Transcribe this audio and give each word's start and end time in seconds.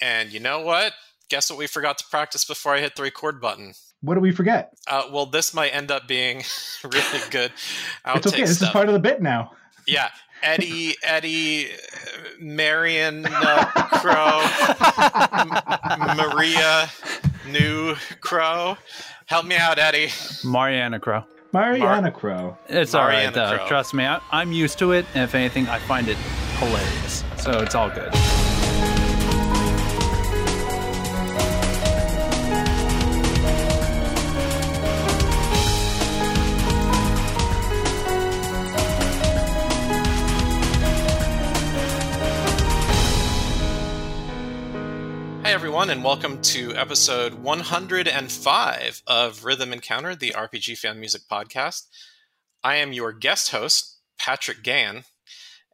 And 0.00 0.32
you 0.32 0.40
know 0.40 0.60
what? 0.60 0.92
Guess 1.28 1.50
what 1.50 1.58
we 1.58 1.66
forgot 1.66 1.98
to 1.98 2.04
practice 2.10 2.44
before 2.44 2.74
I 2.74 2.80
hit 2.80 2.96
the 2.96 3.02
record 3.02 3.40
button? 3.40 3.74
What 4.00 4.14
do 4.14 4.20
we 4.20 4.30
forget? 4.32 4.72
Uh, 4.86 5.04
well, 5.10 5.26
this 5.26 5.52
might 5.54 5.68
end 5.70 5.90
up 5.90 6.06
being 6.06 6.44
really 6.84 7.20
good. 7.30 7.52
it's 8.06 8.26
okay. 8.26 8.42
This 8.42 8.56
stuff. 8.56 8.68
is 8.68 8.72
part 8.72 8.88
of 8.88 8.92
the 8.94 9.00
bit 9.00 9.20
now. 9.22 9.52
Yeah. 9.86 10.08
Eddie, 10.42 10.94
Eddie, 11.02 11.68
Marion 12.38 13.26
uh, 13.28 13.64
Crow, 14.00 14.42
M- 15.32 16.16
Maria 16.16 16.88
New 17.48 17.94
Crow. 18.20 18.76
Help 19.26 19.46
me 19.46 19.56
out, 19.56 19.78
Eddie. 19.78 20.10
Mariana 20.44 21.00
Crow. 21.00 21.24
Mariana 21.52 22.02
Mar- 22.02 22.10
Crow. 22.10 22.58
It's 22.68 22.92
Mariana 22.92 23.40
all 23.40 23.52
right, 23.52 23.58
though. 23.60 23.66
Trust 23.66 23.94
me, 23.94 24.04
I, 24.04 24.20
I'm 24.30 24.52
used 24.52 24.78
to 24.80 24.92
it. 24.92 25.06
And 25.14 25.24
if 25.24 25.34
anything, 25.34 25.66
I 25.68 25.78
find 25.78 26.08
it 26.08 26.16
hilarious. 26.58 27.24
So 27.38 27.60
it's 27.60 27.74
all 27.74 27.88
good. 27.88 28.12
Everyone, 45.86 45.98
and 45.98 46.04
welcome 46.04 46.42
to 46.42 46.74
episode 46.74 47.34
105 47.34 49.02
of 49.06 49.44
Rhythm 49.44 49.72
Encounter, 49.72 50.16
the 50.16 50.32
RPG 50.32 50.78
fan 50.78 50.98
music 50.98 51.22
podcast. 51.30 51.86
I 52.64 52.74
am 52.76 52.92
your 52.92 53.12
guest 53.12 53.52
host, 53.52 53.98
Patrick 54.18 54.64
Gann, 54.64 55.04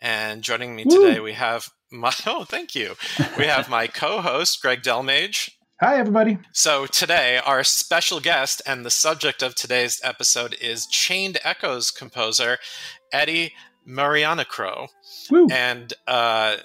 and 0.02 0.43
joining 0.43 0.77
me 0.77 0.85
Woo! 0.85 1.07
today 1.07 1.19
we 1.21 1.33
have 1.33 1.71
my 1.91 2.12
oh, 2.27 2.45
thank 2.45 2.75
you. 2.75 2.95
We 3.38 3.47
have 3.47 3.71
my 3.71 3.87
co-host, 3.95 4.61
Greg 4.61 4.83
Delmage. 4.83 5.48
Hi, 5.80 5.97
everybody. 5.97 6.37
So 6.52 6.85
today, 6.85 7.38
our 7.38 7.65
special 7.65 8.21
guest 8.21 8.60
and 8.66 8.85
the 8.85 8.90
subject 8.90 9.43
of 9.43 9.55
today's 9.55 9.99
episode 10.05 10.55
is 10.60 10.85
Chained 10.85 11.38
Echoes 11.43 11.90
composer 11.90 12.59
Eddie 13.13 13.55
Marianukroh. 13.88 14.88
And 15.51 15.95
uh, 16.07 16.57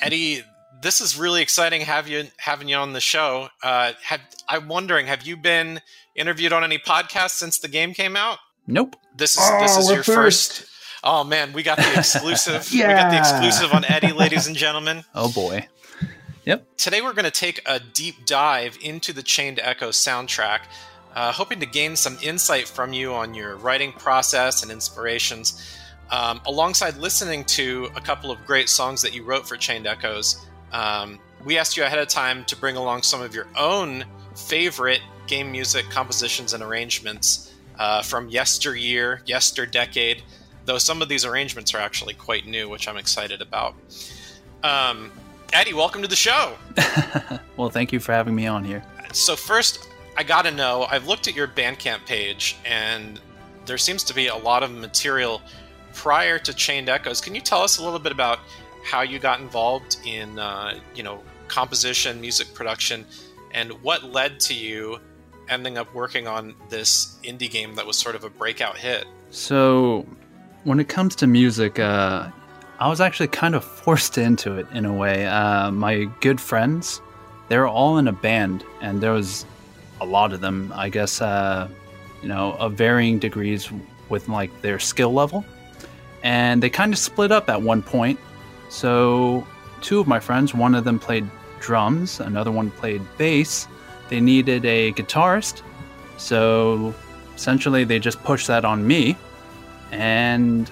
Eddie 0.00 0.42
this 0.86 1.00
is 1.00 1.18
really 1.18 1.42
exciting 1.42 1.80
have 1.80 2.06
you 2.06 2.28
having 2.36 2.68
you 2.68 2.76
on 2.76 2.92
the 2.92 3.00
show. 3.00 3.48
Uh, 3.60 3.92
have, 4.04 4.20
I'm 4.48 4.68
wondering, 4.68 5.06
have 5.08 5.26
you 5.26 5.36
been 5.36 5.80
interviewed 6.14 6.52
on 6.52 6.62
any 6.62 6.78
podcasts 6.78 7.30
since 7.30 7.58
the 7.58 7.66
game 7.66 7.92
came 7.92 8.14
out? 8.16 8.38
Nope. 8.68 8.94
This 9.16 9.32
is 9.32 9.42
oh, 9.42 9.60
this 9.60 9.76
is 9.76 9.90
your 9.90 10.04
first. 10.04 10.60
first. 10.60 10.70
Oh 11.02 11.24
man, 11.24 11.52
we 11.52 11.64
got 11.64 11.78
the 11.78 11.92
exclusive. 11.98 12.72
yeah. 12.72 12.86
We 12.86 12.94
got 12.94 13.10
the 13.10 13.18
exclusive 13.18 13.74
on 13.74 13.84
Eddie, 13.84 14.12
ladies 14.12 14.46
and 14.46 14.54
gentlemen. 14.54 15.04
Oh 15.14 15.32
boy. 15.32 15.66
Yep. 16.44 16.76
Today 16.76 17.02
we're 17.02 17.14
going 17.14 17.24
to 17.24 17.32
take 17.32 17.60
a 17.66 17.80
deep 17.80 18.24
dive 18.24 18.78
into 18.80 19.12
the 19.12 19.24
Chained 19.24 19.58
Echoes 19.60 19.96
soundtrack, 19.96 20.60
uh, 21.16 21.32
hoping 21.32 21.58
to 21.58 21.66
gain 21.66 21.96
some 21.96 22.16
insight 22.22 22.68
from 22.68 22.92
you 22.92 23.12
on 23.12 23.34
your 23.34 23.56
writing 23.56 23.90
process 23.90 24.62
and 24.62 24.70
inspirations, 24.70 25.76
um, 26.12 26.40
alongside 26.46 26.96
listening 26.98 27.44
to 27.46 27.88
a 27.96 28.00
couple 28.00 28.30
of 28.30 28.46
great 28.46 28.68
songs 28.68 29.02
that 29.02 29.12
you 29.12 29.24
wrote 29.24 29.48
for 29.48 29.56
Chained 29.56 29.88
Echoes. 29.88 30.45
Um, 30.72 31.18
we 31.44 31.58
asked 31.58 31.76
you 31.76 31.84
ahead 31.84 31.98
of 31.98 32.08
time 32.08 32.44
to 32.46 32.56
bring 32.56 32.76
along 32.76 33.02
some 33.02 33.22
of 33.22 33.34
your 33.34 33.46
own 33.56 34.04
favorite 34.34 35.00
game 35.26 35.50
music 35.50 35.88
compositions 35.90 36.52
and 36.52 36.62
arrangements 36.62 37.54
uh, 37.78 38.02
from 38.02 38.28
yesteryear, 38.28 39.22
yesterdecade, 39.26 40.22
though 40.64 40.78
some 40.78 41.02
of 41.02 41.08
these 41.08 41.24
arrangements 41.24 41.74
are 41.74 41.78
actually 41.78 42.14
quite 42.14 42.46
new, 42.46 42.68
which 42.68 42.88
I'm 42.88 42.96
excited 42.96 43.40
about. 43.40 43.74
Um, 44.62 45.12
Eddie, 45.52 45.74
welcome 45.74 46.02
to 46.02 46.08
the 46.08 46.16
show. 46.16 46.56
well, 47.56 47.70
thank 47.70 47.92
you 47.92 48.00
for 48.00 48.12
having 48.12 48.34
me 48.34 48.46
on 48.46 48.64
here. 48.64 48.82
So, 49.12 49.36
first, 49.36 49.88
I 50.16 50.22
gotta 50.22 50.50
know 50.50 50.86
I've 50.90 51.06
looked 51.06 51.28
at 51.28 51.34
your 51.34 51.46
Bandcamp 51.46 52.04
page, 52.06 52.56
and 52.64 53.20
there 53.66 53.78
seems 53.78 54.02
to 54.04 54.14
be 54.14 54.28
a 54.28 54.36
lot 54.36 54.62
of 54.62 54.70
material 54.70 55.40
prior 55.94 56.38
to 56.38 56.52
Chained 56.52 56.88
Echoes. 56.88 57.20
Can 57.20 57.34
you 57.34 57.40
tell 57.40 57.62
us 57.62 57.78
a 57.78 57.84
little 57.84 57.98
bit 57.98 58.12
about 58.12 58.40
how 58.86 59.02
you 59.02 59.18
got 59.18 59.40
involved 59.40 59.98
in 60.06 60.38
uh, 60.38 60.78
you 60.94 61.02
know 61.02 61.20
composition, 61.48 62.20
music 62.20 62.54
production, 62.54 63.04
and 63.52 63.72
what 63.82 64.04
led 64.04 64.40
to 64.40 64.54
you 64.54 64.98
ending 65.48 65.76
up 65.76 65.92
working 65.94 66.26
on 66.26 66.54
this 66.70 67.18
indie 67.22 67.50
game 67.50 67.74
that 67.74 67.86
was 67.86 67.98
sort 67.98 68.14
of 68.14 68.24
a 68.24 68.30
breakout 68.30 68.76
hit. 68.76 69.06
So, 69.30 70.06
when 70.64 70.80
it 70.80 70.88
comes 70.88 71.14
to 71.16 71.26
music, 71.26 71.78
uh, 71.78 72.30
I 72.78 72.88
was 72.88 73.00
actually 73.00 73.28
kind 73.28 73.54
of 73.54 73.64
forced 73.64 74.18
into 74.26 74.56
it 74.56 74.66
in 74.72 74.84
a 74.84 74.94
way. 74.94 75.26
Uh, 75.26 75.70
my 75.72 76.04
good 76.20 76.40
friends, 76.40 77.00
they 77.48 77.58
were 77.58 77.68
all 77.68 77.98
in 77.98 78.06
a 78.08 78.12
band, 78.12 78.64
and 78.80 79.00
there 79.00 79.12
was 79.12 79.44
a 80.00 80.06
lot 80.06 80.32
of 80.32 80.40
them. 80.40 80.72
I 80.74 80.88
guess 80.90 81.20
uh, 81.20 81.68
you 82.22 82.28
know 82.28 82.52
of 82.52 82.74
varying 82.74 83.18
degrees 83.18 83.68
with 84.08 84.28
like 84.28 84.62
their 84.62 84.78
skill 84.78 85.12
level, 85.12 85.44
and 86.22 86.62
they 86.62 86.70
kind 86.70 86.92
of 86.92 87.00
split 87.00 87.32
up 87.32 87.50
at 87.50 87.60
one 87.60 87.82
point 87.82 88.20
so, 88.68 89.46
two 89.80 90.00
of 90.00 90.06
my 90.06 90.20
friends, 90.20 90.54
one 90.54 90.74
of 90.74 90.84
them 90.84 90.98
played 90.98 91.28
drums, 91.60 92.20
another 92.20 92.50
one 92.50 92.70
played 92.70 93.02
bass. 93.18 93.68
They 94.08 94.20
needed 94.20 94.64
a 94.64 94.92
guitarist, 94.92 95.62
so 96.16 96.94
essentially 97.34 97.84
they 97.84 97.98
just 97.98 98.22
pushed 98.22 98.46
that 98.46 98.64
on 98.64 98.86
me, 98.86 99.16
and 99.92 100.70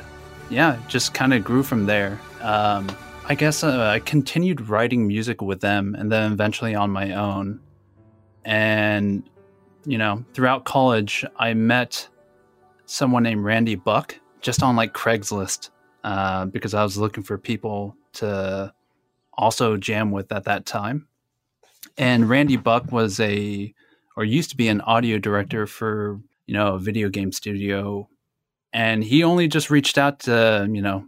yeah, 0.50 0.78
just 0.88 1.14
kind 1.14 1.34
of 1.34 1.44
grew 1.44 1.62
from 1.62 1.86
there. 1.86 2.20
Um, 2.40 2.88
I 3.26 3.34
guess 3.34 3.64
uh, 3.64 3.88
I 3.88 4.00
continued 4.00 4.68
writing 4.68 5.06
music 5.06 5.40
with 5.40 5.60
them, 5.60 5.94
and 5.98 6.12
then 6.12 6.32
eventually 6.32 6.74
on 6.74 6.90
my 6.90 7.12
own. 7.12 7.60
And 8.44 9.28
you 9.86 9.98
know, 9.98 10.24
throughout 10.34 10.64
college, 10.64 11.24
I 11.36 11.54
met 11.54 12.08
someone 12.86 13.22
named 13.22 13.44
Randy 13.44 13.74
Buck 13.74 14.18
just 14.40 14.62
on 14.62 14.76
like 14.76 14.92
Craigslist 14.92 15.70
uh, 16.04 16.46
because 16.46 16.74
I 16.74 16.82
was 16.84 16.96
looking 16.96 17.24
for 17.24 17.38
people 17.38 17.96
to 18.14 18.72
also 19.32 19.76
jam 19.76 20.12
with 20.12 20.30
at 20.30 20.44
that 20.44 20.66
time. 20.66 21.08
And 21.98 22.28
Randy 22.28 22.56
Buck 22.56 22.92
was 22.92 23.18
a, 23.18 23.74
or 24.16 24.24
used 24.24 24.50
to 24.50 24.56
be 24.56 24.68
an 24.68 24.80
audio 24.82 25.18
director 25.18 25.66
for, 25.66 26.20
you 26.46 26.54
know, 26.54 26.74
a 26.74 26.78
video 26.78 27.08
game 27.08 27.32
studio. 27.32 28.08
And 28.72 29.02
he 29.02 29.24
only 29.24 29.48
just 29.48 29.70
reached 29.70 29.98
out 29.98 30.20
to, 30.20 30.68
you 30.70 30.82
know, 30.82 31.06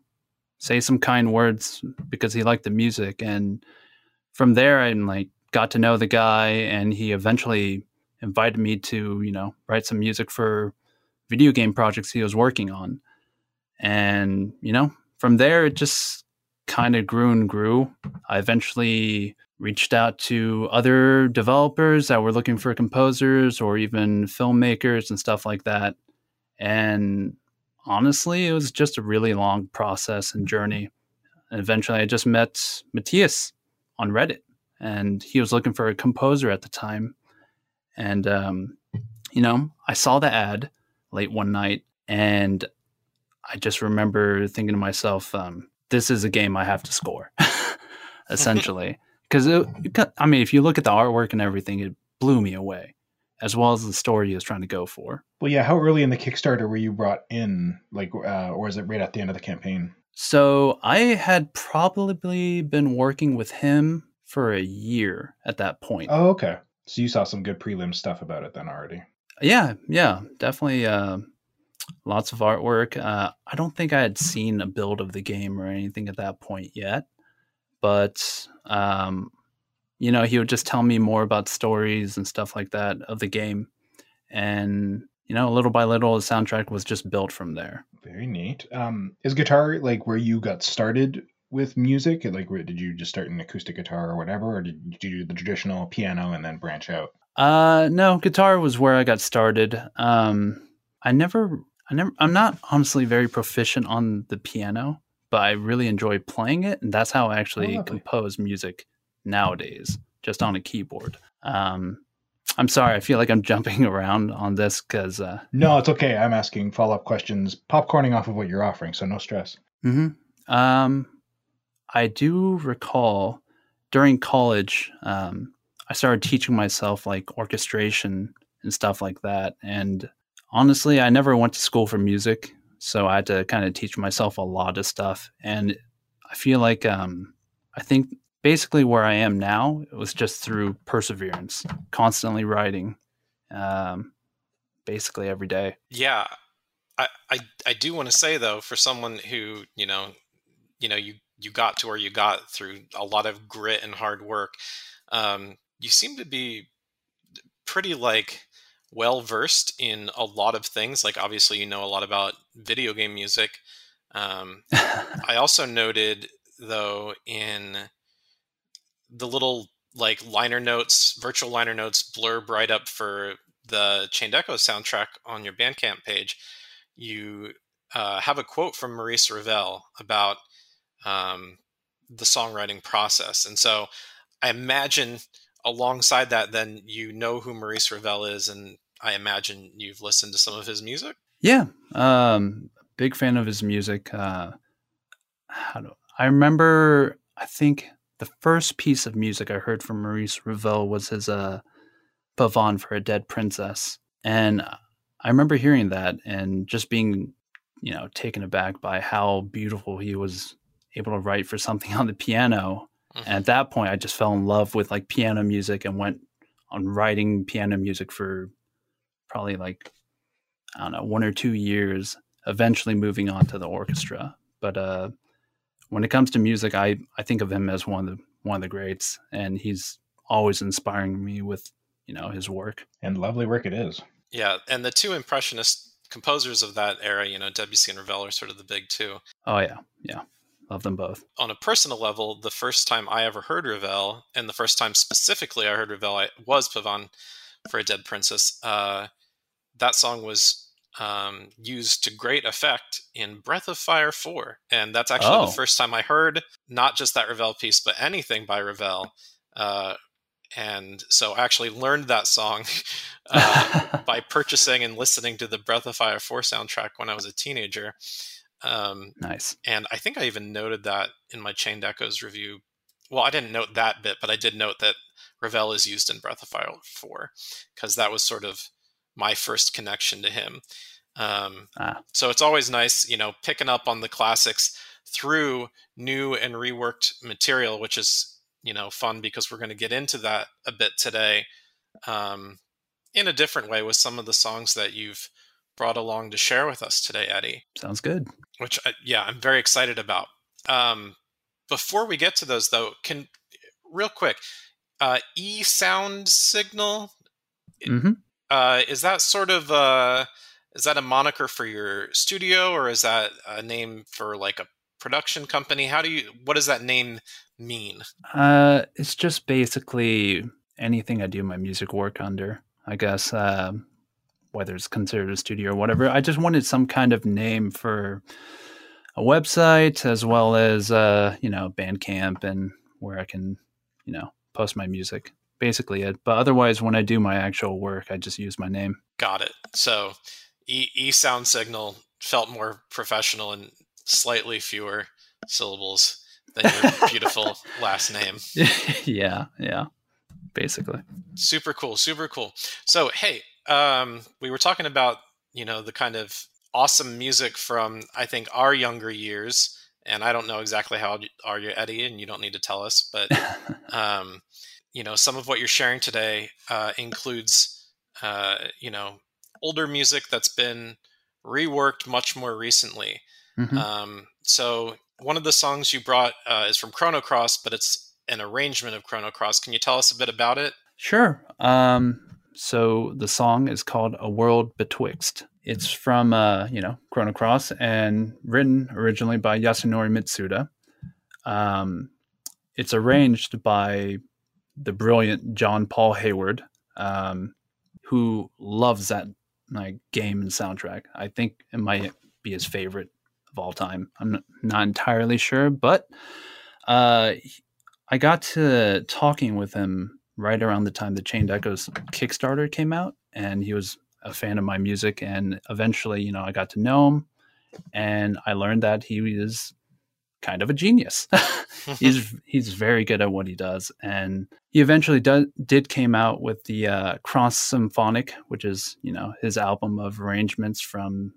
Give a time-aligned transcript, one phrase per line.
[0.59, 3.23] say some kind words because he liked the music.
[3.23, 3.65] And
[4.33, 7.85] from there, I like got to know the guy, and he eventually
[8.23, 10.75] invited me to, you know, write some music for
[11.29, 13.01] video game projects he was working on.
[13.79, 16.25] And, you know, from there, it just
[16.67, 17.91] kind of grew and grew.
[18.29, 25.09] I eventually reached out to other developers that were looking for composers or even filmmakers
[25.09, 25.95] and stuff like that.
[26.59, 27.37] And
[27.87, 30.91] honestly, it was just a really long process and journey.
[31.51, 33.53] And eventually, I just met Matthias
[33.99, 34.41] on Reddit,
[34.81, 37.15] and he was looking for a composer at the time.
[37.97, 38.77] And, um,
[39.31, 40.71] you know, I saw the ad
[41.13, 42.65] late one night and
[43.53, 47.33] I just remember thinking to myself, um, this is a game I have to score,
[48.31, 48.99] essentially.
[49.29, 49.49] Because,
[50.17, 52.95] I mean, if you look at the artwork and everything, it blew me away,
[53.43, 55.25] as well as the story he was trying to go for.
[55.41, 55.65] Well, yeah.
[55.65, 57.77] How early in the Kickstarter were you brought in?
[57.91, 59.93] Like, uh, or was it right at the end of the campaign?
[60.13, 66.09] So I had probably been working with him for a year at that point.
[66.13, 66.59] Oh, okay.
[66.87, 69.03] So you saw some good prelim stuff about it then already.
[69.43, 70.87] Yeah, yeah, definitely.
[70.87, 71.19] Uh,
[72.05, 72.97] lots of artwork.
[72.97, 76.17] Uh, I don't think I had seen a build of the game or anything at
[76.17, 77.07] that point yet,
[77.81, 79.31] but um,
[79.99, 83.19] you know, he would just tell me more about stories and stuff like that of
[83.19, 83.69] the game,
[84.31, 87.85] and you know, little by little, the soundtrack was just built from there.
[88.05, 88.67] Very neat.
[88.73, 92.25] Um, is guitar like where you got started with music?
[92.25, 95.25] Like, where- did you just start an acoustic guitar or whatever, or did you do
[95.25, 97.11] the traditional piano and then branch out?
[97.37, 99.81] Uh, no, guitar was where I got started.
[99.97, 100.69] Um,
[101.03, 101.61] I never,
[101.91, 106.65] I never, I'm not honestly very proficient on the piano, but I really enjoy playing
[106.65, 107.85] it, and that's how I actually lovely.
[107.85, 108.87] compose music
[109.25, 111.17] nowadays, just on a keyboard.
[111.43, 111.99] Um,
[112.59, 116.17] I'm sorry, I feel like I'm jumping around on this because, uh, No, it's okay.
[116.17, 119.57] I'm asking follow up questions, popcorning off of what you're offering, so no stress.
[119.83, 120.09] hmm
[120.49, 121.07] Um,
[121.95, 123.41] I do recall
[123.93, 125.53] during college, um,
[125.89, 128.35] I started teaching myself like orchestration
[128.65, 129.55] and stuff like that.
[129.63, 130.11] And
[130.57, 133.99] honestly, I never went to school for music, so I had to kind of teach
[133.99, 135.31] myself a lot of stuff.
[135.43, 135.77] And
[136.29, 137.35] I feel like um,
[137.77, 142.97] I think basically where I am now it was just through perseverance, constantly writing,
[143.51, 144.13] um,
[144.87, 145.77] basically every day.
[145.91, 146.27] Yeah,
[146.97, 150.13] I, I I do want to say though, for someone who you know,
[150.81, 153.95] you know, you you got to where you got through a lot of grit and
[153.95, 154.55] hard work.
[155.13, 156.69] Um, you seem to be
[157.67, 158.41] pretty like
[158.93, 161.05] well versed in a lot of things.
[161.05, 163.51] Like obviously, you know a lot about video game music.
[164.15, 166.29] Um, I also noted
[166.59, 167.77] though in
[169.11, 173.35] the little like liner notes, virtual liner notes blurb right up for
[173.67, 176.37] the Chained Echoes soundtrack on your Bandcamp page,
[176.95, 177.53] you
[177.95, 180.37] uh, have a quote from Maurice Ravel about
[181.05, 181.59] um,
[182.09, 183.47] the songwriting process.
[183.47, 183.87] And so
[184.43, 185.19] I imagine
[185.67, 190.39] alongside that, then you know who Maurice Ravel is, and I imagine you've listened to
[190.39, 191.17] some of his music.
[191.41, 194.15] Yeah, um, big fan of his music.
[194.15, 194.53] Uh,
[195.75, 197.19] do I remember?
[197.37, 201.61] I think the first piece of music I heard from Maurice Ravel was his uh,
[202.39, 207.33] "Pavane for a Dead Princess," and I remember hearing that and just being,
[207.83, 210.57] you know, taken aback by how beautiful he was
[210.95, 212.89] able to write for something on the piano.
[213.17, 213.23] Mhm.
[213.27, 216.21] And at that point, I just fell in love with like piano music and went
[216.71, 218.51] on writing piano music for
[219.29, 219.91] probably like
[220.75, 222.17] I don't know one or two years.
[222.47, 224.37] Eventually, moving on to the orchestra.
[224.61, 225.11] But uh,
[225.89, 228.57] when it comes to music, I I think of him as one of the one
[228.57, 229.99] of the greats, and he's
[230.29, 231.71] always inspiring me with
[232.07, 232.87] you know his work.
[233.03, 234.01] And lovely work it is.
[234.31, 238.31] Yeah, and the two impressionist composers of that era, you know, Debussy and Ravel are
[238.31, 239.19] sort of the big two.
[239.47, 240.23] Oh yeah, yeah,
[240.71, 241.25] love them both.
[241.39, 244.95] on a personal level, the first time I ever heard Ravel, and the first time
[244.95, 247.09] specifically I heard Ravel, I, was Pavane
[247.71, 248.59] for a Dead Princess.
[248.63, 249.09] Uh,
[249.79, 250.69] that song was
[250.99, 254.59] um, used to great effect in Breath of Fire 4.
[254.71, 255.47] And that's actually Oh.
[255.47, 259.13] the first time I heard not just that Ravel piece, but anything by Ravel.
[259.55, 259.95] Uh,
[260.57, 262.65] and so I actually learned that song
[263.31, 267.27] uh, by purchasing and listening to the Breath of Fire 4 soundtrack when I was
[267.27, 267.95] a teenager.
[268.63, 269.57] Um, nice.
[269.67, 272.61] and I think I even noted that in my Chained Echoes review.
[273.11, 274.97] Well, I didn't note that bit, but I did note that
[275.41, 277.31] Ravel is used in Breath of Fire 4
[277.75, 278.69] because that was sort of
[279.15, 280.61] my first connection to him.
[281.17, 282.03] Um, Ah.
[282.13, 284.77] so it's always nice, you know, picking up on the classics
[285.07, 289.93] through new and reworked material, which is, you know, fun because we're going to get
[289.93, 291.47] into that a bit today
[292.07, 292.59] um,
[293.15, 295.31] in a different way with some of the songs that you've
[295.77, 298.29] brought along to share with us today, Eddie Sounds good.
[298.59, 300.27] which I, yeah, I'm very excited about.
[300.69, 301.17] Um,
[301.69, 303.29] before we get to those, though, can
[303.93, 304.37] real quick,
[305.01, 307.11] uh, E sound signal
[307.85, 308.13] hmm
[308.51, 310.25] uh, is that sort of uh,
[310.75, 314.67] is that a moniker for your studio, or is that a name for like a
[315.01, 315.87] production company?
[315.87, 317.21] How do you what does that name
[317.59, 318.03] mean?
[318.33, 320.45] Uh, it's just basically
[320.79, 322.63] anything I do my music work under.
[322.87, 323.87] I guess um,
[324.57, 326.09] whether it's considered a studio or whatever.
[326.09, 328.23] I just wanted some kind of name for
[329.15, 333.59] a website as well as uh, you know Bandcamp and where I can
[334.07, 335.33] you know post my music.
[335.59, 336.17] Basically it.
[336.25, 338.97] But otherwise, when I do my actual work, I just use my name.
[339.19, 339.53] Got it.
[339.75, 340.13] So
[340.67, 343.71] E, e sound signal felt more professional and
[344.05, 345.07] slightly fewer
[345.47, 346.23] syllables
[346.55, 348.37] than your beautiful last name.
[349.05, 349.87] yeah, yeah.
[350.55, 351.03] Basically.
[351.35, 352.55] super cool super cool
[352.87, 355.19] so hey um we were talking about
[355.53, 360.33] you know the kind of awesome music from i think our younger years and i
[360.33, 363.09] don't know exactly how old are you eddie and you don't need to tell us
[363.13, 363.31] but
[363.93, 364.41] um
[364.93, 367.91] you know some of what you're sharing today uh includes
[368.23, 369.17] uh you know
[369.63, 370.97] older music that's been
[371.45, 373.21] reworked much more recently
[373.59, 373.77] Mhm.
[373.79, 378.13] um so one of the songs you brought uh, is from chrono cross but it's
[378.29, 381.43] an arrangement of chrono cross can you tell us a bit about it Sure.
[381.61, 382.21] Um,
[382.57, 387.73] so the song is called "A World Betwixt." It's from uh, you know Chrono Cross
[387.73, 390.69] and written originally by Yasunori Mitsuda.
[391.45, 392.11] Um,
[392.77, 394.19] it's arranged by
[394.77, 396.63] the brilliant John Paul Hayward,
[396.97, 397.55] um,
[398.05, 399.27] who loves that
[399.71, 401.03] like game and soundtrack.
[401.15, 403.09] I think it might be his favorite
[403.53, 404.11] of all time.
[404.21, 406.07] I'm not entirely sure, but
[406.87, 407.35] uh,
[408.09, 412.93] I got to talking with him right around the time the Chained Echoes Kickstarter came
[412.93, 415.23] out, and he was a fan of my music.
[415.23, 417.27] And eventually, you know, I got to know him,
[417.93, 419.73] and I learned that he is
[420.43, 421.29] kind of a genius.
[421.99, 426.41] he's he's very good at what he does, and he eventually do, did came out
[426.41, 431.35] with the uh, Cross Symphonic, which is you know his album of arrangements from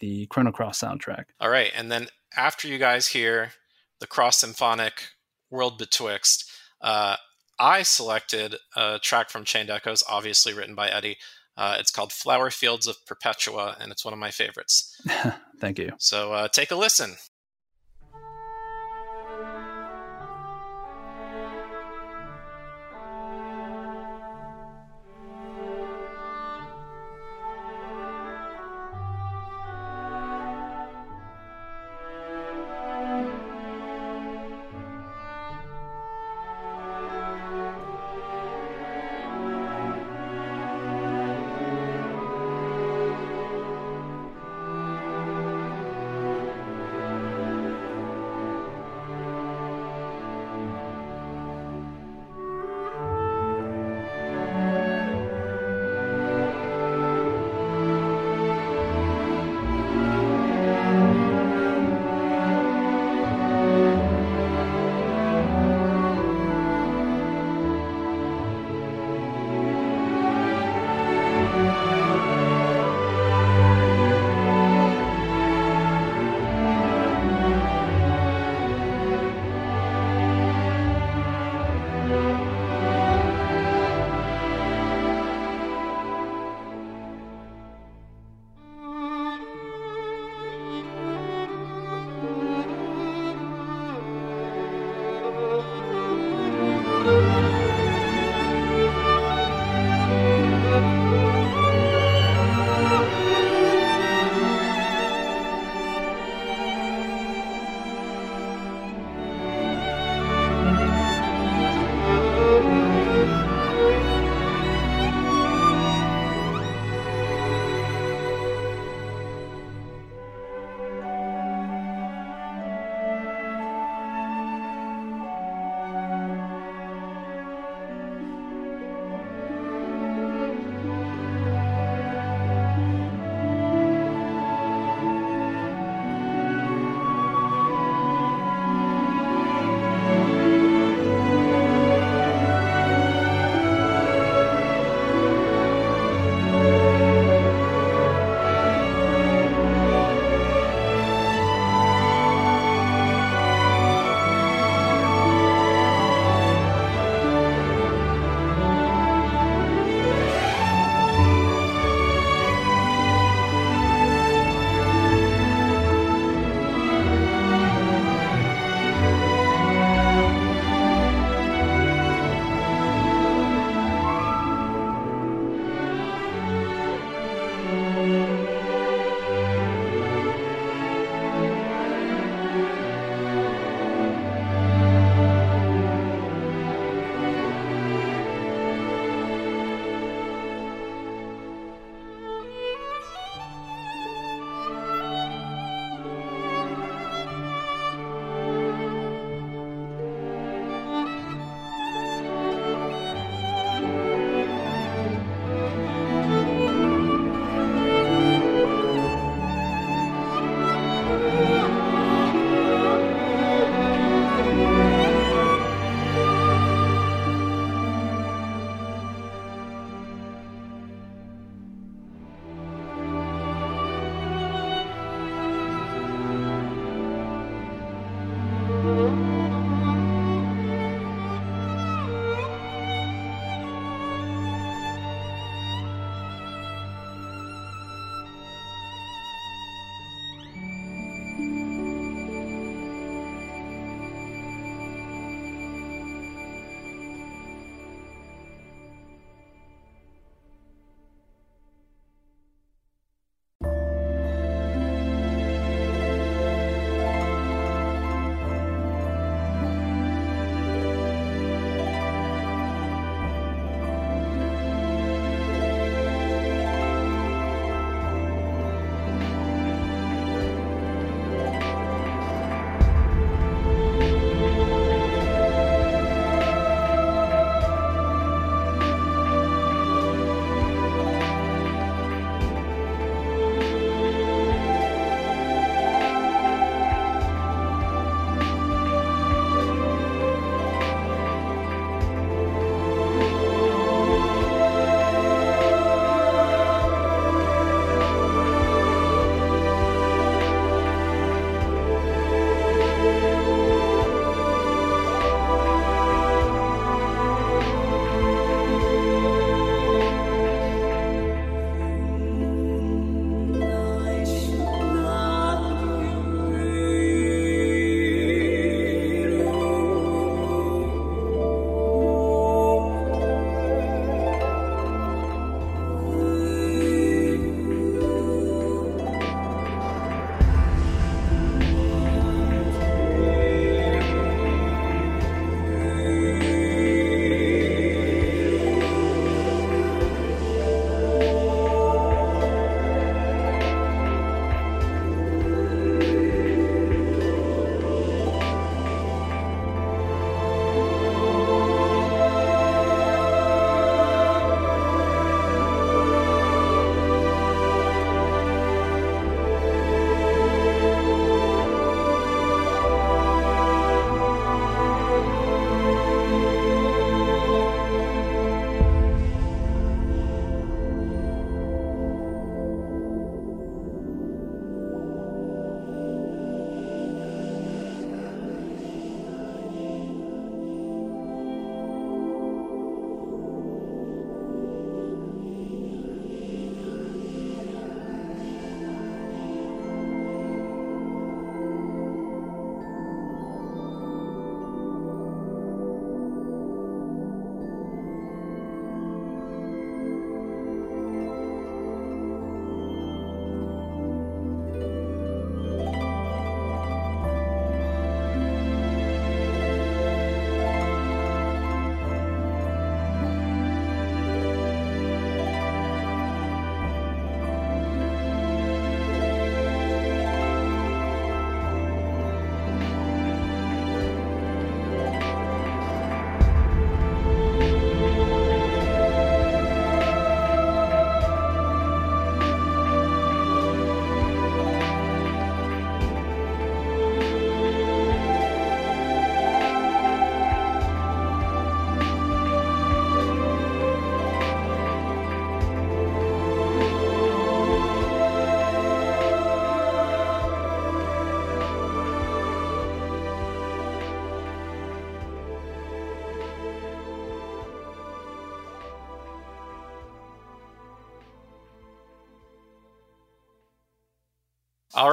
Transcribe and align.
the 0.00 0.26
Chrono 0.26 0.52
Cross 0.52 0.80
soundtrack. 0.80 1.24
All 1.40 1.50
right, 1.50 1.72
and 1.76 1.90
then 1.90 2.08
after 2.36 2.68
you 2.68 2.78
guys 2.78 3.08
hear 3.08 3.52
the 4.00 4.06
Cross 4.06 4.38
Symphonic 4.38 5.08
World 5.50 5.78
Betwixt, 5.78 6.50
uh, 6.80 7.16
I 7.62 7.82
selected 7.84 8.56
a 8.76 8.98
track 9.00 9.30
from 9.30 9.44
Chained 9.44 9.70
Echoes, 9.70 10.02
obviously 10.08 10.52
written 10.52 10.74
by 10.74 10.88
Eddie. 10.88 11.16
Uh, 11.56 11.76
it's 11.78 11.92
called 11.92 12.12
Flower 12.12 12.50
Fields 12.50 12.88
of 12.88 12.96
Perpetua, 13.06 13.76
and 13.78 13.92
it's 13.92 14.04
one 14.04 14.12
of 14.12 14.18
my 14.18 14.32
favorites. 14.32 15.00
Thank 15.60 15.78
you. 15.78 15.92
So 15.98 16.32
uh, 16.32 16.48
take 16.48 16.72
a 16.72 16.74
listen. 16.74 17.14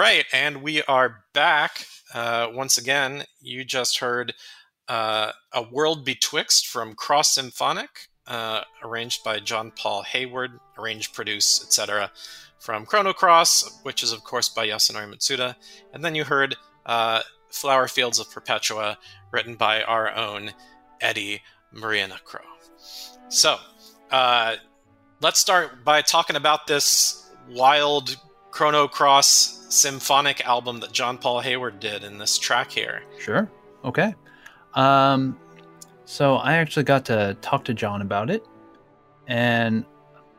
Right, 0.10 0.26
and 0.34 0.64
we 0.64 0.82
are 0.84 1.24
back. 1.36 1.86
Uh, 2.16 2.48
once 2.52 2.80
again, 2.80 3.26
you 3.42 3.64
just 3.64 4.00
heard 4.00 4.34
uh, 4.88 5.32
A 5.54 5.62
World 5.62 6.04
Betwixt 6.04 6.66
from 6.66 6.96
Cross 6.96 7.36
Symphonic, 7.36 8.08
uh, 8.26 8.62
arranged 8.84 9.24
by 9.24 9.40
John 9.40 9.70
Paul 9.70 10.02
Hayward, 10.02 10.54
arranged, 10.80 11.14
produced, 11.14 11.64
etc., 11.64 12.12
from 12.58 12.88
Chrono 12.88 13.14
Cross, 13.14 13.82
which 13.84 14.02
is, 14.02 14.12
of 14.12 14.24
course, 14.24 14.50
by 14.50 14.68
Yasunori 14.68 15.14
Mitsuda. 15.14 15.54
And 15.94 16.04
then 16.04 16.16
you 16.16 16.24
heard 16.24 16.56
uh, 16.88 17.22
Flower 17.52 17.88
Fields 17.88 18.18
of 18.18 18.32
Perpetua, 18.32 18.98
written 19.32 19.54
by 19.54 19.84
our 19.84 20.12
own 20.16 20.54
Eddie 21.02 21.44
Marianukroh. 21.72 22.42
So, 23.28 23.58
uh, 24.10 24.56
let's 25.22 25.40
start 25.40 25.84
by 25.86 26.02
talking 26.02 26.36
about 26.36 26.66
this 26.66 27.30
wild 27.52 28.18
Chrono 28.52 28.88
Cross 28.88 29.68
symphonic 29.70 30.46
album 30.46 30.80
that 30.80 30.92
John 30.92 31.18
Paul 31.18 31.42
Hayward 31.42 31.80
did 31.80 32.04
in 32.04 32.18
this 32.18 32.38
track 32.38 32.72
here. 32.72 33.04
Sure. 33.20 33.50
Okay. 33.86 34.16
Um, 34.74 35.40
so 36.06 36.36
I 36.36 36.58
actually 36.58 36.84
got 36.84 37.06
to 37.06 37.38
talk 37.42 37.66
to 37.66 37.74
John 37.74 38.02
about 38.02 38.30
it, 38.30 38.46
and 39.28 39.86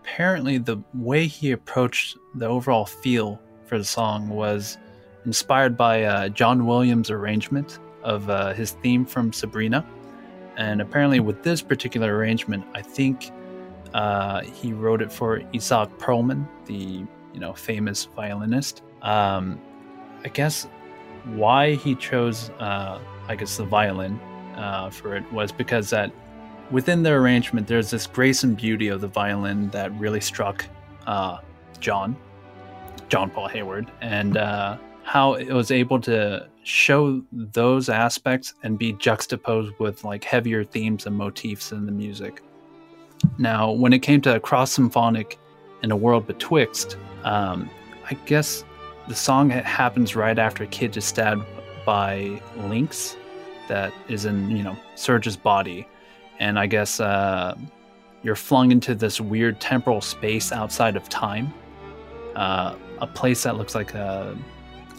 apparently 0.00 0.58
the 0.58 0.78
way 0.94 1.26
he 1.26 1.52
approached 1.52 2.16
the 2.34 2.46
overall 2.46 2.86
feel 2.86 3.40
for 3.66 3.78
the 3.78 3.84
song 3.84 4.28
was 4.28 4.78
inspired 5.24 5.76
by 5.76 6.02
uh, 6.02 6.28
John 6.28 6.66
Williams' 6.66 7.10
arrangement 7.10 7.78
of 8.02 8.28
uh, 8.28 8.52
his 8.54 8.72
theme 8.72 9.04
from 9.06 9.32
Sabrina. 9.32 9.86
And 10.56 10.80
apparently, 10.80 11.20
with 11.20 11.42
this 11.42 11.62
particular 11.62 12.16
arrangement, 12.16 12.64
I 12.74 12.82
think 12.82 13.30
uh, 13.94 14.42
he 14.42 14.72
wrote 14.72 15.00
it 15.00 15.12
for 15.12 15.40
Itzhak 15.54 15.96
Perlman, 15.98 16.46
the 16.66 17.04
you 17.32 17.40
know 17.40 17.52
famous 17.52 18.04
violinist. 18.04 18.82
Um, 19.02 19.60
I 20.24 20.28
guess 20.28 20.66
why 21.24 21.74
he 21.74 21.94
chose, 21.94 22.50
uh, 22.58 23.00
I 23.28 23.36
guess, 23.36 23.56
the 23.56 23.64
violin 23.64 24.20
uh, 24.56 24.90
for 24.90 25.16
it 25.16 25.30
was 25.32 25.52
because 25.52 25.90
that 25.90 26.12
within 26.70 27.02
the 27.02 27.10
arrangement, 27.10 27.66
there's 27.66 27.90
this 27.90 28.06
grace 28.06 28.42
and 28.42 28.56
beauty 28.56 28.88
of 28.88 29.00
the 29.00 29.08
violin 29.08 29.70
that 29.70 29.92
really 29.98 30.20
struck 30.20 30.64
uh, 31.06 31.38
John, 31.80 32.16
John 33.08 33.30
Paul 33.30 33.48
Hayward, 33.48 33.90
and 34.00 34.36
uh, 34.36 34.76
how 35.02 35.34
it 35.34 35.52
was 35.52 35.70
able 35.70 36.00
to 36.02 36.48
show 36.62 37.22
those 37.32 37.88
aspects 37.88 38.54
and 38.62 38.78
be 38.78 38.92
juxtaposed 38.92 39.72
with 39.78 40.04
like 40.04 40.22
heavier 40.22 40.62
themes 40.62 41.06
and 41.06 41.16
motifs 41.16 41.72
in 41.72 41.86
the 41.86 41.92
music. 41.92 42.42
Now, 43.38 43.70
when 43.70 43.92
it 43.92 44.00
came 44.00 44.20
to 44.22 44.38
Cross 44.40 44.72
Symphonic 44.72 45.38
in 45.82 45.90
a 45.90 45.96
World 45.96 46.26
Betwixt, 46.26 46.96
um, 47.24 47.70
I 48.08 48.14
guess 48.26 48.64
the 49.08 49.14
song 49.14 49.50
happens 49.50 50.14
right 50.14 50.38
after 50.38 50.64
a 50.64 50.66
Kid 50.66 50.96
is 50.96 51.04
stabbed 51.04 51.44
by 51.84 52.40
Lynx 52.56 53.16
that 53.68 53.92
is 54.08 54.24
in, 54.24 54.50
you 54.50 54.62
know, 54.62 54.76
Serge's 54.94 55.36
body. 55.36 55.86
And 56.38 56.58
I 56.58 56.66
guess 56.66 57.00
uh, 57.00 57.56
you're 58.22 58.36
flung 58.36 58.72
into 58.72 58.94
this 58.94 59.20
weird 59.20 59.60
temporal 59.60 60.00
space 60.00 60.52
outside 60.52 60.96
of 60.96 61.08
time. 61.08 61.52
Uh, 62.34 62.76
a 63.00 63.06
place 63.06 63.42
that 63.44 63.56
looks 63.56 63.74
like 63.74 63.94
a 63.94 64.36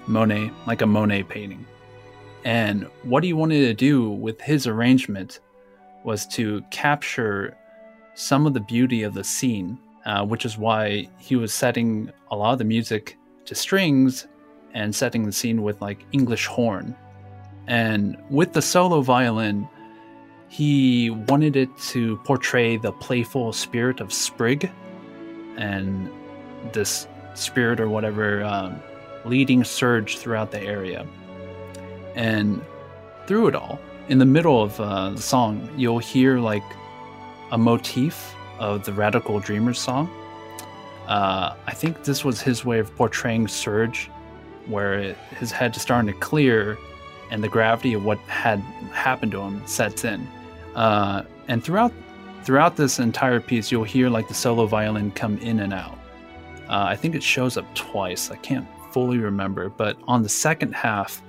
Monet, 0.08 0.52
like 0.68 0.82
a 0.82 0.86
Monet 0.86 1.24
painting. 1.24 1.66
And 2.44 2.88
what 3.04 3.24
he 3.24 3.34
wanted 3.34 3.60
to 3.62 3.74
do 3.74 4.10
with 4.10 4.42
his 4.42 4.66
arrangement 4.66 5.40
was 6.04 6.26
to 6.28 6.64
capture 6.72 7.56
some 8.16 8.48
of 8.48 8.54
the 8.54 8.60
beauty 8.60 9.04
of 9.04 9.14
the 9.14 9.24
scene, 9.24 9.78
uh, 10.06 10.26
which 10.26 10.46
is 10.46 10.58
why 10.58 11.08
he 11.18 11.36
was 11.36 11.54
setting 11.54 12.12
a 12.32 12.36
lot 12.36 12.54
of 12.54 12.60
the 12.60 12.66
music 12.66 13.18
to 13.46 13.56
strings 13.56 14.28
and 14.74 14.96
setting 14.96 15.26
the 15.26 15.32
scene 15.32 15.64
with 15.64 15.82
like 15.82 16.06
English 16.12 16.48
horn. 16.48 16.96
And 17.68 18.18
with 18.30 18.54
the 18.54 18.62
solo 18.62 19.02
violin, 19.02 19.68
he 20.50 21.10
wanted 21.10 21.56
it 21.56 21.70
to 21.78 22.18
portray 22.18 22.78
the 22.78 22.92
playful 22.92 23.54
spirit 23.54 24.00
of 24.00 24.12
Sprig 24.12 24.70
and 25.58 26.10
this 26.74 27.08
spirit 27.36 27.80
or 27.80 27.88
whatever 27.88 28.44
um, 28.44 28.82
leading 29.26 29.64
Serge 29.64 30.18
throughout 30.18 30.52
the 30.52 30.62
area. 30.62 31.08
And 32.16 32.62
through 33.28 33.48
it 33.48 33.56
all, 33.56 33.80
in 34.10 34.18
the 34.18 34.26
middle 34.26 34.62
of 34.62 34.80
uh, 34.80 35.12
the 35.12 35.22
song, 35.22 35.70
you'll 35.78 36.00
hear 36.00 36.40
like 36.40 36.64
a 37.52 37.58
motif 37.58 38.36
of 38.62 38.86
the 38.86 38.94
Radical 38.94 39.40
Dreamers 39.40 39.80
song 39.80 40.10
uh, 41.08 41.56
I 41.68 41.74
think 41.74 42.06
this 42.06 42.24
was 42.24 42.42
his 42.42 42.64
way 42.64 42.80
of 42.80 42.96
portraying 42.96 43.48
Serge, 43.50 44.10
where 44.68 44.94
it, 44.94 45.18
his 45.38 45.52
head 45.52 45.76
is 45.76 45.82
starting 45.82 46.12
to 46.14 46.18
clear 46.20 46.78
and 47.32 47.44
the 47.44 47.50
gravity 47.50 47.94
of 47.94 48.06
what 48.06 48.18
had 48.20 48.60
happened 48.94 49.34
to 49.34 49.42
him 49.42 49.62
sets 49.66 50.06
in. 50.06 50.26
Uh, 50.74 51.24
and 51.50 51.64
throughout 51.64 51.92
throughout 52.44 52.78
this 52.78 52.98
entire 52.98 53.42
piece, 53.42 53.72
you'll 53.72 53.84
hear 53.84 54.10
like 54.10 54.28
the 54.30 54.34
solo 54.34 54.66
violin 54.66 55.12
come 55.12 55.38
in 55.40 55.60
and 55.60 55.74
out. 55.74 55.98
Uh, 56.70 56.86
I 56.88 56.96
think 56.96 57.14
it 57.14 57.22
shows 57.22 57.58
up 57.58 57.66
twice. 57.76 58.32
I 58.32 58.38
can't 58.38 58.68
fully 58.92 59.18
remember, 59.18 59.70
but 59.70 59.98
on 60.08 60.24
the 60.24 60.30
second 60.30 60.74
half, 60.74 61.22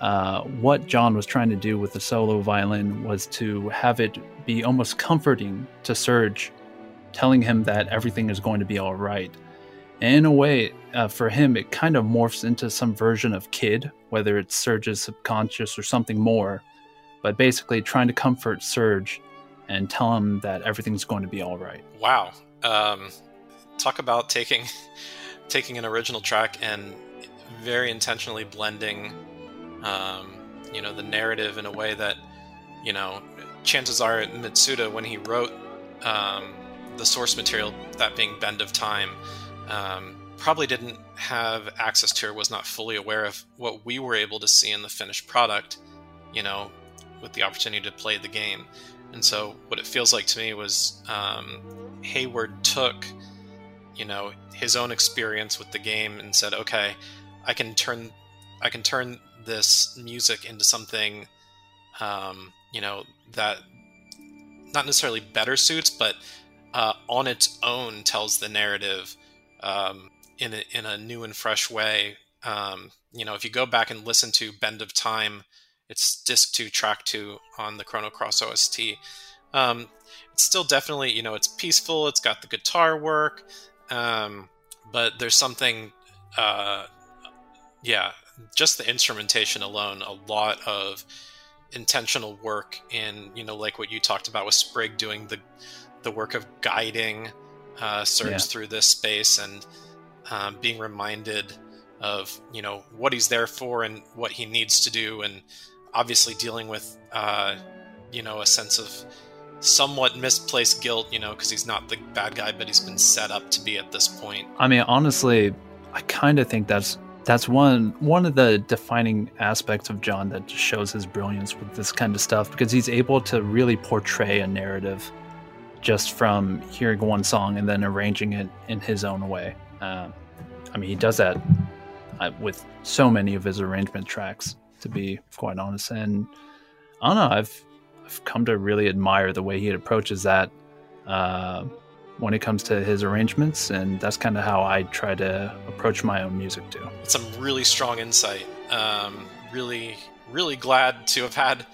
uh, 0.00 0.42
what 0.42 0.86
John 0.86 1.16
was 1.16 1.24
trying 1.24 1.48
to 1.48 1.56
do 1.56 1.78
with 1.78 1.94
the 1.94 2.00
solo 2.00 2.40
violin 2.40 3.02
was 3.02 3.26
to 3.28 3.70
have 3.70 3.98
it 3.98 4.18
be 4.44 4.62
almost 4.62 4.98
comforting 4.98 5.66
to 5.84 5.94
Serge 5.94 6.52
telling 7.16 7.40
him 7.40 7.64
that 7.64 7.88
everything 7.88 8.28
is 8.28 8.40
going 8.40 8.60
to 8.60 8.66
be 8.66 8.78
all 8.78 8.94
right. 8.94 9.34
And 10.02 10.16
in 10.16 10.26
a 10.26 10.30
way, 10.30 10.74
uh, 10.92 11.08
for 11.08 11.30
him, 11.30 11.56
it 11.56 11.70
kind 11.70 11.96
of 11.96 12.04
morphs 12.04 12.44
into 12.44 12.68
some 12.68 12.94
version 12.94 13.32
of 13.32 13.50
Kid, 13.52 13.90
whether 14.10 14.36
it's 14.36 14.54
Serge's 14.54 15.00
subconscious 15.00 15.78
or 15.78 15.82
something 15.82 16.20
more. 16.20 16.62
But 17.22 17.38
basically, 17.38 17.80
trying 17.80 18.06
to 18.08 18.12
comfort 18.12 18.62
Surge 18.62 19.22
and 19.70 19.88
tell 19.88 20.14
him 20.14 20.40
that 20.40 20.60
everything's 20.62 21.06
going 21.06 21.22
to 21.22 21.28
be 21.28 21.40
all 21.40 21.56
right. 21.56 21.82
Wow. 21.98 22.32
Um, 22.62 23.08
talk 23.78 23.98
about 23.98 24.28
taking 24.28 24.64
taking 25.48 25.78
an 25.78 25.86
original 25.86 26.20
track 26.20 26.58
and 26.60 26.94
very 27.62 27.90
intentionally 27.90 28.44
blending, 28.44 29.14
um, 29.82 30.34
you 30.74 30.82
know, 30.82 30.92
the 30.92 31.02
narrative 31.02 31.56
in 31.56 31.64
a 31.64 31.72
way 31.72 31.94
that, 31.94 32.16
you 32.84 32.92
know, 32.92 33.22
chances 33.64 34.02
are 34.02 34.22
Mitsuda 34.24 34.92
when 34.92 35.04
he 35.04 35.16
wrote 35.16 35.52
um, 36.02 36.52
the 36.96 37.06
source 37.06 37.36
material, 37.36 37.74
that 37.98 38.16
being 38.16 38.38
Bend 38.40 38.60
of 38.60 38.72
Time, 38.72 39.10
um, 39.68 40.16
probably 40.36 40.66
didn't 40.66 40.98
have 41.14 41.68
access 41.78 42.12
to 42.12 42.28
or 42.28 42.32
was 42.34 42.50
not 42.50 42.66
fully 42.66 42.96
aware 42.96 43.24
of 43.24 43.44
what 43.56 43.84
we 43.84 43.98
were 43.98 44.14
able 44.14 44.38
to 44.40 44.48
see 44.48 44.70
in 44.70 44.82
the 44.82 44.88
finished 44.88 45.26
product, 45.26 45.78
you 46.32 46.42
know, 46.42 46.70
with 47.22 47.32
the 47.32 47.42
opportunity 47.42 47.82
to 47.88 47.96
play 47.96 48.18
the 48.18 48.28
game. 48.28 48.66
And 49.12 49.24
so, 49.24 49.56
what 49.68 49.78
it 49.78 49.86
feels 49.86 50.12
like 50.12 50.26
to 50.26 50.38
me 50.38 50.52
was 50.54 51.02
um, 51.08 51.60
Hayward 52.02 52.62
took, 52.62 53.06
you 53.94 54.04
know, 54.04 54.32
his 54.54 54.76
own 54.76 54.90
experience 54.90 55.58
with 55.58 55.70
the 55.70 55.78
game 55.78 56.18
and 56.18 56.34
said, 56.34 56.52
"Okay, 56.52 56.94
I 57.46 57.54
can 57.54 57.74
turn, 57.74 58.10
I 58.60 58.68
can 58.68 58.82
turn 58.82 59.18
this 59.44 59.96
music 59.96 60.44
into 60.44 60.64
something, 60.64 61.26
um, 62.00 62.52
you 62.72 62.80
know, 62.80 63.04
that 63.32 63.58
not 64.74 64.84
necessarily 64.84 65.20
better 65.20 65.56
suits, 65.56 65.88
but 65.88 66.16
uh, 66.76 66.92
on 67.08 67.26
its 67.26 67.58
own 67.62 68.02
tells 68.02 68.36
the 68.36 68.50
narrative 68.50 69.16
um, 69.60 70.10
in 70.38 70.52
a, 70.52 70.62
in 70.72 70.84
a 70.84 70.98
new 70.98 71.24
and 71.24 71.34
fresh 71.34 71.70
way. 71.70 72.18
Um, 72.44 72.90
you 73.14 73.24
know, 73.24 73.34
if 73.34 73.44
you 73.44 73.50
go 73.50 73.64
back 73.64 73.90
and 73.90 74.06
listen 74.06 74.30
to 74.32 74.52
Bend 74.52 74.82
of 74.82 74.92
Time, 74.92 75.44
it's 75.88 76.22
disc 76.22 76.52
two, 76.52 76.68
track 76.68 77.02
two 77.04 77.38
on 77.56 77.78
the 77.78 77.84
Chrono 77.84 78.10
Cross 78.10 78.42
OST. 78.42 78.80
Um, 79.54 79.88
it's 80.34 80.42
still 80.42 80.64
definitely, 80.64 81.12
you 81.12 81.22
know, 81.22 81.34
it's 81.34 81.48
peaceful. 81.48 82.08
It's 82.08 82.20
got 82.20 82.42
the 82.42 82.46
guitar 82.46 82.98
work, 82.98 83.44
um, 83.88 84.50
but 84.92 85.14
there's 85.18 85.34
something, 85.34 85.92
uh, 86.36 86.88
yeah, 87.82 88.10
just 88.54 88.76
the 88.76 88.86
instrumentation 88.86 89.62
alone, 89.62 90.02
a 90.02 90.12
lot 90.30 90.58
of 90.66 91.06
intentional 91.72 92.38
work 92.42 92.78
in, 92.90 93.30
you 93.34 93.44
know, 93.44 93.56
like 93.56 93.78
what 93.78 93.90
you 93.90 93.98
talked 93.98 94.28
about 94.28 94.44
with 94.44 94.54
Sprig 94.54 94.98
doing 94.98 95.26
the 95.28 95.38
the 96.06 96.10
work 96.12 96.34
of 96.34 96.46
guiding 96.60 97.28
uh, 97.80 98.04
Serge 98.04 98.30
yeah. 98.30 98.38
through 98.38 98.68
this 98.68 98.86
space 98.86 99.38
and 99.38 99.66
um, 100.30 100.56
being 100.60 100.78
reminded 100.78 101.52
of 102.00 102.40
you 102.52 102.62
know 102.62 102.84
what 102.96 103.12
he's 103.12 103.26
there 103.26 103.48
for 103.48 103.82
and 103.82 104.02
what 104.14 104.30
he 104.30 104.46
needs 104.46 104.80
to 104.80 104.90
do, 104.90 105.22
and 105.22 105.42
obviously 105.92 106.34
dealing 106.34 106.68
with 106.68 106.96
uh, 107.12 107.56
you 108.12 108.22
know 108.22 108.40
a 108.40 108.46
sense 108.46 108.78
of 108.78 108.88
somewhat 109.60 110.16
misplaced 110.16 110.80
guilt, 110.80 111.12
you 111.12 111.18
know, 111.18 111.30
because 111.30 111.50
he's 111.50 111.66
not 111.66 111.88
the 111.88 111.96
bad 112.14 112.36
guy, 112.36 112.52
but 112.52 112.68
he's 112.68 112.80
been 112.80 112.98
set 112.98 113.30
up 113.30 113.50
to 113.50 113.60
be 113.62 113.78
at 113.78 113.90
this 113.90 114.06
point. 114.06 114.46
I 114.58 114.68
mean, 114.68 114.82
honestly, 114.82 115.52
I 115.92 116.02
kind 116.02 116.38
of 116.38 116.46
think 116.48 116.68
that's 116.68 116.98
that's 117.24 117.48
one 117.48 117.96
one 117.98 118.26
of 118.26 118.36
the 118.36 118.58
defining 118.58 119.28
aspects 119.40 119.90
of 119.90 120.00
John 120.00 120.28
that 120.28 120.48
shows 120.48 120.92
his 120.92 121.04
brilliance 121.04 121.56
with 121.56 121.74
this 121.74 121.90
kind 121.90 122.14
of 122.14 122.20
stuff 122.20 122.50
because 122.52 122.70
he's 122.70 122.88
able 122.88 123.20
to 123.22 123.42
really 123.42 123.76
portray 123.76 124.38
a 124.38 124.46
narrative 124.46 125.10
just 125.80 126.12
from 126.12 126.60
hearing 126.62 126.98
one 127.00 127.24
song 127.24 127.58
and 127.58 127.68
then 127.68 127.84
arranging 127.84 128.32
it 128.32 128.48
in 128.68 128.80
his 128.80 129.04
own 129.04 129.28
way. 129.28 129.54
Uh, 129.80 130.08
I 130.72 130.78
mean, 130.78 130.90
he 130.90 130.96
does 130.96 131.16
that 131.18 131.36
uh, 132.20 132.30
with 132.40 132.64
so 132.82 133.10
many 133.10 133.34
of 133.34 133.44
his 133.44 133.60
arrangement 133.60 134.06
tracks, 134.06 134.56
to 134.80 134.88
be 134.88 135.20
quite 135.36 135.58
honest. 135.58 135.90
And 135.90 136.26
I 137.02 137.08
don't 137.08 137.16
know, 137.16 137.36
I've 137.36 137.64
I've 138.04 138.24
come 138.24 138.44
to 138.46 138.56
really 138.56 138.88
admire 138.88 139.32
the 139.32 139.42
way 139.42 139.58
he 139.58 139.68
approaches 139.70 140.22
that 140.22 140.50
uh, 141.06 141.64
when 142.18 142.34
it 142.34 142.40
comes 142.40 142.62
to 142.64 142.82
his 142.82 143.02
arrangements, 143.02 143.70
and 143.70 144.00
that's 144.00 144.16
kind 144.16 144.38
of 144.38 144.44
how 144.44 144.62
I 144.62 144.84
try 144.84 145.14
to 145.16 145.54
approach 145.68 146.04
my 146.04 146.22
own 146.22 146.38
music 146.38 146.70
too. 146.70 146.88
Some 147.02 147.24
really 147.38 147.64
strong 147.64 147.98
insight. 147.98 148.46
Um, 148.70 149.26
really, 149.52 149.96
really 150.30 150.56
glad 150.56 151.06
to 151.08 151.22
have 151.22 151.34
had 151.34 151.66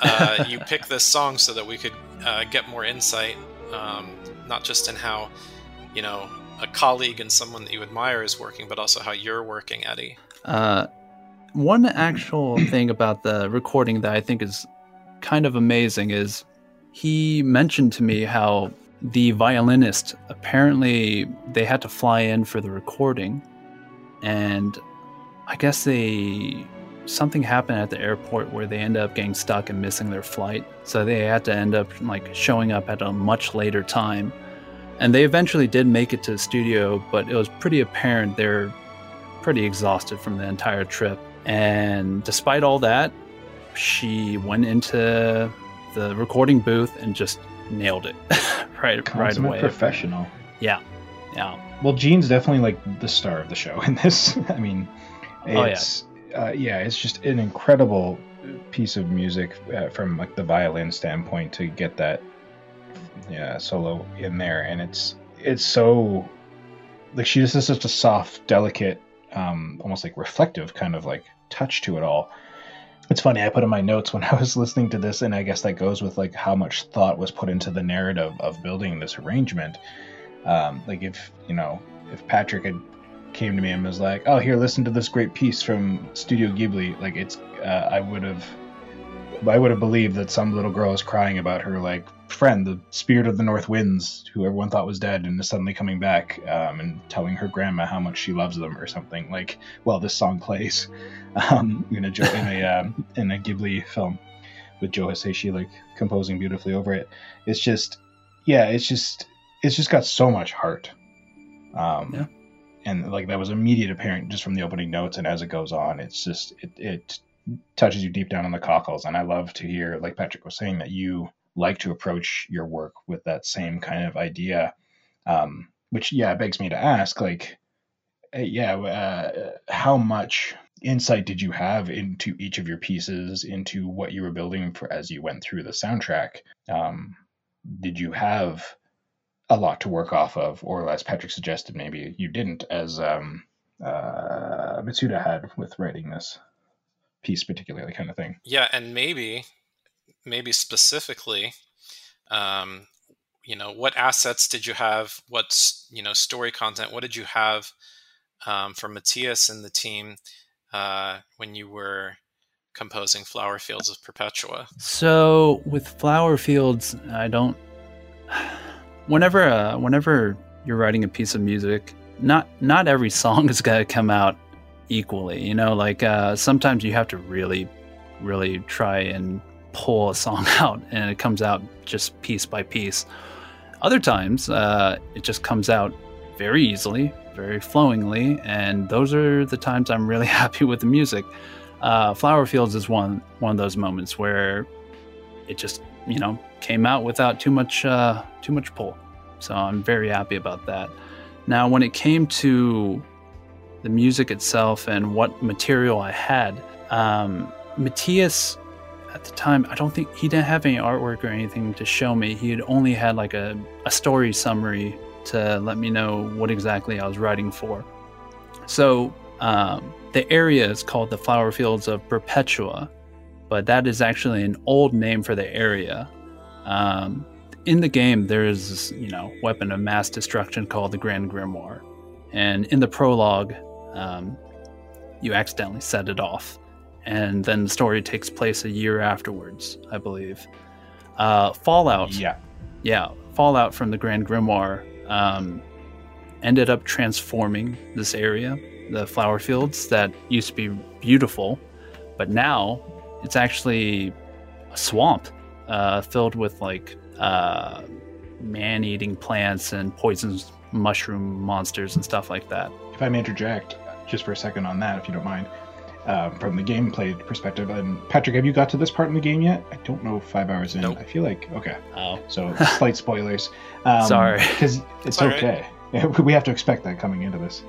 uh, 0.00 0.44
you 0.48 0.58
pick 0.66 0.86
this 0.86 1.04
song 1.04 1.38
so 1.38 1.52
that 1.54 1.66
we 1.66 1.78
could 1.78 1.92
uh, 2.24 2.44
get 2.44 2.68
more 2.68 2.84
insight, 2.84 3.36
um, 3.72 4.10
not 4.46 4.64
just 4.64 4.88
in 4.88 4.96
how 4.96 5.30
you 5.94 6.02
know 6.02 6.28
a 6.60 6.66
colleague 6.66 7.20
and 7.20 7.30
someone 7.30 7.64
that 7.64 7.72
you 7.72 7.82
admire 7.82 8.22
is 8.22 8.40
working, 8.40 8.68
but 8.68 8.78
also 8.78 9.00
how 9.00 9.12
you're 9.12 9.42
working, 9.42 9.84
Eddie. 9.86 10.16
Uh, 10.44 10.86
one 11.52 11.86
actual 11.86 12.58
thing 12.70 12.90
about 12.90 13.22
the 13.22 13.50
recording 13.50 14.00
that 14.02 14.12
I 14.12 14.20
think 14.20 14.42
is 14.42 14.66
kind 15.20 15.46
of 15.46 15.54
amazing 15.54 16.10
is 16.10 16.44
he 16.92 17.42
mentioned 17.42 17.92
to 17.94 18.02
me 18.02 18.22
how 18.22 18.70
the 19.02 19.32
violinist 19.32 20.14
apparently 20.28 21.28
they 21.52 21.64
had 21.64 21.82
to 21.82 21.88
fly 21.88 22.20
in 22.20 22.44
for 22.44 22.60
the 22.60 22.70
recording 22.70 23.42
and 24.22 24.78
I 25.46 25.56
guess 25.56 25.84
they 25.84 26.66
something 27.06 27.42
happened 27.42 27.78
at 27.78 27.90
the 27.90 28.00
airport 28.00 28.52
where 28.52 28.66
they 28.66 28.78
ended 28.78 29.02
up 29.02 29.14
getting 29.14 29.34
stuck 29.34 29.70
and 29.70 29.80
missing 29.80 30.10
their 30.10 30.22
flight. 30.22 30.64
So 30.84 31.04
they 31.04 31.20
had 31.20 31.44
to 31.46 31.54
end 31.54 31.74
up 31.74 31.88
like 32.00 32.34
showing 32.34 32.72
up 32.72 32.88
at 32.90 33.02
a 33.02 33.12
much 33.12 33.54
later 33.54 33.82
time. 33.82 34.32
And 34.98 35.14
they 35.14 35.24
eventually 35.24 35.66
did 35.66 35.86
make 35.86 36.12
it 36.12 36.22
to 36.24 36.32
the 36.32 36.38
studio, 36.38 37.04
but 37.12 37.28
it 37.28 37.34
was 37.34 37.48
pretty 37.60 37.80
apparent 37.80 38.36
they're 38.36 38.72
pretty 39.42 39.64
exhausted 39.64 40.18
from 40.18 40.38
the 40.38 40.44
entire 40.44 40.84
trip. 40.84 41.18
And 41.44 42.24
despite 42.24 42.62
all 42.64 42.78
that, 42.80 43.12
she 43.74 44.38
went 44.38 44.64
into 44.64 45.50
the 45.94 46.14
recording 46.16 46.60
booth 46.60 46.96
and 47.02 47.14
just 47.14 47.38
nailed 47.70 48.06
it 48.06 48.16
right 48.82 49.04
Consummate 49.04 49.08
right 49.08 49.38
away. 49.38 49.60
professional. 49.60 50.26
Yeah. 50.60 50.80
Yeah. 51.34 51.60
Well, 51.82 51.92
Gene's 51.92 52.28
definitely 52.28 52.62
like 52.62 53.00
the 53.00 53.08
star 53.08 53.38
of 53.40 53.48
the 53.50 53.54
show 53.54 53.80
in 53.82 53.96
this. 53.96 54.36
I 54.48 54.58
mean, 54.58 54.88
Oh, 55.48 55.64
yeah. 55.64 55.76
Uh, 56.36 56.52
yeah, 56.52 56.78
it's 56.78 56.98
just 56.98 57.24
an 57.24 57.38
incredible 57.38 58.18
piece 58.70 58.96
of 58.96 59.10
music 59.10 59.56
uh, 59.74 59.88
from 59.88 60.16
like 60.16 60.36
the 60.36 60.42
violin 60.42 60.92
standpoint 60.92 61.52
to 61.52 61.66
get 61.66 61.96
that 61.96 62.22
yeah 63.30 63.58
solo 63.58 64.04
in 64.18 64.38
there, 64.38 64.62
and 64.62 64.80
it's 64.80 65.16
it's 65.38 65.64
so 65.64 66.28
like 67.14 67.26
she 67.26 67.40
just 67.40 67.54
has 67.54 67.66
such 67.66 67.84
a 67.84 67.88
soft, 67.88 68.46
delicate, 68.46 69.00
um, 69.32 69.80
almost 69.82 70.04
like 70.04 70.16
reflective 70.16 70.74
kind 70.74 70.94
of 70.94 71.06
like 71.06 71.24
touch 71.48 71.82
to 71.82 71.96
it 71.96 72.02
all. 72.02 72.30
It's 73.08 73.20
funny. 73.20 73.40
I 73.40 73.48
put 73.48 73.62
in 73.62 73.70
my 73.70 73.80
notes 73.80 74.12
when 74.12 74.24
I 74.30 74.34
was 74.34 74.56
listening 74.56 74.90
to 74.90 74.98
this, 74.98 75.22
and 75.22 75.34
I 75.34 75.42
guess 75.42 75.62
that 75.62 75.74
goes 75.74 76.02
with 76.02 76.18
like 76.18 76.34
how 76.34 76.54
much 76.54 76.84
thought 76.84 77.18
was 77.18 77.30
put 77.30 77.48
into 77.48 77.70
the 77.70 77.82
narrative 77.82 78.34
of 78.40 78.62
building 78.62 79.00
this 79.00 79.18
arrangement. 79.18 79.78
Um, 80.44 80.82
like 80.86 81.02
if 81.02 81.32
you 81.48 81.54
know 81.54 81.80
if 82.12 82.26
Patrick 82.28 82.64
had 82.64 82.80
came 83.32 83.56
to 83.56 83.62
me 83.62 83.70
and 83.70 83.84
was 83.84 84.00
like, 84.00 84.22
"Oh, 84.26 84.38
here, 84.38 84.56
listen 84.56 84.84
to 84.84 84.90
this 84.90 85.08
great 85.08 85.34
piece 85.34 85.62
from 85.62 86.08
Studio 86.14 86.50
Ghibli," 86.50 87.00
like 87.00 87.16
it's 87.16 87.36
uh, 87.64 87.88
I 87.90 88.00
would 88.00 88.22
have 88.22 88.44
I 89.46 89.58
would 89.58 89.70
have 89.70 89.80
believed 89.80 90.14
that 90.16 90.30
some 90.30 90.54
little 90.54 90.70
girl 90.72 90.92
is 90.92 91.02
crying 91.02 91.38
about 91.38 91.62
her 91.62 91.78
like 91.78 92.06
friend, 92.30 92.66
the 92.66 92.78
spirit 92.90 93.26
of 93.26 93.36
the 93.36 93.42
north 93.42 93.68
winds, 93.68 94.24
who 94.32 94.44
everyone 94.44 94.70
thought 94.70 94.86
was 94.86 94.98
dead 94.98 95.24
and 95.24 95.38
is 95.40 95.48
suddenly 95.48 95.74
coming 95.74 95.98
back, 96.00 96.40
um, 96.48 96.80
and 96.80 97.00
telling 97.08 97.36
her 97.36 97.48
grandma 97.48 97.86
how 97.86 98.00
much 98.00 98.18
she 98.18 98.32
loves 98.32 98.56
them 98.56 98.76
or 98.78 98.86
something. 98.86 99.30
Like, 99.30 99.58
well, 99.84 100.00
this 100.00 100.14
song 100.14 100.38
plays 100.38 100.88
um, 101.50 101.84
in 101.90 102.04
a 102.04 102.08
in 102.08 102.46
a 102.48 102.64
um, 102.64 103.06
in 103.16 103.30
a 103.30 103.38
Ghibli 103.38 103.86
film 103.86 104.18
with 104.80 104.92
Joe 104.92 105.06
Hisaishi 105.08 105.52
like 105.52 105.68
composing 105.96 106.38
beautifully 106.38 106.74
over 106.74 106.92
it. 106.92 107.08
It's 107.46 107.60
just, 107.60 107.98
yeah, 108.44 108.66
it's 108.66 108.86
just 108.86 109.26
it's 109.62 109.76
just 109.76 109.90
got 109.90 110.04
so 110.04 110.30
much 110.30 110.52
heart. 110.52 110.90
Um, 111.74 112.10
Yeah. 112.14 112.26
And 112.86 113.12
like 113.12 113.26
that 113.28 113.38
was 113.38 113.50
immediate 113.50 113.90
apparent 113.90 114.30
just 114.30 114.44
from 114.44 114.54
the 114.54 114.62
opening 114.62 114.90
notes, 114.90 115.18
and 115.18 115.26
as 115.26 115.42
it 115.42 115.48
goes 115.48 115.72
on, 115.72 116.00
it's 116.00 116.24
just 116.24 116.54
it, 116.60 116.70
it 116.76 117.18
touches 117.76 118.02
you 118.02 118.10
deep 118.10 118.28
down 118.28 118.46
in 118.46 118.52
the 118.52 118.58
cockles. 118.58 119.04
And 119.04 119.16
I 119.16 119.22
love 119.22 119.52
to 119.54 119.66
hear, 119.66 119.98
like 119.98 120.16
Patrick 120.16 120.44
was 120.44 120.56
saying, 120.56 120.78
that 120.78 120.90
you 120.90 121.28
like 121.56 121.78
to 121.78 121.90
approach 121.90 122.46
your 122.48 122.66
work 122.66 122.94
with 123.06 123.22
that 123.24 123.44
same 123.44 123.80
kind 123.80 124.04
of 124.06 124.16
idea. 124.16 124.72
Um, 125.26 125.68
which 125.90 126.12
yeah 126.12 126.34
begs 126.34 126.60
me 126.60 126.68
to 126.68 126.76
ask, 126.76 127.20
like, 127.20 127.58
uh, 128.36 128.40
yeah, 128.40 128.76
uh, 128.76 129.52
how 129.68 129.96
much 129.96 130.54
insight 130.82 131.26
did 131.26 131.40
you 131.40 131.50
have 131.50 131.90
into 131.90 132.36
each 132.38 132.58
of 132.58 132.68
your 132.68 132.78
pieces, 132.78 133.44
into 133.44 133.88
what 133.88 134.12
you 134.12 134.22
were 134.22 134.32
building 134.32 134.72
for 134.72 134.92
as 134.92 135.10
you 135.10 135.22
went 135.22 135.42
through 135.42 135.62
the 135.62 135.70
soundtrack? 135.70 136.36
Um, 136.68 137.16
did 137.80 137.98
you 137.98 138.12
have 138.12 138.64
a 139.48 139.56
lot 139.56 139.80
to 139.80 139.88
work 139.88 140.12
off 140.12 140.36
of, 140.36 140.60
or 140.64 140.90
as 140.90 141.02
Patrick 141.02 141.32
suggested, 141.32 141.76
maybe 141.76 142.14
you 142.18 142.28
didn't, 142.28 142.64
as 142.70 142.98
um, 142.98 143.44
uh, 143.84 144.82
Mitsuda 144.82 145.22
had 145.22 145.50
with 145.56 145.78
writing 145.78 146.10
this 146.10 146.38
piece, 147.22 147.44
particularly 147.44 147.92
kind 147.92 148.10
of 148.10 148.16
thing. 148.16 148.36
Yeah, 148.44 148.68
and 148.72 148.92
maybe, 148.94 149.44
maybe 150.24 150.52
specifically, 150.52 151.54
um, 152.30 152.88
you 153.44 153.54
know, 153.54 153.70
what 153.70 153.96
assets 153.96 154.48
did 154.48 154.66
you 154.66 154.74
have? 154.74 155.20
What 155.28 155.72
you 155.90 156.02
know, 156.02 156.12
story 156.12 156.50
content? 156.50 156.92
What 156.92 157.02
did 157.02 157.14
you 157.14 157.24
have 157.24 157.70
um, 158.44 158.74
from 158.74 158.94
Matthias 158.94 159.48
and 159.48 159.64
the 159.64 159.70
team 159.70 160.16
uh, 160.72 161.20
when 161.36 161.54
you 161.54 161.68
were 161.68 162.16
composing 162.74 163.22
Flower 163.22 163.60
Fields 163.60 163.88
of 163.88 164.02
Perpetua? 164.02 164.66
So 164.78 165.62
with 165.64 165.86
flower 165.86 166.36
fields, 166.36 166.96
I 167.12 167.28
don't. 167.28 167.56
Whenever, 169.06 169.42
uh, 169.44 169.78
whenever 169.78 170.36
you're 170.64 170.76
writing 170.76 171.04
a 171.04 171.08
piece 171.08 171.34
of 171.34 171.40
music, 171.40 171.94
not 172.18 172.48
not 172.60 172.88
every 172.88 173.10
song 173.10 173.48
is 173.50 173.60
gonna 173.60 173.84
come 173.84 174.10
out 174.10 174.36
equally. 174.88 175.42
You 175.42 175.54
know, 175.54 175.74
like 175.74 176.02
uh, 176.02 176.36
sometimes 176.36 176.84
you 176.84 176.92
have 176.92 177.08
to 177.08 177.16
really, 177.16 177.68
really 178.20 178.58
try 178.60 178.98
and 178.98 179.40
pull 179.72 180.10
a 180.10 180.14
song 180.14 180.44
out, 180.58 180.80
and 180.90 181.10
it 181.10 181.18
comes 181.18 181.42
out 181.42 181.62
just 181.84 182.20
piece 182.22 182.46
by 182.46 182.62
piece. 182.62 183.06
Other 183.82 184.00
times, 184.00 184.48
uh, 184.48 184.98
it 185.14 185.22
just 185.22 185.42
comes 185.42 185.68
out 185.68 185.94
very 186.38 186.64
easily, 186.64 187.12
very 187.34 187.60
flowingly, 187.60 188.40
and 188.40 188.88
those 188.88 189.12
are 189.14 189.44
the 189.44 189.56
times 189.56 189.90
I'm 189.90 190.08
really 190.08 190.26
happy 190.42 190.64
with 190.64 190.80
the 190.80 190.86
music. 190.86 191.24
Uh, 191.82 192.14
Flower 192.14 192.46
Fields 192.46 192.74
is 192.74 192.88
one 192.88 193.22
one 193.38 193.50
of 193.50 193.56
those 193.58 193.76
moments 193.76 194.18
where 194.18 194.66
it 195.46 195.58
just 195.58 195.82
you 196.06 196.18
know 196.18 196.38
came 196.66 196.84
out 196.84 197.04
without 197.04 197.38
too 197.38 197.52
much 197.52 197.84
uh, 197.84 198.22
too 198.42 198.52
much 198.52 198.74
pull. 198.74 198.98
So 199.38 199.54
I'm 199.54 199.82
very 199.82 200.08
happy 200.08 200.36
about 200.36 200.66
that. 200.66 200.90
Now, 201.46 201.68
when 201.68 201.82
it 201.82 201.92
came 201.92 202.26
to 202.42 203.00
the 203.82 203.88
music 203.88 204.32
itself 204.32 204.88
and 204.88 205.14
what 205.14 205.42
material 205.42 206.00
I 206.00 206.10
had, 206.10 206.60
um, 206.90 207.52
Matthias 207.76 208.58
at 209.14 209.22
the 209.24 209.30
time 209.30 209.64
I 209.70 209.76
don't 209.76 209.94
think 209.94 210.12
he 210.16 210.28
didn't 210.28 210.46
have 210.46 210.66
any 210.66 210.76
artwork 210.76 211.22
or 211.22 211.28
anything 211.28 211.72
to 211.74 211.84
show 211.84 212.16
me. 212.16 212.34
He 212.34 212.50
had 212.50 212.62
only 212.66 212.94
had 212.94 213.14
like 213.14 213.34
a, 213.34 213.56
a 213.84 213.90
story 213.90 214.32
summary 214.32 214.98
to 215.26 215.60
let 215.60 215.78
me 215.78 215.88
know 215.88 216.28
what 216.30 216.50
exactly 216.50 216.98
I 216.98 217.06
was 217.06 217.16
writing 217.16 217.52
for. 217.52 217.84
So 218.66 219.14
um, 219.38 219.94
the 220.12 220.30
area 220.32 220.68
is 220.68 220.82
called 220.82 221.10
the 221.10 221.18
Flower 221.18 221.52
Fields 221.52 221.86
of 221.86 222.06
Perpetua, 222.08 222.90
but 223.48 223.66
that 223.66 223.86
is 223.86 224.02
actually 224.02 224.42
an 224.42 224.56
old 224.66 224.92
name 224.92 225.22
for 225.22 225.36
the 225.36 225.48
area. 225.54 226.08
Um, 226.66 227.24
in 227.64 227.80
the 227.80 227.88
game, 227.88 228.26
there 228.26 228.44
is 228.44 228.68
this, 228.70 228.90
you 228.92 229.08
know, 229.08 229.32
weapon 229.42 229.72
of 229.72 229.80
mass 229.80 230.10
destruction 230.10 230.66
called 230.66 230.92
the 230.92 230.98
Grand 230.98 231.30
Grimoire, 231.30 231.80
and 232.32 232.66
in 232.66 232.80
the 232.80 232.88
prologue, 232.88 233.54
um, 233.94 234.36
you 235.22 235.32
accidentally 235.32 235.80
set 235.80 236.08
it 236.08 236.20
off, 236.20 236.58
and 237.06 237.44
then 237.44 237.64
the 237.64 237.70
story 237.70 238.02
takes 238.02 238.28
place 238.28 238.64
a 238.64 238.70
year 238.70 239.00
afterwards, 239.00 239.78
I 239.90 239.98
believe. 239.98 240.46
Uh, 241.16 241.52
Fallout, 241.54 242.12
Yeah. 242.12 242.36
yeah, 242.82 243.08
Fallout 243.32 243.74
from 243.74 243.90
the 243.90 243.96
Grand 243.96 244.26
Grimoire 244.26 244.84
um, 245.10 245.62
ended 246.42 246.68
up 246.68 246.84
transforming 246.84 247.76
this 247.94 248.14
area, 248.14 248.58
the 248.90 249.06
flower 249.06 249.38
fields 249.38 249.88
that 249.88 250.12
used 250.28 250.48
to 250.48 250.54
be 250.54 250.68
beautiful, 251.00 251.58
but 252.18 252.30
now 252.30 252.80
it's 253.24 253.34
actually 253.36 254.12
a 254.70 254.76
swamp 254.76 255.28
uh, 255.68 256.00
filled 256.00 256.34
with 256.34 256.60
like 256.60 256.96
uh, 257.18 257.82
man-eating 258.40 259.16
plants 259.16 259.72
and 259.72 259.96
poisonous 259.96 260.52
mushroom 260.72 261.40
monsters 261.40 261.96
and 261.96 262.04
stuff 262.04 262.30
like 262.30 262.48
that. 262.48 262.70
If 262.92 263.02
I 263.02 263.08
may 263.08 263.18
interject 263.20 263.76
just 264.06 264.24
for 264.24 264.32
a 264.32 264.36
second 264.36 264.66
on 264.66 264.78
that, 264.80 264.98
if 264.98 265.08
you 265.08 265.14
don't 265.14 265.24
mind, 265.24 265.48
um, 266.06 266.38
from 266.38 266.56
the 266.56 266.62
gameplay 266.62 267.18
perspective. 267.26 267.68
And 267.70 267.98
Patrick, 268.08 268.36
have 268.36 268.46
you 268.46 268.52
got 268.52 268.68
to 268.70 268.76
this 268.76 268.90
part 268.90 269.08
in 269.08 269.14
the 269.14 269.20
game 269.20 269.42
yet? 269.42 269.64
I 269.72 269.76
don't 269.76 270.02
know. 270.04 270.20
Five 270.20 270.50
hours 270.50 270.74
in, 270.74 270.82
Nope. 270.82 270.98
I 270.98 271.04
feel 271.04 271.22
like 271.22 271.50
okay. 271.52 271.78
Oh, 271.96 272.20
So 272.28 272.54
slight 272.78 272.96
spoilers. 272.96 273.50
Um, 273.84 274.06
Sorry. 274.06 274.38
because 274.38 274.82
it's 275.04 275.20
all 275.20 275.28
right. 275.28 275.64
okay. 275.92 276.06
we 276.22 276.32
have 276.32 276.44
to 276.44 276.50
expect 276.50 276.84
that 276.84 276.98
coming 276.98 277.22
into 277.22 277.38
this. 277.38 277.62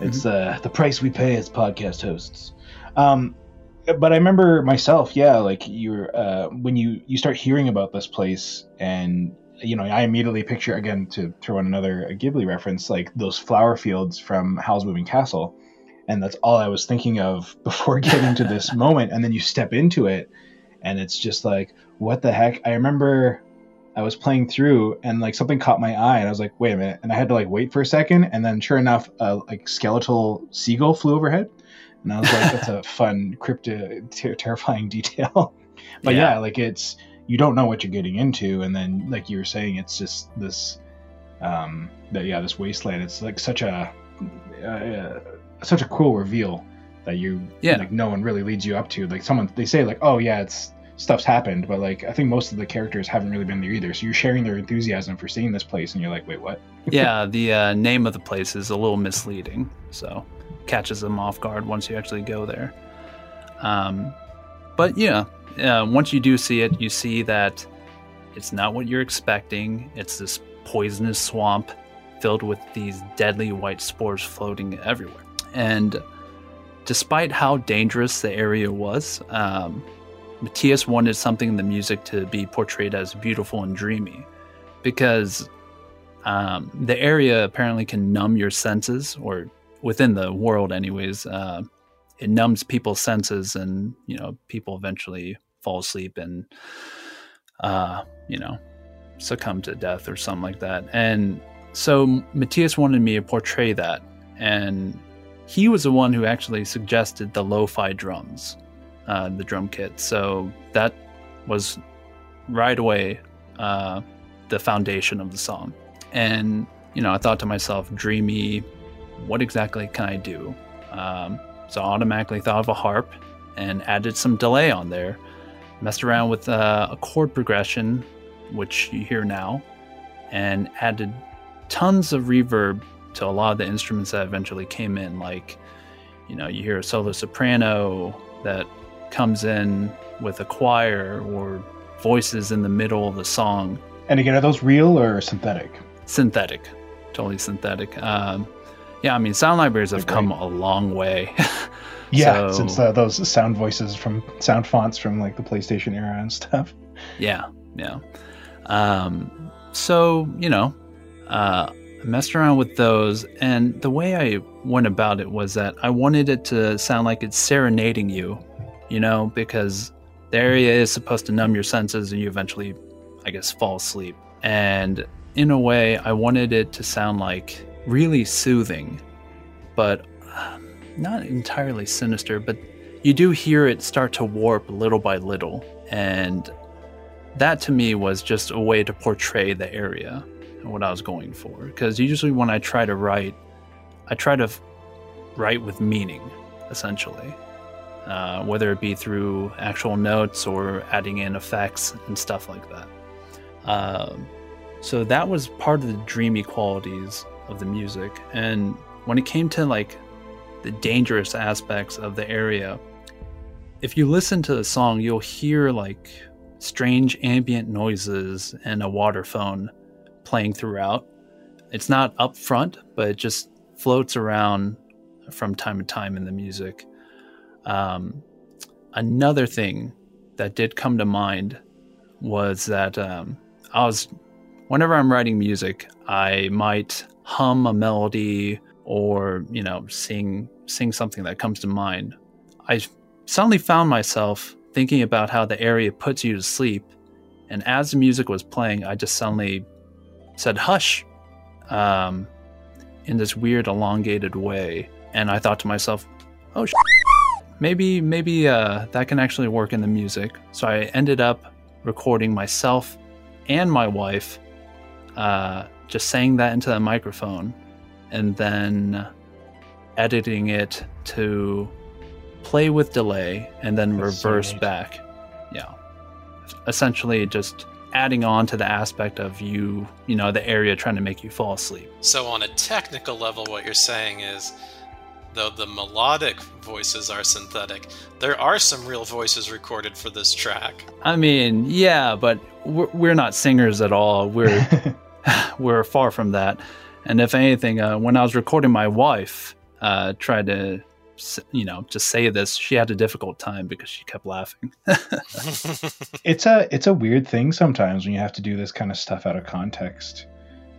It's 0.00 0.24
uh, 0.24 0.58
the 0.62 0.70
price 0.70 1.02
we 1.02 1.10
pay 1.10 1.36
as 1.36 1.48
podcast 1.48 2.02
hosts. 2.02 2.52
Um, 2.96 3.34
but 3.92 4.12
I 4.12 4.16
remember 4.16 4.62
myself, 4.62 5.16
yeah, 5.16 5.38
like 5.38 5.64
you're 5.66 6.14
uh, 6.16 6.48
when 6.48 6.76
you 6.76 7.02
you 7.06 7.18
start 7.18 7.36
hearing 7.36 7.68
about 7.68 7.92
this 7.92 8.06
place, 8.06 8.64
and 8.78 9.34
you 9.62 9.76
know, 9.76 9.84
I 9.84 10.02
immediately 10.02 10.42
picture 10.42 10.74
again 10.74 11.06
to 11.12 11.32
throw 11.40 11.58
in 11.58 11.66
another 11.66 12.08
Ghibli 12.12 12.46
reference, 12.46 12.90
like 12.90 13.12
those 13.14 13.38
flower 13.38 13.76
fields 13.76 14.18
from 14.18 14.56
Howl's 14.56 14.84
Moving 14.84 15.04
Castle, 15.04 15.54
and 16.08 16.22
that's 16.22 16.36
all 16.36 16.56
I 16.56 16.68
was 16.68 16.86
thinking 16.86 17.20
of 17.20 17.56
before 17.64 18.00
getting 18.00 18.34
to 18.36 18.44
this 18.44 18.72
moment. 18.74 19.12
And 19.12 19.22
then 19.22 19.32
you 19.32 19.40
step 19.40 19.72
into 19.72 20.06
it, 20.06 20.30
and 20.82 20.98
it's 20.98 21.18
just 21.18 21.44
like, 21.44 21.74
what 21.98 22.22
the 22.22 22.32
heck? 22.32 22.60
I 22.66 22.72
remember 22.72 23.42
I 23.96 24.02
was 24.02 24.16
playing 24.16 24.48
through 24.48 24.98
and 25.02 25.20
like 25.20 25.34
something 25.34 25.58
caught 25.58 25.80
my 25.80 25.94
eye 25.94 26.18
and 26.18 26.26
I 26.28 26.30
was 26.30 26.40
like, 26.40 26.58
wait 26.58 26.72
a 26.72 26.76
minute. 26.76 27.00
And 27.02 27.12
I 27.12 27.16
had 27.16 27.28
to 27.28 27.34
like 27.34 27.48
wait 27.48 27.72
for 27.72 27.82
a 27.82 27.86
second. 27.86 28.24
And 28.24 28.44
then 28.44 28.60
sure 28.60 28.78
enough, 28.78 29.10
a 29.18 29.36
like 29.36 29.68
skeletal 29.68 30.46
seagull 30.50 30.94
flew 30.94 31.14
overhead. 31.14 31.50
And 32.02 32.12
I 32.12 32.20
was 32.20 32.32
like, 32.32 32.52
that's 32.52 32.68
a 32.68 32.82
fun, 32.88 33.36
crypto, 33.38 34.00
ter- 34.10 34.34
terrifying 34.34 34.88
detail. 34.98 35.52
but 36.02 36.14
yeah. 36.14 36.32
yeah. 36.32 36.38
like 36.38 36.58
it's, 36.58 36.96
you 37.26 37.38
don't 37.38 37.54
know 37.54 37.66
what 37.66 37.84
you're 37.84 37.92
getting 37.92 38.16
into. 38.16 38.62
And 38.62 38.74
then, 38.74 39.06
like 39.08 39.30
you 39.30 39.38
were 39.38 39.44
saying, 39.44 39.76
it's 39.76 39.98
just 39.98 40.28
this, 40.38 40.80
um, 41.40 41.90
that, 42.12 42.24
yeah, 42.24 42.40
this 42.40 42.58
wasteland. 42.58 43.02
It's 43.02 43.22
like 43.22 43.38
such 43.38 43.62
a, 43.62 43.92
uh, 44.64 45.20
such 45.62 45.82
a 45.82 45.88
cool 45.88 46.16
reveal 46.16 46.64
that 47.04 47.18
you, 47.18 47.40
yeah, 47.60 47.76
like 47.76 47.92
no 47.92 48.08
one 48.08 48.22
really 48.22 48.42
leads 48.42 48.66
you 48.66 48.76
up 48.76 48.88
to. 48.90 49.06
Like 49.06 49.22
someone, 49.22 49.50
they 49.54 49.66
say 49.66 49.84
like, 49.84 49.98
oh 50.02 50.18
yeah, 50.18 50.40
it's, 50.40 50.72
stuff's 51.00 51.24
happened, 51.24 51.66
but 51.66 51.80
like 51.80 52.04
I 52.04 52.12
think 52.12 52.28
most 52.28 52.52
of 52.52 52.58
the 52.58 52.66
characters 52.66 53.08
haven't 53.08 53.30
really 53.30 53.44
been 53.44 53.60
there 53.60 53.70
either. 53.70 53.94
So 53.94 54.04
you're 54.04 54.14
sharing 54.14 54.44
their 54.44 54.58
enthusiasm 54.58 55.16
for 55.16 55.28
seeing 55.28 55.50
this 55.50 55.64
place, 55.64 55.94
and 55.94 56.02
you're 56.02 56.10
like, 56.10 56.28
wait, 56.28 56.40
what? 56.40 56.60
yeah, 56.86 57.26
the 57.30 57.52
uh, 57.52 57.74
name 57.74 58.06
of 58.06 58.12
the 58.12 58.18
place 58.18 58.54
is 58.54 58.70
a 58.70 58.76
little 58.76 58.98
misleading, 58.98 59.70
so 59.90 60.24
catches 60.70 61.00
them 61.00 61.18
off 61.18 61.40
guard 61.40 61.66
once 61.66 61.90
you 61.90 61.96
actually 61.96 62.22
go 62.22 62.46
there. 62.46 62.72
Um, 63.58 64.14
but 64.76 64.96
yeah, 64.96 65.24
uh, 65.58 65.84
once 65.88 66.12
you 66.12 66.20
do 66.20 66.38
see 66.38 66.62
it, 66.62 66.80
you 66.80 66.88
see 66.88 67.22
that 67.22 67.66
it's 68.36 68.52
not 68.52 68.72
what 68.72 68.86
you're 68.86 69.00
expecting. 69.00 69.90
It's 69.96 70.18
this 70.18 70.38
poisonous 70.64 71.18
swamp 71.18 71.72
filled 72.20 72.44
with 72.44 72.60
these 72.72 73.02
deadly 73.16 73.50
white 73.50 73.80
spores 73.80 74.22
floating 74.22 74.78
everywhere. 74.78 75.24
And 75.54 76.00
despite 76.84 77.32
how 77.32 77.56
dangerous 77.56 78.20
the 78.20 78.32
area 78.32 78.70
was, 78.70 79.20
um, 79.30 79.82
Matthias 80.40 80.86
wanted 80.86 81.14
something 81.14 81.48
in 81.48 81.56
the 81.56 81.64
music 81.64 82.04
to 82.04 82.26
be 82.26 82.46
portrayed 82.46 82.94
as 82.94 83.12
beautiful 83.14 83.64
and 83.64 83.74
dreamy 83.74 84.24
because 84.84 85.48
um, 86.24 86.70
the 86.86 86.98
area 86.98 87.44
apparently 87.44 87.84
can 87.84 88.12
numb 88.12 88.36
your 88.36 88.50
senses, 88.50 89.18
or 89.20 89.50
within 89.82 90.14
the 90.14 90.32
world, 90.32 90.72
anyways. 90.72 91.26
Uh, 91.26 91.62
it 92.18 92.30
numbs 92.30 92.62
people's 92.62 93.00
senses, 93.00 93.56
and 93.56 93.94
you 94.06 94.16
know, 94.18 94.36
people 94.48 94.76
eventually 94.76 95.36
fall 95.62 95.80
asleep 95.80 96.18
and, 96.18 96.44
uh, 97.60 98.02
you 98.28 98.38
know, 98.38 98.58
succumb 99.18 99.60
to 99.62 99.74
death 99.74 100.08
or 100.08 100.16
something 100.16 100.42
like 100.42 100.60
that. 100.60 100.84
And 100.92 101.40
so 101.72 102.06
Matthias 102.34 102.78
wanted 102.78 103.00
me 103.02 103.14
to 103.14 103.22
portray 103.22 103.72
that, 103.74 104.02
and 104.38 104.98
he 105.46 105.68
was 105.68 105.82
the 105.82 105.92
one 105.92 106.12
who 106.12 106.24
actually 106.24 106.64
suggested 106.64 107.32
the 107.34 107.44
lo-fi 107.44 107.92
drums 107.92 108.56
uh, 109.10 109.28
the 109.28 109.44
drum 109.44 109.68
kit. 109.68 109.98
So 109.98 110.50
that 110.72 110.94
was 111.46 111.78
right 112.48 112.78
away 112.78 113.20
uh, 113.58 114.00
the 114.48 114.58
foundation 114.58 115.20
of 115.20 115.32
the 115.32 115.38
song. 115.38 115.74
And, 116.12 116.66
you 116.94 117.02
know, 117.02 117.12
I 117.12 117.18
thought 117.18 117.40
to 117.40 117.46
myself, 117.46 117.92
dreamy, 117.94 118.62
what 119.26 119.42
exactly 119.42 119.88
can 119.92 120.04
I 120.06 120.16
do? 120.16 120.54
Um, 120.90 121.40
so 121.68 121.80
I 121.80 121.84
automatically 121.84 122.40
thought 122.40 122.58
of 122.60 122.68
a 122.68 122.74
harp 122.74 123.12
and 123.56 123.82
added 123.84 124.16
some 124.16 124.36
delay 124.36 124.70
on 124.70 124.90
there, 124.90 125.18
messed 125.80 126.02
around 126.02 126.30
with 126.30 126.48
uh, 126.48 126.88
a 126.90 126.96
chord 126.96 127.32
progression, 127.32 128.04
which 128.52 128.90
you 128.92 129.04
hear 129.04 129.24
now, 129.24 129.62
and 130.30 130.68
added 130.80 131.12
tons 131.68 132.12
of 132.12 132.24
reverb 132.24 132.82
to 133.14 133.26
a 133.26 133.28
lot 133.28 133.52
of 133.52 133.58
the 133.58 133.66
instruments 133.66 134.10
that 134.12 134.26
eventually 134.26 134.66
came 134.66 134.98
in. 134.98 135.18
Like, 135.18 135.58
you 136.28 136.36
know, 136.36 136.48
you 136.48 136.62
hear 136.62 136.78
a 136.78 136.84
solo 136.84 137.12
soprano 137.12 138.20
that 138.44 138.66
comes 139.10 139.44
in 139.44 139.92
with 140.20 140.40
a 140.40 140.44
choir 140.44 141.20
or 141.26 141.62
voices 142.00 142.52
in 142.52 142.62
the 142.62 142.68
middle 142.68 143.08
of 143.08 143.16
the 143.16 143.24
song. 143.24 143.78
And 144.08 144.18
again, 144.18 144.34
are 144.34 144.40
those 144.40 144.62
real 144.62 144.98
or 144.98 145.20
synthetic? 145.20 145.70
Synthetic, 146.06 146.68
totally 147.12 147.38
synthetic. 147.38 148.00
Um, 148.02 148.46
yeah, 149.02 149.14
I 149.14 149.18
mean, 149.18 149.34
sound 149.34 149.58
libraries 149.58 149.90
have 149.90 150.06
come 150.06 150.30
a 150.30 150.46
long 150.46 150.94
way. 150.94 151.34
yeah, 152.10 152.48
so, 152.48 152.52
since 152.52 152.78
uh, 152.78 152.92
those 152.92 153.28
sound 153.28 153.56
voices 153.56 153.94
from 153.94 154.22
sound 154.40 154.66
fonts 154.66 154.98
from 154.98 155.20
like 155.20 155.36
the 155.36 155.42
PlayStation 155.42 155.94
era 155.94 156.18
and 156.18 156.32
stuff. 156.40 156.74
Yeah, 157.18 157.48
yeah. 157.76 157.98
Um, 158.66 159.50
so 159.72 160.28
you 160.38 160.48
know, 160.48 160.74
uh, 161.28 161.70
I 161.70 162.04
messed 162.04 162.34
around 162.34 162.56
with 162.56 162.76
those, 162.76 163.24
and 163.40 163.80
the 163.82 163.90
way 163.90 164.16
I 164.16 164.40
went 164.64 164.86
about 164.86 165.20
it 165.20 165.30
was 165.30 165.54
that 165.54 165.74
I 165.82 165.90
wanted 165.90 166.28
it 166.28 166.44
to 166.46 166.78
sound 166.78 167.04
like 167.04 167.22
it's 167.22 167.36
serenading 167.36 168.10
you 168.10 168.38
you 168.90 169.00
know, 169.00 169.32
because 169.34 169.92
the 170.30 170.38
area 170.38 170.74
is 170.74 170.92
supposed 170.92 171.24
to 171.26 171.32
numb 171.32 171.54
your 171.54 171.62
senses 171.62 172.12
and 172.12 172.20
you 172.20 172.28
eventually, 172.28 172.74
I 173.24 173.30
guess, 173.30 173.50
fall 173.50 173.76
asleep. 173.76 174.16
And 174.42 175.06
in 175.36 175.50
a 175.50 175.58
way, 175.58 175.96
I 175.96 176.12
wanted 176.12 176.52
it 176.52 176.72
to 176.72 176.82
sound 176.82 177.20
like 177.20 177.64
really 177.86 178.24
soothing, 178.24 179.00
but 179.76 180.06
not 180.96 181.24
entirely 181.24 181.86
sinister, 181.86 182.40
but 182.40 182.56
you 183.02 183.14
do 183.14 183.30
hear 183.30 183.66
it 183.66 183.82
start 183.82 184.12
to 184.14 184.24
warp 184.24 184.68
little 184.68 184.98
by 184.98 185.16
little. 185.16 185.64
And 185.90 186.50
that 187.36 187.60
to 187.62 187.72
me 187.72 187.94
was 187.94 188.22
just 188.22 188.50
a 188.50 188.60
way 188.60 188.84
to 188.84 188.92
portray 188.92 189.54
the 189.54 189.72
area 189.72 190.24
and 190.60 190.70
what 190.70 190.82
I 190.82 190.90
was 190.90 191.00
going 191.00 191.32
for. 191.32 191.56
Because 191.66 191.98
usually 191.98 192.32
when 192.32 192.50
I 192.50 192.58
try 192.58 192.84
to 192.84 192.94
write, 192.94 193.34
I 194.08 194.14
try 194.14 194.36
to 194.36 194.50
write 195.36 195.62
with 195.62 195.80
meaning, 195.80 196.22
essentially 196.70 197.34
uh, 198.06 198.44
whether 198.44 198.72
it 198.72 198.80
be 198.80 198.94
through 198.94 199.52
actual 199.58 199.96
notes 199.96 200.46
or 200.46 200.82
adding 200.90 201.18
in 201.18 201.36
effects 201.36 201.94
and 202.06 202.18
stuff 202.18 202.48
like 202.48 202.68
that. 202.70 202.88
Um, 203.64 204.26
so 204.80 205.04
that 205.04 205.28
was 205.28 205.48
part 205.48 205.80
of 205.80 205.86
the 205.86 206.02
dreamy 206.06 206.42
qualities 206.42 207.24
of 207.50 207.58
the 207.58 207.66
music. 207.66 208.20
And 208.32 208.74
when 209.04 209.18
it 209.18 209.26
came 209.26 209.48
to 209.50 209.66
like 209.66 209.98
the 210.62 210.70
dangerous 210.70 211.34
aspects 211.34 211.98
of 211.98 212.16
the 212.16 212.28
area, 212.28 212.78
if 213.82 213.96
you 213.96 214.08
listen 214.08 214.42
to 214.42 214.54
the 214.54 214.64
song, 214.64 215.00
you'll 215.00 215.18
hear 215.18 215.70
like 215.70 216.10
strange 216.58 217.18
ambient 217.22 217.68
noises 217.68 218.54
and 218.64 218.82
a 218.82 218.88
water 218.88 219.24
phone 219.24 219.70
playing 220.24 220.52
throughout. 220.52 221.06
It's 221.72 221.88
not 221.88 222.14
up 222.18 222.36
front, 222.36 222.78
but 222.94 223.08
it 223.08 223.16
just 223.16 223.50
floats 223.76 224.16
around 224.16 224.76
from 225.30 225.54
time 225.54 225.78
to 225.78 225.84
time 225.84 226.16
in 226.16 226.24
the 226.24 226.32
music. 226.32 226.84
Um, 227.64 228.22
another 228.94 229.46
thing 229.46 229.92
that 230.36 230.54
did 230.54 230.76
come 230.76 230.98
to 230.98 231.04
mind 231.04 231.58
was 232.20 232.66
that 232.66 232.98
um, 232.98 233.38
I 233.72 233.86
was, 233.86 234.08
whenever 234.68 234.94
I'm 234.94 235.10
writing 235.10 235.38
music, 235.38 235.88
I 236.06 236.48
might 236.50 237.06
hum 237.30 237.64
a 237.64 237.72
melody 237.72 238.58
or 238.84 239.44
you 239.50 239.62
know 239.62 239.86
sing 239.86 240.48
sing 240.66 240.90
something 240.90 241.22
that 241.24 241.38
comes 241.38 241.60
to 241.60 241.68
mind. 241.68 242.16
I 242.68 242.80
suddenly 243.26 243.58
found 243.58 243.88
myself 243.88 244.56
thinking 244.72 245.02
about 245.02 245.30
how 245.30 245.44
the 245.46 245.60
area 245.60 245.92
puts 245.92 246.24
you 246.24 246.34
to 246.34 246.42
sleep, 246.42 246.84
and 247.48 247.66
as 247.68 247.92
the 247.92 247.96
music 247.96 248.28
was 248.28 248.42
playing, 248.42 248.84
I 248.84 248.96
just 248.96 249.14
suddenly 249.14 249.64
said 250.36 250.58
"hush," 250.58 251.06
um, 251.70 252.26
in 253.04 253.16
this 253.16 253.36
weird 253.36 253.68
elongated 253.68 254.34
way, 254.34 254.90
and 255.14 255.30
I 255.30 255.38
thought 255.38 255.60
to 255.60 255.68
myself, 255.68 256.06
"Oh." 256.56 256.66
Sh- 256.66 256.72
maybe 257.60 258.00
maybe 258.00 258.48
uh, 258.48 258.86
that 258.90 259.06
can 259.06 259.20
actually 259.20 259.48
work 259.48 259.72
in 259.72 259.80
the 259.80 259.92
music. 260.00 260.32
So 260.50 260.66
I 260.66 260.90
ended 260.94 261.20
up 261.20 261.54
recording 261.84 262.34
myself 262.34 262.98
and 263.48 263.70
my 263.70 263.86
wife, 263.86 264.38
uh, 265.16 265.64
just 265.90 266.08
saying 266.08 266.36
that 266.36 266.52
into 266.52 266.70
the 266.70 266.80
microphone, 266.80 267.52
and 268.10 268.36
then 268.36 269.06
editing 269.96 270.48
it 270.48 270.84
to 271.04 271.68
play 272.42 272.70
with 272.70 272.92
delay 272.92 273.50
and 273.62 273.76
then 273.76 273.98
That's 273.98 274.24
reverse 274.24 274.52
so 274.52 274.58
back. 274.58 274.98
Yeah, 275.52 275.74
essentially 276.66 277.26
just 277.26 277.66
adding 277.92 278.24
on 278.24 278.46
to 278.46 278.56
the 278.56 278.64
aspect 278.64 279.18
of 279.18 279.40
you, 279.40 279.86
you 280.06 280.14
know, 280.14 280.30
the 280.30 280.46
area 280.48 280.76
trying 280.76 280.94
to 280.94 281.00
make 281.00 281.24
you 281.24 281.30
fall 281.30 281.54
asleep. 281.54 281.90
So 282.00 282.26
on 282.26 282.42
a 282.42 282.48
technical 282.48 283.18
level, 283.18 283.44
what 283.46 283.64
you're 283.64 283.74
saying 283.74 284.20
is 284.20 284.52
though 285.34 285.50
the 285.50 285.66
melodic 285.66 286.40
voices 286.62 287.10
are 287.10 287.24
synthetic, 287.24 287.88
there 288.18 288.40
are 288.40 288.58
some 288.58 288.86
real 288.86 289.04
voices 289.04 289.50
recorded 289.50 289.96
for 289.96 290.10
this 290.10 290.34
track. 290.34 290.84
I 291.02 291.16
mean, 291.16 291.66
yeah, 291.68 292.16
but 292.16 292.40
we're, 292.64 292.88
we're 292.92 293.14
not 293.14 293.34
singers 293.34 293.80
at 293.80 293.92
all. 293.92 294.28
We're 294.28 294.96
we're 295.58 295.84
far 295.84 296.10
from 296.10 296.32
that. 296.32 296.60
And 297.04 297.20
if 297.20 297.34
anything, 297.34 297.80
uh, 297.80 297.98
when 297.98 298.16
I 298.16 298.22
was 298.22 298.34
recording 298.34 298.70
my 298.70 298.88
wife, 298.88 299.54
uh, 299.80 300.12
tried 300.18 300.46
to, 300.46 300.82
you 301.52 301.64
know, 301.64 301.86
just 301.88 302.08
say 302.08 302.28
this, 302.28 302.54
she 302.54 302.74
had 302.74 302.90
a 302.90 302.94
difficult 302.94 303.38
time 303.38 303.66
because 303.66 303.88
she 303.88 304.04
kept 304.04 304.26
laughing. 304.26 304.72
it's 304.86 306.46
a 306.46 306.68
it's 306.74 306.86
a 306.86 306.94
weird 306.94 307.26
thing 307.26 307.52
sometimes 307.52 308.04
when 308.04 308.12
you 308.12 308.20
have 308.20 308.32
to 308.34 308.42
do 308.42 308.56
this 308.56 308.72
kind 308.72 308.90
of 308.90 308.96
stuff 308.96 309.26
out 309.26 309.36
of 309.36 309.44
context, 309.44 310.26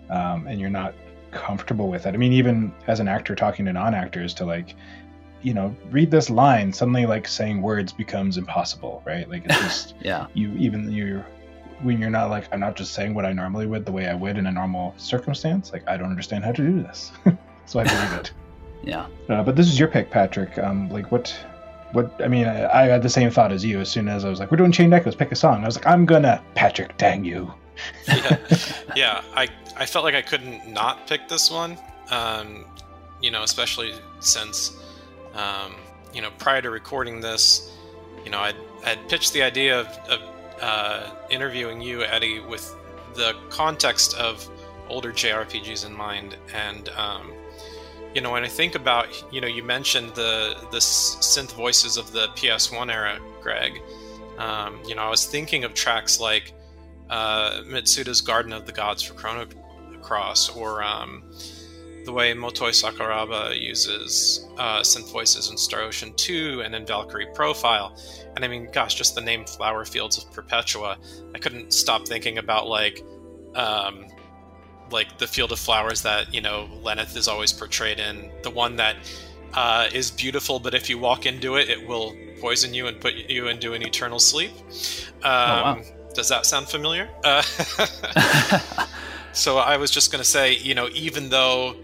um, 0.10 0.48
and 0.48 0.60
you're 0.60 0.70
not 0.70 0.94
comfortable 1.32 1.88
with 1.88 2.06
it. 2.06 2.14
I 2.14 2.18
mean, 2.18 2.34
even 2.34 2.74
as 2.88 3.00
an 3.00 3.08
actor 3.08 3.36
talking 3.36 3.66
to 3.66 3.74
non-actors 3.74 4.34
to 4.36 4.46
like, 4.46 4.76
you 5.42 5.54
know, 5.54 5.76
read 5.90 6.12
this 6.12 6.30
line, 6.30 6.72
suddenly 6.72 7.06
like 7.06 7.28
saying 7.28 7.62
words 7.62 7.92
becomes 7.94 8.38
impossible, 8.38 9.02
right? 9.06 9.28
Like 9.28 9.46
it's 9.46 9.60
just 9.62 9.96
yeah. 10.02 10.28
You 10.34 10.54
even 10.54 10.92
you 10.92 11.24
when 11.84 12.00
you're 12.00 12.10
not 12.10 12.30
like 12.30 12.48
I'm 12.52 12.60
not 12.60 12.76
just 12.76 12.94
saying 12.94 13.14
what 13.14 13.26
I 13.26 13.34
normally 13.34 13.66
would 13.66 13.86
the 13.86 13.92
way 13.92 14.08
I 14.08 14.14
would 14.14 14.38
in 14.38 14.48
a 14.48 14.52
normal 14.52 14.94
circumstance. 14.98 15.72
Like 15.74 15.88
I 15.88 15.98
don't 15.98 16.10
understand 16.10 16.44
how 16.44 16.52
to 16.52 16.62
do 16.62 16.82
this, 16.82 17.12
so 17.66 17.80
I 17.80 17.84
believe 17.84 18.14
it. 18.14 18.32
yeah. 18.84 19.08
Uh, 19.30 19.44
but 19.44 19.56
this 19.56 19.68
is 19.68 19.80
your 19.80 19.88
pick, 19.88 20.10
Patrick. 20.10 20.58
Um, 20.58 20.90
like 20.90 21.12
what? 21.12 21.36
What 21.94 22.14
I 22.24 22.30
mean, 22.30 22.48
I, 22.48 22.84
I, 22.84 22.86
had 22.86 23.04
the 23.04 23.10
same 23.10 23.30
thought 23.30 23.52
as 23.52 23.66
you. 23.66 23.82
As 23.82 23.90
soon 23.90 24.08
as 24.08 24.24
I 24.24 24.30
was 24.30 24.40
like, 24.40 24.50
"We're 24.50 24.56
doing 24.56 24.72
Chained 24.72 24.94
Echoes, 24.94 25.14
pick 25.14 25.30
a 25.34 25.36
song," 25.36 25.64
I 25.64 25.66
was 25.66 25.76
like, 25.76 25.86
"I'm 25.86 26.06
gonna 26.06 26.42
Patrick, 26.56 26.96
dang 26.98 27.26
you." 27.26 27.54
yeah, 28.08 28.38
yeah. 28.96 29.22
I 29.36 29.50
I 29.76 29.86
felt 29.86 30.06
like 30.06 30.16
I 30.16 30.22
couldn't 30.22 30.72
not 30.72 31.06
pick 31.06 31.28
this 31.28 31.52
one. 31.52 31.78
Um, 32.10 32.66
you 33.22 33.32
know, 33.32 33.44
especially 33.44 33.94
since, 34.20 34.72
um, 35.34 35.76
you 36.14 36.22
know, 36.22 36.32
prior 36.38 36.62
to 36.62 36.70
recording 36.70 37.22
this, 37.22 37.72
you 38.26 38.32
know, 38.32 38.40
I'd, 38.40 38.56
I'd 38.86 39.10
pitched 39.10 39.34
the 39.34 39.44
idea 39.44 39.80
of, 39.80 39.88
of 40.10 40.22
uh, 40.62 41.10
interviewing 41.30 41.82
you, 41.82 42.04
Eddie, 42.04 42.40
with 42.40 42.76
the 43.16 43.36
context 43.50 44.16
of 44.16 44.48
older 44.88 45.12
JRPGs 45.12 45.86
in 45.86 45.94
mind, 45.94 46.38
and 46.54 46.90
um, 46.90 47.34
you 48.14 48.22
know, 48.22 48.32
when 48.32 48.44
I 48.44 48.48
think 48.48 48.76
about, 48.76 49.08
you 49.32 49.40
know, 49.40 49.48
you 49.48 49.64
mentioned 49.64 50.10
the 50.16 50.56
the 50.72 50.80
synth 50.80 51.54
voices 51.54 51.98
of 51.98 52.12
the 52.12 52.28
PS1 52.30 52.92
era, 52.92 53.20
Greg. 53.42 53.82
Um, 54.38 54.80
you 54.86 54.96
know, 54.96 55.04
I 55.04 55.10
was 55.10 55.26
thinking 55.26 55.64
of 55.64 55.74
tracks 55.74 56.20
like 56.20 56.54
uh, 57.10 57.62
Mitsuda's 57.66 58.22
Garden 58.22 58.54
of 58.54 58.66
the 58.66 58.72
Gods 58.72 59.04
for 59.04 59.14
Chrono 59.14 59.46
Cross, 60.02 60.56
or 60.56 60.84
um, 60.84 61.24
the 62.06 62.12
way 62.12 62.34
Motoi 62.34 62.72
Sakuraba 62.72 63.60
uses 63.60 64.48
uh, 64.58 64.82
synth 64.82 65.12
voices 65.12 65.50
in 65.50 65.58
Star 65.58 65.82
Ocean 65.82 66.14
2 66.16 66.62
and 66.64 66.76
in 66.76 66.86
Valkyrie 66.86 67.28
Profile. 67.34 67.98
And 68.36 68.46
I 68.46 68.48
mean, 68.48 68.70
gosh, 68.72 68.96
just 68.96 69.16
the 69.16 69.22
name 69.22 69.46
Flower 69.46 69.86
Fields 69.86 70.18
of 70.18 70.32
Perpetua, 70.32 70.98
I 71.36 71.38
couldn't 71.38 71.74
stop 71.74 72.08
thinking 72.08 72.38
about 72.38 72.68
like, 72.68 73.04
um, 73.56 74.06
like 74.90 75.18
the 75.18 75.28
field 75.28 75.52
of 75.52 75.60
flowers 75.60 76.02
that 76.02 76.34
you 76.34 76.42
know 76.42 76.68
Lenneth 76.82 77.16
is 77.16 77.28
always 77.28 77.54
portrayed 77.54 78.00
in, 78.00 78.32
the 78.44 78.50
one 78.50 78.76
that 78.78 78.98
uh, 79.54 79.90
is 79.94 80.12
beautiful, 80.12 80.60
but 80.60 80.74
if 80.74 80.90
you 80.90 80.98
walk 80.98 81.26
into 81.26 81.56
it, 81.56 81.70
it 81.70 81.88
will 81.88 82.16
poison 82.40 82.74
you 82.74 82.88
and 82.88 83.00
put 83.00 83.14
you 83.14 83.48
into 83.48 83.74
an 83.74 83.82
eternal 83.82 84.20
sleep. 84.20 84.52
Um, 84.52 84.62
oh, 85.24 85.28
wow. 85.28 85.72
Um, 85.74 85.84
does 86.14 86.30
that 86.30 86.46
sound 86.46 86.68
familiar? 86.68 87.10
Uh, 87.24 87.42
so 89.34 89.58
I 89.58 89.78
was 89.78 89.92
just 89.92 90.12
going 90.12 90.22
to 90.22 90.28
say, 90.28 90.56
you 90.56 90.74
know, 90.76 90.90
even 90.94 91.30
though 91.30 91.76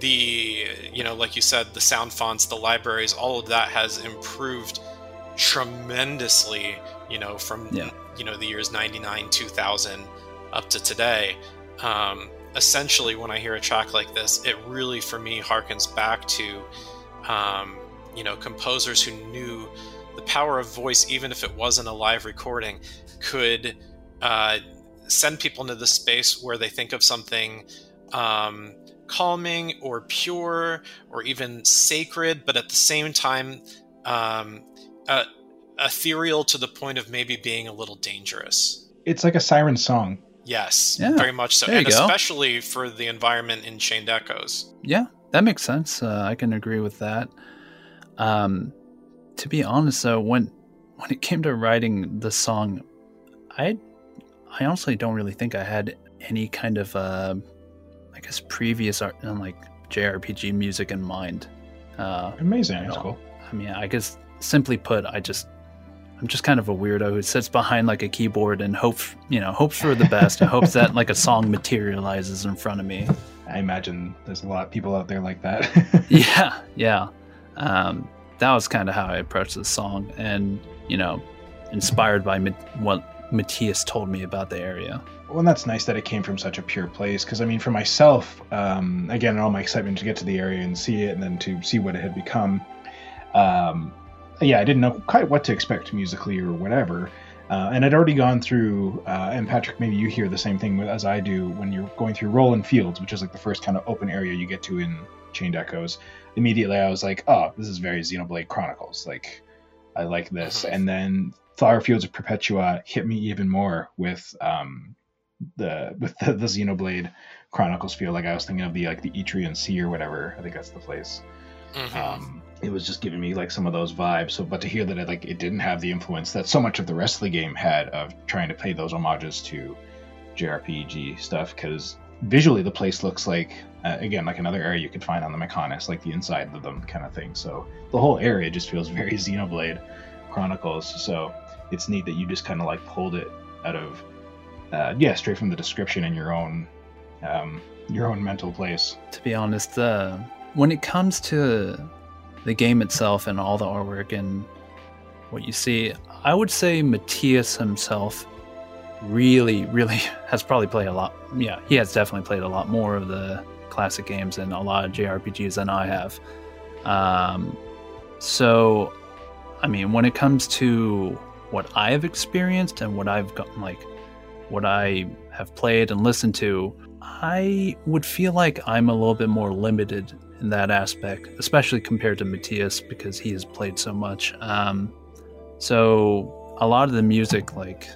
the 0.00 0.66
you 0.92 1.04
know 1.04 1.14
like 1.14 1.36
you 1.36 1.42
said 1.42 1.66
the 1.74 1.80
sound 1.80 2.12
fonts 2.12 2.46
the 2.46 2.56
libraries 2.56 3.12
all 3.12 3.38
of 3.38 3.46
that 3.46 3.68
has 3.68 4.04
improved 4.04 4.80
tremendously 5.36 6.76
you 7.08 7.18
know 7.18 7.38
from 7.38 7.68
yeah. 7.70 7.90
you 8.16 8.24
know 8.24 8.36
the 8.36 8.46
years 8.46 8.72
99 8.72 9.30
2000 9.30 10.02
up 10.52 10.68
to 10.70 10.82
today 10.82 11.36
um, 11.80 12.30
essentially 12.56 13.14
when 13.14 13.30
i 13.30 13.38
hear 13.38 13.54
a 13.54 13.60
track 13.60 13.92
like 13.92 14.12
this 14.14 14.44
it 14.44 14.56
really 14.66 15.00
for 15.00 15.18
me 15.18 15.40
harkens 15.40 15.94
back 15.94 16.26
to 16.26 16.62
um, 17.28 17.76
you 18.16 18.24
know 18.24 18.36
composers 18.36 19.02
who 19.02 19.12
knew 19.30 19.68
the 20.16 20.22
power 20.22 20.58
of 20.58 20.74
voice 20.74 21.10
even 21.10 21.30
if 21.30 21.44
it 21.44 21.54
wasn't 21.54 21.86
a 21.86 21.92
live 21.92 22.24
recording 22.24 22.80
could 23.20 23.76
uh, 24.22 24.58
send 25.06 25.38
people 25.38 25.62
into 25.62 25.74
the 25.74 25.86
space 25.86 26.42
where 26.42 26.58
they 26.58 26.68
think 26.68 26.92
of 26.92 27.02
something 27.02 27.64
um, 28.12 28.74
calming 29.10 29.74
or 29.82 30.02
pure 30.02 30.82
or 31.10 31.22
even 31.22 31.64
sacred, 31.64 32.44
but 32.46 32.56
at 32.56 32.68
the 32.68 32.76
same 32.76 33.12
time, 33.12 33.60
um, 34.04 34.62
uh, 35.08 35.24
ethereal 35.78 36.44
to 36.44 36.58
the 36.58 36.68
point 36.68 36.98
of 36.98 37.10
maybe 37.10 37.36
being 37.36 37.66
a 37.66 37.72
little 37.72 37.96
dangerous. 37.96 38.88
It's 39.04 39.24
like 39.24 39.34
a 39.34 39.40
siren 39.40 39.76
song. 39.76 40.18
Yes, 40.44 40.98
yeah. 41.00 41.16
very 41.16 41.32
much 41.32 41.56
so, 41.56 41.66
and 41.66 41.86
especially 41.86 42.60
for 42.60 42.88
the 42.88 43.06
environment 43.06 43.66
in 43.66 43.78
Chained 43.78 44.08
Echoes. 44.08 44.72
Yeah, 44.82 45.06
that 45.32 45.44
makes 45.44 45.62
sense. 45.62 46.02
Uh, 46.02 46.22
I 46.24 46.34
can 46.34 46.52
agree 46.52 46.80
with 46.80 46.98
that. 47.00 47.28
Um, 48.18 48.72
to 49.36 49.48
be 49.48 49.62
honest, 49.62 50.02
though, 50.02 50.20
when 50.20 50.50
when 50.96 51.10
it 51.10 51.20
came 51.20 51.42
to 51.42 51.54
writing 51.54 52.20
the 52.20 52.30
song, 52.30 52.82
I 53.56 53.78
I 54.50 54.64
honestly 54.64 54.96
don't 54.96 55.14
really 55.14 55.32
think 55.32 55.54
I 55.54 55.64
had 55.64 55.96
any 56.20 56.48
kind 56.48 56.78
of 56.78 56.96
uh, 56.96 57.34
I 58.20 58.22
guess 58.22 58.42
previous 58.48 59.00
art 59.00 59.16
and 59.22 59.38
like 59.38 59.56
JRPG 59.88 60.52
music 60.52 60.90
in 60.90 61.00
mind. 61.00 61.46
Uh, 61.96 62.32
Amazing, 62.38 62.84
that's 62.84 62.98
cool. 62.98 63.18
I 63.50 63.54
mean, 63.54 63.68
I 63.68 63.86
guess 63.86 64.18
simply 64.40 64.76
put, 64.76 65.06
I 65.06 65.20
just 65.20 65.48
I'm 66.20 66.26
just 66.26 66.44
kind 66.44 66.60
of 66.60 66.68
a 66.68 66.74
weirdo 66.74 67.10
who 67.10 67.22
sits 67.22 67.48
behind 67.48 67.86
like 67.86 68.02
a 68.02 68.08
keyboard 68.08 68.60
and 68.60 68.76
hopes 68.76 69.16
you 69.30 69.40
know 69.40 69.52
hopes 69.52 69.80
for 69.80 69.94
the 69.94 70.04
best 70.04 70.42
and 70.42 70.50
hopes 70.50 70.74
that 70.74 70.94
like 70.94 71.08
a 71.08 71.14
song 71.14 71.50
materializes 71.50 72.44
in 72.44 72.56
front 72.56 72.78
of 72.78 72.84
me. 72.84 73.08
I 73.48 73.58
imagine 73.58 74.14
there's 74.26 74.42
a 74.42 74.48
lot 74.48 74.66
of 74.66 74.70
people 74.70 74.94
out 74.94 75.08
there 75.08 75.20
like 75.20 75.40
that. 75.40 75.70
yeah, 76.10 76.60
yeah. 76.76 77.08
Um, 77.56 78.06
that 78.38 78.52
was 78.52 78.68
kind 78.68 78.90
of 78.90 78.94
how 78.94 79.06
I 79.06 79.16
approached 79.16 79.54
the 79.54 79.64
song, 79.64 80.12
and 80.18 80.60
you 80.88 80.98
know, 80.98 81.22
inspired 81.72 82.22
by 82.22 82.38
what 82.38 83.19
Matthias 83.32 83.84
told 83.84 84.08
me 84.08 84.22
about 84.22 84.50
the 84.50 84.60
area 84.60 85.02
well, 85.32 85.44
that's 85.44 85.66
nice 85.66 85.84
that 85.84 85.96
it 85.96 86.04
came 86.04 86.22
from 86.22 86.38
such 86.38 86.58
a 86.58 86.62
pure 86.62 86.88
place. 86.88 87.24
Because 87.24 87.40
I 87.40 87.44
mean, 87.44 87.58
for 87.58 87.70
myself, 87.70 88.40
um, 88.52 89.08
again, 89.10 89.38
all 89.38 89.50
my 89.50 89.60
excitement 89.60 89.98
to 89.98 90.04
get 90.04 90.16
to 90.16 90.24
the 90.24 90.38
area 90.38 90.60
and 90.60 90.76
see 90.76 91.02
it, 91.02 91.10
and 91.10 91.22
then 91.22 91.38
to 91.38 91.62
see 91.62 91.78
what 91.78 91.94
it 91.94 92.02
had 92.02 92.14
become. 92.14 92.60
Um, 93.34 93.92
yeah, 94.40 94.60
I 94.60 94.64
didn't 94.64 94.80
know 94.80 95.02
quite 95.06 95.28
what 95.28 95.44
to 95.44 95.52
expect 95.52 95.92
musically 95.92 96.38
or 96.40 96.52
whatever. 96.52 97.10
Uh, 97.48 97.70
and 97.72 97.84
I'd 97.84 97.94
already 97.94 98.14
gone 98.14 98.40
through, 98.40 99.02
uh, 99.06 99.30
and 99.32 99.48
Patrick, 99.48 99.80
maybe 99.80 99.96
you 99.96 100.08
hear 100.08 100.28
the 100.28 100.38
same 100.38 100.56
thing 100.56 100.80
as 100.80 101.04
I 101.04 101.18
do 101.18 101.48
when 101.48 101.72
you're 101.72 101.90
going 101.96 102.14
through 102.14 102.30
Rohlan 102.30 102.64
Fields, 102.64 103.00
which 103.00 103.12
is 103.12 103.22
like 103.22 103.32
the 103.32 103.38
first 103.38 103.64
kind 103.64 103.76
of 103.76 103.82
open 103.88 104.08
area 104.08 104.32
you 104.32 104.46
get 104.46 104.62
to 104.64 104.78
in 104.78 104.96
Chained 105.32 105.56
Echoes. 105.56 105.98
Immediately, 106.36 106.76
I 106.76 106.88
was 106.88 107.02
like, 107.02 107.24
"Oh, 107.26 107.52
this 107.56 107.66
is 107.66 107.78
very 107.78 108.00
Xenoblade 108.00 108.46
Chronicles." 108.46 109.04
Like, 109.06 109.42
I 109.96 110.04
like 110.04 110.30
this. 110.30 110.64
Uh-huh. 110.64 110.74
And 110.74 110.88
then 110.88 111.34
Flower 111.56 111.80
Fields 111.80 112.04
of 112.04 112.12
Perpetua 112.12 112.82
hit 112.86 113.06
me 113.06 113.16
even 113.16 113.48
more 113.48 113.90
with 113.96 114.34
um, 114.40 114.94
the 115.56 115.94
with 115.98 116.14
the, 116.18 116.32
the 116.32 116.46
Xenoblade 116.46 117.12
Chronicles 117.50 117.94
feel 117.94 118.12
like 118.12 118.24
I 118.24 118.34
was 118.34 118.44
thinking 118.44 118.64
of 118.64 118.72
the 118.72 118.86
like 118.86 119.02
the 119.02 119.10
Etrian 119.10 119.56
Sea 119.56 119.80
or 119.80 119.88
whatever. 119.88 120.34
I 120.38 120.42
think 120.42 120.54
that's 120.54 120.70
the 120.70 120.78
place. 120.78 121.22
Mm-hmm. 121.74 121.98
Um, 121.98 122.42
it 122.62 122.70
was 122.70 122.86
just 122.86 123.00
giving 123.00 123.20
me 123.20 123.34
like 123.34 123.50
some 123.50 123.66
of 123.66 123.72
those 123.72 123.92
vibes. 123.92 124.32
So, 124.32 124.44
but 124.44 124.60
to 124.60 124.68
hear 124.68 124.84
that 124.84 124.98
it 124.98 125.08
like 125.08 125.24
it 125.24 125.38
didn't 125.38 125.60
have 125.60 125.80
the 125.80 125.90
influence 125.90 126.32
that 126.32 126.46
so 126.46 126.60
much 126.60 126.78
of 126.78 126.86
the 126.86 126.94
rest 126.94 127.16
of 127.16 127.20
the 127.22 127.30
game 127.30 127.54
had 127.54 127.88
of 127.90 128.14
trying 128.26 128.48
to 128.48 128.54
pay 128.54 128.72
those 128.72 128.92
homages 128.92 129.42
to 129.42 129.76
JRPG 130.36 131.18
stuff, 131.20 131.54
because 131.54 131.96
visually 132.22 132.62
the 132.62 132.70
place 132.70 133.02
looks 133.02 133.26
like 133.26 133.52
uh, 133.84 133.96
again 134.00 134.24
like 134.24 134.38
another 134.38 134.62
area 134.62 134.80
you 134.80 134.88
could 134.88 135.04
find 135.04 135.24
on 135.24 135.32
the 135.32 135.38
Mechonis, 135.38 135.88
like 135.88 136.02
the 136.02 136.12
inside 136.12 136.54
of 136.54 136.62
them 136.62 136.82
kind 136.82 137.04
of 137.04 137.12
thing. 137.12 137.34
So 137.34 137.66
the 137.90 137.98
whole 137.98 138.18
area 138.18 138.50
just 138.50 138.70
feels 138.70 138.88
very 139.00 139.12
Xenoblade 139.12 139.80
Chronicles. 140.30 141.02
So 141.02 141.34
it's 141.70 141.88
neat 141.88 142.04
that 142.06 142.12
you 142.12 142.26
just 142.26 142.44
kind 142.44 142.60
of 142.60 142.66
like 142.66 142.84
pulled 142.86 143.14
it 143.14 143.30
out 143.64 143.76
of 143.76 144.02
uh, 144.72 144.94
yeah, 144.98 145.14
straight 145.14 145.36
from 145.36 145.50
the 145.50 145.56
description 145.56 146.04
in 146.04 146.14
your 146.14 146.32
own 146.32 146.66
um, 147.22 147.60
your 147.88 148.06
own 148.06 148.22
mental 148.22 148.52
place. 148.52 148.96
To 149.12 149.22
be 149.22 149.34
honest, 149.34 149.78
uh, 149.78 150.16
when 150.54 150.70
it 150.70 150.82
comes 150.82 151.20
to 151.22 151.78
the 152.44 152.54
game 152.54 152.82
itself 152.82 153.26
and 153.26 153.38
all 153.38 153.58
the 153.58 153.64
artwork 153.64 154.16
and 154.16 154.44
what 155.30 155.44
you 155.44 155.52
see, 155.52 155.92
I 156.24 156.34
would 156.34 156.50
say 156.50 156.82
Matthias 156.82 157.56
himself 157.56 158.26
really, 159.02 159.66
really 159.66 159.96
has 160.28 160.42
probably 160.42 160.66
played 160.66 160.88
a 160.88 160.92
lot. 160.92 161.14
Yeah, 161.36 161.60
he 161.68 161.74
has 161.76 161.92
definitely 161.92 162.26
played 162.26 162.42
a 162.42 162.48
lot 162.48 162.68
more 162.68 162.96
of 162.96 163.08
the 163.08 163.44
classic 163.70 164.06
games 164.06 164.38
and 164.38 164.52
a 164.52 164.60
lot 164.60 164.84
of 164.84 164.92
JRPGs 164.92 165.54
than 165.54 165.68
I 165.68 165.86
have. 165.86 166.20
Um, 166.84 167.56
so, 168.18 168.92
I 169.62 169.66
mean, 169.66 169.92
when 169.92 170.04
it 170.04 170.14
comes 170.14 170.46
to 170.48 171.10
what 171.50 171.70
I've 171.74 172.04
experienced 172.04 172.80
and 172.80 172.96
what 172.96 173.08
I've 173.08 173.34
gotten, 173.34 173.60
like 173.60 173.82
what 174.48 174.64
I 174.64 175.06
have 175.32 175.54
played 175.54 175.90
and 175.90 176.02
listened 176.02 176.34
to, 176.36 176.74
I 177.02 177.76
would 177.86 178.04
feel 178.04 178.32
like 178.32 178.60
I'm 178.66 178.88
a 178.88 178.94
little 178.94 179.14
bit 179.14 179.28
more 179.28 179.52
limited 179.52 180.12
in 180.40 180.48
that 180.50 180.70
aspect, 180.70 181.28
especially 181.38 181.80
compared 181.80 182.18
to 182.18 182.24
Matthias 182.24 182.80
because 182.80 183.18
he 183.18 183.30
has 183.32 183.44
played 183.44 183.78
so 183.78 183.92
much. 183.92 184.34
Um, 184.40 184.92
so 185.58 186.56
a 186.58 186.66
lot 186.66 186.88
of 186.88 186.94
the 186.94 187.02
music, 187.02 187.54
like 187.56 187.88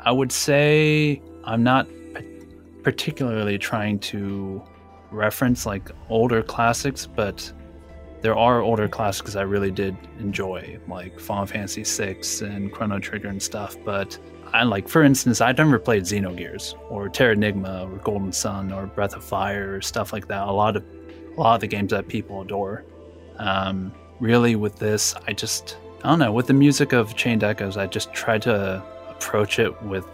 I 0.00 0.12
would 0.12 0.32
say, 0.32 1.20
I'm 1.44 1.62
not 1.62 1.88
particularly 2.82 3.58
trying 3.58 3.98
to 4.00 4.62
reference 5.12 5.66
like 5.66 5.90
older 6.08 6.42
classics, 6.42 7.06
but 7.06 7.52
there 8.22 8.36
are 8.36 8.60
older 8.60 8.88
classics 8.88 9.34
I 9.34 9.42
really 9.42 9.70
did 9.70 9.96
enjoy, 10.20 10.78
like 10.88 11.18
Final 11.18 11.44
Fantasy 11.44 11.82
VI 11.82 12.46
and 12.46 12.72
Chrono 12.72 12.98
Trigger 13.00 13.28
and 13.28 13.42
stuff. 13.42 13.76
But 13.84 14.18
I 14.52 14.62
like, 14.62 14.88
for 14.88 15.02
instance, 15.02 15.40
I've 15.40 15.58
never 15.58 15.78
played 15.78 16.04
Xenogears 16.04 16.74
or 16.88 17.08
Terra 17.08 17.34
Terranigma 17.34 17.92
or 17.92 17.96
Golden 17.98 18.32
Sun 18.32 18.72
or 18.72 18.86
Breath 18.86 19.14
of 19.14 19.24
Fire 19.24 19.76
or 19.76 19.80
stuff 19.80 20.12
like 20.12 20.28
that. 20.28 20.46
A 20.46 20.52
lot 20.52 20.76
of 20.76 20.84
a 21.36 21.40
lot 21.40 21.54
of 21.54 21.60
the 21.62 21.66
games 21.66 21.90
that 21.90 22.08
people 22.08 22.42
adore. 22.42 22.84
Um, 23.38 23.92
really, 24.20 24.54
with 24.54 24.76
this, 24.76 25.14
I 25.26 25.32
just 25.32 25.78
I 26.04 26.10
don't 26.10 26.18
know. 26.18 26.32
With 26.32 26.46
the 26.46 26.54
music 26.54 26.92
of 26.92 27.16
Chained 27.16 27.42
Echoes, 27.42 27.76
I 27.76 27.86
just 27.86 28.12
tried 28.12 28.42
to 28.42 28.84
approach 29.08 29.58
it 29.58 29.82
with 29.82 30.06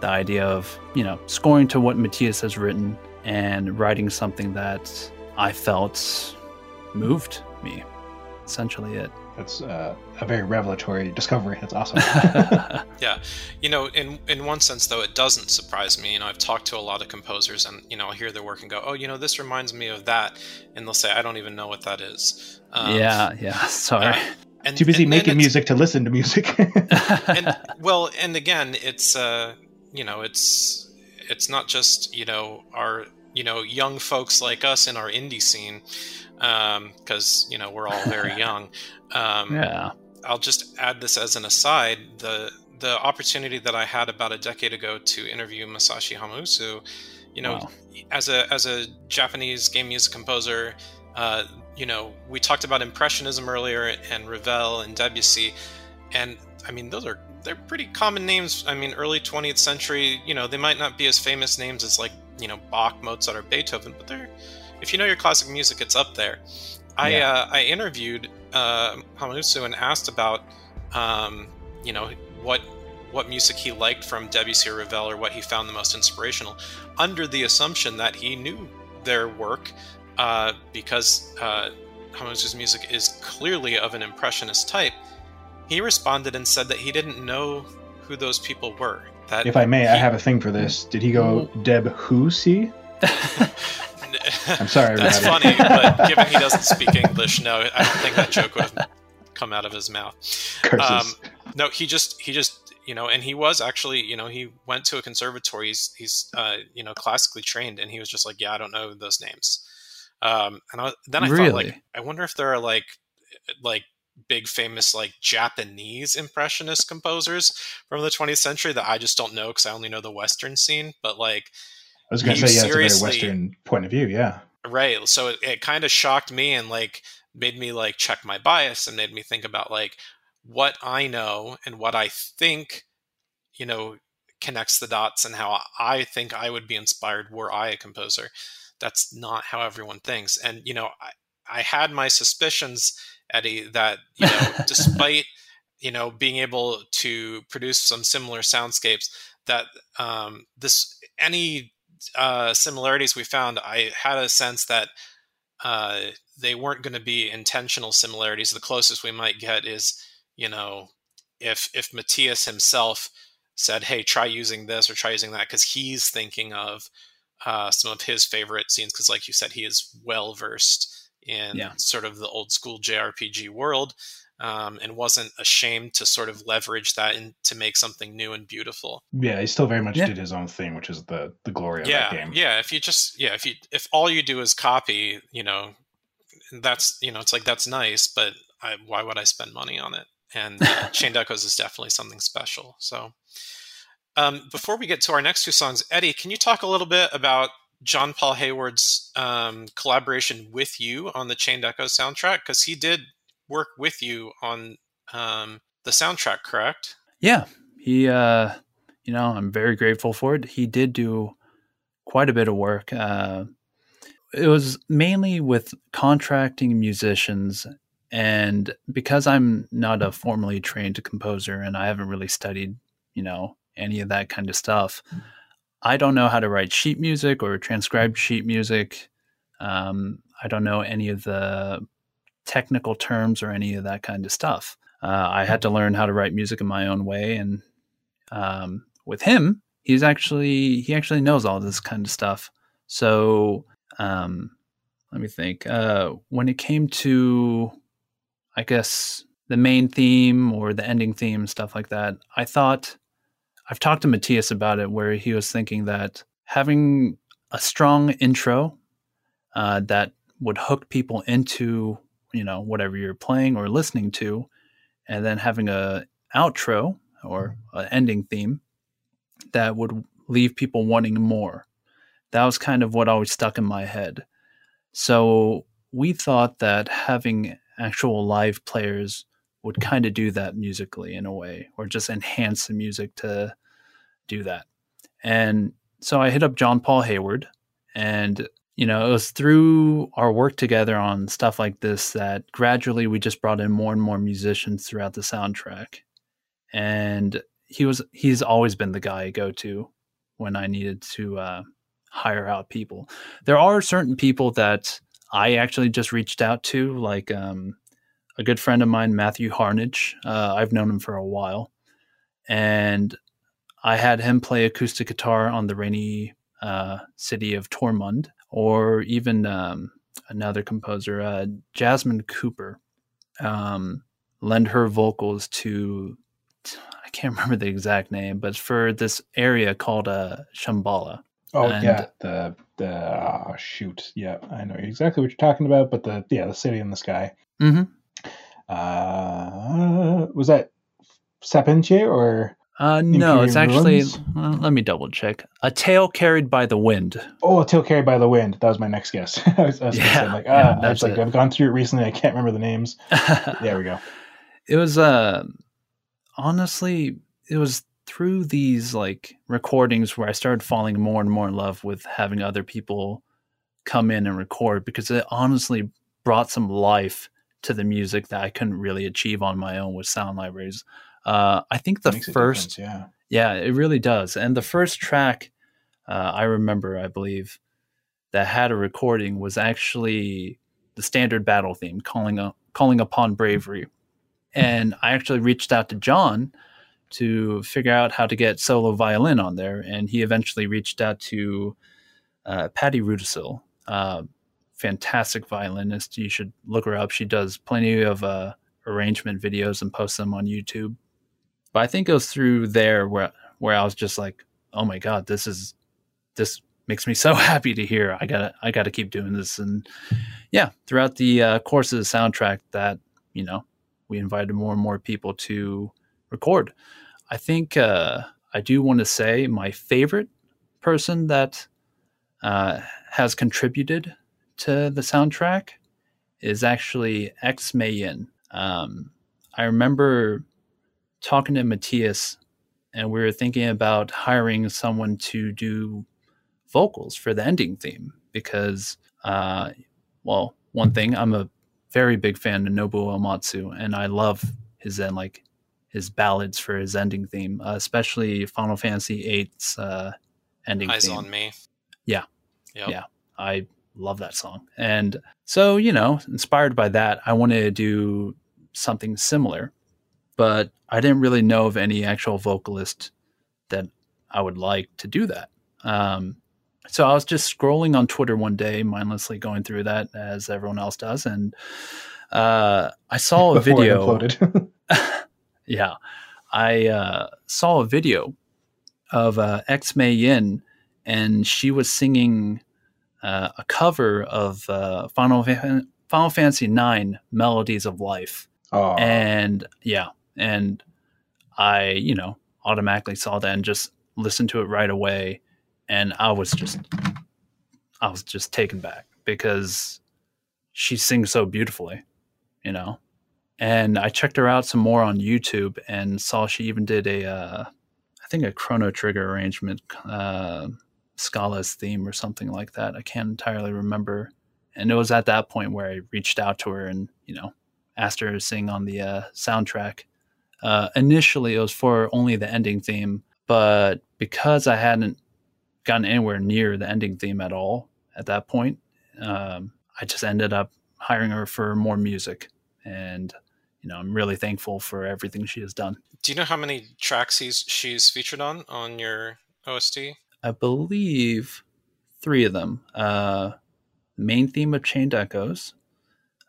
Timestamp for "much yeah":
179.82-180.06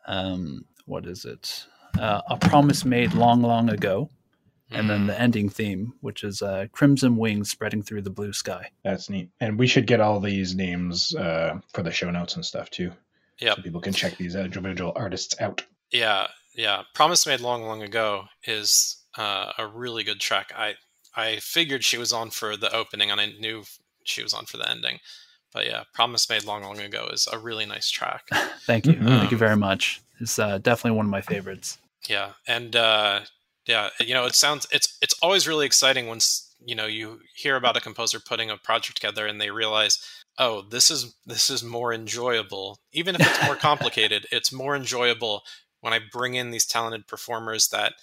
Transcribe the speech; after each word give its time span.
Um, 0.06 0.64
what 0.86 1.06
is 1.06 1.24
it? 1.24 1.66
Uh, 1.98 2.22
a 2.28 2.36
promise 2.36 2.84
made 2.84 3.12
long, 3.14 3.42
long 3.42 3.70
ago. 3.70 4.10
And 4.74 4.88
then 4.88 5.06
the 5.06 5.14
hmm. 5.14 5.22
ending 5.22 5.48
theme, 5.50 5.92
which 6.00 6.24
is 6.24 6.40
uh, 6.40 6.66
Crimson 6.72 7.18
Wings 7.18 7.50
spreading 7.50 7.82
through 7.82 8.00
the 8.00 8.10
blue 8.10 8.32
sky. 8.32 8.70
That's 8.82 9.10
neat. 9.10 9.28
And 9.38 9.58
we 9.58 9.66
should 9.66 9.86
get 9.86 10.00
all 10.00 10.18
these 10.18 10.54
names 10.54 11.14
uh, 11.14 11.58
for 11.74 11.82
the 11.82 11.90
show 11.90 12.10
notes 12.10 12.36
and 12.36 12.44
stuff 12.44 12.70
too. 12.70 12.90
Yeah. 13.38 13.54
So 13.54 13.60
people 13.60 13.82
can 13.82 13.92
check 13.92 14.16
these 14.16 14.34
individual 14.34 14.92
artists 14.96 15.38
out. 15.40 15.62
Yeah. 15.90 16.28
Yeah. 16.54 16.84
Promise 16.94 17.26
Made 17.26 17.40
Long, 17.40 17.64
Long 17.64 17.82
Ago 17.82 18.24
is 18.44 18.96
uh, 19.18 19.52
a 19.58 19.66
really 19.66 20.04
good 20.04 20.20
track. 20.20 20.52
I 20.56 20.76
I 21.14 21.36
figured 21.36 21.84
she 21.84 21.98
was 21.98 22.12
on 22.12 22.30
for 22.30 22.56
the 22.56 22.74
opening, 22.74 23.10
and 23.10 23.20
I 23.20 23.26
knew 23.38 23.64
she 24.04 24.22
was 24.22 24.32
on 24.34 24.46
for 24.46 24.56
the 24.56 24.68
ending. 24.70 25.00
but 25.52 25.66
yeah, 25.66 25.84
Promise 25.92 26.28
Made 26.30 26.44
Long 26.44 26.62
Long 26.62 26.78
Ago 26.80 27.08
is 27.12 27.28
a 27.32 27.38
really 27.38 27.66
nice 27.66 27.90
track. 27.90 28.24
Thank 28.66 28.86
you. 28.86 28.94
Mhm. 28.94 29.18
Thank 29.18 29.30
you 29.30 29.36
very 29.36 29.56
much. 29.56 30.00
It's 30.20 30.38
uh, 30.38 30.58
definitely 30.58 30.96
one 30.96 31.06
of 31.06 31.10
my 31.10 31.20
favorites. 31.20 31.78
Yeah, 32.08 32.32
and 32.46 32.74
uh, 32.74 33.20
yeah, 33.66 33.90
you 34.00 34.14
know, 34.14 34.24
it 34.26 34.34
sounds 34.34 34.66
it's 34.72 34.96
it's 35.02 35.14
always 35.22 35.46
really 35.46 35.66
exciting 35.66 36.06
once 36.06 36.48
you 36.64 36.74
know 36.74 36.86
you 36.86 37.20
hear 37.34 37.56
about 37.56 37.76
a 37.76 37.80
composer 37.80 38.18
putting 38.20 38.50
a 38.50 38.56
project 38.56 38.96
together 38.96 39.26
and 39.26 39.40
they 39.40 39.50
realize, 39.50 39.98
oh, 40.38 40.62
this 40.62 40.90
is 40.90 41.14
this 41.26 41.50
is 41.50 41.62
more 41.62 41.92
enjoyable, 41.92 42.78
even 42.92 43.14
if 43.14 43.20
it's 43.20 43.44
more 43.44 43.56
complicated. 43.70 44.26
It's 44.32 44.52
more 44.52 44.74
enjoyable 44.74 45.42
when 45.80 45.92
I 45.92 45.98
bring 46.10 46.34
in 46.34 46.50
these 46.50 46.66
talented 46.66 47.06
performers 47.06 47.68
that 47.68 47.94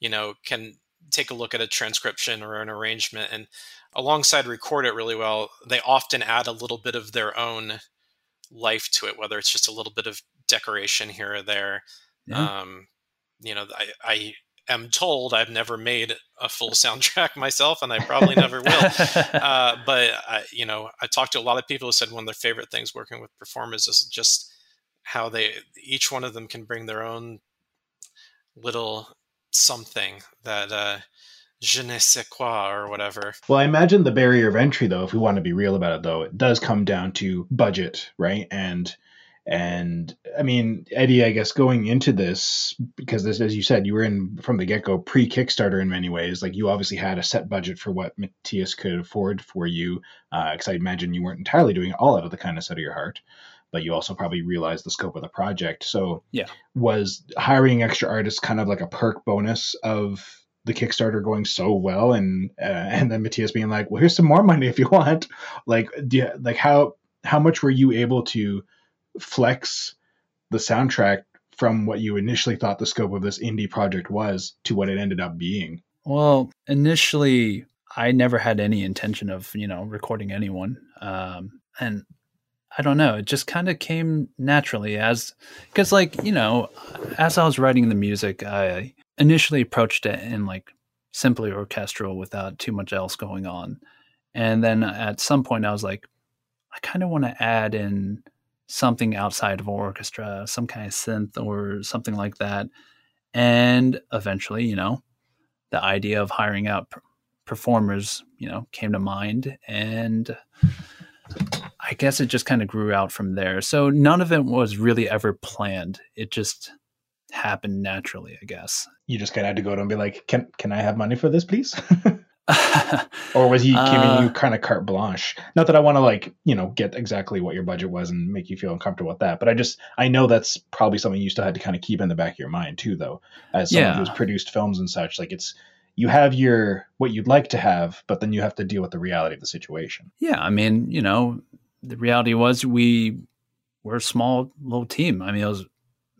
you 0.00 0.08
know 0.08 0.34
can 0.46 0.74
take 1.10 1.30
a 1.30 1.34
look 1.34 1.54
at 1.54 1.60
a 1.60 1.66
transcription 1.66 2.42
or 2.42 2.62
an 2.62 2.68
arrangement 2.70 3.28
and 3.30 3.46
alongside 3.96 4.46
record 4.46 4.86
it 4.86 4.94
really 4.94 5.14
well. 5.14 5.50
They 5.68 5.80
often 5.80 6.22
add 6.22 6.46
a 6.46 6.52
little 6.52 6.78
bit 6.78 6.94
of 6.94 7.12
their 7.12 7.38
own 7.38 7.80
life 8.50 8.88
to 8.92 9.06
it, 9.06 9.18
whether 9.18 9.38
it's 9.38 9.52
just 9.52 9.68
a 9.68 9.72
little 9.72 9.92
bit 9.94 10.06
of 10.06 10.22
decoration 10.48 11.08
here 11.08 11.34
or 11.34 11.42
there. 11.42 11.82
Yeah. 12.26 12.60
Um, 12.60 12.88
you 13.40 13.54
know, 13.54 13.66
I, 13.76 13.86
I 14.02 14.34
am 14.68 14.88
told 14.88 15.34
I've 15.34 15.50
never 15.50 15.76
made 15.76 16.14
a 16.40 16.48
full 16.48 16.70
soundtrack 16.72 17.36
myself, 17.36 17.82
and 17.82 17.92
I 17.92 17.98
probably 18.00 18.34
never 18.34 18.60
will. 18.60 18.90
Uh, 19.34 19.76
but 19.84 20.10
I, 20.26 20.44
you 20.52 20.64
know, 20.64 20.90
I 21.02 21.06
talked 21.06 21.32
to 21.32 21.38
a 21.38 21.42
lot 21.42 21.58
of 21.58 21.66
people 21.66 21.88
who 21.88 21.92
said 21.92 22.10
one 22.10 22.22
of 22.22 22.26
their 22.26 22.34
favorite 22.34 22.70
things 22.70 22.94
working 22.94 23.20
with 23.20 23.36
performers 23.38 23.86
is 23.88 24.04
just 24.04 24.52
how 25.02 25.28
they 25.28 25.52
each 25.82 26.10
one 26.10 26.24
of 26.24 26.32
them 26.32 26.48
can 26.48 26.64
bring 26.64 26.86
their 26.86 27.02
own 27.02 27.40
little 28.56 29.08
something 29.50 30.22
that 30.44 30.72
uh, 30.72 30.98
je 31.64 31.82
ne 31.82 31.98
sais 31.98 32.28
quoi 32.28 32.70
or 32.70 32.88
whatever. 32.88 33.34
Well, 33.48 33.58
I 33.58 33.64
imagine 33.64 34.04
the 34.04 34.12
barrier 34.12 34.48
of 34.48 34.56
entry, 34.56 34.86
though, 34.86 35.04
if 35.04 35.12
we 35.12 35.18
want 35.18 35.36
to 35.36 35.42
be 35.42 35.52
real 35.52 35.74
about 35.74 35.96
it, 35.96 36.02
though, 36.02 36.22
it 36.22 36.36
does 36.36 36.60
come 36.60 36.84
down 36.84 37.12
to 37.12 37.46
budget, 37.50 38.10
right? 38.18 38.46
And 38.50 38.94
and 39.46 40.16
I 40.38 40.42
mean, 40.42 40.86
Eddie, 40.90 41.22
I 41.22 41.32
guess 41.32 41.52
going 41.52 41.86
into 41.86 42.12
this 42.12 42.74
because 42.96 43.24
this, 43.24 43.40
as 43.42 43.54
you 43.54 43.62
said, 43.62 43.86
you 43.86 43.92
were 43.92 44.02
in 44.02 44.38
from 44.38 44.56
the 44.56 44.64
get 44.64 44.84
go 44.84 44.96
pre 44.98 45.28
Kickstarter 45.28 45.82
in 45.82 45.88
many 45.88 46.08
ways. 46.08 46.40
Like 46.42 46.54
you 46.54 46.70
obviously 46.70 46.96
had 46.96 47.18
a 47.18 47.22
set 47.22 47.48
budget 47.48 47.78
for 47.78 47.90
what 47.90 48.18
Matthias 48.18 48.74
could 48.74 49.00
afford 49.00 49.42
for 49.42 49.66
you, 49.66 50.00
uh, 50.32 50.52
because 50.52 50.68
I 50.68 50.72
imagine 50.72 51.12
you 51.12 51.22
weren't 51.22 51.38
entirely 51.40 51.74
doing 51.74 51.90
it 51.90 51.96
all 51.98 52.16
out 52.16 52.24
of 52.24 52.30
the 52.30 52.38
kindness 52.38 52.70
out 52.70 52.78
of 52.78 52.82
your 52.82 52.94
heart, 52.94 53.20
but 53.70 53.82
you 53.82 53.92
also 53.92 54.14
probably 54.14 54.40
realized 54.40 54.86
the 54.86 54.90
scope 54.90 55.14
of 55.16 55.22
the 55.22 55.28
project. 55.28 55.84
So 55.84 56.22
Yeah. 56.32 56.46
was 56.74 57.22
hiring 57.36 57.82
extra 57.82 58.08
artists 58.08 58.40
kind 58.40 58.60
of 58.60 58.68
like 58.68 58.80
a 58.80 58.86
perk 58.86 59.26
bonus 59.26 59.74
of 59.82 60.43
the 60.64 60.74
Kickstarter 60.74 61.22
going 61.22 61.44
so 61.44 61.72
well, 61.72 62.12
and 62.12 62.50
uh, 62.60 62.64
and 62.64 63.10
then 63.10 63.22
Matthias 63.22 63.52
being 63.52 63.70
like, 63.70 63.90
"Well, 63.90 64.00
here's 64.00 64.16
some 64.16 64.26
more 64.26 64.42
money 64.42 64.66
if 64.66 64.78
you 64.78 64.88
want." 64.88 65.28
Like, 65.66 65.90
you, 66.10 66.28
like 66.40 66.56
how 66.56 66.96
how 67.24 67.38
much 67.38 67.62
were 67.62 67.70
you 67.70 67.92
able 67.92 68.22
to 68.24 68.64
flex 69.18 69.94
the 70.50 70.58
soundtrack 70.58 71.22
from 71.56 71.86
what 71.86 72.00
you 72.00 72.16
initially 72.16 72.56
thought 72.56 72.78
the 72.78 72.86
scope 72.86 73.12
of 73.12 73.22
this 73.22 73.38
indie 73.38 73.70
project 73.70 74.10
was 74.10 74.54
to 74.64 74.74
what 74.74 74.88
it 74.88 74.98
ended 74.98 75.20
up 75.20 75.38
being? 75.38 75.82
Well, 76.04 76.50
initially, 76.66 77.66
I 77.96 78.12
never 78.12 78.38
had 78.38 78.60
any 78.60 78.84
intention 78.84 79.30
of, 79.30 79.54
you 79.54 79.66
know, 79.66 79.84
recording 79.84 80.32
anyone. 80.32 80.78
Um, 81.00 81.60
and 81.80 82.04
I 82.76 82.82
don't 82.82 82.96
know, 82.96 83.16
it 83.16 83.24
just 83.24 83.46
kind 83.46 83.68
of 83.68 83.78
came 83.78 84.28
naturally 84.36 84.98
as, 84.98 85.34
because, 85.70 85.92
like, 85.92 86.22
you 86.24 86.32
know, 86.32 86.70
as 87.18 87.38
I 87.38 87.44
was 87.44 87.58
writing 87.58 87.88
the 87.88 87.94
music, 87.94 88.42
I 88.42 88.94
initially 89.18 89.60
approached 89.60 90.06
it 90.06 90.20
in 90.20 90.46
like 90.46 90.70
simply 91.12 91.52
orchestral 91.52 92.18
without 92.18 92.58
too 92.58 92.72
much 92.72 92.92
else 92.92 93.16
going 93.16 93.46
on. 93.46 93.80
And 94.34 94.64
then 94.64 94.82
at 94.82 95.20
some 95.20 95.44
point, 95.44 95.64
I 95.64 95.72
was 95.72 95.84
like, 95.84 96.06
I 96.72 96.78
kind 96.80 97.02
of 97.04 97.08
want 97.08 97.24
to 97.24 97.42
add 97.42 97.74
in 97.74 98.24
something 98.66 99.14
outside 99.14 99.60
of 99.60 99.68
orchestra, 99.68 100.44
some 100.46 100.66
kind 100.66 100.86
of 100.86 100.92
synth 100.92 101.38
or 101.38 101.82
something 101.82 102.14
like 102.14 102.38
that. 102.38 102.66
And 103.32 104.00
eventually, 104.12 104.64
you 104.64 104.74
know, 104.74 105.02
the 105.70 105.82
idea 105.82 106.20
of 106.20 106.30
hiring 106.30 106.66
out 106.66 106.92
performers, 107.44 108.24
you 108.38 108.48
know, 108.48 108.66
came 108.72 108.92
to 108.92 108.98
mind. 108.98 109.56
And 109.68 110.36
I 111.80 111.94
guess 111.94 112.20
it 112.20 112.26
just 112.26 112.46
kind 112.46 112.62
of 112.62 112.68
grew 112.68 112.92
out 112.92 113.12
from 113.12 113.34
there. 113.34 113.60
So 113.60 113.90
none 113.90 114.20
of 114.20 114.32
it 114.32 114.44
was 114.44 114.78
really 114.78 115.08
ever 115.08 115.32
planned. 115.32 116.00
It 116.16 116.30
just 116.30 116.72
happened 117.34 117.82
naturally, 117.82 118.38
I 118.40 118.44
guess. 118.46 118.88
You 119.06 119.18
just 119.18 119.34
kind 119.34 119.44
of 119.44 119.48
had 119.48 119.56
to 119.56 119.62
go 119.62 119.68
to 119.68 119.74
him 119.74 119.80
and 119.80 119.88
be 119.90 119.96
like, 119.96 120.26
"Can 120.26 120.48
can 120.56 120.72
I 120.72 120.80
have 120.80 120.96
money 120.96 121.14
for 121.14 121.28
this, 121.28 121.44
please?" 121.44 121.74
or 123.34 123.48
was 123.48 123.62
he 123.62 123.72
giving 123.72 124.10
Uh, 124.10 124.20
you 124.22 124.30
kind 124.30 124.54
of 124.54 124.60
carte 124.62 124.86
blanche? 124.86 125.36
Not 125.56 125.66
that 125.66 125.76
I 125.76 125.80
want 125.80 125.96
to 125.96 126.00
like 126.00 126.34
you 126.44 126.54
know 126.54 126.68
get 126.68 126.94
exactly 126.94 127.40
what 127.40 127.54
your 127.54 127.64
budget 127.64 127.90
was 127.90 128.08
and 128.10 128.32
make 128.32 128.48
you 128.48 128.56
feel 128.56 128.72
uncomfortable 128.72 129.10
with 129.10 129.18
that, 129.18 129.40
but 129.40 129.48
I 129.50 129.54
just 129.54 129.78
I 129.98 130.08
know 130.08 130.26
that's 130.26 130.56
probably 130.56 130.98
something 130.98 131.20
you 131.20 131.28
still 131.30 131.44
had 131.44 131.54
to 131.54 131.60
kind 131.60 131.76
of 131.76 131.82
keep 131.82 132.00
in 132.00 132.08
the 132.08 132.14
back 132.14 132.32
of 132.32 132.38
your 132.38 132.48
mind 132.48 132.78
too, 132.78 132.96
though, 132.96 133.20
as 133.52 133.70
someone 133.70 133.92
Yeah. 133.92 133.98
who's 133.98 134.08
produced 134.10 134.50
films 134.50 134.78
and 134.78 134.88
such. 134.88 135.18
Like 135.18 135.32
it's 135.32 135.54
you 135.96 136.08
have 136.08 136.32
your 136.32 136.86
what 136.96 137.12
you'd 137.12 137.28
like 137.28 137.48
to 137.48 137.58
have, 137.58 138.02
but 138.06 138.20
then 138.20 138.32
you 138.32 138.40
have 138.40 138.54
to 138.56 138.64
deal 138.64 138.80
with 138.80 138.90
the 138.90 138.98
reality 138.98 139.34
of 139.34 139.40
the 139.40 139.46
situation. 139.46 140.10
yeah, 140.18 140.40
I 140.40 140.48
mean, 140.50 140.90
you 140.90 141.02
know, 141.02 141.40
the 141.82 141.96
reality 141.98 142.32
was 142.34 142.64
we 142.64 143.18
were 143.82 143.96
a 143.96 144.00
small 144.00 144.50
little 144.62 144.86
team. 144.86 145.20
I 145.20 145.30
mean, 145.30 145.42
it 145.42 145.46
was 145.46 145.66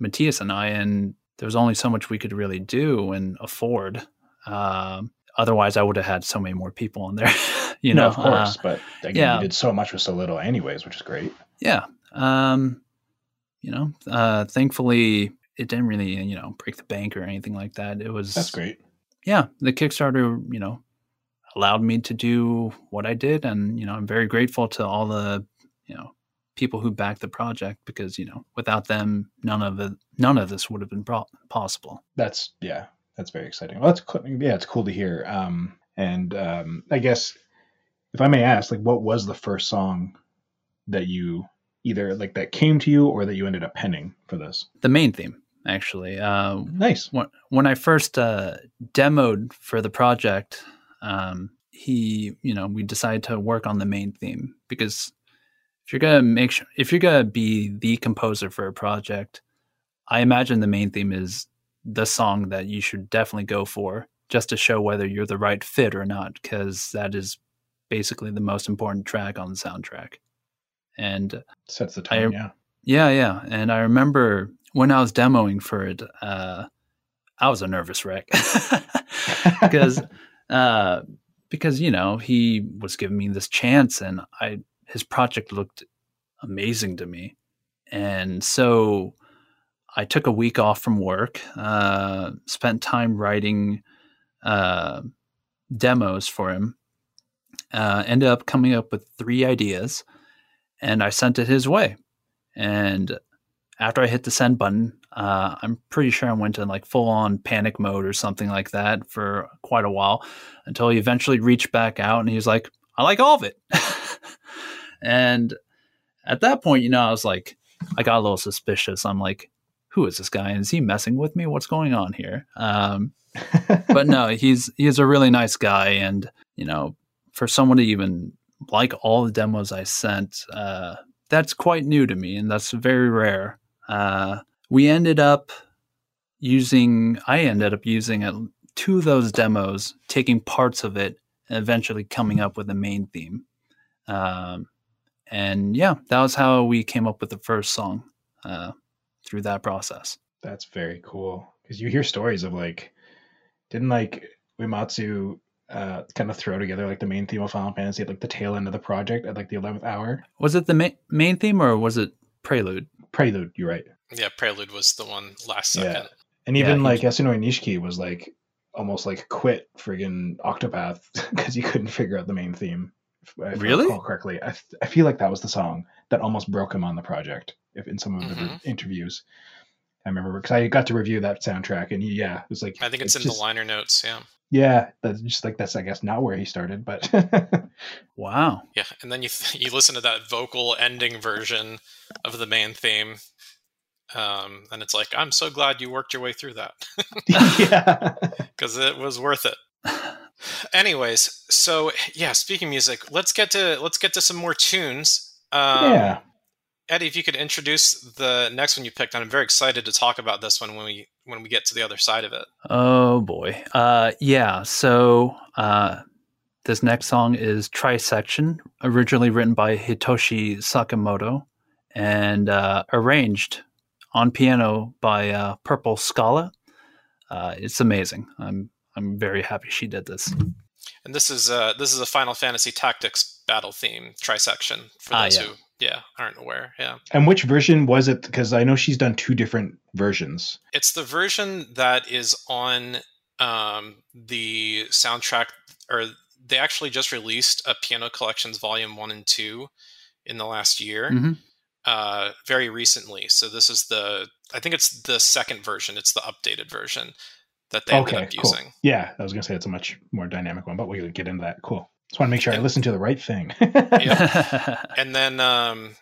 Matthias 0.04 0.40
and 0.40 0.52
I, 0.52 0.66
and 0.68 1.14
there 1.38 1.46
was 1.46 1.56
only 1.56 1.74
so 1.74 1.90
much 1.90 2.10
we 2.10 2.18
could 2.18 2.32
really 2.32 2.60
do 2.60 3.12
and 3.12 3.36
afford. 3.40 4.00
Um, 4.46 5.10
otherwise, 5.36 5.76
I 5.76 5.82
would 5.82 5.96
have 5.96 6.04
had 6.06 6.24
so 6.24 6.38
many 6.38 6.54
more 6.54 6.70
people 6.70 7.02
on 7.02 7.16
there. 7.16 7.32
you 7.82 7.94
No, 7.94 8.02
know, 8.02 8.08
of 8.08 8.14
course, 8.14 8.56
uh, 8.58 8.60
but 8.62 8.80
again, 9.02 9.16
yeah. 9.16 9.34
you 9.36 9.40
did 9.42 9.52
so 9.54 9.72
much 9.72 9.92
with 9.92 10.02
so 10.02 10.14
little, 10.14 10.38
anyways, 10.38 10.84
which 10.84 10.96
is 10.96 11.02
great. 11.02 11.32
yeah. 11.60 11.86
Um, 12.12 12.80
you 13.62 13.70
know, 13.72 13.92
uh, 14.06 14.44
thankfully, 14.44 15.32
it 15.56 15.68
didn't 15.68 15.86
really, 15.86 16.14
you 16.22 16.36
know, 16.36 16.54
break 16.58 16.76
the 16.76 16.84
bank 16.84 17.16
or 17.16 17.22
anything 17.22 17.54
like 17.54 17.74
that. 17.74 18.00
It 18.02 18.10
was 18.12 18.34
That's 18.34 18.50
great. 18.50 18.78
yeah, 19.26 19.46
the 19.60 19.72
Kickstarter, 19.72 20.40
you 20.52 20.60
know, 20.60 20.82
allowed 21.56 21.82
me 21.82 21.98
to 22.00 22.14
do 22.14 22.72
what 22.90 23.06
I 23.06 23.14
did, 23.14 23.44
and 23.44 23.78
you 23.80 23.86
know, 23.86 23.94
I'm 23.94 24.06
very 24.06 24.26
grateful 24.26 24.68
to 24.68 24.86
all 24.86 25.06
the, 25.06 25.44
you 25.86 25.94
know, 25.96 26.12
people 26.56 26.80
who 26.80 26.90
backed 26.90 27.20
the 27.20 27.28
project 27.28 27.80
because 27.84 28.18
you 28.18 28.24
know, 28.24 28.44
without 28.56 28.86
them, 28.88 29.30
none 29.42 29.62
of 29.62 29.80
it, 29.80 29.92
none 30.18 30.38
of 30.38 30.48
this 30.48 30.70
would 30.70 30.80
have 30.80 30.90
been 30.90 31.04
pro- 31.04 31.26
possible. 31.48 32.02
That's 32.16 32.50
yeah, 32.60 32.86
that's 33.16 33.30
very 33.30 33.46
exciting. 33.46 33.78
Well, 33.80 33.88
that's 33.88 34.00
cool. 34.00 34.22
yeah, 34.26 34.54
it's 34.54 34.66
cool 34.66 34.84
to 34.84 34.92
hear. 34.92 35.24
Um, 35.26 35.76
and 35.96 36.34
um, 36.34 36.84
I 36.90 36.98
guess 36.98 37.36
if 38.12 38.20
I 38.20 38.28
may 38.28 38.42
ask, 38.42 38.70
like, 38.70 38.80
what 38.80 39.02
was 39.02 39.26
the 39.26 39.34
first 39.34 39.68
song 39.68 40.16
that 40.88 41.06
you 41.06 41.44
either 41.84 42.14
like 42.14 42.34
that 42.34 42.52
came 42.52 42.78
to 42.80 42.90
you 42.90 43.06
or 43.06 43.24
that 43.26 43.34
you 43.34 43.46
ended 43.46 43.64
up 43.64 43.74
penning 43.74 44.14
for 44.28 44.36
this? 44.36 44.66
The 44.80 44.88
main 44.88 45.12
theme, 45.12 45.42
actually, 45.66 46.18
uh, 46.18 46.62
Nice. 46.72 47.12
when 47.12 47.26
when 47.50 47.66
I 47.66 47.74
first 47.74 48.18
uh, 48.18 48.56
demoed 48.92 49.52
for 49.52 49.80
the 49.82 49.90
project, 49.90 50.64
um, 51.02 51.50
he, 51.70 52.36
you 52.42 52.54
know, 52.54 52.66
we 52.68 52.82
decided 52.84 53.24
to 53.24 53.38
work 53.38 53.66
on 53.66 53.78
the 53.78 53.86
main 53.86 54.12
theme 54.12 54.54
because 54.68 55.12
if 55.86 55.92
you're 55.92 56.00
gonna 56.00 56.22
make 56.22 56.50
sure, 56.50 56.66
if 56.76 56.92
you're 56.92 56.98
gonna 56.98 57.24
be 57.24 57.68
the 57.78 57.96
composer 57.98 58.50
for 58.50 58.66
a 58.66 58.72
project, 58.72 59.42
I 60.08 60.20
imagine 60.20 60.60
the 60.60 60.66
main 60.66 60.90
theme 60.90 61.12
is 61.12 61.46
the 61.84 62.06
song 62.06 62.48
that 62.48 62.66
you 62.66 62.80
should 62.80 63.10
definitely 63.10 63.44
go 63.44 63.64
for, 63.64 64.06
just 64.28 64.48
to 64.50 64.56
show 64.56 64.80
whether 64.80 65.06
you're 65.06 65.26
the 65.26 65.38
right 65.38 65.62
fit 65.62 65.94
or 65.94 66.04
not, 66.06 66.34
because 66.40 66.90
that 66.92 67.14
is 67.14 67.38
basically 67.90 68.30
the 68.30 68.40
most 68.40 68.68
important 68.68 69.06
track 69.06 69.38
on 69.38 69.50
the 69.50 69.56
soundtrack. 69.56 70.14
And 70.96 71.42
Sets 71.68 71.94
the 71.94 72.02
tone. 72.02 72.34
I- 72.34 72.36
yeah. 72.36 72.50
yeah, 72.84 73.08
yeah. 73.10 73.40
And 73.50 73.70
I 73.70 73.80
remember 73.80 74.50
when 74.72 74.90
I 74.90 75.00
was 75.00 75.12
demoing 75.12 75.62
for 75.62 75.84
it, 75.86 76.02
uh, 76.22 76.64
I 77.38 77.48
was 77.48 77.62
a 77.62 77.66
nervous 77.66 78.04
wreck 78.04 78.26
because 79.60 80.00
uh, 80.50 81.02
because 81.48 81.80
you 81.80 81.90
know 81.90 82.16
he 82.16 82.66
was 82.78 82.96
giving 82.96 83.16
me 83.16 83.28
this 83.28 83.48
chance, 83.48 84.00
and 84.00 84.20
I 84.40 84.60
his 84.94 85.02
project 85.02 85.52
looked 85.52 85.84
amazing 86.42 86.96
to 86.96 87.06
me, 87.06 87.36
and 87.92 88.42
so 88.42 89.14
I 89.96 90.04
took 90.06 90.26
a 90.26 90.32
week 90.32 90.58
off 90.58 90.80
from 90.80 90.98
work, 90.98 91.40
uh, 91.56 92.30
spent 92.46 92.80
time 92.80 93.16
writing 93.16 93.82
uh, 94.42 95.02
demos 95.76 96.26
for 96.26 96.50
him. 96.50 96.76
Uh, 97.72 98.04
ended 98.06 98.28
up 98.28 98.46
coming 98.46 98.72
up 98.72 98.92
with 98.92 99.06
three 99.18 99.44
ideas, 99.44 100.04
and 100.80 101.02
I 101.02 101.10
sent 101.10 101.38
it 101.38 101.48
his 101.48 101.68
way. 101.68 101.96
And 102.56 103.18
after 103.80 104.00
I 104.00 104.06
hit 104.06 104.22
the 104.22 104.30
send 104.30 104.58
button, 104.58 104.96
uh, 105.12 105.56
I'm 105.60 105.78
pretty 105.90 106.10
sure 106.10 106.28
I 106.28 106.32
went 106.32 106.58
in 106.58 106.68
like 106.68 106.86
full 106.86 107.08
on 107.08 107.38
panic 107.38 107.78
mode 107.80 108.04
or 108.04 108.12
something 108.12 108.48
like 108.48 108.70
that 108.70 109.10
for 109.10 109.48
quite 109.62 109.84
a 109.84 109.90
while 109.90 110.24
until 110.66 110.88
he 110.88 110.98
eventually 110.98 111.40
reached 111.40 111.72
back 111.72 111.98
out 111.98 112.20
and 112.20 112.28
he 112.28 112.36
was 112.36 112.46
like, 112.46 112.68
I 112.96 113.02
like 113.02 113.20
all 113.20 113.34
of 113.34 113.42
it. 113.42 113.58
and 115.04 115.54
at 116.24 116.40
that 116.40 116.62
point, 116.62 116.82
you 116.82 116.90
know, 116.90 117.00
I 117.00 117.10
was 117.10 117.24
like, 117.24 117.56
I 117.98 118.02
got 118.02 118.18
a 118.18 118.20
little 118.20 118.36
suspicious. 118.36 119.04
I'm 119.04 119.20
like, 119.20 119.50
who 119.88 120.06
is 120.06 120.16
this 120.16 120.28
guy? 120.28 120.52
Is 120.56 120.70
he 120.70 120.80
messing 120.80 121.16
with 121.16 121.36
me? 121.36 121.46
What's 121.46 121.66
going 121.66 121.94
on 121.94 122.12
here? 122.12 122.46
Um, 122.56 123.12
but 123.88 124.06
no, 124.06 124.28
he's 124.28 124.70
he's 124.76 124.98
a 124.98 125.06
really 125.06 125.30
nice 125.30 125.56
guy, 125.56 125.88
and 125.88 126.30
you 126.56 126.64
know, 126.64 126.96
for 127.32 127.46
someone 127.46 127.76
to 127.78 127.84
even 127.84 128.32
like 128.70 128.92
all 129.02 129.24
the 129.24 129.32
demos 129.32 129.72
I 129.72 129.84
sent, 129.84 130.44
uh, 130.52 130.96
that's 131.28 131.54
quite 131.54 131.84
new 131.84 132.06
to 132.06 132.14
me, 132.14 132.36
and 132.36 132.50
that's 132.50 132.70
very 132.70 133.10
rare. 133.10 133.58
Uh, 133.88 134.38
we 134.70 134.88
ended 134.88 135.20
up 135.20 135.50
using, 136.38 137.18
I 137.26 137.40
ended 137.40 137.74
up 137.74 137.84
using 137.84 138.24
a, 138.24 138.32
two 138.74 138.98
of 138.98 139.04
those 139.04 139.32
demos, 139.32 139.94
taking 140.08 140.40
parts 140.40 140.84
of 140.84 140.96
it, 140.96 141.18
and 141.48 141.58
eventually 141.58 142.04
coming 142.04 142.40
up 142.40 142.56
with 142.56 142.70
a 142.70 142.74
main 142.74 143.06
theme. 143.08 143.44
Um, 144.06 144.66
and 145.30 145.76
yeah, 145.76 145.94
that 146.08 146.20
was 146.20 146.34
how 146.34 146.64
we 146.64 146.84
came 146.84 147.06
up 147.06 147.20
with 147.20 147.30
the 147.30 147.38
first 147.38 147.72
song 147.72 148.04
uh, 148.44 148.72
through 149.26 149.42
that 149.42 149.62
process. 149.62 150.18
That's 150.42 150.66
very 150.66 151.00
cool 151.04 151.54
because 151.62 151.80
you 151.80 151.88
hear 151.88 152.02
stories 152.02 152.44
of 152.44 152.52
like, 152.52 152.92
didn't 153.70 153.88
like 153.88 154.24
Uematsu 154.60 155.38
uh, 155.70 156.02
kind 156.14 156.30
of 156.30 156.36
throw 156.36 156.58
together 156.58 156.86
like 156.86 157.00
the 157.00 157.06
main 157.06 157.26
theme 157.26 157.42
of 157.42 157.50
Final 157.50 157.72
Fantasy 157.72 158.02
at 158.02 158.08
like 158.08 158.20
the 158.20 158.28
tail 158.28 158.54
end 158.54 158.66
of 158.66 158.72
the 158.72 158.78
project 158.78 159.26
at 159.26 159.36
like 159.36 159.48
the 159.48 159.56
eleventh 159.56 159.84
hour. 159.84 160.24
Was 160.38 160.54
it 160.54 160.66
the 160.66 160.74
ma- 160.74 160.90
main 161.10 161.36
theme 161.36 161.62
or 161.62 161.76
was 161.76 161.96
it 161.96 162.12
Prelude? 162.42 162.86
Prelude, 163.12 163.52
you're 163.56 163.68
right. 163.68 163.84
Yeah, 164.14 164.28
Prelude 164.36 164.70
was 164.70 164.92
the 164.94 165.04
one 165.04 165.34
last 165.48 165.72
second. 165.72 165.92
Yeah. 165.92 166.06
And 166.46 166.56
even 166.56 166.78
yeah, 166.78 166.84
like 166.84 167.00
he... 167.00 167.06
Yasunori 167.06 167.38
Nishiki 167.38 167.80
was 167.80 167.98
like 167.98 168.34
almost 168.74 169.06
like 169.06 169.28
quit 169.28 169.68
friggin' 169.78 170.36
Octopath 170.38 171.00
because 171.30 171.54
he 171.54 171.62
couldn't 171.62 171.88
figure 171.88 172.18
out 172.18 172.26
the 172.26 172.34
main 172.34 172.52
theme. 172.52 172.92
If 173.38 173.62
really? 173.62 173.92
I 173.92 173.98
correctly, 173.98 174.42
I, 174.42 174.54
I 174.82 174.86
feel 174.86 175.04
like 175.04 175.18
that 175.18 175.30
was 175.30 175.40
the 175.40 175.48
song 175.48 175.84
that 176.10 176.20
almost 176.20 176.50
broke 176.50 176.74
him 176.74 176.84
on 176.84 176.96
the 176.96 177.02
project. 177.02 177.56
If 177.74 177.88
in 177.88 177.98
some 177.98 178.16
of 178.16 178.22
mm-hmm. 178.22 178.44
the 178.44 178.68
interviews, 178.68 179.22
I 180.06 180.10
remember 180.10 180.38
because 180.40 180.52
I 180.52 180.68
got 180.68 180.86
to 180.88 180.94
review 180.94 181.20
that 181.20 181.42
soundtrack, 181.42 181.90
and 181.90 182.02
he, 182.02 182.12
yeah, 182.12 182.38
it 182.38 182.50
was 182.50 182.62
like 182.62 182.76
I 182.80 182.88
think 182.88 183.02
it's, 183.02 183.16
it's 183.16 183.24
in 183.24 183.28
just, 183.28 183.38
the 183.38 183.42
liner 183.42 183.64
notes. 183.64 184.02
Yeah. 184.04 184.20
Yeah, 184.50 184.90
that's 185.02 185.20
just 185.20 185.44
like 185.44 185.56
that's 185.56 185.74
I 185.74 185.82
guess 185.82 186.04
not 186.04 186.22
where 186.22 186.36
he 186.36 186.44
started, 186.44 186.84
but 186.84 187.10
wow. 188.16 188.62
Yeah, 188.76 188.84
and 189.02 189.10
then 189.10 189.22
you 189.22 189.28
you 189.54 189.72
listen 189.72 189.96
to 189.96 190.00
that 190.02 190.28
vocal 190.30 190.76
ending 190.78 191.20
version 191.20 191.78
of 192.24 192.38
the 192.38 192.46
main 192.46 192.72
theme, 192.72 193.16
um, 194.14 194.64
and 194.70 194.80
it's 194.80 194.94
like 194.94 195.08
I'm 195.16 195.32
so 195.32 195.50
glad 195.50 195.80
you 195.80 195.90
worked 195.90 196.12
your 196.12 196.22
way 196.22 196.32
through 196.32 196.54
that. 196.54 196.74
yeah, 197.26 198.14
because 198.56 198.76
it 198.76 198.96
was 198.96 199.18
worth 199.18 199.44
it. 199.44 199.56
Anyways, 200.72 201.44
so 201.50 201.92
yeah, 202.14 202.32
speaking 202.32 202.70
music, 202.70 203.10
let's 203.10 203.32
get 203.32 203.50
to 203.52 203.78
let's 203.80 203.98
get 203.98 204.12
to 204.14 204.20
some 204.20 204.36
more 204.36 204.54
tunes. 204.54 205.34
Um, 205.52 205.92
yeah. 205.92 206.18
Eddie, 206.88 207.06
if 207.06 207.16
you 207.16 207.22
could 207.22 207.36
introduce 207.36 207.98
the 208.00 208.50
next 208.52 208.76
one 208.76 208.84
you 208.84 208.90
picked, 208.90 209.14
I'm 209.14 209.28
very 209.30 209.44
excited 209.44 209.86
to 209.86 209.92
talk 209.92 210.18
about 210.18 210.42
this 210.42 210.60
one 210.60 210.74
when 210.74 210.84
we 210.84 211.08
when 211.24 211.42
we 211.42 211.48
get 211.48 211.64
to 211.66 211.74
the 211.74 211.82
other 211.82 211.96
side 211.96 212.24
of 212.24 212.32
it. 212.32 212.44
Oh 212.68 213.20
boy, 213.20 213.62
uh, 213.72 214.12
yeah. 214.20 214.62
So 214.64 215.34
uh, 215.56 216.02
this 216.64 216.82
next 216.82 217.06
song 217.06 217.34
is 217.34 217.68
Trisection, 217.68 218.58
originally 218.82 219.30
written 219.30 219.54
by 219.54 219.76
Hitoshi 219.76 220.58
Sakimoto 220.58 221.46
and 221.94 222.48
uh, 222.48 222.84
arranged 222.92 223.62
on 224.12 224.30
piano 224.30 224.94
by 225.00 225.30
uh, 225.30 225.56
PurpleSchala. 225.64 226.50
Uh, 227.30 227.54
it's 227.56 227.80
amazing. 227.80 228.26
I'm 228.38 228.70
I'm 228.96 229.18
very 229.18 229.42
happy 229.42 229.68
she 229.70 229.86
did 229.86 230.06
this. 230.06 230.32
And 231.04 231.14
this 231.14 231.30
is 231.30 231.50
uh, 231.50 231.74
this 231.78 231.92
is 231.92 232.00
a 232.00 232.06
Final 232.06 232.34
Fantasy 232.34 232.70
Tactics 232.70 233.42
battle 233.46 233.72
theme 233.72 234.14
Trisection 234.22 234.90
for 235.00 235.14
ah, 235.14 235.24
those 235.24 235.38
ah, 235.38 235.42
yeah. 235.42 235.46
who 235.46 235.54
yeah 235.80 236.00
aren't 236.18 236.38
aware 236.38 236.72
yeah 236.78 236.98
and 237.12 237.26
which 237.26 237.42
version 237.42 237.86
was 237.86 238.08
it 238.08 238.22
because 238.22 238.52
i 238.52 238.62
know 238.62 238.76
she's 238.76 238.96
done 238.96 239.14
two 239.14 239.34
different 239.34 239.76
versions 239.94 240.58
it's 240.72 240.92
the 240.92 241.02
version 241.02 241.66
that 241.74 242.10
is 242.10 242.36
on 242.48 242.98
um, 243.40 243.96
the 244.14 244.84
soundtrack 244.90 245.46
or 245.90 246.04
they 246.46 246.56
actually 246.56 246.90
just 246.90 247.10
released 247.10 247.66
a 247.66 247.74
piano 247.82 248.08
collections 248.08 248.58
volume 248.58 248.96
one 248.96 249.10
and 249.10 249.26
two 249.26 249.66
in 250.24 250.38
the 250.38 250.46
last 250.46 250.80
year 250.80 251.10
mm-hmm. 251.10 251.32
uh, 251.84 252.30
very 252.46 252.70
recently 252.70 253.26
so 253.28 253.48
this 253.48 253.68
is 253.68 253.86
the 253.86 254.28
i 254.54 254.60
think 254.60 254.74
it's 254.74 255.02
the 255.02 255.18
second 255.18 255.64
version 255.64 255.98
it's 255.98 256.12
the 256.12 256.20
updated 256.20 256.70
version 256.70 257.12
that 257.74 257.84
they 257.86 257.96
okay, 257.96 258.16
ended 258.16 258.38
up 258.38 258.42
cool. 258.42 258.52
using 258.52 258.72
yeah 258.82 259.12
i 259.18 259.22
was 259.22 259.32
gonna 259.32 259.42
say 259.42 259.54
it's 259.54 259.66
a 259.66 259.68
much 259.68 260.00
more 260.12 260.26
dynamic 260.26 260.66
one 260.66 260.76
but 260.76 260.88
we'll 260.88 261.10
get 261.10 261.28
into 261.28 261.42
that 261.42 261.60
cool 261.62 261.90
just 262.14 262.20
want 262.20 262.28
to 262.28 262.30
make 262.30 262.42
sure 262.42 262.52
and, 262.52 262.60
I 262.60 262.62
listen 262.62 262.82
to 262.82 262.92
the 262.92 262.98
right 262.98 263.20
thing. 263.20 263.52
yeah. 263.60 264.84
And 264.96 265.16
then, 265.16 265.40
um, 265.40 265.96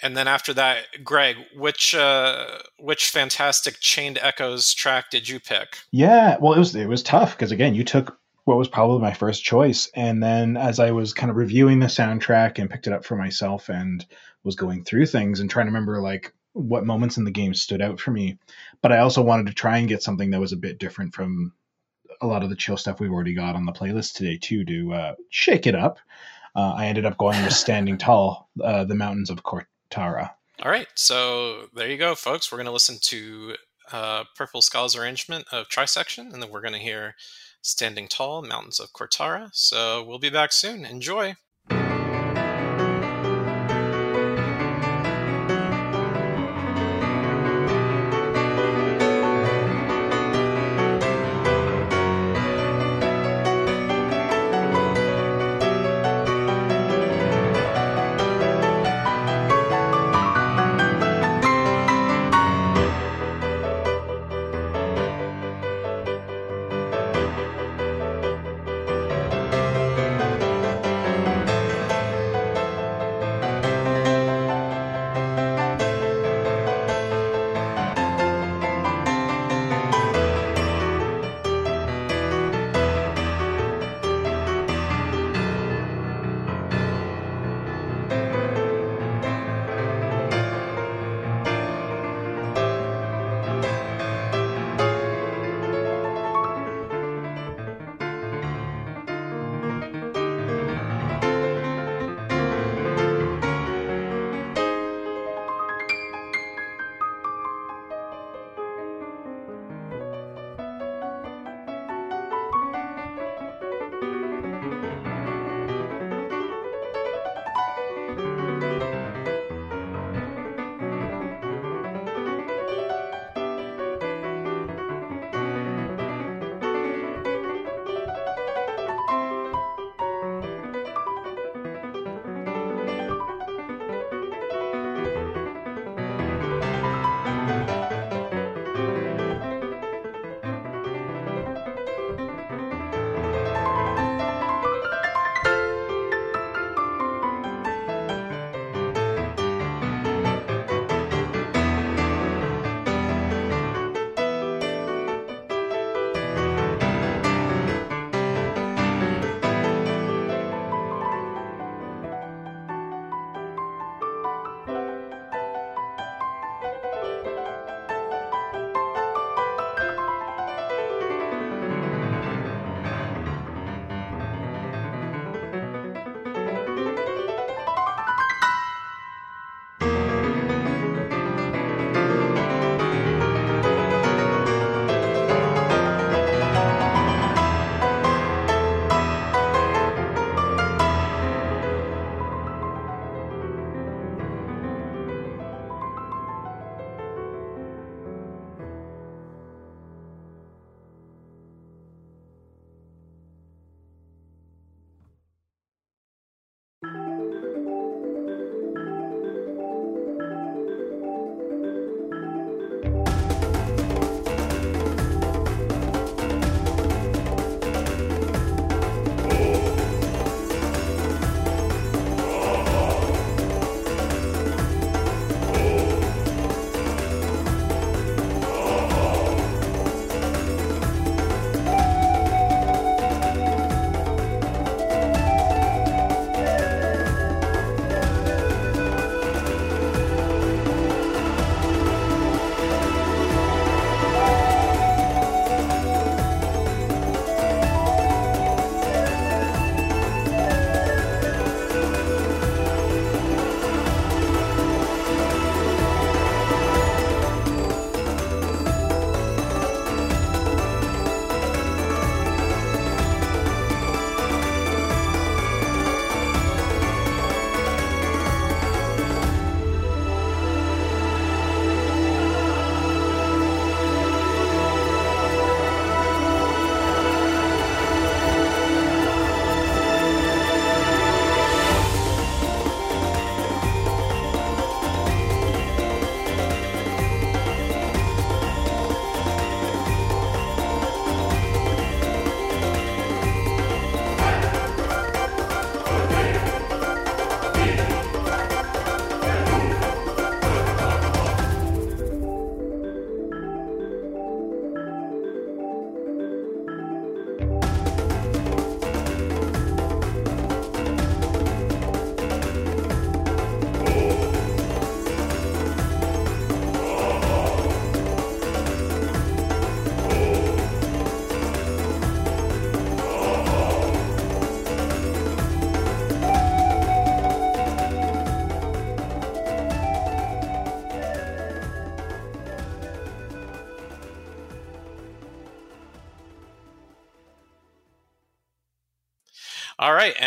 and 0.00 0.16
then 0.16 0.28
after 0.28 0.54
that, 0.54 0.84
Greg, 1.02 1.36
which 1.56 1.96
uh, 1.96 2.58
which 2.78 3.10
fantastic 3.10 3.80
Chained 3.80 4.18
Echoes 4.22 4.72
track 4.72 5.10
did 5.10 5.28
you 5.28 5.40
pick? 5.40 5.78
Yeah, 5.90 6.36
well, 6.40 6.52
it 6.52 6.58
was 6.60 6.76
it 6.76 6.88
was 6.88 7.02
tough 7.02 7.32
because 7.32 7.50
again, 7.50 7.74
you 7.74 7.82
took 7.82 8.16
what 8.44 8.56
was 8.56 8.68
probably 8.68 9.00
my 9.00 9.12
first 9.12 9.42
choice, 9.42 9.90
and 9.96 10.22
then 10.22 10.56
as 10.56 10.78
I 10.78 10.92
was 10.92 11.12
kind 11.12 11.30
of 11.30 11.36
reviewing 11.36 11.80
the 11.80 11.86
soundtrack 11.86 12.60
and 12.60 12.70
picked 12.70 12.86
it 12.86 12.92
up 12.92 13.04
for 13.04 13.16
myself 13.16 13.68
and 13.68 14.06
was 14.44 14.54
going 14.54 14.84
through 14.84 15.06
things 15.06 15.40
and 15.40 15.50
trying 15.50 15.66
to 15.66 15.72
remember 15.72 16.00
like 16.00 16.32
what 16.52 16.86
moments 16.86 17.16
in 17.16 17.24
the 17.24 17.32
game 17.32 17.54
stood 17.54 17.82
out 17.82 17.98
for 17.98 18.12
me, 18.12 18.38
but 18.82 18.92
I 18.92 18.98
also 18.98 19.22
wanted 19.22 19.46
to 19.46 19.54
try 19.54 19.78
and 19.78 19.88
get 19.88 20.02
something 20.02 20.30
that 20.30 20.40
was 20.40 20.52
a 20.52 20.56
bit 20.56 20.78
different 20.78 21.14
from 21.14 21.52
a 22.20 22.26
lot 22.26 22.42
of 22.42 22.50
the 22.50 22.56
chill 22.56 22.76
stuff 22.76 23.00
we've 23.00 23.12
already 23.12 23.34
got 23.34 23.54
on 23.54 23.64
the 23.64 23.72
playlist 23.72 24.14
today 24.14 24.36
too 24.36 24.64
to 24.64 24.92
uh, 24.92 25.14
shake 25.30 25.66
it 25.66 25.74
up. 25.74 25.98
Uh, 26.54 26.74
I 26.76 26.86
ended 26.86 27.04
up 27.04 27.18
going 27.18 27.42
with 27.44 27.52
"Standing 27.52 27.98
Tall," 27.98 28.48
uh, 28.62 28.84
the 28.84 28.94
mountains 28.94 29.30
of 29.30 29.42
Kortara. 29.42 30.32
All 30.62 30.70
right, 30.70 30.88
so 30.94 31.68
there 31.74 31.88
you 31.88 31.96
go, 31.96 32.14
folks. 32.14 32.50
We're 32.50 32.58
going 32.58 32.66
to 32.66 32.72
listen 32.72 32.98
to 33.02 33.54
uh, 33.92 34.24
PurpleSchala's 34.36 34.96
arrangement 34.96 35.46
of 35.52 35.68
Trisection, 35.68 36.32
and 36.32 36.42
then 36.42 36.50
we're 36.50 36.60
going 36.60 36.72
to 36.72 36.80
hear 36.80 37.14
"Standing 37.62 38.08
Tall," 38.08 38.42
Mountains 38.42 38.80
of 38.80 38.92
Kortara. 38.92 39.50
So 39.52 40.02
we'll 40.02 40.18
be 40.18 40.30
back 40.30 40.52
soon. 40.52 40.84
Enjoy. 40.84 41.36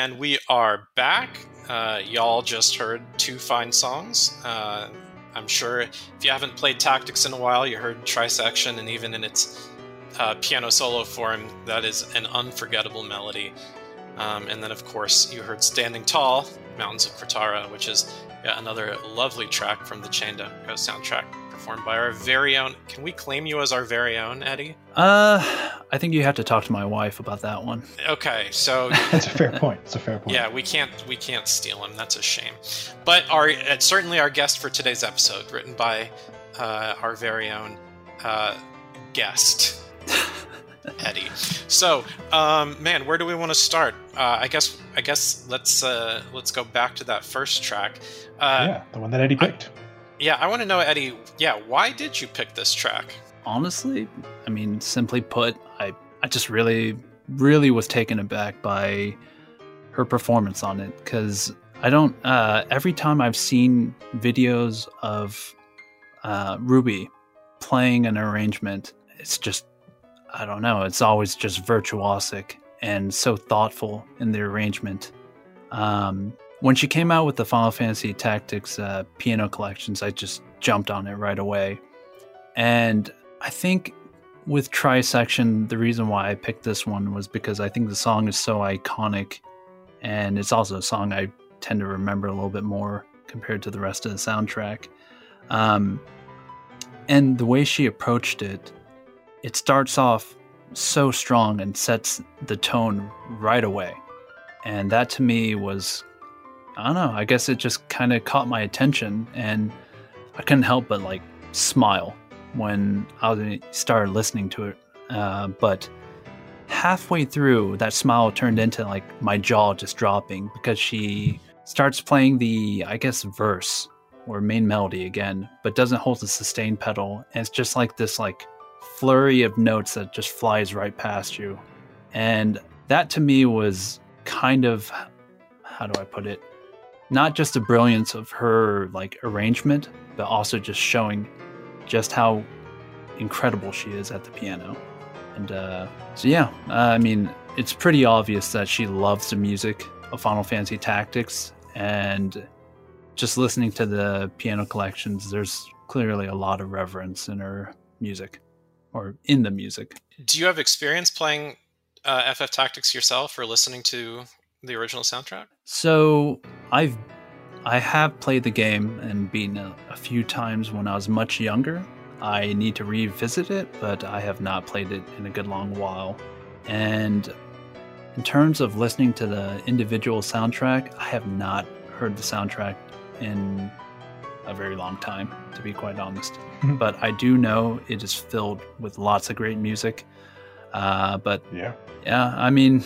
And 0.01 0.17
we 0.17 0.39
are 0.49 0.87
back. 0.95 1.45
Uh, 1.69 1.99
y'all 2.03 2.41
just 2.41 2.75
heard 2.75 3.03
two 3.19 3.37
fine 3.37 3.71
songs. 3.71 4.35
Uh, 4.43 4.89
I'm 5.35 5.47
sure 5.47 5.81
if 5.81 6.09
you 6.23 6.31
haven't 6.31 6.55
played 6.55 6.79
Tactics 6.79 7.27
in 7.27 7.33
a 7.33 7.37
while, 7.37 7.67
you 7.67 7.77
heard 7.77 8.03
Trisection, 8.03 8.79
and 8.79 8.89
even 8.89 9.13
in 9.13 9.23
its 9.23 9.69
uh, 10.17 10.33
piano 10.41 10.71
solo 10.71 11.03
form, 11.03 11.47
that 11.67 11.85
is 11.85 12.11
an 12.15 12.25
unforgettable 12.25 13.03
melody. 13.03 13.53
Um, 14.17 14.47
and 14.47 14.63
then, 14.63 14.71
of 14.71 14.83
course, 14.85 15.31
you 15.31 15.43
heard 15.43 15.63
Standing 15.63 16.03
Tall, 16.03 16.47
Mountains 16.79 17.05
of 17.05 17.11
Kortara, 17.11 17.71
which 17.71 17.87
is 17.87 18.11
yeah, 18.43 18.57
another 18.57 18.97
lovely 19.07 19.45
track 19.45 19.85
from 19.85 20.01
the 20.01 20.07
Chained 20.07 20.41
Echo 20.41 20.73
soundtrack 20.73 21.25
performed 21.61 21.85
by 21.85 21.95
our 21.95 22.11
very 22.11 22.57
own. 22.57 22.75
Can 22.87 23.03
we 23.03 23.11
claim 23.11 23.45
you 23.45 23.61
as 23.61 23.71
our 23.71 23.83
very 23.83 24.17
own, 24.17 24.41
Eddie? 24.41 24.75
Uh, 24.95 25.39
I 25.91 25.97
think 25.99 26.11
you 26.13 26.23
have 26.23 26.33
to 26.35 26.43
talk 26.43 26.63
to 26.65 26.71
my 26.71 26.83
wife 26.83 27.19
about 27.19 27.41
that 27.41 27.63
one. 27.63 27.83
Okay, 28.09 28.47
so 28.49 28.89
That's 29.11 29.27
a 29.27 29.29
fair 29.29 29.51
point. 29.51 29.79
It's 29.83 29.95
a 29.95 29.99
fair 29.99 30.17
point. 30.17 30.33
yeah, 30.33 30.51
we 30.51 30.63
can't 30.63 30.91
we 31.07 31.15
can't 31.15 31.47
steal 31.47 31.83
him. 31.85 31.95
That's 31.95 32.15
a 32.15 32.21
shame. 32.23 32.53
But 33.05 33.29
our 33.29 33.51
uh, 33.51 33.77
certainly 33.77 34.19
our 34.19 34.31
guest 34.31 34.57
for 34.57 34.71
today's 34.71 35.03
episode, 35.03 35.51
written 35.51 35.73
by 35.75 36.09
uh, 36.57 36.95
our 36.99 37.15
very 37.15 37.51
own 37.51 37.77
uh, 38.23 38.57
guest. 39.13 39.79
Eddie. 41.05 41.29
So, 41.67 42.03
um, 42.31 42.75
man, 42.81 43.05
where 43.05 43.19
do 43.19 43.25
we 43.27 43.35
want 43.35 43.51
to 43.51 43.55
start? 43.55 43.93
Uh, 44.17 44.39
I 44.41 44.47
guess 44.47 44.81
I 44.97 45.01
guess 45.01 45.45
let's 45.47 45.83
uh, 45.83 46.23
let's 46.33 46.49
go 46.49 46.63
back 46.63 46.95
to 46.95 47.03
that 47.03 47.23
first 47.23 47.61
track. 47.61 47.99
Uh, 48.39 48.65
yeah, 48.67 48.83
the 48.93 48.99
one 48.99 49.11
that 49.11 49.21
Eddie 49.21 49.35
picked. 49.35 49.69
Yeah, 50.21 50.35
I 50.35 50.47
want 50.47 50.61
to 50.61 50.65
know, 50.65 50.79
Eddie. 50.79 51.13
Yeah, 51.39 51.59
why 51.67 51.91
did 51.91 52.21
you 52.21 52.27
pick 52.27 52.53
this 52.53 52.73
track? 52.73 53.13
Honestly, 53.45 54.07
I 54.45 54.51
mean, 54.51 54.79
simply 54.79 55.19
put, 55.19 55.57
I 55.79 55.93
I 56.23 56.27
just 56.27 56.49
really 56.49 56.95
really 57.27 57.71
was 57.71 57.87
taken 57.87 58.19
aback 58.19 58.61
by 58.61 59.15
her 59.91 60.05
performance 60.05 60.63
on 60.63 60.79
it 60.79 60.95
because 61.03 61.53
I 61.81 61.89
don't. 61.89 62.15
Uh, 62.23 62.63
every 62.69 62.93
time 62.93 63.19
I've 63.19 63.35
seen 63.35 63.95
videos 64.17 64.87
of 65.01 65.55
uh, 66.23 66.57
Ruby 66.59 67.09
playing 67.59 68.05
an 68.05 68.17
arrangement, 68.17 68.93
it's 69.17 69.37
just 69.37 69.65
I 70.33 70.45
don't 70.45 70.61
know. 70.61 70.83
It's 70.83 71.01
always 71.01 71.35
just 71.35 71.65
virtuosic 71.65 72.55
and 72.81 73.13
so 73.13 73.35
thoughtful 73.35 74.05
in 74.19 74.31
the 74.31 74.41
arrangement. 74.41 75.11
Um, 75.71 76.33
when 76.61 76.75
she 76.75 76.87
came 76.87 77.11
out 77.11 77.25
with 77.25 77.35
the 77.35 77.45
Final 77.45 77.71
Fantasy 77.71 78.13
Tactics 78.13 78.79
uh, 78.79 79.03
piano 79.17 79.49
collections, 79.49 80.01
I 80.01 80.11
just 80.11 80.41
jumped 80.59 80.89
on 80.89 81.07
it 81.07 81.15
right 81.15 81.39
away. 81.39 81.79
And 82.55 83.11
I 83.41 83.49
think 83.49 83.93
with 84.45 84.71
Trisection, 84.71 85.69
the 85.69 85.77
reason 85.77 86.07
why 86.07 86.29
I 86.29 86.35
picked 86.35 86.63
this 86.63 86.85
one 86.85 87.13
was 87.13 87.27
because 87.27 87.59
I 87.59 87.67
think 87.67 87.89
the 87.89 87.95
song 87.95 88.27
is 88.27 88.37
so 88.37 88.59
iconic, 88.59 89.39
and 90.01 90.37
it's 90.37 90.51
also 90.51 90.77
a 90.77 90.81
song 90.81 91.11
I 91.13 91.31
tend 91.61 91.79
to 91.79 91.87
remember 91.87 92.27
a 92.27 92.33
little 92.33 92.49
bit 92.49 92.63
more 92.63 93.05
compared 93.27 93.63
to 93.63 93.71
the 93.71 93.79
rest 93.79 94.05
of 94.05 94.11
the 94.11 94.17
soundtrack. 94.17 94.87
Um, 95.49 95.99
and 97.07 97.37
the 97.37 97.45
way 97.45 97.63
she 97.63 97.87
approached 97.87 98.41
it, 98.41 98.71
it 99.43 99.55
starts 99.55 99.97
off 99.97 100.35
so 100.73 101.11
strong 101.11 101.59
and 101.59 101.75
sets 101.75 102.21
the 102.45 102.55
tone 102.55 103.11
right 103.39 103.63
away. 103.63 103.93
And 104.63 104.91
that 104.91 105.09
to 105.11 105.23
me 105.23 105.55
was, 105.55 106.03
I 106.77 106.85
don't 106.85 106.95
know, 106.95 107.11
I 107.11 107.25
guess 107.25 107.49
it 107.49 107.57
just 107.57 107.87
kind 107.89 108.13
of 108.13 108.23
caught 108.23 108.47
my 108.47 108.61
attention 108.61 109.27
and 109.33 109.71
I 110.35 110.41
couldn't 110.41 110.63
help 110.63 110.87
but 110.87 111.01
like 111.01 111.21
smile 111.51 112.15
when 112.53 113.05
I 113.21 113.59
started 113.71 114.11
listening 114.11 114.49
to 114.49 114.65
it. 114.65 114.77
Uh, 115.09 115.47
but 115.47 115.89
halfway 116.67 117.25
through, 117.25 117.77
that 117.77 117.93
smile 117.93 118.31
turned 118.31 118.59
into 118.59 118.83
like 118.83 119.03
my 119.21 119.37
jaw 119.37 119.73
just 119.73 119.97
dropping 119.97 120.49
because 120.53 120.79
she 120.79 121.39
starts 121.65 122.01
playing 122.01 122.37
the, 122.37 122.85
I 122.87 122.97
guess, 122.97 123.23
verse 123.23 123.87
or 124.27 124.39
main 124.39 124.67
melody 124.67 125.05
again, 125.05 125.49
but 125.63 125.75
doesn't 125.75 125.99
hold 125.99 126.19
the 126.19 126.27
sustain 126.27 126.77
pedal. 126.77 127.25
And 127.33 127.41
it's 127.41 127.49
just 127.49 127.75
like 127.75 127.97
this, 127.97 128.19
like, 128.19 128.45
flurry 128.81 129.43
of 129.43 129.57
notes 129.57 129.93
that 129.95 130.13
just 130.13 130.29
flies 130.29 130.73
right 130.73 130.95
past 130.95 131.37
you. 131.37 131.59
And 132.13 132.59
that 132.87 133.09
to 133.11 133.19
me 133.19 133.45
was 133.45 133.99
kind 134.25 134.65
of 134.65 134.91
how 135.81 135.87
do 135.87 135.99
I 135.99 136.03
put 136.03 136.27
it? 136.27 136.41
Not 137.11 137.35
just 137.35 137.53
the 137.53 137.59
brilliance 137.59 138.15
of 138.15 138.31
her 138.31 138.87
like 138.93 139.19
arrangement, 139.23 139.89
but 140.15 140.23
also 140.23 140.57
just 140.57 140.79
showing 140.79 141.27
just 141.85 142.11
how 142.11 142.43
incredible 143.19 143.71
she 143.71 143.91
is 143.91 144.11
at 144.11 144.23
the 144.23 144.31
piano. 144.31 144.75
And 145.35 145.51
uh, 145.51 145.87
so 146.15 146.27
yeah, 146.27 146.49
uh, 146.69 146.73
I 146.73 146.97
mean, 146.97 147.29
it's 147.57 147.73
pretty 147.73 148.05
obvious 148.05 148.51
that 148.53 148.67
she 148.67 148.87
loves 148.87 149.29
the 149.29 149.35
music 149.35 149.85
of 150.11 150.21
Final 150.21 150.43
Fantasy 150.43 150.77
Tactics 150.77 151.53
and 151.75 152.47
just 153.15 153.37
listening 153.37 153.71
to 153.73 153.85
the 153.85 154.31
piano 154.37 154.65
collections, 154.65 155.29
there's 155.29 155.69
clearly 155.87 156.27
a 156.27 156.33
lot 156.33 156.61
of 156.61 156.71
reverence 156.71 157.27
in 157.27 157.39
her 157.39 157.75
music 157.99 158.39
or 158.93 159.15
in 159.25 159.43
the 159.43 159.51
music. 159.51 159.97
Do 160.25 160.39
you 160.39 160.45
have 160.45 160.59
experience 160.59 161.09
playing 161.09 161.57
uh, 162.05 162.33
FF 162.33 162.49
Tactics 162.49 162.95
yourself 162.95 163.37
or 163.37 163.45
listening 163.45 163.83
to 163.83 164.23
the 164.63 164.75
original 164.75 165.03
soundtrack? 165.03 165.47
So 165.65 166.41
I've 166.71 166.97
I 167.63 167.77
have 167.79 168.19
played 168.19 168.43
the 168.43 168.49
game 168.51 168.99
and 168.99 169.31
beaten 169.31 169.57
it 169.57 169.71
a 169.89 169.95
few 169.95 170.23
times 170.23 170.71
when 170.71 170.87
I 170.87 170.95
was 170.95 171.07
much 171.07 171.39
younger. 171.39 171.85
I 172.19 172.53
need 172.53 172.75
to 172.75 172.85
revisit 172.85 173.51
it, 173.51 173.67
but 173.79 174.03
I 174.03 174.19
have 174.19 174.41
not 174.41 174.65
played 174.65 174.91
it 174.91 175.03
in 175.17 175.25
a 175.27 175.29
good 175.29 175.45
long 175.47 175.73
while. 175.75 176.17
And 176.65 177.31
in 178.17 178.23
terms 178.23 178.61
of 178.61 178.77
listening 178.77 179.13
to 179.13 179.27
the 179.27 179.61
individual 179.67 180.21
soundtrack, 180.21 180.95
I 180.97 181.03
have 181.05 181.27
not 181.27 181.67
heard 181.97 182.17
the 182.17 182.23
soundtrack 182.23 182.75
in 183.19 183.71
a 184.45 184.53
very 184.55 184.75
long 184.75 184.97
time, 184.97 185.31
to 185.55 185.61
be 185.61 185.71
quite 185.71 185.99
honest. 185.99 186.39
but 186.63 186.95
I 187.01 187.11
do 187.11 187.37
know 187.37 187.79
it 187.87 188.03
is 188.03 188.13
filled 188.13 188.61
with 188.79 188.97
lots 188.97 189.29
of 189.29 189.35
great 189.35 189.57
music. 189.57 190.05
Uh, 190.73 191.17
but 191.19 191.43
Yeah. 191.53 191.73
yeah, 192.05 192.33
I 192.37 192.49
mean, 192.49 192.83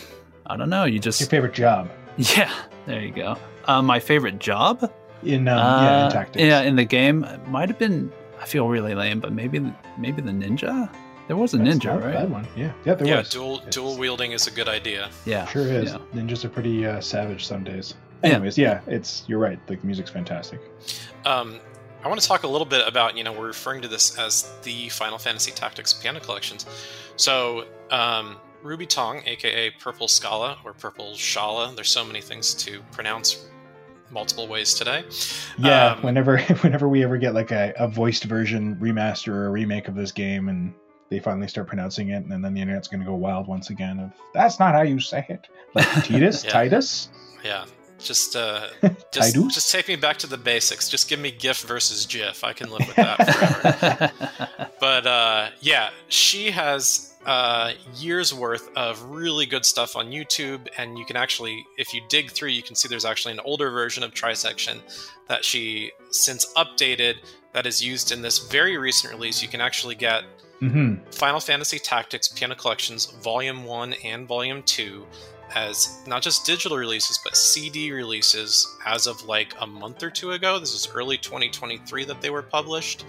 I 0.47 0.57
don't 0.57 0.69
know. 0.69 0.85
You 0.85 0.99
just 0.99 1.19
Your 1.19 1.29
favorite 1.29 1.53
job 1.53 1.89
yeah, 2.17 2.49
there 2.85 3.01
you 3.01 3.11
go. 3.11 3.37
Uh, 3.65 3.81
my 3.81 3.99
favorite 3.99 4.39
job? 4.39 4.89
in 5.23 5.47
um, 5.47 5.57
yeah 5.57 5.97
in 5.97 6.05
Uh, 6.05 6.09
tactics. 6.11 6.43
Yeah, 6.43 6.61
in 6.61 6.75
the 6.75 6.85
game 6.85 7.25
might 7.47 7.67
have 7.69 7.79
been. 7.79 8.11
I 8.39 8.45
feel 8.45 8.67
really 8.67 8.93
lame, 8.95 9.19
but 9.19 9.33
maybe 9.33 9.59
maybe 9.97 10.21
the 10.21 10.31
ninja. 10.31 10.89
There 11.27 11.35
was 11.35 11.53
a 11.55 11.57
That's 11.57 11.77
ninja, 11.77 11.85
not 11.85 12.03
a 12.03 12.05
right? 12.05 12.13
bad 12.13 12.29
one. 12.29 12.47
Yeah, 12.55 12.71
yeah, 12.85 12.93
there 12.93 13.07
yeah, 13.07 13.17
was. 13.17 13.29
dual 13.29 13.55
It's- 13.57 13.73
dual 13.75 13.97
wielding 13.97 14.31
is 14.33 14.45
a 14.47 14.51
good 14.51 14.69
idea. 14.69 15.09
Yeah, 15.25 15.45
Sure 15.47 15.65
is. 15.67 15.91
Yeah. 15.91 15.97
Ninjas 16.13 16.45
are 16.45 16.49
pretty 16.49 16.85
uh, 16.85 17.01
savage 17.01 17.45
some 17.47 17.63
days. 17.63 17.95
Yeah. 18.23 18.29
Anyways, 18.33 18.57
yeah. 18.57 18.79
it's 18.87 19.23
you're 19.27 19.39
right. 19.39 19.59
Like 19.67 19.81
the 19.81 19.87
music's 19.87 20.11
fantastic. 20.11 20.59
Um, 21.25 21.59
I 22.03 22.07
want 22.07 22.21
to 22.21 22.27
talk 22.27 22.43
a 22.43 22.47
little 22.47 22.67
bit 22.67 22.87
about 22.87 23.17
you 23.17 23.23
know 23.23 23.33
we're 23.33 23.47
referring 23.47 23.81
to 23.81 23.87
this 23.87 24.17
as 24.19 24.51
the 24.63 24.87
Final 24.89 25.17
Fantasy 25.17 25.51
Tactics 25.51 25.91
piano 25.93 26.19
collections. 26.19 26.65
So 27.17 27.65
um, 27.89 28.37
Ruby 28.65 28.87
Toung, 28.87 29.21
aka 29.27 29.69
PurpleSchala 29.71 30.57
or 30.65 30.73
PurpleSchala, 30.73 31.75
there's 31.75 31.91
so 31.91 32.03
many 32.03 32.19
things 32.19 32.53
to 32.55 32.81
pronounce 32.91 33.45
multiple 34.09 34.47
ways 34.47 34.73
today. 34.73 35.03
Yeah, 35.57 35.93
Um, 35.93 36.01
whenever 36.01 36.39
whenever 36.61 36.89
we 36.89 37.03
ever 37.03 37.17
get 37.17 37.33
like 37.35 37.51
a, 37.51 37.73
a 37.77 37.87
voiced 37.87 38.23
version 38.23 38.75
remaster 38.77 39.29
or 39.29 39.47
a 39.47 39.49
remake 39.51 39.87
of 39.87 39.95
this 39.95 40.11
game 40.11 40.49
and 40.49 40.73
they 41.09 41.19
finally 41.19 41.47
start 41.47 41.67
pronouncing 41.67 42.09
it 42.09 42.23
and 42.25 42.43
then 42.43 42.53
the 42.53 42.61
internet's 42.61 42.87
going 42.87 42.99
to 43.01 43.05
go 43.05 43.13
wild 43.15 43.47
once 43.47 43.69
again 43.69 43.99
of 43.99 44.11
that's 44.33 44.59
not 44.59 44.73
how 44.73 44.81
you 44.81 44.99
say 44.99 45.23
it. 45.29 45.47
Like 45.75 45.85
Titus, 46.03 46.43
Yeah. 46.43 46.49
Titus, 46.51 47.09
Yeah, 47.43 47.65
just 47.99 48.35
uh, 48.35 48.67
just 49.11 49.35
Tidus? 49.35 49.53
just 49.53 49.71
take 49.71 49.87
me 49.87 49.95
back 49.95 50.17
to 50.17 50.27
the 50.27 50.37
basics. 50.37 50.89
Just 50.89 51.07
give 51.07 51.19
me 51.19 51.29
GIF 51.29 51.61
versus 51.61 52.05
GIF. 52.07 52.43
I 52.43 52.53
can 52.53 52.71
live 52.71 52.87
with 52.87 52.95
that 52.95 54.11
forever. 54.11 54.69
but 54.79 55.05
uh, 55.05 55.49
yeah, 55.61 55.91
she 56.07 56.49
has 56.51 57.11
uh, 57.25 57.73
years 57.95 58.33
worth 58.33 58.69
of 58.75 59.01
really 59.03 59.45
good 59.45 59.65
stuff 59.65 59.95
on 59.95 60.11
YouTube, 60.11 60.67
and 60.77 60.97
you 60.97 61.05
can 61.05 61.15
actually, 61.15 61.65
if 61.77 61.93
you 61.93 62.01
dig 62.07 62.31
through, 62.31 62.49
you 62.49 62.61
can 62.61 62.75
see 62.75 62.87
there's 62.87 63.05
actually 63.05 63.33
an 63.33 63.39
older 63.43 63.71
version 63.71 64.03
of 64.03 64.13
Trisection 64.13 64.79
that 65.27 65.43
she 65.43 65.91
since 66.11 66.53
updated 66.53 67.15
that 67.53 67.65
is 67.65 67.83
used 67.83 68.11
in 68.11 68.21
this 68.21 68.49
very 68.49 68.77
recent 68.77 69.13
release. 69.13 69.41
You 69.41 69.49
can 69.49 69.61
actually 69.61 69.95
get 69.95 70.23
hmm 70.59 70.95
Final 71.11 71.39
Fantasy 71.39 71.79
Tactics 71.79 72.27
Piano 72.27 72.55
Collections 72.55 73.07
Volume 73.21 73.65
1 73.65 73.93
and 74.03 74.27
Volume 74.27 74.63
2 74.63 75.05
as 75.55 76.01
not 76.05 76.21
just 76.21 76.45
digital 76.45 76.77
releases, 76.77 77.17
but 77.17 77.35
CD 77.35 77.91
releases 77.91 78.75
as 78.85 79.07
of 79.07 79.23
like 79.23 79.55
a 79.61 79.65
month 79.65 80.03
or 80.03 80.11
two 80.11 80.31
ago. 80.31 80.59
This 80.59 80.73
is 80.73 80.89
early 80.93 81.17
2023 81.17 82.03
that 82.05 82.21
they 82.21 82.29
were 82.29 82.41
published 82.41 83.05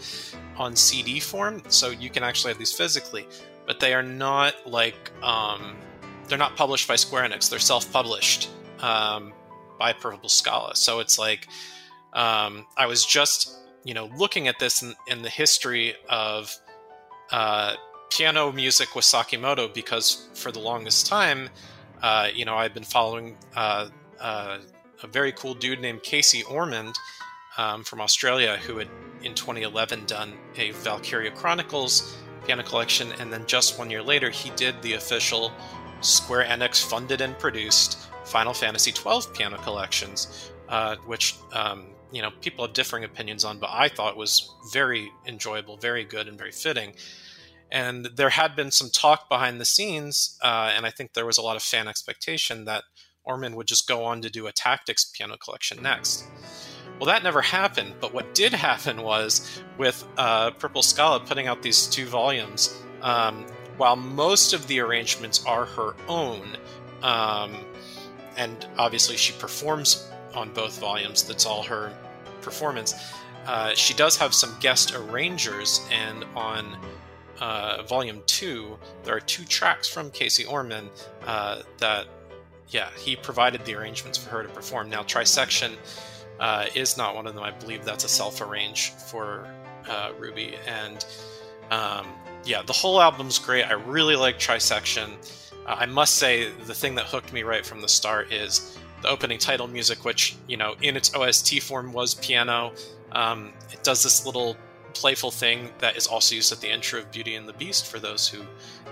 on 0.56 0.76
CD 0.76 1.18
form, 1.18 1.62
so 1.68 1.90
you 1.90 2.08
can 2.08 2.22
actually 2.22 2.52
have 2.52 2.58
these 2.58 2.72
physically. 2.72 3.26
But 3.66 3.80
they 3.80 3.92
are 3.94 4.02
not 4.02 4.54
like, 4.64 5.10
um, 5.24 5.76
they're 6.28 6.38
not 6.38 6.56
published 6.56 6.86
by 6.86 6.94
Square 6.94 7.28
Enix, 7.28 7.50
they're 7.50 7.58
self 7.58 7.92
published 7.92 8.48
um, 8.78 9.32
by 9.78 9.92
PurpleSchala. 9.92 10.76
So 10.76 11.00
it's 11.00 11.18
like, 11.18 11.48
um, 12.12 12.64
I 12.76 12.86
was 12.86 13.04
just, 13.04 13.58
you 13.84 13.92
know, 13.92 14.08
looking 14.16 14.46
at 14.46 14.60
this 14.60 14.82
in, 14.82 14.94
in 15.08 15.22
the 15.22 15.28
history 15.28 15.94
of 16.08 16.56
uh, 17.32 17.74
piano 18.10 18.52
music 18.52 18.94
with 18.94 19.04
Sakimoto 19.04 19.72
because 19.74 20.28
for 20.34 20.52
the 20.52 20.60
longest 20.60 21.06
time, 21.06 21.50
uh, 22.02 22.28
you 22.34 22.44
know, 22.44 22.56
I've 22.56 22.74
been 22.74 22.84
following 22.84 23.36
uh, 23.54 23.88
uh, 24.20 24.58
a 25.02 25.06
very 25.06 25.32
cool 25.32 25.54
dude 25.54 25.80
named 25.80 26.02
Casey 26.02 26.42
Ormond 26.44 26.94
um, 27.58 27.84
from 27.84 28.00
Australia 28.00 28.56
who 28.56 28.78
had 28.78 28.88
in 29.22 29.34
2011 29.34 30.06
done 30.06 30.34
a 30.56 30.70
Valkyria 30.72 31.30
Chronicles 31.30 32.16
piano 32.44 32.62
collection, 32.62 33.12
and 33.18 33.32
then 33.32 33.44
just 33.46 33.78
one 33.78 33.90
year 33.90 34.02
later, 34.02 34.30
he 34.30 34.50
did 34.50 34.80
the 34.82 34.92
official 34.94 35.52
Square 36.00 36.46
Enix 36.46 36.84
funded 36.84 37.20
and 37.20 37.36
produced 37.38 37.98
Final 38.24 38.54
Fantasy 38.54 38.92
XII 38.92 39.32
piano 39.34 39.56
collections, 39.58 40.50
uh, 40.68 40.96
which 41.06 41.36
um, 41.52 41.86
you 42.12 42.22
know 42.22 42.30
people 42.40 42.64
have 42.64 42.74
differing 42.74 43.04
opinions 43.04 43.44
on, 43.44 43.58
but 43.58 43.70
I 43.72 43.88
thought 43.88 44.16
was 44.16 44.50
very 44.72 45.10
enjoyable, 45.26 45.76
very 45.76 46.04
good, 46.04 46.28
and 46.28 46.38
very 46.38 46.52
fitting. 46.52 46.92
And 47.76 48.06
there 48.16 48.30
had 48.30 48.56
been 48.56 48.70
some 48.70 48.88
talk 48.88 49.28
behind 49.28 49.60
the 49.60 49.66
scenes, 49.66 50.38
uh, 50.42 50.72
and 50.74 50.86
I 50.86 50.90
think 50.90 51.12
there 51.12 51.26
was 51.26 51.36
a 51.36 51.42
lot 51.42 51.56
of 51.56 51.62
fan 51.62 51.88
expectation 51.88 52.64
that 52.64 52.84
Ormond 53.22 53.54
would 53.54 53.66
just 53.66 53.86
go 53.86 54.02
on 54.02 54.22
to 54.22 54.30
do 54.30 54.46
a 54.46 54.52
Tactics 54.52 55.04
piano 55.04 55.36
collection 55.36 55.82
next. 55.82 56.24
Well, 56.98 57.04
that 57.08 57.22
never 57.22 57.42
happened, 57.42 57.96
but 58.00 58.14
what 58.14 58.34
did 58.34 58.54
happen 58.54 59.02
was 59.02 59.60
with 59.76 60.08
uh, 60.16 60.52
PurpleSchala 60.52 61.26
putting 61.26 61.48
out 61.48 61.60
these 61.60 61.86
two 61.86 62.06
volumes, 62.06 62.74
um, 63.02 63.44
while 63.76 63.96
most 63.96 64.54
of 64.54 64.66
the 64.68 64.80
arrangements 64.80 65.44
are 65.44 65.66
her 65.66 65.94
own, 66.08 66.56
um, 67.02 67.58
and 68.38 68.66
obviously 68.78 69.18
she 69.18 69.34
performs 69.34 70.10
on 70.34 70.50
both 70.54 70.80
volumes, 70.80 71.24
that's 71.24 71.44
all 71.44 71.62
her 71.64 71.92
performance. 72.40 72.94
Uh, 73.44 73.74
she 73.74 73.92
does 73.92 74.16
have 74.16 74.32
some 74.32 74.56
guest 74.60 74.94
arrangers, 74.94 75.86
and 75.92 76.24
on 76.34 76.78
uh, 77.40 77.82
volume 77.82 78.22
two, 78.26 78.78
there 79.04 79.16
are 79.16 79.20
two 79.20 79.44
tracks 79.44 79.88
from 79.88 80.10
Casey 80.10 80.44
Ormond 80.44 80.90
uh, 81.26 81.62
that, 81.78 82.06
yeah, 82.68 82.88
he 82.98 83.16
provided 83.16 83.64
the 83.64 83.74
arrangements 83.74 84.18
for 84.18 84.30
her 84.30 84.42
to 84.42 84.48
perform. 84.48 84.88
Now, 84.88 85.02
Trisection 85.02 85.76
uh, 86.40 86.66
is 86.74 86.96
not 86.96 87.14
one 87.14 87.26
of 87.26 87.34
them. 87.34 87.42
I 87.42 87.50
believe 87.50 87.84
that's 87.84 88.04
a 88.04 88.08
self 88.08 88.40
arrange 88.40 88.90
for 88.90 89.48
uh, 89.88 90.12
Ruby. 90.18 90.56
And 90.66 91.04
um, 91.70 92.06
yeah, 92.44 92.62
the 92.62 92.72
whole 92.72 93.00
album's 93.00 93.38
great. 93.38 93.64
I 93.64 93.72
really 93.72 94.16
like 94.16 94.38
Trisection. 94.38 95.10
Uh, 95.66 95.76
I 95.78 95.86
must 95.86 96.14
say, 96.14 96.50
the 96.50 96.74
thing 96.74 96.94
that 96.94 97.06
hooked 97.06 97.32
me 97.32 97.42
right 97.42 97.64
from 97.64 97.80
the 97.80 97.88
start 97.88 98.32
is 98.32 98.78
the 99.02 99.08
opening 99.08 99.38
title 99.38 99.66
music, 99.66 100.04
which, 100.04 100.36
you 100.48 100.56
know, 100.56 100.74
in 100.80 100.96
its 100.96 101.14
OST 101.14 101.60
form 101.60 101.92
was 101.92 102.14
piano. 102.14 102.72
Um, 103.12 103.52
it 103.72 103.82
does 103.82 104.02
this 104.02 104.26
little 104.26 104.56
playful 105.00 105.30
thing 105.30 105.70
that 105.78 105.96
is 105.96 106.06
also 106.06 106.34
used 106.34 106.52
at 106.52 106.60
the 106.60 106.70
intro 106.70 107.00
of 107.00 107.10
Beauty 107.10 107.34
and 107.34 107.48
the 107.48 107.52
Beast 107.52 107.86
for 107.86 107.98
those 107.98 108.28
who 108.28 108.42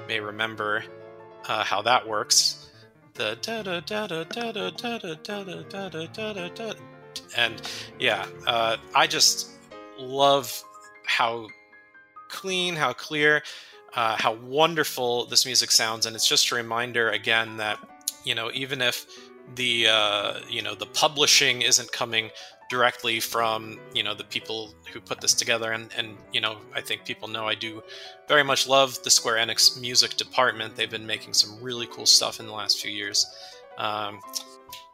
may 0.09 0.20
remember 0.20 0.84
uh, 1.48 1.64
how 1.64 1.82
that 1.82 2.07
works. 2.07 2.70
The 3.14 3.38
da 3.40 3.62
da 3.62 3.80
da 3.80 4.07
da 4.07 4.24
da 4.24 4.52
da 4.52 4.70
da 4.70 4.98
da 4.98 5.16
da 5.16 5.88
da 5.88 5.88
da 5.88 6.32
da 6.32 6.48
da 6.48 6.72
and 7.36 7.62
yeah, 7.98 8.26
uh, 8.46 8.76
I 8.94 9.07
just 9.07 9.50
love 9.98 10.62
how 11.05 11.48
clean, 12.28 12.74
how 12.74 12.92
clear, 12.92 13.42
uh, 13.94 14.16
how 14.18 14.34
wonderful 14.34 15.26
this 15.26 15.46
music 15.46 15.70
sounds, 15.70 16.07
and 16.07 16.16
it's 16.16 16.28
just 16.28 16.50
a 16.50 16.55
reminder 16.55 17.11
again 17.11 17.57
that 17.59 17.78
you 18.24 18.34
know 18.34 18.50
even 18.52 18.82
if 18.82 19.07
the 19.55 19.86
uh, 19.88 20.40
you 20.48 20.62
know 20.62 20.74
the 20.74 20.86
publishing 20.86 21.62
isn't 21.62 21.92
coming 21.92 22.30
directly 22.74 23.20
from 23.20 23.78
you 23.94 24.02
know 24.02 24.14
the 24.14 24.28
people 24.36 24.74
who 24.92 24.98
put 25.00 25.20
this 25.20 25.34
together. 25.34 25.68
And 25.76 25.84
and 25.98 26.08
you 26.32 26.40
know 26.44 26.54
i 26.78 26.80
think 26.80 27.04
people 27.10 27.28
know 27.28 27.44
i 27.54 27.54
do 27.54 27.82
very 28.32 28.44
much 28.50 28.62
love 28.76 28.90
the 29.06 29.10
square 29.18 29.36
enix 29.44 29.80
music 29.80 30.12
department. 30.24 30.76
They've 30.76 30.96
been 30.98 31.06
making 31.14 31.34
some 31.34 31.52
really 31.68 31.88
cool 31.94 32.06
stuff 32.06 32.40
in 32.40 32.46
the 32.46 32.56
last 32.62 32.74
few 32.82 32.90
years. 32.90 33.18
Um, 33.78 34.12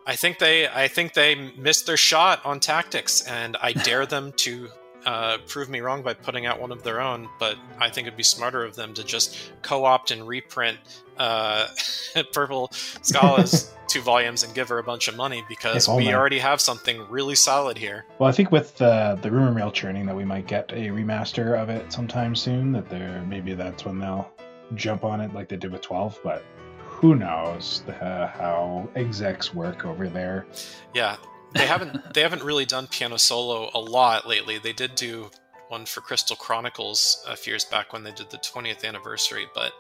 I 0.07 0.17
think 0.17 0.39
they 0.39 0.69
I 0.69 0.89
think 0.89 1.15
they 1.15 1.35
missed 1.69 1.87
their 1.87 1.97
shot 2.11 2.37
on 2.45 2.61
tactics, 2.61 3.15
and 3.27 3.57
I 3.69 3.73
dare 3.89 4.07
them 4.07 4.33
to 4.45 4.69
uh, 5.07 5.39
prove 5.47 5.69
me 5.69 5.81
wrong 5.81 6.03
by 6.03 6.15
putting 6.15 6.47
out 6.47 6.61
one 6.61 6.73
of 6.73 6.83
their 6.83 7.01
own. 7.01 7.29
But 7.39 7.57
I 7.79 7.91
think 7.91 8.07
it'd 8.07 8.17
be 8.17 8.23
smarter 8.23 8.65
of 8.65 8.77
them 8.77 8.95
to 8.95 9.05
just 9.05 9.37
co-opt 9.63 10.11
and 10.11 10.27
reprint 10.27 10.79
uh, 11.19 11.67
PurpleSchala's 12.15 13.73
two 13.89 14.01
volumes 14.01 14.43
and 14.43 14.55
give 14.55 14.69
her 14.69 14.79
a 14.79 14.83
bunch 14.83 15.09
of 15.09 15.17
money 15.17 15.43
because 15.49 15.89
we 15.89 16.15
already 16.15 16.39
have 16.39 16.61
something 16.61 17.05
really 17.11 17.35
solid 17.35 17.77
here. 17.77 18.07
Well, 18.19 18.29
I 18.29 18.33
think 18.33 18.53
with 18.53 18.81
uh, 18.81 19.17
the 19.17 19.31
rumor 19.31 19.53
mill 19.53 19.73
churning 19.73 20.07
that 20.07 20.17
we 20.17 20.25
might 20.25 20.47
get 20.47 20.71
a 20.73 20.89
remaster 20.89 21.59
of 21.61 21.69
it 21.69 21.93
sometime 21.93 22.37
soon. 22.37 22.73
That 22.73 22.89
there 22.89 23.25
maybe 23.29 23.55
that's 23.55 23.85
when 23.85 23.99
they'll 23.99 24.31
jump 24.75 25.05
on 25.05 25.21
it 25.21 25.35
like 25.35 25.49
they 25.49 25.57
did 25.57 25.73
with 25.73 25.83
12. 25.83 26.21
But 26.23 26.45
who 27.01 27.15
knows 27.15 27.83
uh, 27.89 28.27
how 28.27 28.89
execs 28.95 29.55
work 29.55 29.87
over 29.87 30.09
there. 30.09 30.47
Yeah, 30.95 31.17
they 31.55 31.67
haven't 31.67 32.15
they 32.15 32.23
haven't 32.23 32.43
really 32.43 32.65
done 32.65 32.87
piano 32.87 33.17
solo 33.17 33.71
a 33.75 33.81
lot 33.81 34.27
lately. 34.27 34.59
They 34.59 34.73
did 34.73 34.95
do 34.95 35.31
one 35.69 35.87
for 35.87 36.01
Crystal 36.01 36.37
Chronicles 36.37 37.25
a 37.29 37.37
few 37.37 37.53
years 37.53 37.65
back 37.65 37.93
when 37.93 38.03
they 38.03 38.13
did 38.13 38.31
the 38.31 38.39
20th 38.39 38.85
anniversary, 38.85 39.47
but 39.55 39.73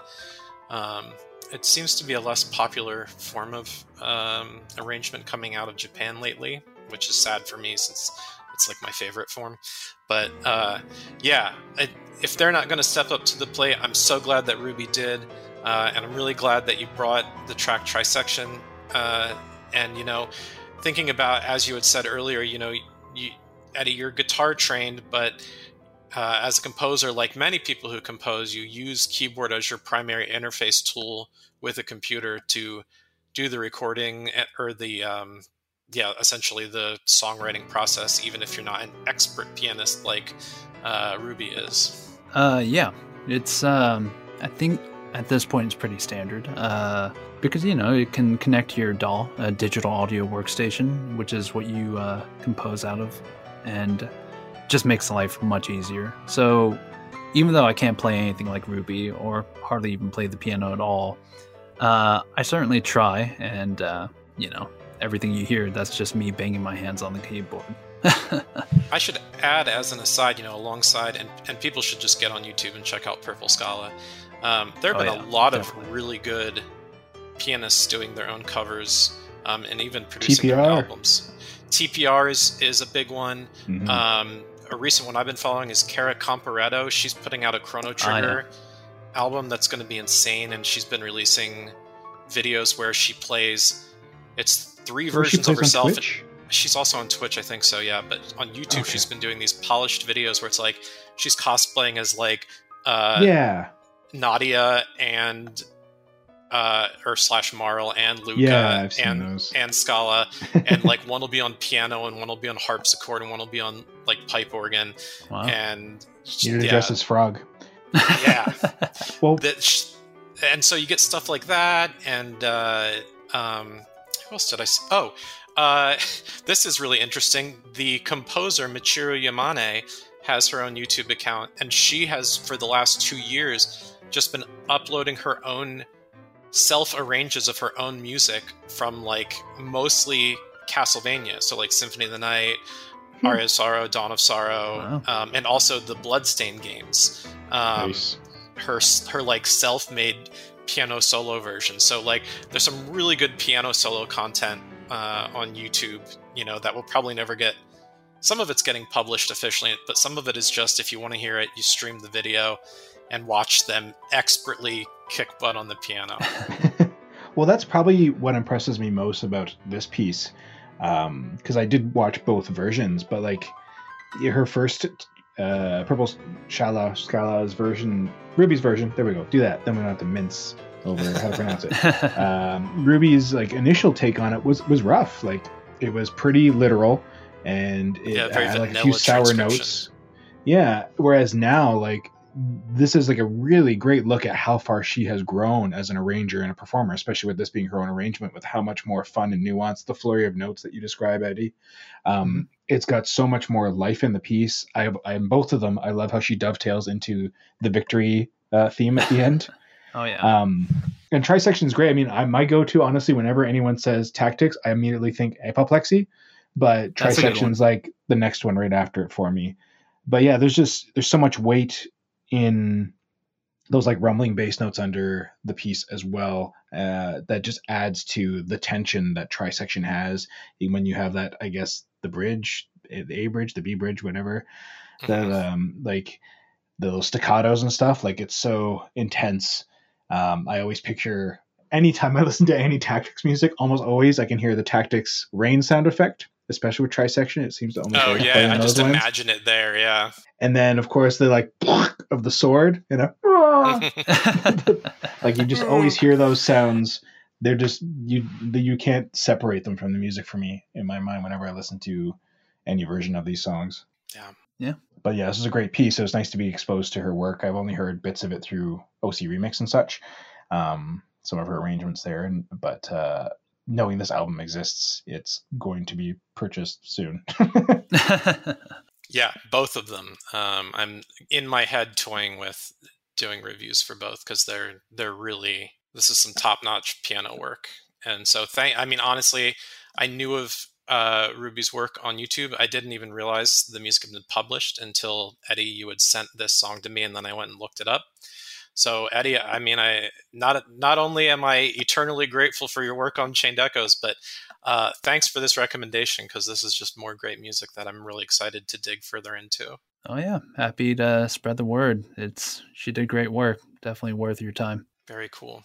um, 0.70 1.06
it 1.52 1.64
seems 1.64 1.96
to 1.96 2.04
be 2.04 2.12
a 2.12 2.20
less 2.20 2.44
popular 2.44 3.06
form 3.06 3.54
of 3.54 3.84
um, 4.00 4.60
arrangement 4.78 5.26
coming 5.26 5.56
out 5.56 5.68
of 5.68 5.76
Japan 5.76 6.20
lately, 6.20 6.62
which 6.90 7.10
is 7.10 7.20
sad 7.20 7.46
for 7.46 7.56
me 7.56 7.76
since 7.76 8.10
it's 8.54 8.68
like 8.68 8.76
my 8.82 8.90
favorite 8.90 9.30
form. 9.30 9.58
But 10.08 10.30
uh, 10.44 10.78
yeah, 11.22 11.54
it, 11.78 11.90
if 12.22 12.36
they're 12.36 12.52
not 12.52 12.68
going 12.68 12.78
to 12.78 12.84
step 12.84 13.10
up 13.10 13.24
to 13.24 13.38
the 13.38 13.46
plate, 13.46 13.76
I'm 13.80 13.94
so 13.94 14.20
glad 14.20 14.46
that 14.46 14.58
Ruby 14.58 14.86
did. 14.88 15.20
Uh, 15.64 15.90
and 15.94 16.04
I'm 16.04 16.14
really 16.14 16.34
glad 16.34 16.66
that 16.66 16.80
you 16.80 16.86
brought 16.96 17.26
the 17.48 17.54
track 17.54 17.84
trisection. 17.84 18.60
Uh, 18.92 19.34
and 19.72 19.96
you 19.96 20.04
know, 20.04 20.28
thinking 20.82 21.10
about 21.10 21.44
as 21.44 21.68
you 21.68 21.74
had 21.74 21.84
said 21.84 22.06
earlier, 22.08 22.42
you 22.42 22.58
know, 22.58 22.72
you, 23.14 23.30
Eddie, 23.74 23.92
you're 23.92 24.10
guitar 24.10 24.54
trained, 24.54 25.02
but 25.10 25.46
uh, 26.14 26.40
as 26.42 26.58
a 26.58 26.62
composer, 26.62 27.12
like 27.12 27.36
many 27.36 27.58
people 27.58 27.90
who 27.90 28.00
compose, 28.00 28.54
you 28.54 28.62
use 28.62 29.06
keyboard 29.06 29.52
as 29.52 29.70
your 29.70 29.78
primary 29.78 30.26
interface 30.26 30.82
tool 30.82 31.30
with 31.60 31.78
a 31.78 31.82
computer 31.82 32.40
to 32.48 32.82
do 33.34 33.48
the 33.48 33.58
recording 33.58 34.28
eh, 34.30 34.44
or 34.58 34.72
the 34.72 35.04
um, 35.04 35.42
yeah, 35.92 36.12
essentially 36.20 36.66
the 36.66 36.98
songwriting 37.06 37.68
process, 37.68 38.24
even 38.24 38.42
if 38.42 38.56
you're 38.56 38.64
not 38.64 38.82
an 38.82 38.90
expert 39.06 39.48
pianist 39.56 40.04
like 40.04 40.34
uh, 40.84 41.16
Ruby 41.20 41.46
is. 41.46 42.18
Uh, 42.34 42.62
yeah, 42.64 42.92
it's 43.28 43.64
um, 43.64 44.12
I 44.40 44.46
think 44.48 44.80
at 45.14 45.28
this 45.28 45.44
point 45.44 45.66
it's 45.66 45.74
pretty 45.74 45.98
standard 45.98 46.48
uh, 46.56 47.10
because 47.40 47.64
you 47.64 47.74
know 47.74 47.92
it 47.92 48.12
can 48.12 48.38
connect 48.38 48.72
to 48.72 48.80
your 48.80 48.92
DAW, 48.92 49.28
a 49.38 49.50
digital 49.50 49.90
audio 49.90 50.26
workstation, 50.26 51.16
which 51.16 51.32
is 51.32 51.54
what 51.54 51.66
you 51.66 51.98
uh, 51.98 52.24
compose 52.42 52.84
out 52.84 53.00
of, 53.00 53.20
and 53.64 54.08
just 54.68 54.84
makes 54.84 55.10
life 55.10 55.42
much 55.42 55.70
easier. 55.70 56.14
So 56.26 56.78
even 57.34 57.52
though 57.52 57.64
I 57.64 57.72
can't 57.72 57.96
play 57.96 58.18
anything 58.18 58.46
like 58.46 58.66
Ruby 58.68 59.10
or 59.10 59.44
hardly 59.62 59.92
even 59.92 60.10
play 60.10 60.26
the 60.26 60.36
piano 60.36 60.72
at 60.72 60.80
all, 60.80 61.18
uh, 61.80 62.22
I 62.36 62.42
certainly 62.42 62.80
try, 62.80 63.34
and 63.38 63.80
uh, 63.82 64.08
you 64.36 64.50
know 64.50 64.68
everything 65.00 65.32
you 65.32 65.46
hear 65.46 65.70
that's 65.70 65.96
just 65.96 66.14
me 66.14 66.30
banging 66.30 66.62
my 66.62 66.76
hands 66.76 67.02
on 67.02 67.12
the 67.12 67.20
keyboard. 67.20 67.64
I 68.92 68.98
should 68.98 69.18
add, 69.42 69.68
as 69.68 69.92
an 69.92 70.00
aside, 70.00 70.38
you 70.38 70.44
know, 70.44 70.56
alongside, 70.56 71.16
and, 71.16 71.28
and 71.48 71.60
people 71.60 71.82
should 71.82 72.00
just 72.00 72.20
get 72.20 72.30
on 72.30 72.44
YouTube 72.44 72.74
and 72.74 72.84
check 72.84 73.06
out 73.06 73.22
PurpleSchala. 73.22 73.90
Um, 74.42 74.72
there 74.80 74.94
have 74.94 75.02
oh, 75.02 75.04
been 75.04 75.14
yeah, 75.14 75.24
a 75.24 75.30
lot 75.30 75.52
definitely. 75.52 75.84
of 75.84 75.92
really 75.92 76.18
good 76.18 76.62
pianists 77.40 77.86
doing 77.86 78.14
their 78.14 78.28
own 78.28 78.42
covers 78.42 79.12
um, 79.46 79.64
and 79.64 79.80
even 79.80 80.04
producing 80.04 80.50
their 80.50 80.60
albums. 80.60 81.32
TPR 81.70 82.30
is, 82.30 82.60
is 82.60 82.80
a 82.80 82.86
big 82.86 83.10
one. 83.10 83.48
Mm-hmm. 83.66 83.88
Um, 83.88 84.42
a 84.70 84.76
recent 84.76 85.06
one 85.06 85.16
I've 85.16 85.26
been 85.26 85.36
following 85.36 85.70
is 85.70 85.82
Kara 85.82 86.14
Comparetto. 86.14 86.90
She's 86.90 87.14
putting 87.14 87.44
out 87.44 87.54
a 87.54 87.60
Chrono 87.60 87.92
Trigger 87.92 88.46
album 89.14 89.48
that's 89.48 89.66
going 89.66 89.82
to 89.82 89.86
be 89.86 89.98
insane, 89.98 90.52
and 90.52 90.64
she's 90.64 90.84
been 90.84 91.00
releasing 91.00 91.70
videos 92.28 92.78
where 92.78 92.94
she 92.94 93.14
plays. 93.14 93.88
It's 94.36 94.64
three 94.84 95.06
where 95.06 95.24
versions 95.24 95.48
of 95.48 95.56
herself. 95.56 95.98
She's 96.48 96.74
also 96.74 96.98
on 96.98 97.08
Twitch, 97.08 97.38
I 97.38 97.42
think 97.42 97.62
so, 97.62 97.78
yeah. 97.80 98.02
But 98.06 98.34
on 98.36 98.50
YouTube, 98.50 98.80
okay. 98.80 98.90
she's 98.90 99.06
been 99.06 99.20
doing 99.20 99.38
these 99.38 99.52
polished 99.52 100.06
videos 100.06 100.42
where 100.42 100.48
it's 100.48 100.58
like 100.58 100.76
she's 101.16 101.36
cosplaying 101.36 101.96
as 101.96 102.16
like 102.16 102.46
uh, 102.86 103.20
yeah 103.22 103.68
Nadia 104.12 104.84
and 104.98 105.62
uh, 106.50 106.88
or 107.06 107.16
slash 107.16 107.52
Marl 107.52 107.92
and 107.96 108.18
Luca 108.20 108.40
yeah, 108.40 108.88
and 109.02 109.20
those. 109.20 109.52
and 109.54 109.72
Schala, 109.72 110.28
and 110.66 110.84
like 110.84 111.00
one 111.00 111.20
will 111.20 111.28
be 111.28 111.40
on 111.40 111.54
piano 111.54 112.06
and 112.06 112.16
one 112.16 112.28
will 112.28 112.36
be 112.36 112.48
on 112.48 112.56
harpsichord 112.56 113.22
and 113.22 113.30
one 113.30 113.38
will 113.38 113.46
be 113.46 113.60
on 113.60 113.84
like 114.06 114.18
pipe 114.28 114.52
organ. 114.52 114.94
Wow. 115.30 115.44
And 115.44 116.04
you 116.24 116.60
yeah. 116.60 116.70
dress 116.70 116.90
as 116.90 117.02
Frog. 117.02 117.40
Yeah. 117.94 118.52
well, 119.20 119.36
that, 119.36 119.94
and 120.52 120.64
so 120.64 120.76
you 120.76 120.86
get 120.86 121.00
stuff 121.00 121.28
like 121.28 121.46
that, 121.46 121.92
and 122.06 122.42
uh, 122.44 122.92
um, 123.32 123.80
who 124.28 124.34
else 124.34 124.50
did 124.50 124.60
I? 124.60 124.64
See? 124.64 124.86
Oh, 124.90 125.14
uh, 125.56 125.96
this 126.46 126.66
is 126.66 126.80
really 126.80 127.00
interesting. 127.00 127.56
The 127.74 127.98
composer 128.00 128.68
Michiru 128.68 129.22
Yamane 129.22 129.82
has 130.22 130.48
her 130.48 130.62
own 130.62 130.76
YouTube 130.76 131.10
account, 131.10 131.50
and 131.60 131.72
she 131.72 132.06
has 132.06 132.36
for 132.36 132.56
the 132.56 132.66
last 132.66 133.00
two 133.00 133.18
years 133.18 133.94
just 134.10 134.32
been 134.32 134.44
uploading 134.68 135.16
her 135.16 135.44
own 135.46 135.84
self 136.50 136.98
arranges 136.98 137.48
of 137.48 137.58
her 137.58 137.78
own 137.78 138.00
music 138.02 138.42
from 138.68 139.02
like 139.02 139.34
mostly 139.58 140.36
Castlevania, 140.68 141.42
so 141.42 141.56
like 141.56 141.72
Symphony 141.72 142.04
of 142.06 142.10
the 142.10 142.18
Night, 142.18 142.56
Hmm. 143.20 143.26
Aria 143.26 143.44
of 143.44 143.50
Sorrow, 143.50 143.86
Dawn 143.86 144.12
of 144.12 144.20
Sorrow, 144.20 145.02
Wow. 145.06 145.22
um, 145.22 145.30
and 145.34 145.46
also 145.46 145.78
the 145.78 145.94
Bloodstained 145.94 146.62
games. 146.62 147.26
Um, 147.50 147.88
Nice. 147.90 148.16
her 148.56 148.80
her 149.10 149.22
like 149.22 149.46
self-made 149.46 150.30
piano 150.66 151.00
solo 151.00 151.40
version. 151.40 151.80
So 151.80 152.00
like 152.00 152.22
there's 152.50 152.62
some 152.62 152.90
really 152.90 153.16
good 153.16 153.38
piano 153.38 153.72
solo 153.72 154.06
content 154.06 154.60
uh, 154.90 155.28
on 155.34 155.54
YouTube. 155.54 156.00
You 156.34 156.44
know 156.44 156.58
that 156.60 156.74
will 156.74 156.82
probably 156.84 157.14
never 157.14 157.34
get. 157.34 157.54
Some 158.22 158.38
of 158.38 158.50
it's 158.50 158.60
getting 158.62 158.84
published 158.86 159.30
officially, 159.30 159.74
but 159.86 159.96
some 159.96 160.18
of 160.18 160.28
it 160.28 160.36
is 160.36 160.50
just 160.50 160.78
if 160.78 160.92
you 160.92 161.00
want 161.00 161.14
to 161.14 161.18
hear 161.18 161.38
it, 161.40 161.48
you 161.56 161.62
stream 161.62 161.98
the 162.00 162.08
video 162.08 162.58
and 163.10 163.26
watch 163.26 163.66
them 163.66 163.94
expertly 164.12 164.86
kick 165.10 165.38
butt 165.38 165.56
on 165.56 165.68
the 165.68 165.76
piano. 165.76 166.18
well, 167.34 167.46
that's 167.46 167.64
probably 167.64 168.10
what 168.10 168.34
impresses 168.34 168.78
me 168.78 168.90
most 168.90 169.22
about 169.22 169.54
this 169.66 169.86
piece, 169.86 170.32
because 170.78 171.56
I 171.56 171.64
did 171.64 171.92
watch 171.94 172.24
both 172.24 172.48
versions, 172.48 173.04
but 173.04 173.22
like 173.22 173.44
her 174.22 174.46
first 174.46 174.86
uh, 175.38 175.84
Purple 175.84 176.08
Shala 176.48 176.92
Scala's 176.92 177.54
version, 177.54 178.10
Ruby's 178.36 178.60
version. 178.60 178.92
There 178.96 179.04
we 179.04 179.14
go. 179.14 179.24
Do 179.30 179.40
that. 179.40 179.64
Then 179.64 179.76
we 179.76 179.80
don't 179.80 179.88
have 179.90 179.98
to 179.98 180.04
mince 180.04 180.54
over 180.84 181.04
how 181.18 181.30
to 181.30 181.36
pronounce 181.36 181.64
it. 181.64 182.18
um, 182.18 182.84
Ruby's 182.84 183.34
like 183.34 183.52
initial 183.52 183.92
take 183.92 184.18
on 184.18 184.32
it 184.32 184.44
was 184.44 184.66
was 184.68 184.82
rough. 184.82 185.22
Like 185.24 185.44
it 185.80 185.92
was 185.92 186.10
pretty 186.10 186.50
literal, 186.50 187.02
and 187.44 187.96
it 187.98 188.16
Yeah, 188.16 188.38
had 188.38 188.58
like 188.58 188.74
a 188.74 188.82
few 188.82 188.92
sour 188.92 189.32
notes. 189.34 189.90
Yeah. 190.44 190.86
Whereas 190.96 191.34
now, 191.34 191.76
like 191.76 192.10
this 192.34 192.94
is 192.94 193.08
like 193.08 193.18
a 193.18 193.24
really 193.24 193.74
great 193.74 194.06
look 194.06 194.24
at 194.24 194.36
how 194.36 194.58
far 194.58 194.82
she 194.82 195.04
has 195.04 195.22
grown 195.22 195.72
as 195.72 195.90
an 195.90 195.96
arranger 195.96 196.42
and 196.42 196.50
a 196.50 196.54
performer, 196.54 196.94
especially 196.94 197.28
with 197.28 197.36
this 197.36 197.50
being 197.50 197.66
her 197.66 197.80
own 197.80 197.88
arrangement, 197.88 198.34
with 198.34 198.44
how 198.44 198.62
much 198.62 198.86
more 198.86 199.04
fun 199.04 199.32
and 199.32 199.44
nuanced 199.44 199.86
the 199.86 199.94
flurry 199.94 200.26
of 200.26 200.36
notes 200.36 200.62
that 200.62 200.72
you 200.72 200.80
describe, 200.80 201.22
Eddie. 201.22 201.52
Um, 202.06 202.48
It's 202.68 202.86
got 202.86 203.08
so 203.08 203.26
much 203.26 203.50
more 203.50 203.70
life 203.70 204.04
in 204.04 204.12
the 204.12 204.20
piece. 204.20 204.64
I, 204.74 204.90
I 205.04 205.14
in 205.14 205.28
both 205.28 205.52
of 205.52 205.60
them. 205.60 205.78
I 205.78 205.90
love 205.90 206.12
how 206.12 206.20
she 206.20 206.36
dovetails 206.36 206.86
into 206.88 207.30
the 207.60 207.70
victory 207.70 208.30
uh, 208.52 208.70
theme 208.70 208.98
at 208.98 209.08
the 209.08 209.20
end. 209.24 209.48
oh 209.94 210.04
yeah. 210.04 210.20
Um, 210.20 210.68
and 211.12 211.24
trisection 211.24 211.66
is 211.66 211.74
great. 211.74 211.90
I 211.90 211.94
mean, 211.94 212.08
I, 212.08 212.24
my 212.26 212.44
go-to, 212.44 212.82
honestly, 212.84 213.14
whenever 213.14 213.44
anyone 213.44 213.76
says 213.76 214.12
tactics, 214.12 214.56
I 214.64 214.70
immediately 214.70 215.12
think 215.12 215.36
apoplexy, 215.44 216.06
but 216.54 216.94
That's 216.94 217.16
good 217.16 217.22
trisection's 217.22 217.60
like 217.60 217.90
the 218.06 218.14
next 218.14 218.44
one 218.44 218.56
right 218.56 218.72
after 218.72 219.02
it 219.02 219.12
for 219.12 219.30
me. 219.32 219.56
But 220.06 220.22
yeah, 220.22 220.36
there's 220.36 220.54
just 220.54 220.94
there's 220.94 221.08
so 221.08 221.18
much 221.18 221.38
weight 221.38 221.88
in 222.30 222.92
those 223.70 223.86
like 223.86 223.98
rumbling 224.00 224.34
bass 224.34 224.60
notes 224.60 224.78
under 224.78 225.30
the 225.44 225.54
piece 225.54 225.86
as 225.90 226.04
well 226.04 226.54
uh, 226.72 227.20
that 227.28 227.42
just 227.42 227.60
adds 227.68 228.04
to 228.04 228.42
the 228.42 228.58
tension 228.58 229.14
that 229.14 229.30
trisection 229.30 229.84
has 229.84 230.28
when 230.60 230.86
you 230.86 230.94
have 230.94 231.14
that 231.14 231.34
i 231.40 231.48
guess 231.48 231.84
the 232.02 232.08
bridge 232.08 232.68
eh, 232.90 233.02
the 233.06 233.14
a 233.14 233.26
bridge 233.28 233.54
the 233.54 233.62
b 233.62 233.74
bridge 233.74 234.02
whatever 234.02 234.44
that 235.06 235.24
Mhm. 235.24 235.52
um 235.52 235.74
like 235.82 236.20
those 236.78 237.10
staccatos 237.10 237.62
and 237.62 237.72
stuff 237.72 238.04
like 238.04 238.20
it's 238.20 238.36
so 238.36 238.84
intense 238.96 239.64
um 240.10 240.48
i 240.48 240.60
always 240.60 240.80
picture 240.80 241.40
anytime 241.72 242.16
i 242.16 242.22
listen 242.24 242.46
to 242.46 242.58
any 242.58 242.78
tactics 242.78 243.24
music 243.24 243.52
almost 243.58 243.82
always 243.84 244.18
i 244.18 244.24
can 244.24 244.38
hear 244.38 244.56
the 244.56 244.62
tactics 244.62 245.28
rain 245.32 245.62
sound 245.62 245.86
effect 245.86 246.28
especially 246.50 246.82
with 246.82 246.92
trisection 246.92 247.42
it 247.44 247.54
seems 247.54 247.74
to 247.74 247.80
almost 247.82 248.02
Oh 248.04 248.08
always 248.08 248.22
play 248.22 248.30
yeah, 248.42 248.46
in 248.46 248.50
I 248.50 248.58
just 248.58 248.78
ones. 248.80 248.94
imagine 248.94 249.28
it 249.30 249.44
there. 249.46 249.78
Yeah. 249.78 250.10
and 250.40 250.54
then 250.54 250.78
of 250.78 250.88
course 250.90 251.16
the 251.18 251.28
like 251.28 251.52
of 252.10 252.22
the 252.22 252.30
sword 252.30 252.84
you 252.90 252.98
know 252.98 253.14
like 255.22 255.36
you 255.38 255.44
just 255.44 255.62
always 255.62 255.96
hear 255.96 256.16
those 256.16 256.40
sounds 256.40 257.00
they're 257.40 257.56
just 257.56 257.82
you 258.06 258.24
you 258.52 258.76
can't 258.76 259.14
separate 259.16 259.64
them 259.64 259.76
from 259.76 259.92
the 259.92 259.98
music 259.98 260.26
for 260.26 260.38
me 260.38 260.64
in 260.74 260.86
my 260.86 260.98
mind 260.98 261.22
whenever 261.22 261.46
i 261.46 261.52
listen 261.52 261.78
to 261.78 262.14
any 262.66 262.84
version 262.84 263.16
of 263.16 263.24
these 263.24 263.42
songs 263.42 263.84
Yeah. 264.14 264.30
Yeah. 264.58 264.72
but 265.02 265.14
yeah 265.14 265.26
this 265.26 265.38
is 265.38 265.46
a 265.46 265.50
great 265.50 265.72
piece 265.72 265.98
it 265.98 266.02
was 266.02 266.14
nice 266.14 266.30
to 266.30 266.36
be 266.36 266.48
exposed 266.48 266.92
to 266.94 267.00
her 267.00 267.14
work 267.14 267.44
i've 267.44 267.56
only 267.56 267.74
heard 267.74 268.02
bits 268.02 268.22
of 268.24 268.32
it 268.32 268.42
through 268.42 268.82
oc 269.02 269.14
remix 269.14 269.60
and 269.60 269.68
such 269.68 270.00
um 270.50 271.02
some 271.22 271.38
of 271.38 271.46
her 271.46 271.58
arrangements 271.58 272.02
there 272.02 272.24
and 272.24 272.44
but 272.50 272.90
uh 272.92 273.28
knowing 273.70 273.96
this 273.96 274.10
album 274.10 274.38
exists 274.40 275.02
it's 275.06 275.44
going 275.58 275.86
to 275.86 275.96
be 275.96 276.14
purchased 276.34 276.80
soon 276.82 277.22
Yeah, 279.12 279.32
both 279.50 279.76
of 279.76 279.88
them. 279.88 280.16
Um, 280.32 280.70
I'm 280.72 281.02
in 281.30 281.48
my 281.48 281.64
head 281.64 281.96
toying 281.96 282.38
with 282.38 282.72
doing 283.16 283.42
reviews 283.42 283.82
for 283.82 283.96
both 283.96 284.24
because 284.24 284.44
they're 284.44 284.82
they're 284.90 285.12
really 285.12 285.72
this 285.92 286.08
is 286.08 286.18
some 286.18 286.32
top 286.32 286.60
notch 286.62 287.02
piano 287.02 287.36
work. 287.36 287.68
And 288.04 288.26
so 288.26 288.46
thank 288.46 288.78
I 288.78 288.84
mean 288.84 289.00
honestly, 289.00 289.56
I 289.98 290.06
knew 290.06 290.34
of 290.34 290.66
uh, 290.88 291.30
Ruby's 291.36 291.72
work 291.72 291.98
on 292.02 292.18
YouTube. 292.18 292.54
I 292.58 292.66
didn't 292.66 292.92
even 292.92 293.12
realize 293.12 293.64
the 293.64 293.80
music 293.80 294.04
had 294.04 294.12
been 294.12 294.22
published 294.28 294.80
until 294.80 295.36
Eddie 295.48 295.64
you 295.64 295.88
had 295.88 296.00
sent 296.00 296.28
this 296.36 296.52
song 296.52 296.80
to 296.82 296.88
me, 296.88 297.02
and 297.02 297.14
then 297.14 297.26
I 297.26 297.32
went 297.32 297.50
and 297.50 297.60
looked 297.60 297.80
it 297.80 297.88
up. 297.88 298.04
So 298.74 299.06
Eddie, 299.06 299.38
I 299.38 299.58
mean, 299.58 299.78
I 299.78 300.10
not 300.32 300.64
not 300.74 300.98
only 300.98 301.28
am 301.28 301.44
I 301.44 301.72
eternally 301.74 302.26
grateful 302.26 302.68
for 302.68 302.82
your 302.82 302.94
work 302.94 303.18
on 303.18 303.34
Chained 303.34 303.58
Echoes, 303.58 303.94
but 303.94 304.16
uh, 304.64 304.92
thanks 305.02 305.28
for 305.28 305.40
this 305.40 305.56
recommendation 305.56 306.24
because 306.26 306.46
this 306.46 306.62
is 306.62 306.74
just 306.74 306.98
more 306.98 307.14
great 307.14 307.40
music 307.40 307.70
that 307.76 307.86
I'm 307.86 308.06
really 308.06 308.24
excited 308.24 308.68
to 308.68 308.80
dig 308.80 309.02
further 309.02 309.34
into. 309.34 309.76
oh 310.08 310.16
yeah. 310.16 310.38
Happy 310.56 310.94
to 310.94 311.28
spread 311.28 311.56
the 311.56 311.64
word. 311.64 312.04
It's 312.16 312.62
she 312.74 312.92
did 312.92 313.08
great 313.08 313.32
work. 313.32 313.58
Definitely 313.82 314.14
worth 314.14 314.40
your 314.40 314.52
time. 314.52 314.86
Very 315.08 315.28
cool. 315.32 315.64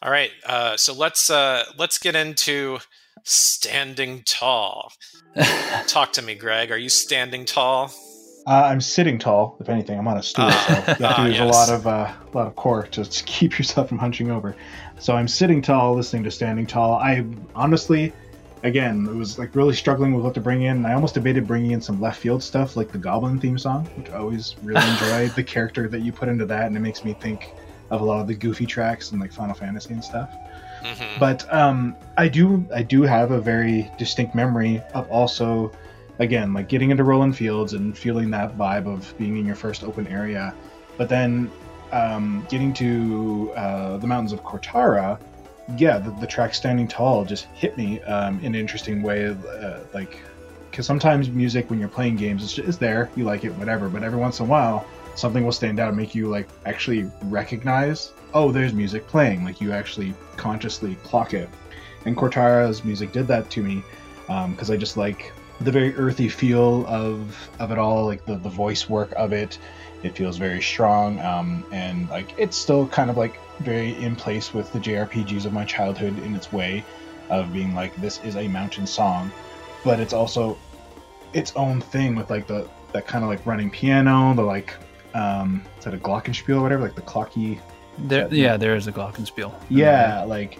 All 0.00 0.10
right, 0.12 0.30
uh, 0.46 0.76
so 0.76 0.94
let's 0.94 1.28
uh, 1.28 1.64
let's 1.76 1.98
get 1.98 2.14
into 2.14 2.78
standing 3.24 4.22
tall. 4.24 4.92
Talk 5.88 6.12
to 6.12 6.22
me, 6.22 6.36
Greg. 6.36 6.70
Are 6.70 6.78
you 6.78 6.88
standing 6.88 7.44
tall? 7.44 7.92
Uh, 8.46 8.62
I'm 8.70 8.80
sitting 8.80 9.18
tall. 9.18 9.56
If 9.60 9.68
anything, 9.68 9.98
I'm 9.98 10.06
on 10.06 10.18
a 10.18 10.22
stool, 10.22 10.44
Ah, 10.48 10.64
so 10.68 10.72
you 10.72 11.06
have 11.06 11.16
to 11.16 11.22
ah, 11.22 11.26
use 11.26 11.40
a 11.40 11.44
lot 11.44 11.68
of 11.68 11.86
uh, 11.86 12.12
a 12.32 12.36
lot 12.36 12.46
of 12.46 12.54
core 12.54 12.84
to 12.86 13.00
s- 13.00 13.22
keep 13.26 13.58
yourself 13.58 13.88
from 13.88 13.98
hunching 13.98 14.30
over. 14.30 14.54
So 15.00 15.16
I'm 15.16 15.26
sitting 15.26 15.60
tall, 15.60 15.94
listening 15.94 16.22
to 16.24 16.30
standing 16.30 16.64
tall. 16.66 16.92
I 16.94 17.24
honestly, 17.56 18.12
again, 18.62 19.06
it 19.10 19.14
was 19.14 19.36
like 19.38 19.56
really 19.56 19.74
struggling 19.74 20.14
with 20.14 20.24
what 20.24 20.34
to 20.34 20.40
bring 20.40 20.62
in. 20.62 20.86
I 20.86 20.94
almost 20.94 21.14
debated 21.14 21.46
bringing 21.46 21.72
in 21.72 21.80
some 21.80 22.00
left 22.00 22.20
field 22.20 22.40
stuff, 22.42 22.76
like 22.76 22.92
the 22.92 22.98
Goblin 22.98 23.40
theme 23.40 23.58
song, 23.58 23.86
which 23.96 24.10
I 24.10 24.18
always 24.18 24.54
really 24.62 24.86
enjoy 24.92 25.28
the 25.30 25.42
character 25.42 25.88
that 25.88 26.02
you 26.02 26.12
put 26.12 26.28
into 26.28 26.46
that, 26.46 26.66
and 26.66 26.76
it 26.76 26.80
makes 26.80 27.04
me 27.04 27.14
think 27.14 27.52
of 27.90 28.00
a 28.00 28.04
lot 28.04 28.20
of 28.20 28.28
the 28.28 28.34
goofy 28.34 28.66
tracks 28.66 29.10
and 29.10 29.20
like 29.20 29.32
Final 29.32 29.54
Fantasy 29.54 29.92
and 29.94 30.02
stuff 30.04 30.30
hmm 30.82 31.18
but 31.18 31.52
um, 31.52 31.96
I 32.16 32.28
do 32.28 32.64
I 32.74 32.82
do 32.82 33.02
have 33.02 33.30
a 33.30 33.40
very 33.40 33.90
distinct 33.98 34.34
memory 34.34 34.82
of 34.92 35.08
also 35.10 35.72
again 36.18 36.52
like 36.52 36.68
getting 36.68 36.90
into 36.90 37.04
Rohlan 37.04 37.34
Fields 37.34 37.72
and 37.72 37.96
feeling 37.96 38.30
that 38.30 38.56
vibe 38.56 38.86
of 38.86 39.12
being 39.18 39.36
in 39.36 39.46
your 39.46 39.56
first 39.56 39.84
open 39.84 40.06
area, 40.06 40.54
but 40.96 41.08
then 41.08 41.50
um, 41.92 42.46
getting 42.50 42.72
to 42.74 43.52
uh, 43.56 43.96
the 43.98 44.06
mountains 44.06 44.32
of 44.32 44.42
Kortara. 44.42 45.20
Yeah, 45.76 45.98
the, 45.98 46.10
the 46.20 46.26
track 46.26 46.54
"Standing 46.54 46.86
Tall" 46.88 47.24
just 47.24 47.46
hit 47.46 47.76
me 47.76 48.00
um, 48.02 48.38
in 48.40 48.46
an 48.46 48.54
interesting 48.54 49.02
way. 49.02 49.26
Uh, 49.26 49.80
like, 49.92 50.18
because 50.70 50.86
sometimes 50.86 51.30
music 51.30 51.70
when 51.70 51.78
you're 51.78 51.88
playing 51.88 52.16
games 52.16 52.42
it's, 52.42 52.54
just, 52.54 52.68
it's 52.68 52.76
there, 52.76 53.10
you 53.16 53.24
like 53.24 53.44
it, 53.44 53.52
whatever. 53.54 53.88
But 53.88 54.02
every 54.02 54.18
once 54.18 54.40
in 54.40 54.46
a 54.46 54.48
while, 54.48 54.86
something 55.16 55.44
will 55.44 55.52
stand 55.52 55.80
out 55.80 55.88
and 55.88 55.96
make 55.96 56.14
you 56.14 56.28
like 56.28 56.46
actually 56.66 57.10
recognize 57.24 58.12
oh 58.34 58.52
there's 58.52 58.74
music 58.74 59.06
playing 59.06 59.44
like 59.44 59.60
you 59.60 59.72
actually 59.72 60.14
consciously 60.36 60.94
clock 60.96 61.32
it 61.32 61.48
and 62.04 62.16
Kortara's 62.16 62.84
music 62.84 63.12
did 63.12 63.26
that 63.26 63.48
to 63.50 63.62
me 63.62 63.82
because 64.26 64.70
i 64.70 64.76
just 64.76 64.96
like 64.96 65.32
the 65.60 65.72
very 65.72 65.94
earthy 65.96 66.28
feel 66.28 66.86
of 66.86 67.48
of 67.58 67.70
it 67.70 67.78
all 67.78 68.04
like 68.04 68.24
the, 68.26 68.36
the 68.36 68.48
voice 68.48 68.88
work 68.88 69.12
of 69.16 69.32
it 69.32 69.58
it 70.02 70.14
feels 70.16 70.36
very 70.36 70.60
strong 70.60 71.18
um, 71.20 71.64
and 71.72 72.08
like 72.10 72.34
it's 72.38 72.56
still 72.56 72.86
kind 72.88 73.08
of 73.10 73.16
like 73.16 73.40
very 73.60 73.94
in 74.02 74.14
place 74.14 74.52
with 74.52 74.70
the 74.72 74.78
jrpgs 74.78 75.46
of 75.46 75.52
my 75.52 75.64
childhood 75.64 76.18
in 76.20 76.34
its 76.36 76.52
way 76.52 76.84
of 77.30 77.52
being 77.52 77.74
like 77.74 77.94
this 77.96 78.22
is 78.22 78.36
a 78.36 78.46
mountain 78.48 78.86
song 78.86 79.32
but 79.82 79.98
it's 79.98 80.12
also 80.12 80.56
its 81.32 81.54
own 81.56 81.80
thing 81.80 82.14
with 82.14 82.28
like 82.30 82.46
the 82.46 82.68
that 82.92 83.06
kind 83.06 83.24
of 83.24 83.30
like 83.30 83.44
running 83.46 83.70
piano 83.70 84.34
the 84.34 84.42
like 84.42 84.74
um 85.14 85.62
is 85.78 85.84
that 85.84 85.94
a 85.94 85.98
glockenspiel 85.98 86.58
or 86.58 86.62
whatever 86.62 86.82
like 86.82 86.94
the 86.94 87.02
clocky 87.02 87.58
There, 87.98 88.28
yeah, 88.32 88.58
there 88.58 88.76
is 88.76 88.86
a 88.86 88.92
glockenspiel. 88.92 89.54
yeah 89.70 90.22
like 90.24 90.58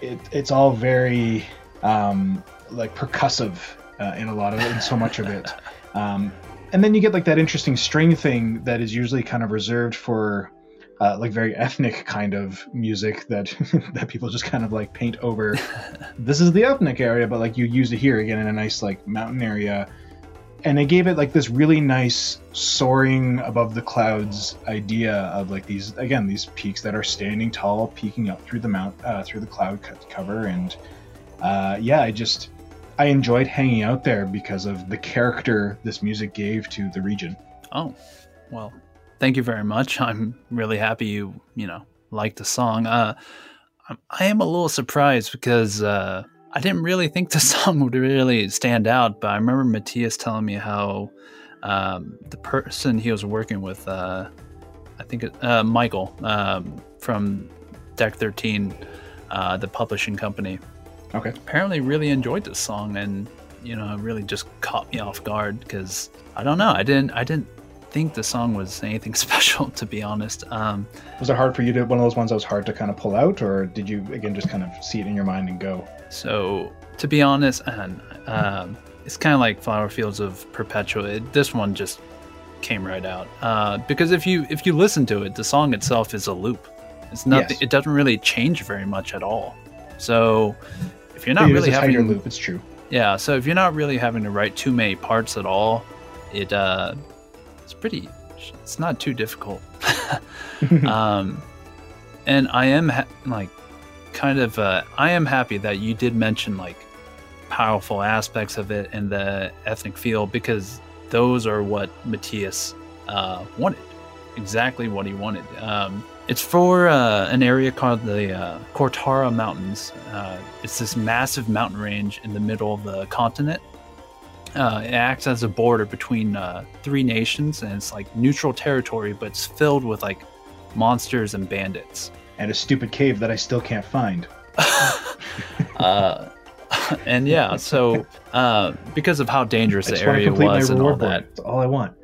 it, 0.00 0.18
it's 0.30 0.52
all 0.52 0.70
very 0.72 1.44
um 1.82 2.42
like 2.70 2.94
percussive 2.94 3.58
uh, 4.00 4.14
in 4.16 4.28
a 4.28 4.34
lot 4.34 4.54
of 4.54 4.60
it 4.60 4.70
and 4.70 4.82
so 4.82 4.96
much 4.96 5.18
of 5.18 5.28
it. 5.28 5.50
Um 5.94 6.32
and 6.72 6.82
then 6.82 6.94
you 6.94 7.00
get 7.00 7.12
like 7.12 7.26
that 7.26 7.38
interesting 7.38 7.76
string 7.76 8.16
thing 8.16 8.64
that 8.64 8.80
is 8.80 8.94
usually 8.94 9.22
kind 9.22 9.42
of 9.42 9.50
reserved 9.50 9.94
for 9.94 10.50
uh, 11.00 11.16
like 11.18 11.32
very 11.32 11.54
ethnic 11.56 12.06
kind 12.06 12.32
of 12.32 12.66
music 12.72 13.26
that 13.26 13.54
that 13.92 14.08
people 14.08 14.28
just 14.28 14.44
kind 14.44 14.64
of 14.64 14.72
like 14.72 14.92
paint 14.92 15.16
over. 15.18 15.56
This 16.18 16.40
is 16.40 16.52
the 16.52 16.64
ethnic 16.64 17.00
area 17.00 17.26
but 17.26 17.40
like 17.40 17.56
you 17.56 17.64
use 17.64 17.92
it 17.92 17.98
here 17.98 18.20
again 18.20 18.38
in 18.38 18.46
a 18.46 18.52
nice 18.52 18.82
like 18.82 19.06
mountain 19.06 19.42
area. 19.42 19.88
And 20.64 20.78
it 20.78 20.84
gave 20.84 21.08
it 21.08 21.16
like 21.16 21.32
this 21.32 21.50
really 21.50 21.80
nice 21.80 22.38
soaring 22.52 23.40
above 23.40 23.74
the 23.74 23.82
clouds 23.82 24.56
idea 24.68 25.14
of 25.34 25.50
like 25.50 25.66
these 25.66 25.96
again 25.98 26.26
these 26.26 26.46
peaks 26.54 26.80
that 26.82 26.94
are 26.94 27.02
standing 27.02 27.50
tall 27.50 27.88
peeking 27.88 28.30
up 28.30 28.40
through 28.42 28.60
the 28.60 28.68
mount 28.68 28.94
uh, 29.04 29.22
through 29.24 29.40
the 29.40 29.46
cloud 29.46 29.80
cover. 30.08 30.46
And 30.46 30.76
uh, 31.40 31.76
yeah 31.80 32.00
i 32.00 32.10
just 32.12 32.50
i 32.98 33.06
enjoyed 33.06 33.46
hanging 33.46 33.82
out 33.82 34.04
there 34.04 34.26
because 34.26 34.66
of 34.66 34.88
the 34.88 34.98
character 34.98 35.78
this 35.84 36.02
music 36.02 36.34
gave 36.34 36.68
to 36.70 36.90
the 36.90 37.00
region. 37.00 37.36
Oh 37.72 37.94
well 38.50 38.72
thank 39.18 39.36
you 39.36 39.42
very 39.42 39.64
much. 39.64 40.00
I'm 40.00 40.38
really 40.50 40.78
happy 40.78 41.06
you 41.06 41.40
you 41.54 41.66
know 41.66 41.86
liked 42.10 42.36
the 42.36 42.44
song. 42.44 42.86
Uh 42.86 43.14
i 44.10 44.24
am 44.24 44.40
a 44.40 44.44
little 44.44 44.68
surprised 44.68 45.32
because 45.32 45.82
uh 45.82 46.24
I 46.54 46.60
didn't 46.60 46.82
really 46.82 47.08
think 47.08 47.30
the 47.30 47.40
song 47.54 47.80
would 47.80 47.94
really 47.94 48.48
stand 48.48 48.86
out, 48.86 49.20
but 49.20 49.28
I 49.28 49.36
remember 49.36 49.64
Matthias 49.64 50.16
telling 50.16 50.44
me 50.44 50.54
how 50.54 51.10
um, 51.62 52.18
the 52.28 52.36
person 52.36 52.98
he 52.98 53.10
was 53.10 53.24
working 53.24 53.62
with, 53.62 53.86
uh, 53.88 54.28
I 54.98 55.02
think 55.04 55.24
uh, 55.42 55.64
Michael 55.64 56.14
um, 56.22 56.80
from 56.98 57.48
Deck 57.96 58.16
13, 58.16 58.74
uh, 59.30 59.56
the 59.56 59.68
publishing 59.68 60.16
company, 60.16 60.58
okay, 61.14 61.30
apparently 61.30 61.80
really 61.80 62.10
enjoyed 62.10 62.44
this 62.44 62.58
song, 62.58 62.96
and 62.96 63.28
you 63.62 63.76
know, 63.76 63.96
really 63.98 64.22
just 64.22 64.46
caught 64.60 64.92
me 64.92 64.98
off 64.98 65.22
guard 65.22 65.60
because 65.60 66.10
I 66.36 66.42
don't 66.42 66.58
know, 66.58 66.72
I 66.72 66.82
didn't, 66.82 67.12
I 67.12 67.24
didn't 67.24 67.46
think 67.90 68.14
the 68.14 68.22
song 68.22 68.54
was 68.54 68.82
anything 68.84 69.14
special, 69.14 69.70
to 69.70 69.86
be 69.86 70.02
honest. 70.02 70.44
Um, 70.50 70.86
was 71.20 71.30
it 71.30 71.36
hard 71.36 71.54
for 71.54 71.62
you 71.62 71.72
to 71.74 71.84
one 71.84 71.98
of 71.98 72.04
those 72.04 72.16
ones 72.16 72.30
that 72.30 72.34
was 72.34 72.44
hard 72.44 72.66
to 72.66 72.72
kind 72.72 72.90
of 72.90 72.96
pull 72.96 73.14
out, 73.14 73.42
or 73.42 73.66
did 73.66 73.88
you 73.88 74.04
again 74.12 74.34
just 74.34 74.48
kind 74.48 74.62
of 74.62 74.84
see 74.84 75.00
it 75.00 75.06
in 75.06 75.14
your 75.14 75.24
mind 75.24 75.48
and 75.48 75.60
go? 75.60 75.86
So, 76.10 76.72
to 76.98 77.08
be 77.08 77.22
honest, 77.22 77.62
and 77.66 78.00
um, 78.26 78.76
it's 79.04 79.16
kind 79.16 79.34
of 79.34 79.40
like 79.40 79.62
Flower 79.62 79.88
Fields 79.88 80.20
of 80.20 80.50
Perpetua. 80.52 81.04
It, 81.04 81.32
this 81.32 81.54
one 81.54 81.74
just 81.74 82.00
came 82.60 82.86
right 82.86 83.04
out 83.04 83.26
uh, 83.40 83.78
because 83.88 84.12
if 84.12 84.24
you 84.24 84.46
if 84.48 84.64
you 84.64 84.72
listen 84.72 85.04
to 85.06 85.22
it, 85.24 85.34
the 85.34 85.44
song 85.44 85.74
itself 85.74 86.14
is 86.14 86.26
a 86.26 86.32
loop. 86.32 86.68
It's 87.10 87.26
not. 87.26 87.50
Yes. 87.50 87.62
It 87.62 87.70
doesn't 87.70 87.92
really 87.92 88.18
change 88.18 88.62
very 88.62 88.86
much 88.86 89.14
at 89.14 89.22
all. 89.22 89.54
So, 89.98 90.56
if 91.22 91.26
you're 91.28 91.34
not 91.34 91.50
really 91.50 91.70
having 91.70 91.94
a 91.94 92.00
loop, 92.00 92.26
it's 92.26 92.36
true. 92.36 92.60
Yeah. 92.90 93.16
So 93.16 93.36
if 93.36 93.46
you're 93.46 93.54
not 93.54 93.74
really 93.74 93.96
having 93.96 94.24
to 94.24 94.30
write 94.30 94.56
too 94.56 94.72
many 94.72 94.96
parts 94.96 95.36
at 95.36 95.46
all, 95.46 95.84
it 96.32 96.52
uh, 96.52 96.96
it's 97.62 97.72
pretty. 97.72 98.08
It's 98.36 98.80
not 98.80 98.98
too 98.98 99.14
difficult. 99.14 99.62
um, 100.84 101.40
and 102.26 102.48
I 102.48 102.66
am 102.66 102.88
ha- 102.88 103.06
like 103.24 103.50
kind 104.12 104.40
of. 104.40 104.58
Uh, 104.58 104.82
I 104.98 105.10
am 105.12 105.24
happy 105.24 105.58
that 105.58 105.78
you 105.78 105.94
did 105.94 106.16
mention 106.16 106.56
like 106.56 106.76
powerful 107.50 108.02
aspects 108.02 108.58
of 108.58 108.72
it 108.72 108.90
and 108.92 109.08
the 109.08 109.52
ethnic 109.64 109.96
feel 109.96 110.26
because 110.26 110.80
those 111.10 111.46
are 111.46 111.62
what 111.62 111.88
Matthias 112.04 112.74
uh, 113.06 113.44
wanted. 113.58 113.78
Exactly 114.36 114.88
what 114.88 115.06
he 115.06 115.14
wanted. 115.14 115.44
Um, 115.60 116.02
it's 116.28 116.40
for 116.40 116.88
uh, 116.88 117.28
an 117.28 117.42
area 117.42 117.70
called 117.72 118.02
the 118.04 118.32
uh, 118.32 118.58
Kortara 118.74 119.34
Mountains. 119.34 119.92
Uh, 120.10 120.38
it's 120.62 120.78
this 120.78 120.96
massive 120.96 121.48
mountain 121.48 121.80
range 121.80 122.20
in 122.24 122.34
the 122.34 122.40
middle 122.40 122.74
of 122.74 122.84
the 122.84 123.06
continent 123.06 123.60
uh, 124.54 124.82
it 124.84 124.92
acts 124.92 125.26
as 125.26 125.42
a 125.42 125.48
border 125.48 125.84
between 125.84 126.36
uh, 126.36 126.64
three 126.82 127.02
nations, 127.02 127.62
and 127.62 127.72
it's 127.72 127.92
like 127.92 128.14
neutral 128.14 128.52
territory, 128.52 129.12
but 129.12 129.26
it's 129.26 129.46
filled 129.46 129.84
with 129.84 130.02
like 130.02 130.20
monsters 130.74 131.34
and 131.34 131.48
bandits. 131.48 132.10
And 132.38 132.50
a 132.50 132.54
stupid 132.54 132.92
cave 132.92 133.18
that 133.20 133.30
I 133.30 133.36
still 133.36 133.60
can't 133.60 133.84
find. 133.84 134.26
uh, 135.76 136.28
and 137.06 137.26
yeah, 137.26 137.56
so 137.56 138.04
uh, 138.32 138.72
because 138.94 139.20
of 139.20 139.28
how 139.28 139.44
dangerous 139.44 139.86
the 139.86 140.00
area 140.00 140.32
was 140.32 140.70
and 140.70 140.82
all 140.82 140.96
that, 140.96 141.28
that's 141.28 141.40
all 141.40 141.60
I 141.60 141.66
want. 141.66 141.94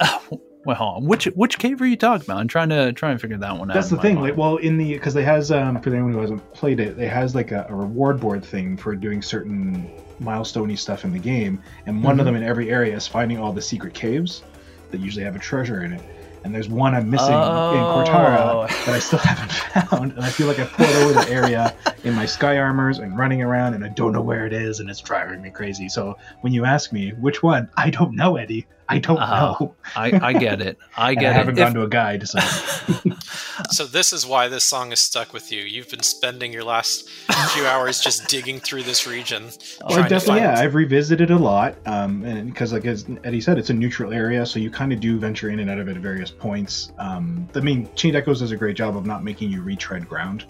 well, 0.64 0.76
hold 0.76 0.96
on. 0.96 1.06
Which 1.06 1.24
which 1.26 1.58
cave 1.58 1.80
are 1.80 1.86
you 1.86 1.96
talking 1.96 2.24
about? 2.26 2.38
I'm 2.38 2.48
trying 2.48 2.68
to 2.68 2.92
try 2.92 3.10
and 3.10 3.20
figure 3.20 3.38
that 3.38 3.56
one 3.56 3.70
out. 3.70 3.74
That's 3.74 3.88
the 3.88 3.98
thing. 3.98 4.16
Mind. 4.16 4.28
Like, 4.28 4.36
well, 4.36 4.58
in 4.58 4.76
the 4.76 4.92
because 4.92 5.14
they 5.14 5.22
has 5.22 5.50
um 5.50 5.80
for 5.80 5.90
anyone 5.90 6.12
who 6.12 6.20
hasn't 6.20 6.52
played 6.52 6.80
it, 6.80 6.98
it 6.98 7.08
has 7.08 7.34
like 7.34 7.50
a, 7.50 7.66
a 7.68 7.74
reward 7.74 8.20
board 8.20 8.44
thing 8.44 8.76
for 8.76 8.94
doing 8.94 9.22
certain 9.22 9.90
milestoney 10.20 10.78
stuff 10.78 11.04
in 11.04 11.12
the 11.12 11.18
game, 11.18 11.62
and 11.86 12.02
one 12.02 12.14
mm-hmm. 12.14 12.20
of 12.20 12.26
them 12.26 12.36
in 12.36 12.42
every 12.42 12.70
area 12.70 12.94
is 12.94 13.06
finding 13.06 13.38
all 13.38 13.52
the 13.52 13.62
secret 13.62 13.94
caves 13.94 14.42
that 14.90 15.00
usually 15.00 15.24
have 15.24 15.36
a 15.36 15.38
treasure 15.38 15.82
in 15.82 15.92
it. 15.94 16.02
And 16.42 16.54
there's 16.54 16.70
one 16.70 16.94
I'm 16.94 17.10
missing 17.10 17.34
oh. 17.34 17.72
in 17.72 18.06
Kortara 18.06 18.68
that 18.86 18.94
I 18.94 18.98
still 18.98 19.18
haven't 19.22 19.52
found, 19.52 20.12
and 20.12 20.24
I 20.24 20.30
feel 20.30 20.46
like 20.46 20.58
I 20.58 20.64
poured 20.64 20.88
over 20.90 21.12
the 21.12 21.30
area 21.30 21.74
in 22.04 22.14
my 22.14 22.24
sky 22.24 22.58
armors 22.58 22.98
and 22.98 23.16
running 23.16 23.42
around, 23.42 23.74
and 23.74 23.84
I 23.84 23.88
don't 23.88 24.12
know 24.12 24.22
where 24.22 24.46
it 24.46 24.54
is, 24.54 24.80
and 24.80 24.88
it's 24.88 25.00
driving 25.00 25.42
me 25.42 25.50
crazy. 25.50 25.88
So 25.88 26.16
when 26.40 26.54
you 26.54 26.64
ask 26.64 26.92
me 26.92 27.10
which 27.10 27.42
one, 27.42 27.68
I 27.76 27.90
don't 27.90 28.14
know, 28.14 28.36
Eddie. 28.36 28.66
I 28.90 28.98
don't 28.98 29.18
uh, 29.18 29.56
know. 29.60 29.74
I, 29.94 30.18
I 30.20 30.32
get 30.32 30.60
it. 30.60 30.76
I 30.96 31.14
get 31.14 31.24
it. 31.24 31.28
I 31.28 31.32
haven't 31.32 31.54
it. 31.54 31.58
gone 31.58 31.68
if... 31.68 31.74
to 31.74 31.82
a 31.82 31.88
guide. 31.88 32.26
So. 32.26 32.38
so 33.70 33.86
this 33.86 34.12
is 34.12 34.26
why 34.26 34.48
this 34.48 34.64
song 34.64 34.90
is 34.90 34.98
stuck 34.98 35.32
with 35.32 35.52
you. 35.52 35.62
You've 35.62 35.88
been 35.88 36.02
spending 36.02 36.52
your 36.52 36.64
last 36.64 37.08
few 37.08 37.66
hours 37.66 38.00
just 38.00 38.26
digging 38.26 38.58
through 38.58 38.82
this 38.82 39.06
region. 39.06 39.50
Well, 39.88 40.08
definitely, 40.08 40.40
yeah. 40.40 40.58
I've 40.58 40.74
revisited 40.74 41.30
a 41.30 41.38
lot, 41.38 41.76
um, 41.86 42.24
and 42.24 42.52
because 42.52 42.72
like 42.72 42.84
as 42.84 43.06
Eddie 43.22 43.40
said, 43.40 43.58
it's 43.58 43.70
a 43.70 43.74
neutral 43.74 44.12
area, 44.12 44.44
so 44.44 44.58
you 44.58 44.70
kind 44.70 44.92
of 44.92 44.98
do 44.98 45.18
venture 45.18 45.50
in 45.50 45.60
and 45.60 45.70
out 45.70 45.78
of 45.78 45.88
it 45.88 45.96
at 45.96 46.02
various 46.02 46.32
points. 46.32 46.92
Um, 46.98 47.48
I 47.54 47.60
mean, 47.60 47.88
Chained 47.94 48.16
Echoes 48.16 48.40
does 48.40 48.50
a 48.50 48.56
great 48.56 48.76
job 48.76 48.96
of 48.96 49.06
not 49.06 49.22
making 49.22 49.52
you 49.52 49.62
retread 49.62 50.08
ground 50.08 50.46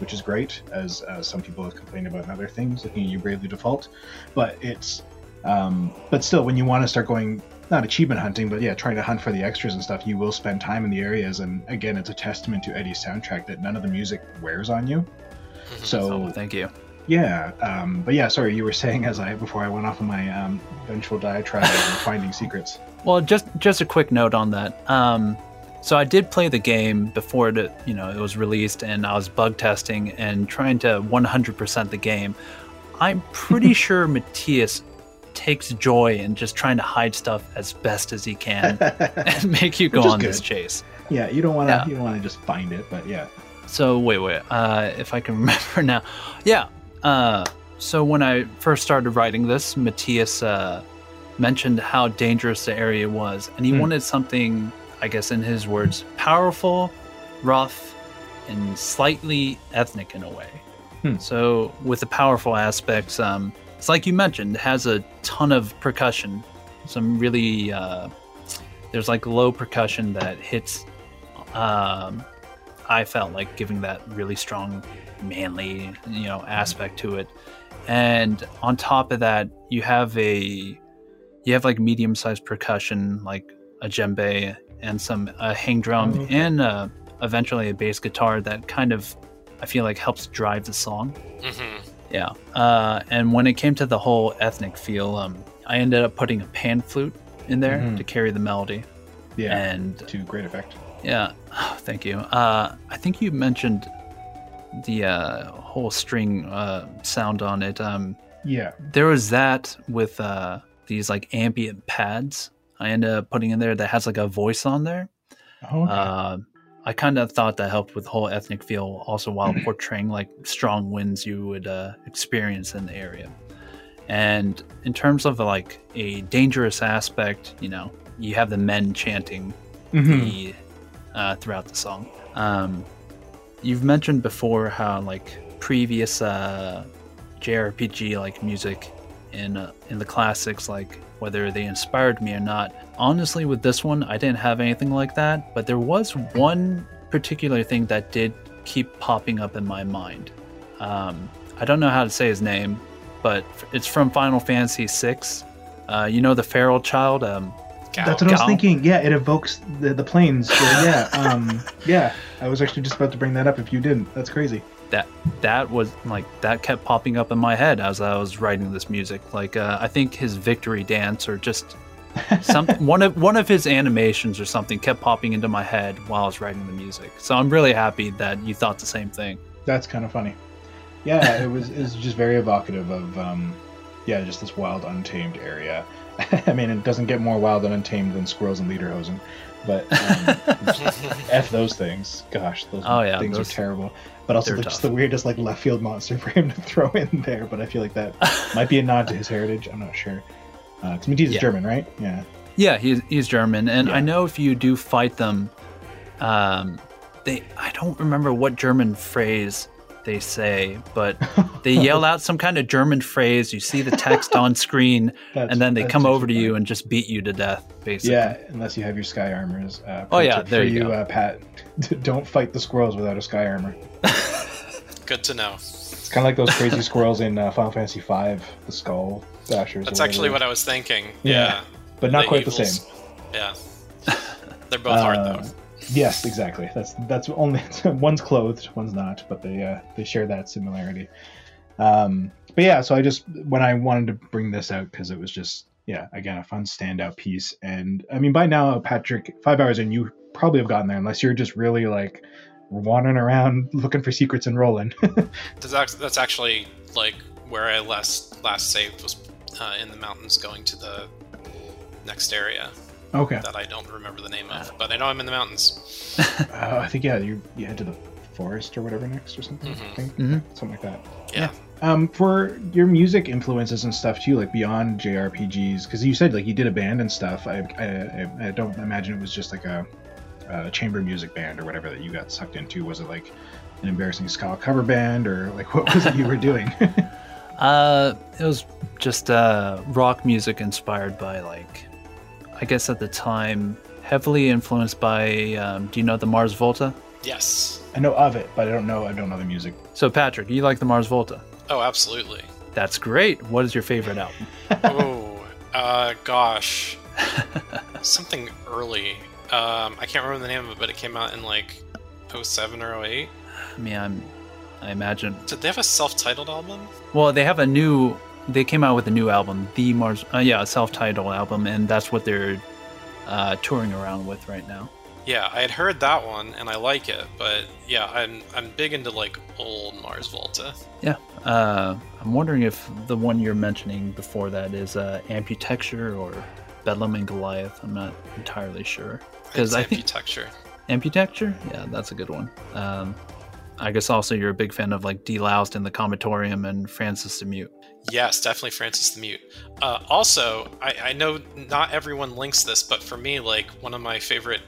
which 0.00 0.12
is 0.12 0.22
great, 0.22 0.62
as 0.70 1.02
uh, 1.02 1.20
some 1.20 1.42
people 1.42 1.64
have 1.64 1.74
complained 1.74 2.06
about 2.06 2.24
in 2.24 2.30
other 2.30 2.46
things, 2.46 2.84
looking 2.84 3.04
at 3.04 3.10
you 3.10 3.18
bravely 3.18 3.48
default. 3.48 3.88
But 4.32 4.56
it's, 4.60 5.02
um, 5.44 5.92
but 6.08 6.22
still, 6.22 6.44
when 6.44 6.56
you 6.56 6.64
want 6.64 6.84
to 6.84 6.88
start 6.88 7.06
going 7.06 7.42
not 7.70 7.84
achievement 7.84 8.20
hunting, 8.20 8.48
but 8.48 8.62
yeah, 8.62 8.74
trying 8.74 8.96
to 8.96 9.02
hunt 9.02 9.20
for 9.20 9.32
the 9.32 9.42
extras 9.42 9.74
and 9.74 9.82
stuff, 9.82 10.06
you 10.06 10.16
will 10.16 10.32
spend 10.32 10.60
time 10.60 10.84
in 10.84 10.90
the 10.90 11.00
areas. 11.00 11.40
And 11.40 11.62
again, 11.68 11.96
it's 11.96 12.10
a 12.10 12.14
testament 12.14 12.62
to 12.64 12.76
Eddie's 12.76 13.04
soundtrack 13.04 13.46
that 13.46 13.60
none 13.60 13.76
of 13.76 13.82
the 13.82 13.88
music 13.88 14.22
wears 14.42 14.70
on 14.70 14.86
you. 14.86 15.04
So 15.82 16.12
oh, 16.14 16.30
thank 16.30 16.54
you. 16.54 16.70
Yeah, 17.08 17.52
um, 17.60 18.00
but 18.02 18.14
yeah, 18.14 18.28
sorry, 18.28 18.54
you 18.56 18.64
were 18.64 18.72
saying 18.72 19.04
as 19.04 19.20
I 19.20 19.34
before 19.34 19.62
I 19.62 19.68
went 19.68 19.84
off 19.84 20.00
on 20.00 20.06
my 20.06 20.30
um, 20.30 20.58
eventual 20.84 21.18
diatribe 21.18 21.64
of 21.64 21.70
finding 22.00 22.32
secrets. 22.32 22.78
Well, 23.04 23.20
just 23.20 23.46
just 23.58 23.82
a 23.82 23.84
quick 23.84 24.10
note 24.10 24.32
on 24.32 24.50
that. 24.52 24.82
Um, 24.90 25.36
so 25.80 25.96
I 25.96 26.04
did 26.04 26.30
play 26.30 26.48
the 26.48 26.58
game 26.58 27.06
before 27.06 27.48
it, 27.48 27.72
you 27.86 27.94
know, 27.94 28.10
it 28.10 28.16
was 28.16 28.36
released, 28.36 28.82
and 28.82 29.06
I 29.06 29.14
was 29.14 29.28
bug 29.28 29.56
testing 29.56 30.10
and 30.12 30.48
trying 30.48 30.78
to 30.80 31.00
100% 31.00 31.90
the 31.90 31.96
game. 31.96 32.34
I'm 33.00 33.22
pretty 33.32 33.72
sure 33.84 34.08
Matthias 34.08 34.82
takes 35.38 35.68
joy 35.74 36.16
in 36.16 36.34
just 36.34 36.56
trying 36.56 36.76
to 36.76 36.82
hide 36.82 37.14
stuff 37.14 37.48
as 37.54 37.72
best 37.72 38.12
as 38.12 38.24
he 38.24 38.34
can 38.34 38.76
and 38.80 39.48
make 39.62 39.78
you 39.78 39.88
go 39.88 40.02
on 40.02 40.18
good. 40.18 40.28
this 40.28 40.40
chase. 40.40 40.82
Yeah, 41.10 41.30
you 41.30 41.40
don't 41.40 41.54
want 41.54 41.68
to 41.68 41.74
yeah. 41.74 41.86
you 41.86 41.94
don't 41.94 42.02
want 42.02 42.16
to 42.16 42.22
just 42.22 42.40
find 42.40 42.72
it, 42.72 42.84
but 42.90 43.06
yeah. 43.06 43.28
So 43.68 44.00
wait, 44.00 44.18
wait. 44.18 44.42
Uh, 44.50 44.90
if 44.98 45.14
I 45.14 45.20
can 45.20 45.36
remember 45.38 45.82
now, 45.82 46.02
yeah. 46.44 46.66
Uh, 47.04 47.46
so 47.78 48.02
when 48.02 48.20
I 48.20 48.44
first 48.58 48.82
started 48.82 49.10
writing 49.10 49.46
this, 49.46 49.76
Matthias 49.76 50.42
uh, 50.42 50.82
mentioned 51.38 51.78
how 51.78 52.08
dangerous 52.08 52.64
the 52.64 52.76
area 52.76 53.08
was, 53.08 53.48
and 53.56 53.64
he 53.64 53.70
mm. 53.70 53.78
wanted 53.78 54.02
something, 54.02 54.72
I 55.00 55.06
guess, 55.06 55.30
in 55.30 55.40
his 55.40 55.68
words, 55.68 56.04
powerful, 56.16 56.90
rough, 57.44 57.94
and 58.48 58.76
slightly 58.76 59.56
ethnic 59.72 60.16
in 60.16 60.24
a 60.24 60.28
way. 60.28 60.50
Hmm. 61.02 61.18
So 61.18 61.72
with 61.84 62.00
the 62.00 62.06
powerful 62.06 62.56
aspects, 62.56 63.20
um, 63.20 63.52
it's 63.78 63.88
like 63.88 64.06
you 64.06 64.12
mentioned, 64.12 64.56
it 64.56 64.60
has 64.60 64.86
a 64.86 65.00
ton 65.22 65.52
of 65.52 65.78
percussion. 65.78 66.42
Some 66.84 67.18
really, 67.18 67.72
uh, 67.72 68.08
there's 68.92 69.08
like 69.08 69.24
low 69.24 69.52
percussion 69.52 70.12
that 70.14 70.36
hits. 70.38 70.84
Um, 71.54 72.24
I 72.88 73.04
felt 73.04 73.32
like 73.32 73.56
giving 73.56 73.80
that 73.82 74.02
really 74.08 74.34
strong, 74.34 74.82
manly, 75.22 75.92
you 76.08 76.24
know, 76.24 76.44
aspect 76.46 76.98
to 77.00 77.16
it. 77.16 77.28
And 77.86 78.46
on 78.62 78.76
top 78.76 79.12
of 79.12 79.20
that, 79.20 79.48
you 79.70 79.80
have 79.82 80.16
a, 80.18 80.78
you 81.44 81.52
have 81.52 81.64
like 81.64 81.78
medium-sized 81.78 82.44
percussion, 82.44 83.22
like 83.22 83.50
a 83.80 83.88
djembe 83.88 84.56
and 84.80 85.00
some 85.00 85.30
a 85.38 85.54
hang 85.54 85.80
drum, 85.80 86.14
mm-hmm. 86.14 86.34
and 86.34 86.60
uh, 86.60 86.88
eventually 87.22 87.68
a 87.70 87.74
bass 87.74 87.98
guitar 88.00 88.40
that 88.40 88.66
kind 88.66 88.92
of, 88.92 89.16
I 89.62 89.66
feel 89.66 89.84
like 89.84 89.98
helps 89.98 90.26
drive 90.26 90.64
the 90.64 90.72
song. 90.72 91.12
Mm-hmm. 91.40 91.87
Yeah. 92.10 92.30
Uh, 92.54 93.02
and 93.10 93.32
when 93.32 93.46
it 93.46 93.54
came 93.54 93.74
to 93.76 93.86
the 93.86 93.98
whole 93.98 94.34
ethnic 94.40 94.76
feel, 94.76 95.16
um, 95.16 95.42
I 95.66 95.78
ended 95.78 96.02
up 96.02 96.16
putting 96.16 96.40
a 96.40 96.46
pan 96.46 96.80
flute 96.80 97.14
in 97.48 97.60
there 97.60 97.78
mm-hmm. 97.78 97.96
to 97.96 98.04
carry 98.04 98.30
the 98.30 98.40
melody. 98.40 98.84
Yeah. 99.36 99.56
And 99.56 99.98
to 100.08 100.18
great 100.18 100.44
effect. 100.44 100.74
Yeah. 101.02 101.32
Oh, 101.52 101.76
thank 101.80 102.04
you. 102.04 102.18
Uh, 102.18 102.76
I 102.90 102.96
think 102.96 103.20
you 103.20 103.30
mentioned 103.30 103.90
the 104.84 105.04
uh, 105.04 105.52
whole 105.52 105.90
string 105.90 106.46
uh, 106.46 107.02
sound 107.02 107.42
on 107.42 107.62
it. 107.62 107.80
Um, 107.80 108.16
yeah. 108.44 108.72
There 108.92 109.06
was 109.06 109.30
that 109.30 109.76
with 109.88 110.20
uh, 110.20 110.60
these 110.86 111.10
like 111.10 111.32
ambient 111.34 111.86
pads 111.86 112.50
I 112.80 112.90
ended 112.90 113.10
up 113.10 113.30
putting 113.30 113.50
in 113.50 113.58
there 113.58 113.74
that 113.74 113.88
has 113.88 114.06
like 114.06 114.18
a 114.18 114.26
voice 114.26 114.64
on 114.64 114.84
there. 114.84 115.08
Oh, 115.70 115.82
okay. 115.84 116.42
I 116.88 116.94
kind 116.94 117.18
of 117.18 117.32
thought 117.32 117.58
that 117.58 117.68
helped 117.68 117.94
with 117.94 118.04
the 118.04 118.10
whole 118.10 118.28
ethnic 118.28 118.64
feel, 118.64 119.04
also 119.06 119.30
while 119.30 119.52
portraying 119.52 120.08
like 120.08 120.30
strong 120.44 120.90
winds 120.90 121.26
you 121.26 121.46
would 121.46 121.66
uh, 121.66 121.92
experience 122.06 122.74
in 122.74 122.86
the 122.86 122.94
area. 122.96 123.30
And 124.08 124.62
in 124.84 124.94
terms 124.94 125.26
of 125.26 125.38
like 125.38 125.80
a 125.94 126.22
dangerous 126.22 126.80
aspect, 126.80 127.54
you 127.60 127.68
know, 127.68 127.92
you 128.18 128.34
have 128.36 128.48
the 128.48 128.56
men 128.56 128.94
chanting 128.94 129.52
Mhm. 129.92 130.18
the 130.18 130.54
uh, 131.14 131.36
throughout 131.36 131.66
the 131.66 131.74
song. 131.74 132.08
Um, 132.34 132.86
you've 133.60 133.84
mentioned 133.84 134.22
before 134.22 134.70
how 134.70 135.02
like 135.02 135.60
previous 135.60 136.22
uh, 136.22 136.84
JRPG 137.40 138.18
like 138.18 138.42
music 138.42 138.90
in 139.32 139.58
uh, 139.58 139.72
in 139.90 139.98
the 139.98 140.06
classics, 140.06 140.70
like 140.70 140.98
whether 141.18 141.50
they 141.50 141.64
inspired 141.64 142.20
me 142.20 142.34
or 142.34 142.40
not. 142.40 142.74
Honestly, 142.96 143.44
with 143.44 143.62
this 143.62 143.84
one, 143.84 144.02
I 144.04 144.16
didn't 144.16 144.38
have 144.38 144.60
anything 144.60 144.90
like 144.90 145.14
that, 145.14 145.54
but 145.54 145.66
there 145.66 145.78
was 145.78 146.16
one 146.16 146.86
particular 147.10 147.62
thing 147.62 147.86
that 147.86 148.12
did 148.12 148.32
keep 148.64 148.98
popping 149.00 149.40
up 149.40 149.56
in 149.56 149.66
my 149.66 149.84
mind. 149.84 150.30
Um, 150.80 151.28
I 151.58 151.64
don't 151.64 151.80
know 151.80 151.90
how 151.90 152.04
to 152.04 152.10
say 152.10 152.28
his 152.28 152.42
name, 152.42 152.78
but 153.22 153.44
it's 153.72 153.86
from 153.86 154.10
Final 154.10 154.40
Fantasy 154.40 154.86
VI. 154.86 155.18
Uh, 155.88 156.04
you 156.04 156.20
know 156.20 156.34
the 156.34 156.42
feral 156.42 156.80
child. 156.80 157.24
Um, 157.24 157.52
Gau. 157.94 158.04
That's 158.04 158.22
what 158.22 158.30
I 158.30 158.34
was 158.34 158.46
thinking. 158.46 158.84
Yeah, 158.84 159.00
it 159.00 159.12
evokes 159.12 159.60
the, 159.80 159.94
the 159.94 160.04
plains. 160.04 160.52
So, 160.52 160.64
yeah, 160.82 161.08
um, 161.14 161.60
yeah. 161.86 162.14
I 162.40 162.48
was 162.48 162.62
actually 162.62 162.82
just 162.82 162.96
about 162.96 163.10
to 163.12 163.18
bring 163.18 163.32
that 163.34 163.46
up 163.46 163.58
if 163.58 163.72
you 163.72 163.80
didn't. 163.80 164.12
That's 164.14 164.30
crazy. 164.30 164.62
That 164.90 165.06
that 165.40 165.70
was 165.70 165.92
like 166.04 166.24
that 166.40 166.62
kept 166.62 166.84
popping 166.84 167.16
up 167.16 167.30
in 167.32 167.38
my 167.38 167.54
head 167.54 167.80
as 167.80 168.00
I 168.00 168.16
was 168.16 168.40
writing 168.40 168.72
this 168.72 168.88
music. 168.88 169.34
Like 169.34 169.56
uh, 169.56 169.78
I 169.80 169.88
think 169.88 170.14
his 170.14 170.34
victory 170.36 170.84
dance 170.84 171.28
or 171.28 171.36
just 171.36 171.76
some 172.42 172.66
one 172.78 173.02
of 173.02 173.20
one 173.20 173.36
of 173.36 173.46
his 173.48 173.66
animations 173.66 174.40
or 174.40 174.44
something 174.44 174.78
kept 174.78 175.00
popping 175.00 175.32
into 175.34 175.48
my 175.48 175.62
head 175.62 175.96
while 176.08 176.22
I 176.24 176.26
was 176.26 176.40
writing 176.40 176.66
the 176.66 176.72
music. 176.72 177.12
So 177.18 177.34
I'm 177.36 177.50
really 177.50 177.72
happy 177.72 178.10
that 178.12 178.42
you 178.42 178.54
thought 178.54 178.78
the 178.78 178.86
same 178.86 179.10
thing. 179.10 179.38
That's 179.66 179.86
kind 179.86 180.04
of 180.04 180.10
funny. 180.12 180.34
Yeah, 181.04 181.42
it 181.42 181.46
was 181.46 181.70
it's 181.70 181.94
just 181.94 182.16
very 182.16 182.36
evocative 182.36 182.90
of 182.90 183.16
um, 183.18 183.54
yeah, 184.06 184.24
just 184.24 184.40
this 184.40 184.56
wild, 184.56 184.84
untamed 184.84 185.36
area. 185.38 185.84
I 186.46 186.52
mean, 186.52 186.70
it 186.70 186.82
doesn't 186.82 187.06
get 187.06 187.20
more 187.20 187.38
wild 187.38 187.64
and 187.64 187.74
untamed 187.74 188.14
than 188.14 188.26
squirrels 188.26 188.58
and 188.58 188.68
lederhosen, 188.70 189.20
but 189.66 189.84
um, 189.92 190.56
f 191.30 191.50
those 191.50 191.74
things. 191.74 192.24
Gosh, 192.32 192.64
those 192.66 192.82
Oh, 192.86 193.02
yeah, 193.02 193.18
things 193.20 193.36
those- 193.36 193.48
are 193.48 193.52
terrible. 193.52 193.92
But 194.28 194.36
also 194.36 194.50
they're 194.50 194.58
the, 194.58 194.62
just 194.62 194.82
the 194.82 194.92
weirdest 194.92 195.24
like 195.24 195.38
left 195.38 195.60
field 195.60 195.82
monster 195.82 196.16
for 196.22 196.30
him 196.30 196.50
to 196.50 196.60
throw 196.62 196.90
in 196.90 197.08
there. 197.26 197.46
But 197.46 197.60
I 197.60 197.66
feel 197.66 197.82
like 197.82 197.94
that 197.94 198.14
might 198.54 198.68
be 198.68 198.78
a 198.78 198.82
nod 198.82 199.08
to 199.08 199.14
his 199.14 199.26
heritage. 199.26 199.68
I'm 199.72 199.80
not 199.80 199.96
sure. 199.96 200.22
Because 200.80 201.08
Matthias 201.08 201.30
is 201.30 201.40
German, 201.40 201.66
right? 201.66 201.90
Yeah. 201.98 202.22
Yeah, 202.54 202.78
he's 202.78 203.00
he's 203.08 203.26
German, 203.26 203.68
and 203.68 203.90
I 203.90 204.00
know 204.00 204.24
if 204.24 204.38
you 204.38 204.54
do 204.54 204.76
fight 204.76 205.16
them, 205.16 205.48
um, 206.20 206.78
they 207.24 207.42
I 207.56 207.70
don't 207.72 207.98
remember 207.98 208.32
what 208.32 208.56
German 208.56 208.94
phrase 208.94 209.68
they 210.08 210.20
say, 210.20 210.78
but 210.94 211.18
they 211.64 211.72
yell 211.72 212.02
out 212.02 212.22
some 212.22 212.38
kind 212.38 212.56
of 212.56 212.66
German 212.66 213.02
phrase. 213.02 213.52
You 213.52 213.60
see 213.60 213.82
the 213.82 213.90
text 213.90 214.34
on 214.34 214.54
screen, 214.54 215.12
and 215.34 215.60
then 215.60 215.74
they 215.74 215.84
come 215.84 216.06
over 216.06 216.26
to 216.26 216.32
you 216.32 216.54
and 216.54 216.66
just 216.66 216.88
beat 216.88 217.08
you 217.08 217.20
to 217.22 217.32
death, 217.34 217.70
basically. 217.84 218.14
Yeah, 218.14 218.38
unless 218.48 218.74
you 218.76 218.84
have 218.84 218.96
your 218.96 219.04
sky 219.04 219.32
armors. 219.34 219.82
Uh, 219.82 220.06
Oh, 220.10 220.20
yeah, 220.20 220.40
there 220.40 220.62
for 220.62 220.64
you 220.66 220.72
you, 220.78 220.82
go. 220.84 220.92
Uh, 220.92 221.04
Pat. 221.04 221.40
Don't 222.02 222.26
fight 222.26 222.54
the 222.54 222.58
squirrels 222.60 222.96
without 222.96 223.18
a 223.18 223.22
sky 223.22 223.46
armor. 223.46 223.74
Good 225.04 225.22
to 225.24 225.34
know. 225.34 225.54
It's 225.56 226.08
kind 226.08 226.26
of 226.26 226.28
like 226.30 226.36
those 226.36 226.56
crazy 226.56 226.80
squirrels 226.80 227.20
in 227.20 227.36
uh, 227.36 227.50
Final 227.50 227.70
Fantasy 227.72 228.00
V, 228.00 228.42
the 228.66 228.72
Skull 228.72 229.22
bashers. 229.46 229.84
That's 229.84 230.00
actually 230.00 230.30
what. 230.30 230.40
I 230.42 230.48
was 230.48 230.64
thinking. 230.64 231.04
Yeah, 231.22 231.32
Yeah. 231.32 231.60
but 232.00 232.12
not 232.12 232.26
quite 232.28 232.40
evils. 232.42 232.56
the 232.56 232.64
same. 232.64 232.92
Yeah. 233.34 233.54
They're 234.70 234.78
both 234.78 235.00
hard 235.00 235.18
Uh, 235.18 235.24
though. 235.42 235.48
Yes, 235.90 236.24
exactly. 236.24 236.70
That's 236.74 236.94
that's 237.08 237.28
only 237.30 237.62
one's 237.84 238.20
clothed, 238.20 238.68
one's 238.74 238.92
not, 238.92 239.24
but 239.28 239.42
they 239.42 239.62
uh, 239.62 239.80
they 239.96 240.04
share 240.04 240.26
that 240.26 240.48
similarity. 240.48 241.08
Um, 241.78 242.30
but 242.54 242.64
yeah, 242.64 242.80
so 242.80 242.94
I 242.94 243.02
just 243.02 243.24
when 243.46 243.62
I 243.62 243.74
wanted 243.74 244.06
to 244.08 244.12
bring 244.28 244.50
this 244.50 244.70
out 244.70 244.90
because 244.90 245.10
it 245.10 245.18
was 245.18 245.30
just 245.30 245.66
yeah, 245.86 246.08
again 246.12 246.38
a 246.38 246.44
fun 246.44 246.64
standout 246.64 247.16
piece, 247.16 247.54
and 247.62 248.04
I 248.12 248.18
mean 248.18 248.32
by 248.32 248.46
now 248.46 248.78
Patrick, 248.80 249.34
five 249.42 249.60
hours 249.60 249.78
in, 249.78 249.90
you 249.90 250.10
probably 250.34 250.60
have 250.60 250.68
gotten 250.68 250.88
there 250.88 250.98
unless 250.98 251.22
you're 251.22 251.34
just 251.34 251.56
really 251.56 251.86
like 251.86 252.22
wandering 252.70 253.16
around 253.16 253.70
looking 253.72 254.02
for 254.02 254.12
secrets 254.12 254.46
and 254.46 254.58
rolling. 254.58 254.92
That's 255.60 255.72
act- 255.72 255.98
that's 255.98 256.18
actually 256.18 256.66
like 256.94 257.14
where 257.48 257.64
I 257.64 257.78
last 257.78 258.42
last 258.44 258.70
saved 258.70 259.02
was 259.02 259.16
uh, 259.58 259.76
in 259.80 259.90
the 259.90 259.96
mountains, 259.96 260.36
going 260.36 260.64
to 260.64 260.76
the 260.76 261.08
next 262.04 262.32
area 262.32 262.70
okay, 263.14 263.40
that 263.42 263.56
I 263.56 263.64
don't 263.64 263.88
remember 263.90 264.20
the 264.22 264.28
name 264.28 264.50
of, 264.50 264.72
but 264.78 264.90
I 264.92 264.96
know 264.96 265.06
I'm 265.06 265.20
in 265.20 265.26
the 265.26 265.32
mountains. 265.32 266.16
uh, 266.52 266.78
I 266.82 266.88
think 266.88 267.04
yeah, 267.04 267.18
you 267.18 267.40
you 267.56 267.66
head 267.66 267.78
to 267.78 267.84
the 267.84 267.94
forest 268.34 268.76
or 268.78 268.82
whatever 268.82 269.06
next 269.08 269.38
or 269.38 269.42
something. 269.42 269.70
I 269.70 269.74
Mhm. 269.74 269.94
think 269.96 270.16
Mhm. 270.16 270.42
something 270.50 270.70
like 270.70 270.82
that. 270.82 271.00
Yeah. 271.34 271.50
Um, 271.82 272.08
for 272.08 272.58
your 272.72 272.86
music 272.86 273.28
influences 273.28 273.84
and 273.84 273.94
stuff 273.94 274.20
too, 274.22 274.36
like 274.36 274.52
beyond 274.52 275.00
JRPGs, 275.00 275.84
because 275.84 276.04
you 276.04 276.14
said 276.14 276.34
like 276.34 276.46
you 276.46 276.54
did 276.54 276.66
a 276.66 276.70
band 276.72 277.00
and 277.00 277.10
stuff. 277.10 277.46
I, 277.46 277.58
I, 277.78 278.46
I 278.48 278.50
don't 278.50 278.76
imagine 278.78 279.14
it 279.14 279.20
was 279.20 279.32
just 279.32 279.52
like 279.52 279.64
a, 279.64 279.86
a 280.48 280.70
chamber 280.70 281.00
music 281.00 281.34
band 281.34 281.60
or 281.60 281.64
whatever 281.64 281.88
that 281.90 282.00
you 282.00 282.10
got 282.12 282.32
sucked 282.32 282.56
into. 282.56 282.84
Was 282.84 282.98
it 283.00 283.08
like 283.08 283.32
an 283.82 283.88
embarrassing 283.88 284.28
ska 284.28 284.56
cover 284.60 284.82
band 284.82 285.26
or 285.28 285.50
like 285.52 285.72
what 285.74 285.92
was 285.94 286.04
it 286.06 286.14
you 286.16 286.26
were 286.26 286.36
doing? 286.36 286.72
Uh, 287.58 288.14
it 288.38 288.44
was 288.44 288.64
just 289.00 289.30
uh, 289.30 289.82
rock 289.88 290.24
music 290.24 290.60
inspired 290.60 291.18
by 291.18 291.40
like, 291.40 291.86
I 292.60 292.64
guess 292.64 292.90
at 292.90 292.98
the 292.98 293.08
time, 293.08 293.76
heavily 294.02 294.48
influenced 294.48 295.00
by. 295.00 295.54
Um, 295.54 295.86
do 295.86 296.00
you 296.00 296.04
know 296.04 296.16
the 296.16 296.26
Mars 296.26 296.52
Volta? 296.52 296.92
Yes. 297.22 297.82
I 297.94 298.00
know 298.00 298.14
of 298.14 298.36
it, 298.36 298.48
but 298.56 298.68
I 298.68 298.70
don't 298.70 298.86
know. 298.86 299.06
I 299.06 299.12
don't 299.12 299.28
know 299.28 299.38
the 299.38 299.44
music. 299.44 299.74
So 299.94 300.10
Patrick, 300.10 300.48
you 300.50 300.62
like 300.62 300.78
the 300.78 300.84
Mars 300.84 301.06
Volta? 301.06 301.40
Oh, 301.70 301.80
absolutely. 301.80 302.42
That's 302.74 302.98
great. 302.98 303.42
What 303.44 303.64
is 303.64 303.74
your 303.74 303.82
favorite 303.82 304.18
album? 304.18 304.46
oh, 304.84 305.46
uh, 305.74 306.14
gosh, 306.24 306.96
something 308.02 308.48
early. 308.68 309.12
Um, 309.50 309.96
I 309.98 310.06
can't 310.06 310.24
remember 310.24 310.46
the 310.46 310.48
name 310.48 310.64
of 310.66 310.72
it, 310.72 310.78
but 310.78 310.90
it 310.90 310.96
came 310.96 311.16
out 311.16 311.32
in 311.34 311.42
like 311.42 311.82
07 312.40 312.82
or 312.82 313.04
08. 313.04 313.28
I 313.76 313.80
mean, 313.80 313.96
I'm, 313.96 314.22
I 314.80 314.92
imagine. 314.92 315.34
Did 315.46 315.60
they 315.60 315.68
have 315.68 315.78
a 315.78 315.82
self-titled 315.82 316.48
album? 316.48 316.86
Well, 317.14 317.32
they 317.32 317.44
have 317.44 317.58
a 317.58 317.66
new. 317.66 318.16
They 318.48 318.64
came 318.64 318.82
out 318.82 318.96
with 318.96 319.06
a 319.06 319.10
new 319.10 319.30
album, 319.30 319.68
the 319.74 319.92
Mars. 319.92 320.24
Uh, 320.32 320.38
yeah, 320.38 320.62
a 320.62 320.66
self-titled 320.66 321.32
album, 321.32 321.66
and 321.66 321.86
that's 321.86 322.10
what 322.10 322.24
they're 322.24 322.60
uh, 323.26 323.56
touring 323.62 323.92
around 323.92 324.26
with 324.26 324.48
right 324.48 324.66
now. 324.66 324.90
Yeah, 325.26 325.50
I 325.52 325.60
had 325.60 325.70
heard 325.70 326.00
that 326.00 326.26
one 326.26 326.54
and 326.54 326.70
I 326.70 326.76
like 326.76 327.10
it, 327.10 327.26
but 327.36 327.66
yeah, 327.86 328.06
I'm 328.06 328.40
I'm 328.56 328.70
big 328.78 328.94
into 328.94 329.10
like 329.10 329.38
old 329.58 330.00
Mars 330.00 330.26
Volta. 330.28 330.74
Yeah. 331.02 331.16
Uh, 331.44 331.98
I'm 332.22 332.32
wondering 332.32 332.62
if 332.62 332.90
the 333.08 333.16
one 333.16 333.38
you're 333.38 333.54
mentioning 333.54 334.12
before 334.12 334.48
that 334.48 334.72
is 334.72 334.96
uh, 334.96 335.20
Amputechture 335.28 336.18
or 336.18 336.32
Bedlam 336.86 337.14
and 337.14 337.26
Goliath. 337.26 337.78
I'm 337.82 337.92
not 337.92 338.14
entirely 338.36 338.84
sure. 338.84 339.20
Because 339.44 339.74
I 339.74 339.82
think. 339.82 340.06
Amputechture, 340.88 341.54
yeah, 341.70 341.84
that's 341.90 342.10
a 342.12 342.14
good 342.14 342.30
one. 342.30 342.50
Um, 342.72 343.14
I 343.78 343.92
guess 343.92 344.08
also 344.08 344.34
you're 344.34 344.48
a 344.48 344.54
big 344.54 344.72
fan 344.72 344.94
of 344.94 345.04
like 345.04 345.26
Deloused 345.26 345.76
in 345.76 345.82
the 345.82 345.90
Comatorium 345.90 346.66
and 346.66 346.90
Francis 346.90 347.40
the 347.40 347.44
Mute. 347.44 347.70
Yes, 348.10 348.40
definitely 348.40 348.70
Francis 348.70 349.10
the 349.10 349.20
Mute. 349.20 349.40
Uh, 349.82 350.02
also, 350.08 350.70
I, 350.80 350.94
I 351.04 351.12
know 351.12 351.38
not 351.56 351.92
everyone 351.92 352.36
links 352.36 352.62
this, 352.64 352.82
but 352.82 353.02
for 353.02 353.16
me, 353.16 353.40
like 353.40 353.70
one 353.82 353.94
of 353.94 354.00
my 354.00 354.18
favorite 354.18 354.62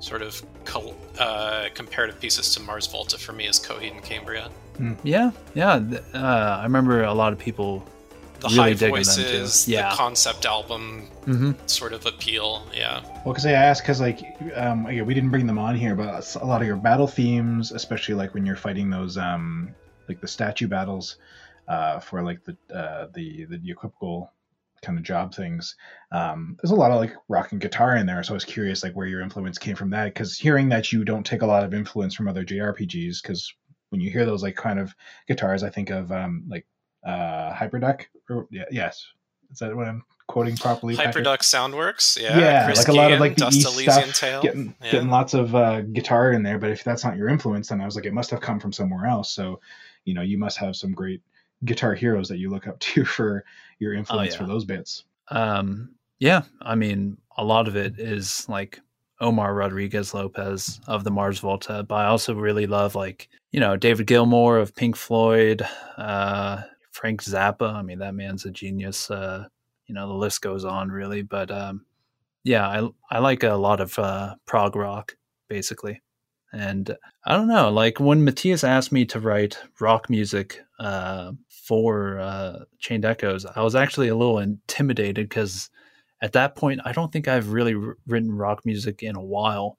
sort 0.00 0.22
of 0.22 0.42
col- 0.64 0.96
uh, 1.18 1.68
comparative 1.74 2.20
pieces 2.20 2.52
to 2.54 2.60
Mars 2.60 2.86
Volta 2.86 3.18
for 3.18 3.32
me 3.32 3.46
is 3.46 3.58
Coheed 3.58 3.92
and 3.92 4.02
Cambria. 4.02 4.50
Yeah, 5.02 5.30
yeah. 5.54 5.80
Uh, 6.12 6.18
I 6.60 6.64
remember 6.64 7.04
a 7.04 7.14
lot 7.14 7.32
of 7.32 7.38
people. 7.38 7.86
The 8.40 8.48
Really 8.48 8.56
high 8.58 8.68
digging 8.74 8.80
them, 8.80 9.04
too. 9.04 9.22
voices, 9.22 9.68
Yeah. 9.68 9.88
the 9.90 9.96
concept 9.96 10.44
album 10.44 11.02
hmm 11.24 11.52
sort 11.66 11.94
of 11.94 12.04
appeal. 12.04 12.66
Yeah. 12.74 13.00
Well, 13.24 13.32
because 13.32 13.46
I 13.46 13.52
asked, 13.52 13.82
because 13.82 14.00
like, 14.02 14.20
um, 14.54 14.90
yeah, 14.90 15.00
we 15.02 15.14
didn't 15.14 15.30
bring 15.30 15.46
them 15.46 15.58
on 15.58 15.74
here, 15.76 15.94
but 15.94 16.34
a 16.34 16.44
lot 16.44 16.60
of 16.60 16.66
your 16.66 16.76
battle 16.76 17.06
themes, 17.06 17.72
especially 17.72 18.14
like 18.14 18.34
when 18.34 18.44
you're 18.44 18.56
fighting 18.56 18.90
those, 18.90 19.16
um, 19.16 19.70
like 20.08 20.20
the 20.20 20.28
statue 20.28 20.66
battles, 20.66 21.16
uh, 21.68 22.00
for 22.00 22.22
like 22.22 22.40
the 22.44 22.56
uh, 22.74 23.08
the 23.14 23.46
the 23.46 23.70
equivocal 23.70 24.32
kind 24.82 24.98
of 24.98 25.04
job 25.04 25.34
things. 25.34 25.76
Um, 26.12 26.56
there's 26.62 26.70
a 26.70 26.76
lot 26.76 26.90
of 26.90 26.98
like 26.98 27.14
rock 27.28 27.52
and 27.52 27.60
guitar 27.60 27.96
in 27.96 28.06
there, 28.06 28.22
so 28.22 28.32
I 28.32 28.34
was 28.34 28.44
curious 28.44 28.82
like 28.82 28.94
where 28.94 29.06
your 29.06 29.22
influence 29.22 29.58
came 29.58 29.76
from 29.76 29.90
that. 29.90 30.12
Because 30.12 30.36
hearing 30.36 30.68
that 30.68 30.92
you 30.92 31.04
don't 31.04 31.24
take 31.24 31.42
a 31.42 31.46
lot 31.46 31.64
of 31.64 31.74
influence 31.74 32.14
from 32.14 32.28
other 32.28 32.44
JRPGs, 32.44 33.22
because 33.22 33.52
when 33.90 34.00
you 34.00 34.10
hear 34.10 34.26
those 34.26 34.42
like 34.42 34.56
kind 34.56 34.78
of 34.78 34.94
guitars, 35.26 35.62
I 35.62 35.70
think 35.70 35.90
of 35.90 36.12
um, 36.12 36.44
like 36.48 36.66
uh, 37.04 37.52
Hyperduck. 37.52 38.02
Or, 38.28 38.46
yeah, 38.50 38.64
yes, 38.70 39.06
is 39.50 39.58
that 39.58 39.74
what 39.74 39.86
I'm 39.86 40.02
quoting 40.26 40.56
properly? 40.56 40.96
Hyperduck 40.96 41.40
Soundworks. 41.40 42.20
Yeah. 42.20 42.38
yeah, 42.38 42.64
Chris 42.66 42.78
like 42.78 42.88
a 42.88 42.92
lot 42.92 43.12
of 43.12 43.20
like 43.20 43.36
the 43.36 43.44
Dust 43.44 43.58
East 43.58 43.66
Elysian 43.66 44.12
stuff, 44.12 44.16
Tale. 44.16 44.42
getting 44.42 44.74
Yeah. 44.82 44.92
getting 44.92 45.10
lots 45.10 45.34
of 45.34 45.54
uh, 45.54 45.82
guitar 45.82 46.32
in 46.32 46.42
there. 46.42 46.58
But 46.58 46.70
if 46.70 46.84
that's 46.84 47.04
not 47.04 47.16
your 47.16 47.28
influence, 47.28 47.68
then 47.68 47.80
I 47.80 47.84
was 47.84 47.96
like, 47.96 48.04
it 48.04 48.12
must 48.12 48.30
have 48.30 48.40
come 48.40 48.58
from 48.60 48.72
somewhere 48.72 49.06
else. 49.06 49.30
So, 49.30 49.60
you 50.04 50.14
know, 50.14 50.22
you 50.22 50.38
must 50.38 50.58
have 50.58 50.76
some 50.76 50.92
great 50.92 51.22
guitar 51.64 51.94
heroes 51.94 52.28
that 52.28 52.38
you 52.38 52.50
look 52.50 52.66
up 52.66 52.78
to 52.80 53.04
for 53.04 53.44
your 53.78 53.94
influence 53.94 54.34
for 54.34 54.44
yeah. 54.44 54.48
those 54.48 54.64
bits. 54.64 55.04
Um, 55.28 55.94
yeah, 56.18 56.42
I 56.62 56.74
mean, 56.74 57.18
a 57.36 57.44
lot 57.44 57.68
of 57.68 57.76
it 57.76 57.98
is 57.98 58.48
like 58.48 58.80
Omar 59.20 59.54
Rodriguez 59.54 60.14
Lopez 60.14 60.80
of 60.86 61.04
the 61.04 61.10
Mars 61.10 61.38
Volta, 61.38 61.82
but 61.82 61.94
I 61.94 62.06
also 62.06 62.34
really 62.34 62.66
love 62.66 62.94
like 62.94 63.28
you 63.52 63.60
know 63.60 63.76
David 63.76 64.06
Gilmour 64.06 64.60
of 64.60 64.74
Pink 64.74 64.96
Floyd, 64.96 65.66
uh, 65.96 66.62
Frank 66.92 67.22
Zappa. 67.22 67.72
I 67.72 67.82
mean, 67.82 67.98
that 67.98 68.14
man's 68.14 68.44
a 68.44 68.50
genius. 68.50 69.10
Uh, 69.10 69.46
you 69.86 69.94
know, 69.94 70.08
the 70.08 70.14
list 70.14 70.40
goes 70.40 70.64
on 70.64 70.90
really, 70.90 71.22
but 71.22 71.50
um, 71.50 71.84
yeah, 72.42 72.66
I 72.66 72.88
I 73.10 73.18
like 73.18 73.42
a 73.42 73.54
lot 73.54 73.80
of 73.80 73.98
uh, 73.98 74.36
prog 74.46 74.76
rock 74.76 75.16
basically. 75.48 76.02
And 76.54 76.96
I 77.24 77.36
don't 77.36 77.48
know, 77.48 77.70
like 77.70 77.98
when 77.98 78.24
Matthias 78.24 78.62
asked 78.62 78.92
me 78.92 79.04
to 79.06 79.18
write 79.18 79.58
rock 79.80 80.08
music 80.08 80.60
uh, 80.78 81.32
for 81.48 82.20
uh, 82.20 82.60
Chained 82.78 83.04
Echoes, 83.04 83.44
I 83.44 83.62
was 83.62 83.74
actually 83.74 84.08
a 84.08 84.14
little 84.14 84.38
intimidated 84.38 85.28
because 85.28 85.68
at 86.22 86.32
that 86.32 86.54
point, 86.54 86.80
I 86.84 86.92
don't 86.92 87.12
think 87.12 87.26
I've 87.26 87.52
really 87.52 87.74
r- 87.74 87.96
written 88.06 88.32
rock 88.32 88.64
music 88.64 89.02
in 89.02 89.16
a 89.16 89.22
while. 89.22 89.78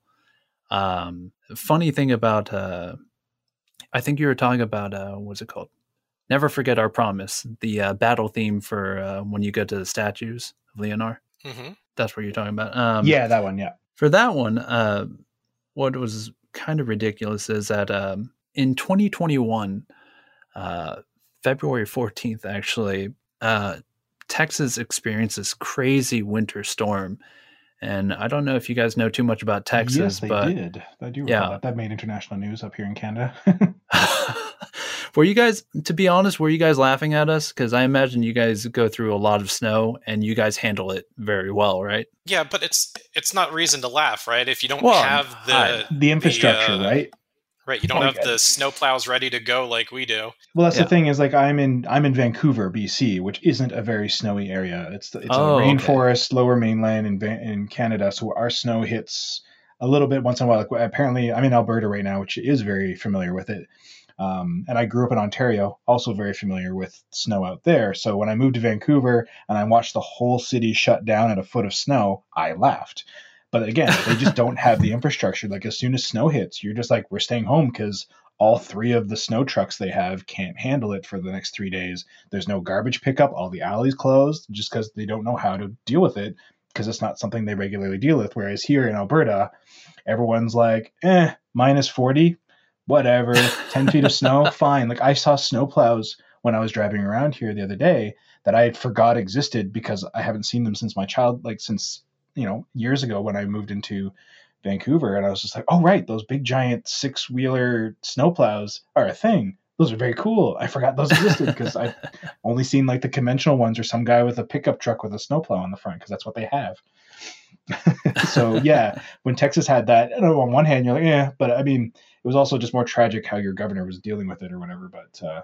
Um, 0.70 1.32
funny 1.54 1.90
thing 1.90 2.12
about, 2.12 2.52
uh, 2.52 2.96
I 3.92 4.00
think 4.00 4.20
you 4.20 4.26
were 4.26 4.34
talking 4.34 4.60
about, 4.60 4.92
uh, 4.92 5.14
what's 5.14 5.40
it 5.40 5.48
called? 5.48 5.70
Never 6.28 6.48
Forget 6.48 6.78
Our 6.78 6.90
Promise, 6.90 7.46
the 7.60 7.80
uh, 7.80 7.94
battle 7.94 8.28
theme 8.28 8.60
for 8.60 8.98
uh, 8.98 9.20
when 9.22 9.42
you 9.42 9.50
go 9.50 9.64
to 9.64 9.78
the 9.78 9.86
statues 9.86 10.54
of 10.74 10.84
Leonhar. 10.84 11.18
Mm-hmm. 11.44 11.72
That's 11.96 12.16
what 12.16 12.24
you're 12.24 12.32
talking 12.32 12.50
about. 12.50 12.76
Um, 12.76 13.06
yeah, 13.06 13.28
that 13.28 13.42
one. 13.42 13.58
Yeah. 13.58 13.74
For 13.94 14.08
that 14.08 14.34
one, 14.34 14.58
uh, 14.58 15.06
what 15.74 15.96
was 15.96 16.32
kind 16.56 16.80
of 16.80 16.88
ridiculous 16.88 17.48
is 17.48 17.68
that 17.68 17.90
um, 17.90 18.32
in 18.54 18.74
2021, 18.74 19.86
uh, 20.56 20.96
February 21.44 21.84
14th, 21.84 22.44
actually, 22.44 23.10
uh, 23.40 23.76
Texas 24.26 24.78
experienced 24.78 25.36
this 25.36 25.54
crazy 25.54 26.22
winter 26.22 26.64
storm. 26.64 27.18
And 27.82 28.14
I 28.14 28.26
don't 28.28 28.44
know 28.44 28.56
if 28.56 28.68
you 28.68 28.74
guys 28.74 28.96
know 28.96 29.08
too 29.10 29.22
much 29.22 29.42
about 29.42 29.66
Texas, 29.66 29.98
yes, 29.98 30.20
they 30.20 30.28
but 30.28 30.46
did. 30.46 30.82
I 31.00 31.10
do. 31.10 31.24
Yeah. 31.28 31.42
Yeah, 31.42 31.48
that. 31.50 31.62
that 31.62 31.76
made 31.76 31.92
international 31.92 32.40
news 32.40 32.62
up 32.62 32.74
here 32.74 32.86
in 32.86 32.94
Canada. 32.94 33.34
were 35.16 35.24
you 35.24 35.34
guys, 35.34 35.64
to 35.84 35.92
be 35.94 36.08
honest, 36.08 36.40
were 36.40 36.48
you 36.48 36.58
guys 36.58 36.78
laughing 36.78 37.14
at 37.14 37.28
us? 37.28 37.50
Because 37.52 37.72
I 37.72 37.82
imagine 37.82 38.22
you 38.22 38.32
guys 38.32 38.66
go 38.66 38.88
through 38.88 39.14
a 39.14 39.18
lot 39.18 39.40
of 39.40 39.50
snow 39.50 39.98
and 40.06 40.24
you 40.24 40.34
guys 40.34 40.56
handle 40.56 40.90
it 40.90 41.06
very 41.18 41.52
well, 41.52 41.82
right? 41.82 42.06
Yeah, 42.24 42.44
but 42.44 42.62
it's 42.62 42.92
it's 43.14 43.32
not 43.34 43.52
reason 43.52 43.80
to 43.82 43.88
laugh, 43.88 44.26
right? 44.26 44.48
If 44.48 44.62
you 44.62 44.68
don't 44.68 44.82
Well, 44.82 45.02
have 45.02 45.36
the 45.46 45.54
I- 45.54 45.84
the 45.90 46.10
infrastructure, 46.10 46.72
uh, 46.72 46.82
right? 46.84 47.10
Right, 47.66 47.82
you 47.82 47.88
don't 47.88 48.00
Like, 48.00 48.16
have 48.16 48.24
the 48.24 48.38
snow 48.38 48.70
plows 48.70 49.06
ready 49.06 49.28
to 49.30 49.40
go 49.40 49.68
like 49.68 49.90
we 49.90 50.06
do. 50.06 50.30
Well, 50.54 50.64
that's 50.64 50.76
Yeah. 50.76 50.84
the 50.84 50.88
thing 50.88 51.06
is 51.06 51.18
like 51.18 51.34
I'm 51.34 51.58
in 51.58 51.86
I'm 51.88 52.04
in 52.04 52.14
Vancouver, 52.14 52.70
BC, 52.70 53.20
which 53.20 53.42
isn't 53.42 53.72
a 53.72 53.82
very 53.82 54.08
snowy 54.08 54.50
area. 54.50 54.88
It's 54.92 55.14
it's 55.14 55.26
Oh, 55.30 55.42
a 55.48 55.54
okay. 55.56 55.72
rainforest, 55.76 56.32
lower 56.32 56.56
mainland 56.56 57.06
in 57.06 57.22
in 57.22 57.68
Canada, 57.68 58.12
so 58.12 58.32
our 58.36 58.50
snow 58.50 58.82
hits 58.82 59.42
a 59.80 59.86
little 59.86 60.08
bit 60.08 60.22
once 60.22 60.40
in 60.40 60.46
a 60.46 60.48
while. 60.48 60.58
Like 60.70 60.80
apparently, 60.80 61.32
I'm 61.32 61.44
in 61.44 61.52
Alberta 61.52 61.88
right 61.88 62.04
now, 62.04 62.20
which 62.20 62.38
is 62.38 62.62
very 62.62 62.94
familiar 62.94 63.34
with 63.34 63.50
it. 63.50 63.66
Um, 64.18 64.64
and 64.66 64.78
I 64.78 64.86
grew 64.86 65.04
up 65.04 65.12
in 65.12 65.18
Ontario, 65.18 65.78
also 65.86 66.14
very 66.14 66.32
familiar 66.32 66.74
with 66.74 66.98
snow 67.10 67.44
out 67.44 67.64
there. 67.64 67.92
So 67.92 68.16
when 68.16 68.30
I 68.30 68.34
moved 68.34 68.54
to 68.54 68.60
Vancouver 68.60 69.28
and 69.46 69.58
I 69.58 69.64
watched 69.64 69.92
the 69.92 70.00
whole 70.00 70.38
city 70.38 70.72
shut 70.72 71.04
down 71.04 71.30
at 71.30 71.38
a 71.38 71.42
foot 71.42 71.66
of 71.66 71.74
snow, 71.74 72.24
I 72.34 72.52
laughed. 72.54 73.04
But 73.58 73.70
again, 73.70 73.96
they 74.06 74.16
just 74.16 74.36
don't 74.42 74.58
have 74.58 74.82
the 74.82 74.92
infrastructure. 74.92 75.48
Like 75.48 75.64
as 75.64 75.78
soon 75.78 75.94
as 75.94 76.04
snow 76.04 76.28
hits, 76.28 76.62
you're 76.62 76.74
just 76.74 76.90
like, 76.90 77.10
we're 77.10 77.20
staying 77.20 77.44
home 77.44 77.68
because 77.68 78.06
all 78.38 78.58
three 78.58 78.92
of 78.92 79.08
the 79.08 79.16
snow 79.16 79.44
trucks 79.44 79.78
they 79.78 79.88
have 79.88 80.26
can't 80.26 80.58
handle 80.58 80.92
it 80.92 81.06
for 81.06 81.18
the 81.18 81.32
next 81.32 81.54
three 81.54 81.70
days. 81.70 82.04
There's 82.30 82.48
no 82.48 82.60
garbage 82.60 83.00
pickup. 83.00 83.32
All 83.32 83.48
the 83.48 83.62
alleys 83.62 83.94
closed 83.94 84.46
just 84.50 84.70
because 84.70 84.92
they 84.92 85.06
don't 85.06 85.24
know 85.24 85.36
how 85.36 85.56
to 85.56 85.74
deal 85.86 86.02
with 86.02 86.18
it 86.18 86.36
because 86.68 86.86
it's 86.86 87.00
not 87.00 87.18
something 87.18 87.46
they 87.46 87.54
regularly 87.54 87.96
deal 87.96 88.18
with. 88.18 88.36
Whereas 88.36 88.62
here 88.62 88.86
in 88.86 88.94
Alberta, 88.94 89.52
everyone's 90.06 90.54
like, 90.54 90.92
eh, 91.02 91.32
minus 91.54 91.88
40, 91.88 92.36
whatever, 92.84 93.32
10 93.70 93.88
feet 93.88 94.04
of 94.04 94.12
snow, 94.12 94.44
fine. 94.52 94.88
Like 94.88 95.00
I 95.00 95.14
saw 95.14 95.36
snowplows 95.36 96.16
when 96.42 96.54
I 96.54 96.60
was 96.60 96.72
driving 96.72 97.00
around 97.00 97.34
here 97.34 97.54
the 97.54 97.64
other 97.64 97.76
day 97.76 98.16
that 98.44 98.54
I 98.54 98.64
had 98.64 98.76
forgot 98.76 99.16
existed 99.16 99.72
because 99.72 100.06
I 100.14 100.20
haven't 100.20 100.44
seen 100.44 100.62
them 100.62 100.74
since 100.74 100.94
my 100.94 101.06
child, 101.06 101.42
like 101.42 101.60
since, 101.60 102.02
you 102.36 102.44
know, 102.44 102.66
years 102.74 103.02
ago 103.02 103.20
when 103.20 103.36
I 103.36 103.44
moved 103.44 103.72
into 103.72 104.12
Vancouver. 104.66 105.16
And 105.16 105.24
I 105.24 105.30
was 105.30 105.42
just 105.42 105.54
like, 105.54 105.64
oh, 105.68 105.80
right, 105.80 106.06
those 106.06 106.24
big 106.24 106.44
giant 106.44 106.88
six 106.88 107.30
wheeler 107.30 107.96
snowplows 108.02 108.80
are 108.94 109.06
a 109.06 109.14
thing. 109.14 109.56
Those 109.78 109.92
are 109.92 109.96
very 109.96 110.14
cool. 110.14 110.56
I 110.58 110.68
forgot 110.68 110.96
those 110.96 111.12
existed 111.12 111.46
because 111.46 111.76
I've 111.76 111.94
only 112.44 112.64
seen 112.64 112.86
like 112.86 113.02
the 113.02 113.08
conventional 113.08 113.58
ones 113.58 113.78
or 113.78 113.84
some 113.84 114.04
guy 114.04 114.22
with 114.22 114.38
a 114.38 114.44
pickup 114.44 114.80
truck 114.80 115.02
with 115.02 115.14
a 115.14 115.18
snowplow 115.18 115.56
on 115.56 115.70
the 115.70 115.76
front 115.76 115.98
because 115.98 116.10
that's 116.10 116.24
what 116.24 116.34
they 116.34 116.48
have. 116.50 116.76
so 118.28 118.56
yeah, 118.56 119.00
when 119.22 119.34
Texas 119.34 119.66
had 119.66 119.86
that, 119.86 120.12
I 120.16 120.20
know 120.20 120.40
on 120.40 120.52
one 120.52 120.64
hand 120.64 120.84
you're 120.84 120.94
like, 120.94 121.04
yeah, 121.04 121.32
but 121.38 121.50
I 121.50 121.62
mean, 121.62 121.92
it 121.94 122.26
was 122.26 122.36
also 122.36 122.58
just 122.58 122.72
more 122.72 122.84
tragic 122.84 123.26
how 123.26 123.36
your 123.36 123.52
governor 123.52 123.84
was 123.84 123.98
dealing 123.98 124.28
with 124.28 124.42
it 124.42 124.52
or 124.52 124.58
whatever. 124.58 124.88
But 124.88 125.22
uh, 125.22 125.42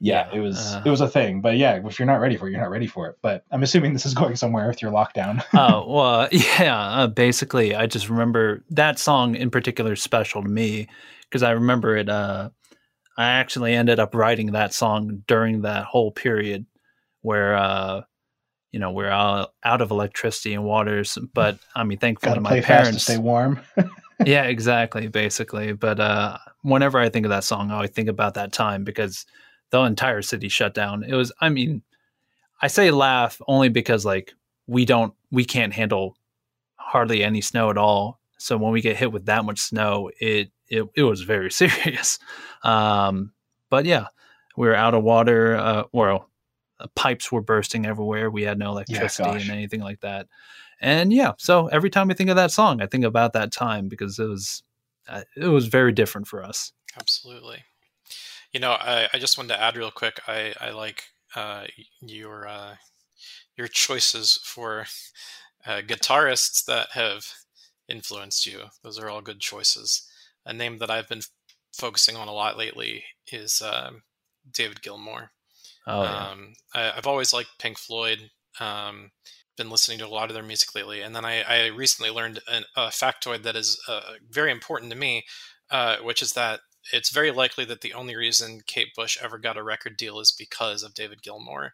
yeah, 0.00 0.28
it 0.32 0.40
was 0.40 0.74
uh, 0.74 0.82
it 0.84 0.90
was 0.90 1.00
a 1.00 1.08
thing. 1.08 1.40
But 1.40 1.56
yeah, 1.56 1.80
if 1.84 1.98
you're 1.98 2.06
not 2.06 2.20
ready 2.20 2.36
for 2.36 2.46
it, 2.48 2.52
you're 2.52 2.60
not 2.60 2.70
ready 2.70 2.86
for 2.86 3.08
it. 3.08 3.16
But 3.20 3.44
I'm 3.50 3.62
assuming 3.62 3.92
this 3.92 4.06
is 4.06 4.14
going 4.14 4.36
somewhere 4.36 4.68
with 4.68 4.80
your 4.80 4.92
lockdown. 4.92 5.42
oh 5.54 5.90
well 5.92 6.28
yeah 6.32 6.78
uh, 6.78 7.06
basically 7.06 7.74
i 7.74 7.86
just 7.86 8.08
remember 8.08 8.62
that 8.70 8.98
song 8.98 9.34
in 9.34 9.50
particular 9.50 9.92
is 9.92 10.02
special 10.02 10.42
to 10.42 10.48
me 10.48 10.86
because 11.22 11.42
i 11.42 11.50
remember 11.50 11.96
it 11.96 12.08
uh 12.08 12.48
i 13.16 13.24
actually 13.26 13.74
ended 13.74 13.98
up 13.98 14.14
writing 14.14 14.52
that 14.52 14.72
song 14.72 15.22
during 15.26 15.62
that 15.62 15.84
whole 15.84 16.10
period 16.10 16.64
where 17.22 17.56
uh 17.56 18.02
you 18.72 18.78
know 18.78 18.90
we're 18.92 19.10
all 19.10 19.52
out 19.64 19.80
of 19.80 19.90
electricity 19.90 20.54
and 20.54 20.64
waters 20.64 21.18
but 21.34 21.58
i 21.74 21.82
mean 21.82 21.98
thankfully 21.98 22.30
Gotta 22.30 22.40
my 22.40 22.60
to 22.60 22.66
parents 22.66 23.02
stay 23.04 23.18
warm. 23.18 23.60
yeah 24.26 24.44
exactly 24.44 25.08
basically 25.08 25.72
but 25.72 25.98
uh 25.98 26.38
whenever 26.62 26.98
i 26.98 27.08
think 27.08 27.24
of 27.26 27.30
that 27.30 27.44
song 27.44 27.70
i 27.70 27.74
always 27.74 27.90
think 27.90 28.08
about 28.08 28.34
that 28.34 28.52
time 28.52 28.84
because 28.84 29.24
the 29.70 29.80
entire 29.82 30.22
city 30.22 30.48
shut 30.48 30.74
down. 30.74 31.02
It 31.02 31.14
was 31.14 31.32
i 31.40 31.48
mean 31.48 31.82
i 32.60 32.66
say 32.66 32.90
laugh 32.90 33.40
only 33.46 33.68
because 33.68 34.04
like 34.04 34.34
we 34.66 34.84
don't 34.84 35.14
we 35.30 35.44
can't 35.44 35.72
handle 35.72 36.16
hardly 36.76 37.22
any 37.22 37.40
snow 37.40 37.70
at 37.70 37.78
all. 37.78 38.20
So 38.38 38.56
when 38.56 38.72
we 38.72 38.80
get 38.80 38.96
hit 38.96 39.12
with 39.12 39.26
that 39.26 39.44
much 39.44 39.60
snow 39.60 40.10
it 40.20 40.50
it, 40.68 40.86
it 40.94 41.02
was 41.02 41.22
very 41.22 41.50
serious. 41.62 42.18
Um 42.62 43.32
but 43.70 43.84
yeah 43.84 44.06
we 44.56 44.66
were 44.66 44.74
out 44.74 44.94
of 44.94 45.04
water 45.04 45.56
uh 45.56 45.84
well 45.92 46.28
uh, 46.80 46.86
pipes 46.94 47.32
were 47.32 47.42
bursting 47.42 47.86
everywhere. 47.86 48.30
We 48.30 48.42
had 48.42 48.58
no 48.58 48.70
electricity 48.70 49.28
gosh. 49.28 49.42
and 49.42 49.50
anything 49.50 49.80
like 49.80 50.00
that. 50.00 50.28
And 50.80 51.12
yeah 51.12 51.32
so 51.38 51.66
every 51.68 51.90
time 51.90 52.10
i 52.10 52.14
think 52.14 52.30
of 52.30 52.36
that 52.36 52.52
song 52.52 52.80
i 52.80 52.86
think 52.86 53.04
about 53.04 53.32
that 53.32 53.50
time 53.50 53.88
because 53.88 54.18
it 54.20 54.28
was 54.28 54.62
uh, 55.08 55.22
it 55.36 55.46
was 55.46 55.66
very 55.66 55.92
different 55.92 56.26
for 56.26 56.42
us. 56.44 56.72
Absolutely. 56.96 57.64
You 58.52 58.60
know, 58.60 58.72
I, 58.72 59.08
I 59.12 59.18
just 59.18 59.36
wanted 59.36 59.54
to 59.54 59.60
add 59.62 59.76
real 59.76 59.90
quick. 59.90 60.20
I 60.26 60.54
I 60.60 60.70
like 60.70 61.04
uh, 61.34 61.66
your 62.00 62.46
uh, 62.48 62.76
your 63.56 63.68
choices 63.68 64.40
for 64.42 64.86
uh, 65.66 65.80
guitarists 65.86 66.64
that 66.64 66.90
have 66.92 67.26
influenced 67.88 68.46
you. 68.46 68.64
Those 68.82 68.98
are 68.98 69.08
all 69.08 69.20
good 69.20 69.40
choices. 69.40 70.08
A 70.46 70.52
name 70.52 70.78
that 70.78 70.90
I've 70.90 71.08
been 71.08 71.22
focusing 71.72 72.16
on 72.16 72.28
a 72.28 72.32
lot 72.32 72.56
lately 72.56 73.04
is 73.30 73.60
um, 73.62 74.02
David 74.50 74.82
Gilmour. 74.82 75.30
oh 75.86 76.02
yeah. 76.02 76.28
Um, 76.30 76.54
I, 76.74 76.92
I've 76.96 77.06
always 77.06 77.32
liked 77.32 77.58
Pink 77.58 77.78
Floyd. 77.78 78.30
Um, 78.60 79.10
been 79.56 79.70
listening 79.70 79.98
to 79.98 80.06
a 80.06 80.08
lot 80.08 80.30
of 80.30 80.34
their 80.34 80.42
music 80.42 80.74
lately, 80.74 81.02
and 81.02 81.14
then 81.14 81.24
I, 81.24 81.42
I 81.42 81.66
recently 81.66 82.10
learned 82.10 82.40
an, 82.48 82.64
a 82.76 82.88
factoid 82.88 83.42
that 83.42 83.56
is 83.56 83.80
uh, 83.88 84.12
very 84.30 84.52
important 84.52 84.92
to 84.92 84.96
me, 84.96 85.24
uh, 85.70 85.96
which 85.98 86.22
is 86.22 86.32
that 86.32 86.60
it's 86.92 87.10
very 87.10 87.30
likely 87.30 87.64
that 87.66 87.80
the 87.80 87.94
only 87.94 88.16
reason 88.16 88.60
Kate 88.66 88.94
Bush 88.96 89.18
ever 89.22 89.38
got 89.38 89.56
a 89.56 89.62
record 89.62 89.96
deal 89.96 90.20
is 90.20 90.32
because 90.32 90.82
of 90.82 90.94
David 90.94 91.22
Gilmour. 91.22 91.70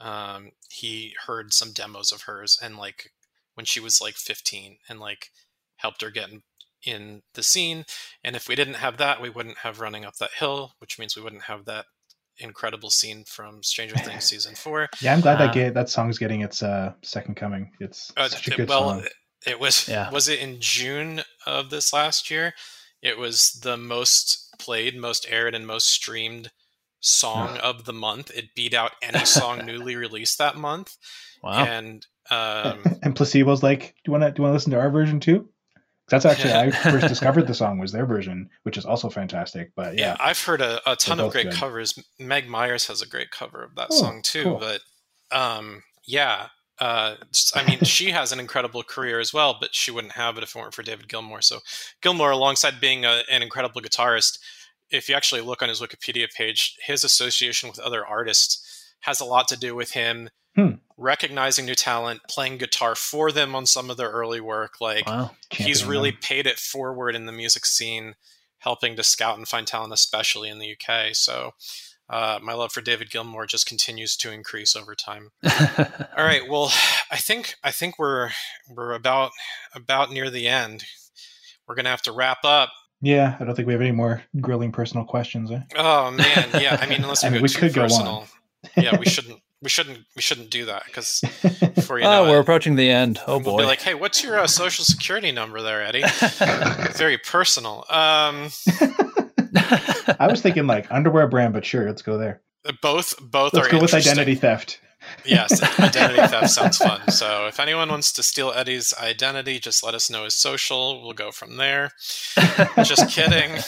Um, 0.00 0.50
he 0.70 1.14
heard 1.26 1.52
some 1.52 1.72
demos 1.72 2.10
of 2.12 2.22
hers, 2.22 2.58
and 2.60 2.76
like 2.76 3.12
when 3.54 3.64
she 3.66 3.80
was 3.80 4.00
like 4.00 4.14
15, 4.16 4.78
and 4.88 4.98
like 5.00 5.30
helped 5.76 6.02
her 6.02 6.10
get 6.10 6.30
in, 6.30 6.42
in 6.84 7.22
the 7.34 7.42
scene. 7.42 7.84
And 8.24 8.34
if 8.36 8.48
we 8.48 8.54
didn't 8.56 8.74
have 8.74 8.96
that, 8.98 9.20
we 9.22 9.30
wouldn't 9.30 9.58
have 9.58 9.80
Running 9.80 10.04
Up 10.04 10.16
That 10.16 10.32
Hill, 10.38 10.72
which 10.78 10.98
means 10.98 11.16
we 11.16 11.22
wouldn't 11.22 11.42
have 11.44 11.64
that 11.66 11.86
incredible 12.38 12.90
scene 12.90 13.22
from 13.24 13.62
Stranger 13.62 13.96
Things 13.96 14.24
season 14.30 14.56
four. 14.56 14.88
yeah, 15.00 15.12
I'm 15.14 15.20
glad 15.20 15.40
Uh, 15.40 15.46
that 15.46 15.54
get, 15.54 15.74
that 15.74 15.88
song's 15.88 16.18
getting 16.18 16.40
its 16.40 16.62
uh, 16.62 16.92
second 17.02 17.36
coming. 17.36 17.70
It's 17.78 18.12
Uh, 18.16 18.28
such 18.28 18.48
a 18.48 18.50
good 18.56 18.68
well, 18.68 18.88
song. 19.00 19.06
it 19.46 19.60
was 19.60 19.88
Yeah. 19.88 20.10
was 20.10 20.28
it 20.28 20.40
in 20.40 20.60
June 20.60 21.22
of 21.46 21.70
this 21.70 21.92
last 21.92 22.30
year? 22.30 22.52
It 23.04 23.18
was 23.18 23.60
the 23.62 23.76
most 23.76 24.56
played, 24.58 24.96
most 24.96 25.26
aired, 25.28 25.54
and 25.54 25.66
most 25.66 25.86
streamed 25.88 26.50
song 27.00 27.58
of 27.58 27.84
the 27.84 27.92
month. 27.92 28.30
It 28.34 28.54
beat 28.56 28.74
out 28.74 28.92
any 29.02 29.24
song 29.26 29.66
newly 29.66 29.94
released 29.94 30.38
that 30.38 30.56
month. 30.56 30.96
wow 31.42 31.64
And 31.64 32.06
um, 32.30 32.82
and 33.02 33.14
placebo's 33.14 33.62
like, 33.62 33.80
do 33.80 33.94
you 34.06 34.12
want 34.12 34.24
to 34.24 34.30
do 34.32 34.40
you 34.40 34.42
want 34.44 34.50
to 34.50 34.54
listen 34.54 34.70
to 34.72 34.80
our 34.80 34.90
version 34.90 35.20
too? 35.20 35.48
That's 36.08 36.24
actually 36.24 36.54
I 36.54 36.70
first 36.90 37.06
discovered 37.08 37.46
the 37.46 37.54
song 37.54 37.78
was 37.78 37.92
their 37.92 38.06
version, 38.06 38.48
which 38.62 38.78
is 38.78 38.86
also 38.86 39.10
fantastic. 39.10 39.72
But 39.76 39.98
yeah. 39.98 40.08
yeah, 40.12 40.16
I've 40.20 40.40
heard 40.42 40.60
a, 40.62 40.80
a 40.90 40.96
ton 40.96 41.20
of 41.20 41.32
great 41.32 41.50
good. 41.50 41.54
covers. 41.54 41.98
Meg 42.18 42.48
Myers 42.48 42.86
has 42.88 43.02
a 43.02 43.06
great 43.06 43.30
cover 43.30 43.62
of 43.62 43.74
that 43.76 43.88
Oh, 43.90 43.96
song 43.96 44.22
too. 44.22 44.42
cool. 44.44 44.58
But 44.58 44.80
um, 45.30 45.82
yeah, 46.06 46.48
uh, 46.80 47.16
I 47.54 47.64
mean, 47.68 47.80
she 47.84 48.10
has 48.10 48.32
an 48.32 48.40
incredible 48.40 48.82
career 48.82 49.20
as 49.20 49.32
well, 49.32 49.56
but 49.60 49.74
she 49.74 49.90
wouldn't 49.90 50.14
have 50.14 50.36
it 50.36 50.42
if 50.42 50.54
it 50.54 50.58
weren't 50.58 50.74
for 50.74 50.82
David 50.82 51.08
Gilmour. 51.08 51.40
So 51.42 51.60
Gilmour, 52.02 52.30
alongside 52.32 52.80
being 52.80 53.04
a, 53.04 53.22
an 53.30 53.42
incredible 53.42 53.80
guitarist, 53.80 54.38
if 54.90 55.08
you 55.08 55.14
actually 55.14 55.40
look 55.40 55.62
on 55.62 55.68
his 55.68 55.80
Wikipedia 55.80 56.32
page, 56.32 56.76
his 56.84 57.04
association 57.04 57.68
with 57.68 57.78
other 57.78 58.04
artists 58.06 58.92
has 59.00 59.20
a 59.20 59.24
lot 59.24 59.48
to 59.48 59.56
do 59.58 59.74
with 59.74 59.92
him 59.92 60.30
Hmm. 60.56 60.74
recognizing 60.96 61.66
new 61.66 61.74
talent, 61.74 62.20
playing 62.28 62.58
guitar 62.58 62.94
for 62.94 63.32
them 63.32 63.56
on 63.56 63.66
some 63.66 63.90
of 63.90 63.96
their 63.96 64.10
early 64.10 64.40
work. 64.40 64.80
Like 64.80 65.04
Wow. 65.08 65.32
he's 65.50 65.84
really 65.84 66.12
them. 66.12 66.20
paid 66.22 66.46
it 66.46 66.60
forward 66.60 67.16
in 67.16 67.26
the 67.26 67.32
music 67.32 67.66
scene, 67.66 68.14
helping 68.58 68.94
to 68.94 69.02
scout 69.02 69.36
and 69.36 69.48
find 69.48 69.66
talent, 69.66 69.92
especially 69.92 70.48
in 70.48 70.60
the 70.60 70.70
UK. 70.76 71.12
So 71.12 71.54
uh, 72.08 72.38
my 72.42 72.52
love 72.52 72.72
for 72.72 72.80
David 72.80 73.10
Gilmour 73.10 73.46
just 73.46 73.66
continues 73.66 74.16
to 74.18 74.30
increase 74.30 74.76
over 74.76 74.94
time. 74.94 75.30
All 76.16 76.24
right, 76.24 76.48
well, 76.48 76.70
I 77.10 77.16
think 77.16 77.54
I 77.64 77.70
think 77.70 77.98
we're 77.98 78.30
we're 78.68 78.92
about 78.92 79.30
about 79.74 80.12
near 80.12 80.30
the 80.30 80.46
end. 80.46 80.84
We're 81.66 81.74
gonna 81.74 81.88
have 81.88 82.02
to 82.02 82.12
wrap 82.12 82.44
up. 82.44 82.70
Yeah, 83.00 83.36
I 83.40 83.44
don't 83.44 83.54
think 83.54 83.66
we 83.66 83.72
have 83.72 83.82
any 83.82 83.92
more 83.92 84.22
grilling 84.40 84.72
personal 84.72 85.04
questions. 85.04 85.50
Eh? 85.50 85.60
Oh 85.76 86.10
man, 86.10 86.48
yeah. 86.60 86.78
I 86.80 86.86
mean, 86.86 87.00
unless 87.02 87.22
we 87.22 87.28
I 87.28 87.30
mean, 87.30 87.40
go 87.40 87.42
we 87.42 87.48
too 87.48 87.58
could 87.60 87.74
go 87.74 87.82
on. 87.82 87.88
personal, 87.88 88.26
yeah, 88.76 88.98
we 88.98 89.06
shouldn't. 89.06 89.40
We 89.62 89.70
shouldn't. 89.70 90.00
We 90.14 90.20
shouldn't 90.20 90.50
do 90.50 90.66
that 90.66 90.84
because 90.84 91.22
before 91.74 91.98
you 91.98 92.04
oh, 92.04 92.24
we're 92.24 92.36
it, 92.36 92.40
approaching 92.40 92.76
the 92.76 92.90
end. 92.90 93.18
Oh 93.26 93.38
we'll 93.38 93.56
boy. 93.56 93.58
be 93.60 93.64
like, 93.64 93.80
"Hey, 93.80 93.94
what's 93.94 94.22
your 94.22 94.38
uh, 94.38 94.46
social 94.46 94.84
security 94.84 95.32
number 95.32 95.62
there, 95.62 95.82
Eddie?" 95.82 96.04
Very 96.98 97.16
personal. 97.16 97.86
Um, 97.88 98.50
I 99.56 100.26
was 100.30 100.40
thinking 100.40 100.66
like 100.66 100.90
underwear 100.90 101.26
brand, 101.28 101.52
but 101.54 101.64
sure, 101.64 101.86
let's 101.86 102.02
go 102.02 102.18
there. 102.18 102.42
both 102.82 103.14
both 103.20 103.52
Let's 103.54 103.68
are 103.68 103.70
go 103.70 103.80
with 103.80 103.94
identity 103.94 104.34
theft. 104.34 104.80
Yes, 105.24 105.62
identity 105.80 106.20
theft 106.26 106.50
sounds 106.50 106.78
fun. 106.78 107.10
So 107.10 107.46
if 107.46 107.60
anyone 107.60 107.88
wants 107.90 108.12
to 108.14 108.22
steal 108.22 108.52
Eddie's 108.52 108.94
identity, 109.00 109.58
just 109.58 109.84
let 109.84 109.94
us 109.94 110.10
know 110.10 110.24
his 110.24 110.34
social. 110.34 111.02
We'll 111.02 111.12
go 111.12 111.30
from 111.30 111.56
there. 111.56 111.90
Just 112.84 113.10
kidding. 113.10 113.60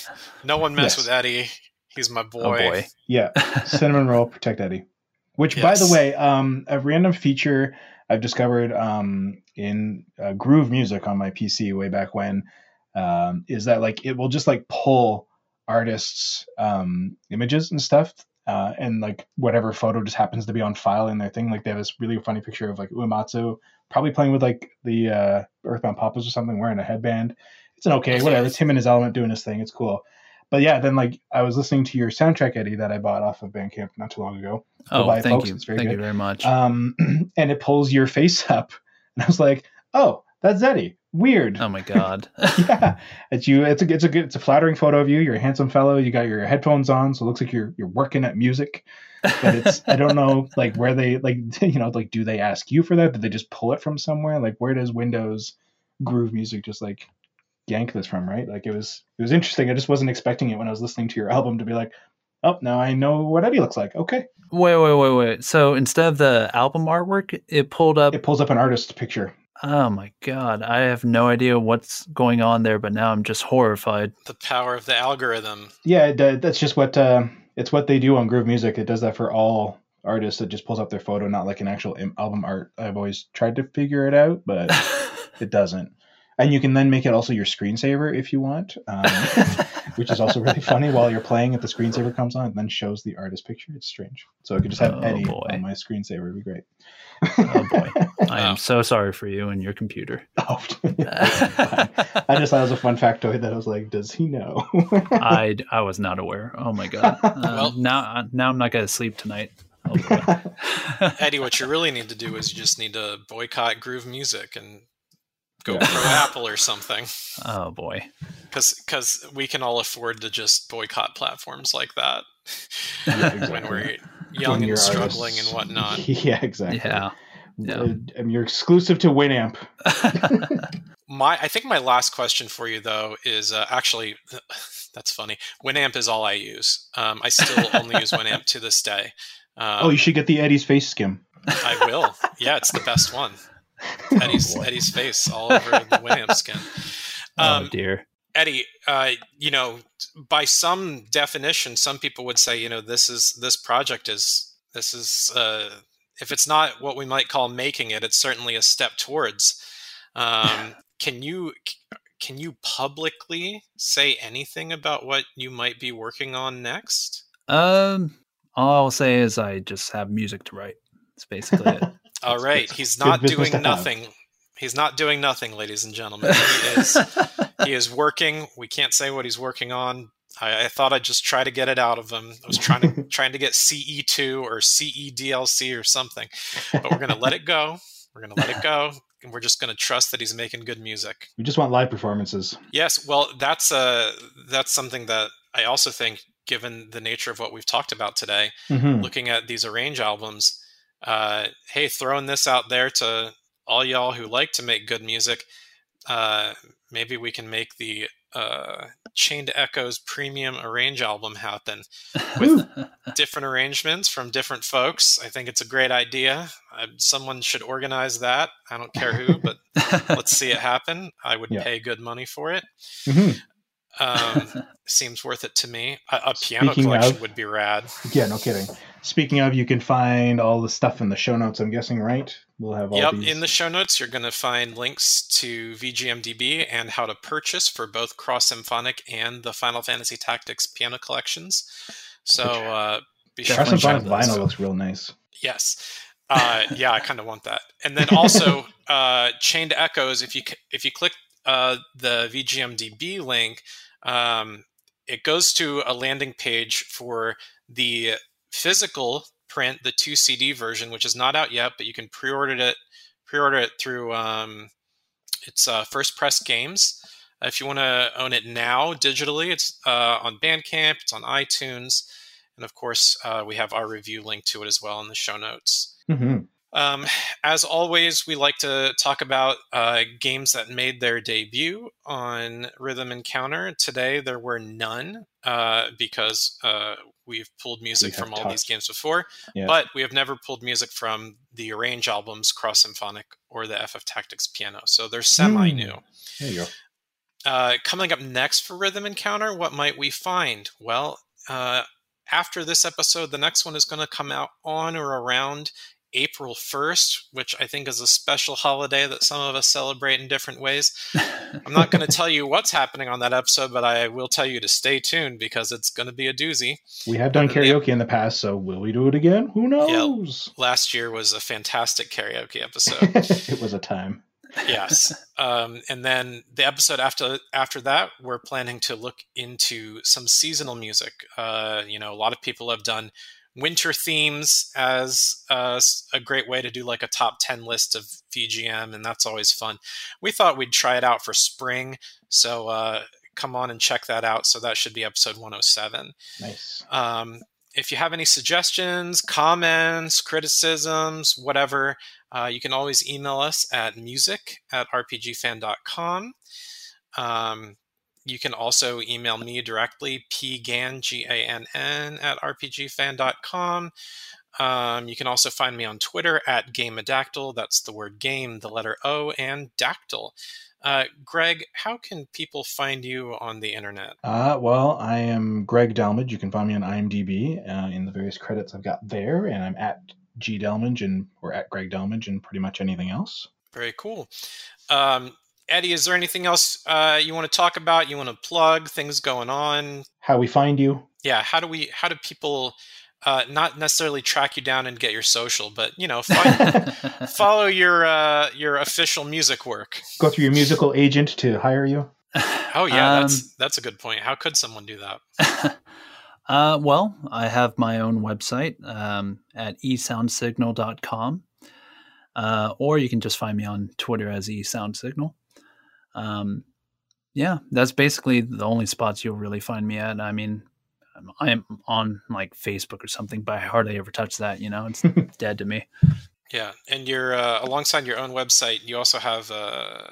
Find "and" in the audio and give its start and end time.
17.71-17.81, 18.79-19.01, 28.71-28.77, 37.37-37.51, 39.17-39.25, 86.39-86.53, 92.47-92.55, 99.49-99.63, 114.57-114.81, 124.71-124.79, 125.49-125.55, 128.17-128.31, 175.85-175.95, 189.23-189.33, 236.69-236.91, 239.09-239.45, 247.85-247.97, 272.57-272.65, 325.91-326.05, 338.95-339.05, 343.71-343.81, 369.33-369.71, 379.47-379.63, 381.03-381.27, 382.29-382.43, 394.87-394.99, 426.89-427.09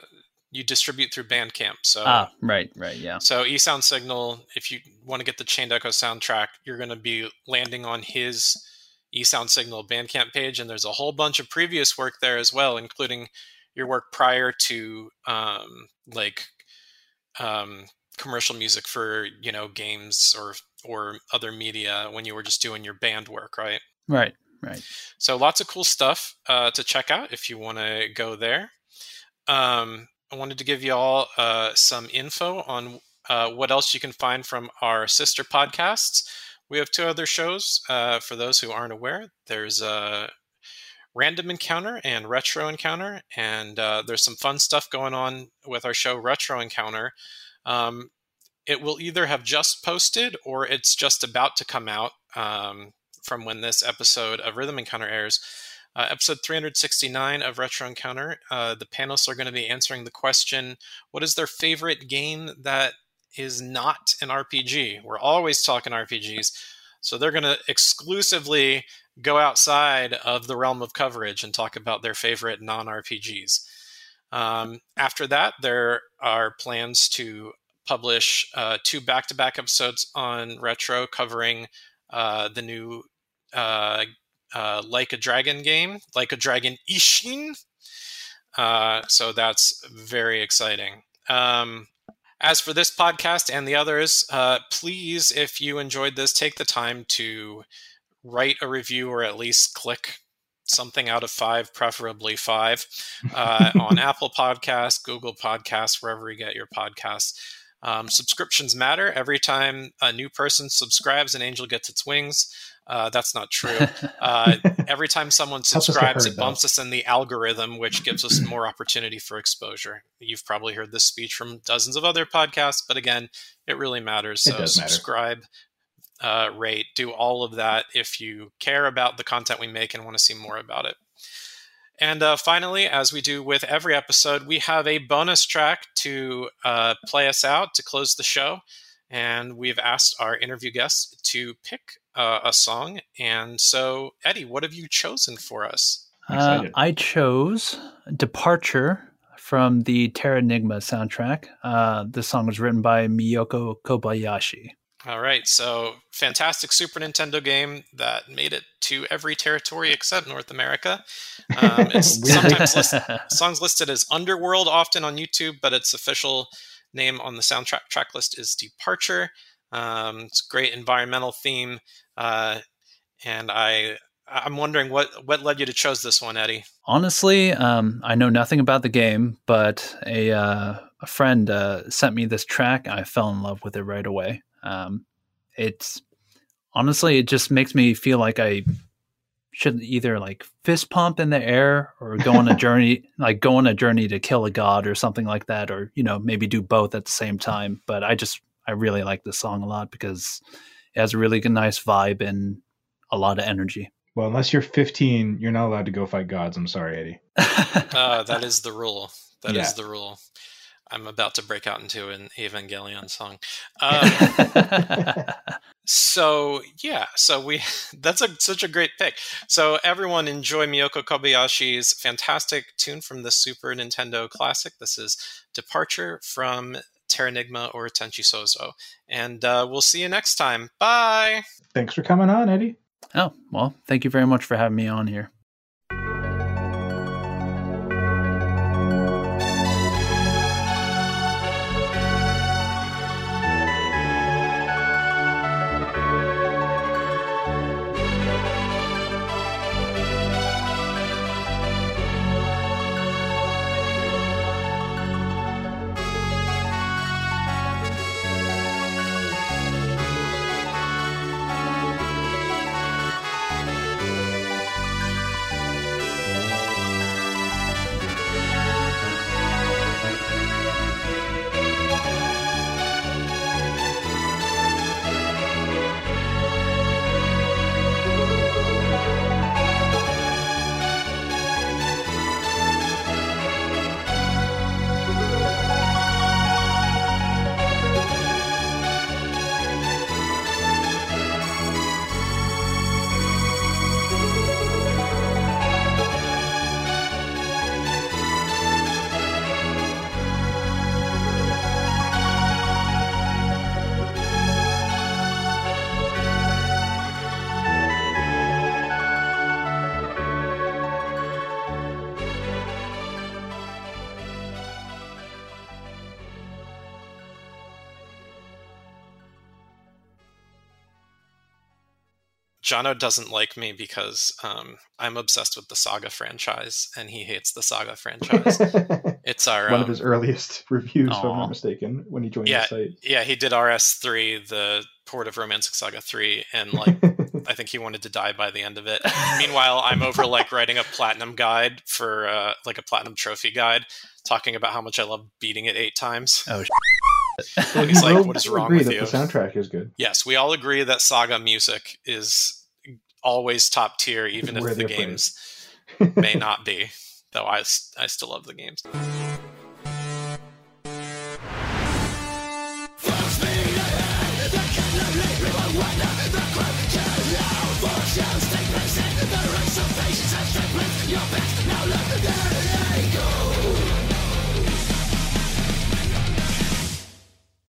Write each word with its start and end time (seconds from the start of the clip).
you 0.51 0.65
distribute 0.65 1.13
through 1.13 1.25
Bandcamp. 1.25 1.77
So 1.83 2.03
Ah, 2.07 2.31
right, 2.41 2.71
right, 2.77 2.97
yeah. 2.97 3.19
So 3.19 3.45
eSound 3.45 3.83
Signal, 3.85 4.45
if 4.57 4.71
you 4.71 4.81
want 5.05 5.21
to 5.21 5.25
get 5.27 5.39
the 5.39 5.45
Chained 5.45 5.73
Echoes 5.73 5.99
soundtrack, 5.99 6.49
you're 6.65 6.77
going 6.77 6.89
to 6.91 6.97
be 6.97 7.29
landing 7.47 7.85
on 7.85 8.03
his 8.03 8.57
eSound 9.15 9.51
Signal 9.51 9.87
Bandcamp 9.87 10.33
page, 10.33 10.59
and 10.61 10.69
there's 10.69 10.85
a 10.85 10.93
whole 10.93 11.13
bunch 11.13 11.39
of 11.39 11.49
previous 11.51 11.97
work 11.99 12.15
there 12.21 12.37
as 12.39 12.53
well, 12.53 12.77
including 12.77 13.29
your 13.75 13.87
work 13.87 14.13
prior 14.13 14.53
to 14.53 15.11
um, 15.27 15.89
like 16.13 16.47
um, 17.41 17.85
commercial 18.19 18.55
music 18.55 18.87
for 18.87 19.27
you 19.41 19.53
know 19.53 19.69
games 19.69 20.35
or 20.39 20.55
or 20.85 21.19
other 21.33 21.51
media 21.51 22.09
when 22.13 22.25
you 22.25 22.35
were 22.35 22.43
just 22.43 22.63
doing 22.63 22.85
your 22.85 22.95
band 22.95 23.29
work, 23.29 23.57
right? 23.59 23.81
Right, 24.09 24.35
right. 24.63 24.83
So 25.19 25.37
lots 25.37 25.61
of 25.61 25.67
cool 25.67 25.85
stuff 25.85 26.35
uh, 26.49 26.71
to 26.73 26.85
check 26.85 27.11
out 27.11 27.33
if 27.33 27.49
you 27.49 27.59
want 27.59 27.79
to 27.79 28.09
go 28.15 28.37
there. 28.37 28.71
Um, 29.49 30.09
I 30.31 30.37
wanted 30.37 30.59
to 30.59 30.65
give 30.65 30.83
you 30.83 30.93
all 30.93 31.29
uh, 31.39 31.73
some 31.75 32.09
info 32.13 32.63
on 32.63 33.01
uh, 33.29 33.51
what 33.51 33.71
else 33.71 33.95
you 33.95 34.01
can 34.01 34.13
find 34.13 34.45
from 34.45 34.71
our 34.83 35.07
sister 35.07 35.45
podcasts. 35.45 36.29
We 36.69 36.79
have 36.79 36.91
two 36.91 37.05
other 37.05 37.27
shows. 37.27 37.81
Uh, 37.89 38.21
for 38.21 38.37
those 38.37 38.61
who 38.61 38.71
aren't 38.71 38.93
aware, 38.93 39.29
there's 39.47 39.81
uh, 39.81 40.29
Random 41.15 41.51
Encounter 41.51 42.01
and 42.05 42.29
Retro 42.29 42.69
Encounter, 42.69 43.23
and 43.37 43.79
uh, 43.79 44.03
there's 44.07 44.25
some 44.25 44.37
fun 44.37 44.59
stuff 44.59 44.91
going 44.91 45.15
on 45.15 45.49
with 45.67 45.85
our 45.85 45.95
show 45.95 46.17
Retro 46.17 46.61
Encounter. 46.61 47.13
Um, 47.65 48.11
it 48.67 48.81
will 48.83 49.01
either 49.01 49.27
have 49.27 49.45
just 49.45 49.85
posted 49.85 50.37
or 50.45 50.67
it's 50.67 50.95
just 50.95 51.23
about 51.23 51.57
to 51.57 51.65
come 51.65 51.89
out 51.89 52.13
um, 52.35 52.93
from 53.23 53.45
when 53.45 53.61
this 53.61 53.83
episode 53.83 54.41
of 54.41 54.57
Rhythm 54.57 54.79
Encounter 54.79 55.09
airs. 55.09 55.41
Uh, 55.97 56.09
episode 56.11 56.39
369 56.43 57.41
of 57.43 57.59
Retro 57.59 57.87
Encounter, 57.87 58.39
uh, 58.51 58.75
the 58.75 58.87
panelists 58.87 59.29
are 59.29 59.37
going 59.37 59.47
to 59.47 59.53
be 59.53 59.69
answering 59.69 60.03
the 60.03 60.11
question 60.11 60.77
what 61.13 61.23
is 61.23 61.37
their 61.37 61.47
favorite 61.47 62.09
game 62.09 62.51
that 62.61 62.95
is 63.37 63.63
not 63.63 64.15
an 64.21 64.29
RPG? 64.29 65.05
We're 65.05 65.19
always 65.19 65.63
talking 65.63 65.93
RPGs. 65.93 66.51
So 67.05 67.19
they're 67.19 67.31
going 67.31 67.45
to 67.45 67.59
exclusively 67.69 68.85
go 69.21 69.37
outside 69.37 70.15
of 70.15 70.47
the 70.47 70.57
realm 70.57 70.81
of 70.81 70.95
coverage 70.95 71.45
and 71.45 71.53
talk 71.53 71.77
about 71.77 72.03
their 72.03 72.15
favorite 72.15 72.63
non 72.63 72.87
RPGs. 72.87 73.61
Um, 74.33 74.81
after 74.97 75.27
that, 75.27 75.53
there 75.61 76.01
are 76.21 76.55
plans 76.59 77.09
to 77.11 77.53
publish 77.87 78.51
uh, 78.55 78.79
two 78.83 79.03
back 79.03 79.27
to 79.27 79.35
back 79.35 79.59
episodes 79.59 80.11
on 80.15 80.59
Retro 80.59 81.07
covering 81.07 81.67
uh, 82.11 82.49
the 82.49 82.63
new 82.63 83.03
uh, 83.53 84.07
uh, 84.55 84.83
Like 84.89 85.13
a 85.13 85.19
Dragon 85.19 85.63
game, 85.63 85.99
Like 86.17 86.33
a 86.33 86.37
Dragon 86.37 86.79
Ishin. 86.91 87.55
Uh, 88.57 89.03
so 89.09 89.33
that's 89.33 89.87
very 89.93 90.41
exciting. 90.41 91.03
Um, 91.29 91.87
as 92.45 92.61
for 92.61 92.75
this 92.75 92.95
podcast 92.95 93.51
and 93.53 93.67
the 93.67 93.75
others, 93.75 94.25
uh, 94.31 94.59
please, 94.71 95.33
if 95.33 95.61
you 95.61 95.79
enjoyed 95.79 96.15
this, 96.15 96.33
take 96.33 96.57
the 96.57 96.65
time 96.65 97.07
to 97.09 97.65
write 98.23 98.57
a 98.61 98.69
review 98.69 99.11
or 99.11 99.25
at 99.25 99.39
least 99.39 99.75
click 99.75 100.19
something 100.65 101.09
out 101.09 101.25
of 101.25 101.31
five, 101.31 101.73
preferably 101.73 102.37
five, 102.37 102.87
uh, 103.35 103.71
on 103.81 103.99
Apple 103.99 104.31
Podcasts, 104.31 105.03
Google 105.03 105.35
Podcasts, 105.35 106.03
wherever 106.03 106.31
you 106.31 106.37
get 106.37 106.55
your 106.55 106.67
podcasts. 106.67 107.33
Um, 107.83 108.09
subscriptions 108.09 108.77
matter. 108.77 109.11
Every 109.13 109.39
time 109.39 109.91
a 110.01 110.13
new 110.13 110.29
person 110.29 110.69
subscribes, 110.69 111.35
an 111.35 111.43
angel 111.43 111.67
gets 111.67 111.89
its 111.89 112.07
wings. 112.07 112.55
Uh, 112.87 113.09
that's 113.11 113.35
not 113.35 113.51
true. 113.51 113.79
Uh, 114.21 114.57
every 114.89 115.07
time 115.07 115.31
someone 115.31 115.63
subscribes, 115.63 116.25
it 116.25 116.35
bumps 116.35 116.65
us 116.65 116.79
in 116.79 116.89
the 116.89 117.05
algorithm, 117.05 117.77
which 117.77 118.05
gives 118.05 118.25
us 118.25 118.41
more 118.41 118.67
opportunity 118.67 119.19
for 119.19 119.37
exposure. 119.37 120.03
You've 120.19 120.47
probably 120.47 120.73
heard 120.73 120.93
this 120.93 121.05
speech 121.05 121.35
from 121.35 121.61
dozens 121.67 121.95
of 121.95 122.05
other 122.05 122.25
podcasts, 122.25 122.83
but 122.89 122.97
again, 122.97 123.29
it 123.67 123.77
really 123.77 124.01
matters. 124.01 124.41
So 124.41 124.53
matter. 124.53 124.67
subscribe, 124.67 125.45
uh, 126.23 126.51
rate, 126.57 126.87
do 126.95 127.11
all 127.11 127.45
of 127.45 127.57
that 127.57 127.85
if 127.95 128.19
you 128.19 128.53
care 128.61 128.87
about 128.87 129.19
the 129.19 129.25
content 129.25 129.61
we 129.61 129.67
make 129.67 129.93
and 129.93 130.05
want 130.05 130.17
to 130.17 130.25
see 130.25 130.35
more 130.35 130.57
about 130.57 130.87
it. 130.87 130.97
And 132.01 132.23
uh, 132.23 132.37
finally, 132.37 132.87
as 132.87 133.13
we 133.13 133.21
do 133.21 133.43
with 133.43 133.63
every 133.65 133.95
episode, 133.95 134.47
we 134.47 134.61
have 134.61 134.87
a 134.87 134.99
bonus 134.99 135.45
track 135.45 135.87
to 135.97 136.49
uh, 136.65 136.95
play 137.07 137.29
us 137.29 137.45
out 137.45 137.75
to 137.75 137.83
close 137.83 138.15
the 138.15 138.23
show. 138.23 138.61
And 139.11 139.59
we've 139.59 139.79
asked 139.79 140.17
our 140.19 140.37
interview 140.37 140.71
guests 140.71 141.15
to 141.31 141.55
pick 141.63 141.99
uh, 142.15 142.41
a 142.45 142.53
song. 142.53 143.01
And 143.19 143.61
so, 143.61 144.15
Eddie, 144.25 144.45
what 144.45 144.63
have 144.63 144.75
you 144.75 144.89
chosen 144.89 145.37
for 145.37 145.65
us? 145.65 146.09
Uh, 146.29 146.69
I 146.75 146.93
chose 146.93 147.79
Departure 148.17 149.13
from 149.37 149.83
the 149.83 150.09
Terranigma 150.11 150.79
soundtrack. 150.79 151.47
Uh, 151.63 152.05
this 152.09 152.27
song 152.27 152.47
was 152.47 152.59
written 152.59 152.81
by 152.81 153.09
Miyoko 153.09 153.77
Kobayashi. 153.85 154.71
All 155.07 155.21
right, 155.21 155.47
so 155.47 155.97
fantastic 156.13 156.73
Super 156.73 156.99
Nintendo 156.99 157.45
game 157.45 157.85
that 157.93 158.31
made 158.31 158.55
it 158.55 158.63
to 158.83 159.07
every 159.11 159.37
territory 159.37 159.93
except 159.93 160.27
North 160.27 160.51
America. 160.51 161.05
Um, 161.59 161.89
it's 161.95 162.27
sometimes 162.33 162.75
list, 162.75 162.95
songs 163.29 163.61
listed 163.61 163.91
as 163.91 164.07
Underworld 164.11 164.67
often 164.67 165.05
on 165.05 165.19
YouTube, 165.19 165.61
but 165.61 165.75
its 165.75 165.93
official 165.93 166.49
name 166.95 167.21
on 167.21 167.37
the 167.37 167.43
soundtrack 167.43 167.89
track 167.91 168.15
list 168.15 168.39
is 168.39 168.55
Departure. 168.55 169.31
Um, 169.75 170.21
it's 170.21 170.47
a 170.47 170.51
great 170.51 170.73
environmental 170.73 171.33
theme, 171.33 171.81
uh, 172.17 172.61
and 173.25 173.51
I 173.51 173.97
I'm 174.27 174.57
wondering 174.57 174.89
what 174.91 175.27
what 175.27 175.43
led 175.43 175.59
you 175.59 175.67
to 175.67 175.73
choose 175.73 176.01
this 176.01 176.23
one, 176.23 176.37
Eddie. 176.37 176.65
Honestly, 176.87 177.53
um, 177.53 178.01
I 178.05 178.15
know 178.15 178.29
nothing 178.29 178.61
about 178.61 178.83
the 178.83 178.89
game, 178.89 179.37
but 179.47 179.97
a 180.07 180.31
uh, 180.31 180.79
a 181.01 181.07
friend 181.07 181.51
uh, 181.51 181.91
sent 181.91 182.15
me 182.15 182.27
this 182.27 182.45
track. 182.45 182.87
I 182.87 183.03
fell 183.03 183.31
in 183.31 183.43
love 183.43 183.63
with 183.65 183.77
it 183.77 183.83
right 183.83 184.07
away. 184.07 184.43
Um, 184.63 185.07
it's 185.59 186.01
honestly, 186.73 187.19
it 187.19 187.27
just 187.27 187.51
makes 187.51 187.75
me 187.75 187.95
feel 187.95 188.19
like 188.19 188.39
I 188.39 188.63
should 189.53 189.81
either 189.83 190.21
like 190.21 190.45
fist 190.63 190.91
pump 190.91 191.19
in 191.19 191.31
the 191.31 191.43
air 191.43 191.95
or 192.01 192.17
go 192.17 192.33
on 192.33 192.49
a 192.49 192.55
journey, 192.57 193.09
like 193.19 193.41
go 193.41 193.57
on 193.57 193.67
a 193.67 193.75
journey 193.75 194.07
to 194.07 194.21
kill 194.21 194.45
a 194.45 194.51
god 194.51 194.87
or 194.87 194.95
something 194.95 195.27
like 195.27 195.47
that, 195.47 195.73
or 195.73 195.91
you 195.97 196.05
know 196.05 196.21
maybe 196.21 196.47
do 196.47 196.63
both 196.63 196.95
at 196.95 197.07
the 197.07 197.11
same 197.11 197.39
time. 197.39 197.83
But 197.87 198.05
I 198.05 198.15
just 198.15 198.41
I 198.67 198.73
really 198.73 199.03
like 199.03 199.25
this 199.25 199.39
song 199.39 199.63
a 199.63 199.67
lot 199.67 199.91
because 199.91 200.41
it 200.95 201.01
has 201.01 201.15
a 201.15 201.19
really 201.19 201.41
good, 201.41 201.53
nice 201.53 201.83
vibe 201.83 202.21
and 202.21 202.59
a 203.11 203.19
lot 203.19 203.39
of 203.39 203.45
energy. 203.45 203.93
Well, 204.15 204.29
unless 204.29 204.53
you're 204.53 204.63
15, 204.63 205.39
you're 205.41 205.53
not 205.53 205.67
allowed 205.67 205.87
to 205.87 205.91
go 205.93 206.07
fight 206.07 206.29
gods. 206.29 206.57
I'm 206.57 206.67
sorry, 206.69 206.97
Eddie. 206.97 207.21
uh, 207.95 208.23
that 208.23 208.45
is 208.45 208.61
the 208.61 208.73
rule. 208.73 209.11
That 209.43 209.55
Yeah. 209.55 209.63
is 209.63 209.75
the 209.75 209.85
rule. 209.85 210.19
I'm 210.91 211.07
about 211.07 211.35
to 211.37 211.43
break 211.43 211.67
out 211.67 211.81
into 211.81 212.11
an 212.11 212.29
Evangelion 212.39 213.11
song. 213.11 213.39
Um, 213.81 215.25
so 215.87 216.63
yeah, 216.83 217.07
so 217.17 217.45
we 217.45 217.61
that's 217.99 218.23
a 218.23 218.29
such 218.41 218.63
a 218.63 218.69
great 218.69 218.93
pick. 218.99 219.15
So 219.49 219.79
everyone 219.85 220.29
enjoy 220.29 220.67
Miyoko 220.67 221.03
Kobayashi's 221.03 221.93
fantastic 221.93 222.67
tune 222.77 223.01
from 223.01 223.23
the 223.23 223.31
Super 223.31 223.75
Nintendo 223.75 224.29
classic. 224.29 224.75
This 224.81 224.97
is 224.97 225.17
Departure 225.53 226.21
from 226.23 226.77
Terranigma 227.09 227.75
or 227.75 227.89
Tenchi 227.89 228.23
Sozo. 228.23 228.73
And 229.09 229.45
uh, 229.45 229.67
we'll 229.71 229.81
see 229.81 230.01
you 230.03 230.09
next 230.09 230.37
time. 230.37 230.71
Bye. 230.79 231.43
Thanks 231.75 231.95
for 231.95 232.03
coming 232.03 232.31
on, 232.31 232.49
Eddie. 232.49 232.77
oh 233.15 233.33
well, 233.53 233.75
thank 233.87 234.05
you 234.05 234.11
very 234.11 234.27
much 234.27 234.45
for 234.45 234.57
having 234.57 234.77
me 234.77 234.87
on 234.89 235.07
here. 235.07 235.31
Jono 322.65 322.99
doesn't 322.99 323.31
like 323.31 323.57
me 323.57 323.73
because 323.73 324.33
um, 324.43 324.77
I'm 324.99 325.17
obsessed 325.17 325.55
with 325.57 325.69
the 325.69 325.77
Saga 325.77 326.09
franchise, 326.11 326.89
and 326.97 327.11
he 327.11 327.25
hates 327.25 327.53
the 327.53 327.63
Saga 327.63 327.95
franchise. 327.97 328.57
it's 329.25 329.47
our 329.47 329.65
One 329.65 329.75
um, 329.75 329.83
of 329.83 329.89
his 329.89 330.01
earliest 330.01 330.65
reviews, 330.71 331.11
if 331.11 331.25
I'm 331.25 331.37
not 331.37 331.49
mistaken, 331.51 332.05
when 332.09 332.23
he 332.23 332.31
joined 332.31 332.49
Yeah. 332.49 332.63
the 332.63 332.67
site. 332.69 332.89
yeah. 333.03 333.23
He 333.25 333.37
did 333.37 333.53
RS3, 333.53 334.49
the 334.49 334.85
port 335.07 335.29
of 335.29 335.37
Romancing 335.37 335.73
Saga 335.75 336.01
3, 336.01 336.45
and 336.55 336.73
like 336.73 336.97
I 337.47 337.53
think 337.53 337.69
he 337.69 337.77
wanted 337.79 338.03
to 338.03 338.09
die 338.09 338.33
by 338.33 338.51
the 338.51 338.63
end 338.63 338.79
of 338.79 338.87
it. 338.87 339.03
Meanwhile, 339.39 339.83
I'm 339.85 340.03
over 340.03 340.25
like 340.25 340.51
writing 340.51 340.79
a 340.79 340.85
platinum 340.85 341.35
guide 341.35 341.83
for 341.87 342.27
uh, 342.27 342.55
like 342.65 342.79
a 342.79 342.83
platinum 342.83 343.15
trophy 343.15 343.51
guide, 343.51 343.85
talking 344.27 344.57
about 344.57 344.73
how 344.73 344.81
much 344.81 344.99
I 344.99 345.05
love 345.05 345.27
beating 345.41 345.67
it 345.67 345.77
eight 345.77 345.95
times. 345.97 346.45
Oh, 346.49 346.57
Well, 346.57 346.65
He's 347.89 348.03
like, 348.03 348.25
"What 348.25 348.37
is 348.37 348.49
wrong 348.49 348.67
agree 348.67 348.79
with 348.79 348.87
that 348.87 348.95
you?" 348.95 349.01
The 349.01 349.07
soundtrack 349.07 349.57
is 349.57 349.69
good. 349.69 349.93
Yes, 349.97 350.25
we 350.25 350.37
all 350.37 350.53
agree 350.53 350.85
that 350.85 351.01
Saga 351.01 351.39
music 351.39 351.99
is 352.05 352.65
always 353.23 353.69
top 353.69 353.99
tier, 353.99 354.27
even 354.27 354.57
if 354.57 354.77
the 354.77 354.85
games 354.85 355.39
may 356.17 356.35
not 356.35 356.65
be. 356.65 356.91
Though 357.33 357.47
I, 357.47 357.65
I 357.99 358.07
still 358.07 358.31
love 358.31 358.47
the 358.47 358.55
games. 358.55 358.83
Your 371.07 371.21
best, 371.21 371.67
now 371.67 371.85
look 371.85 372.84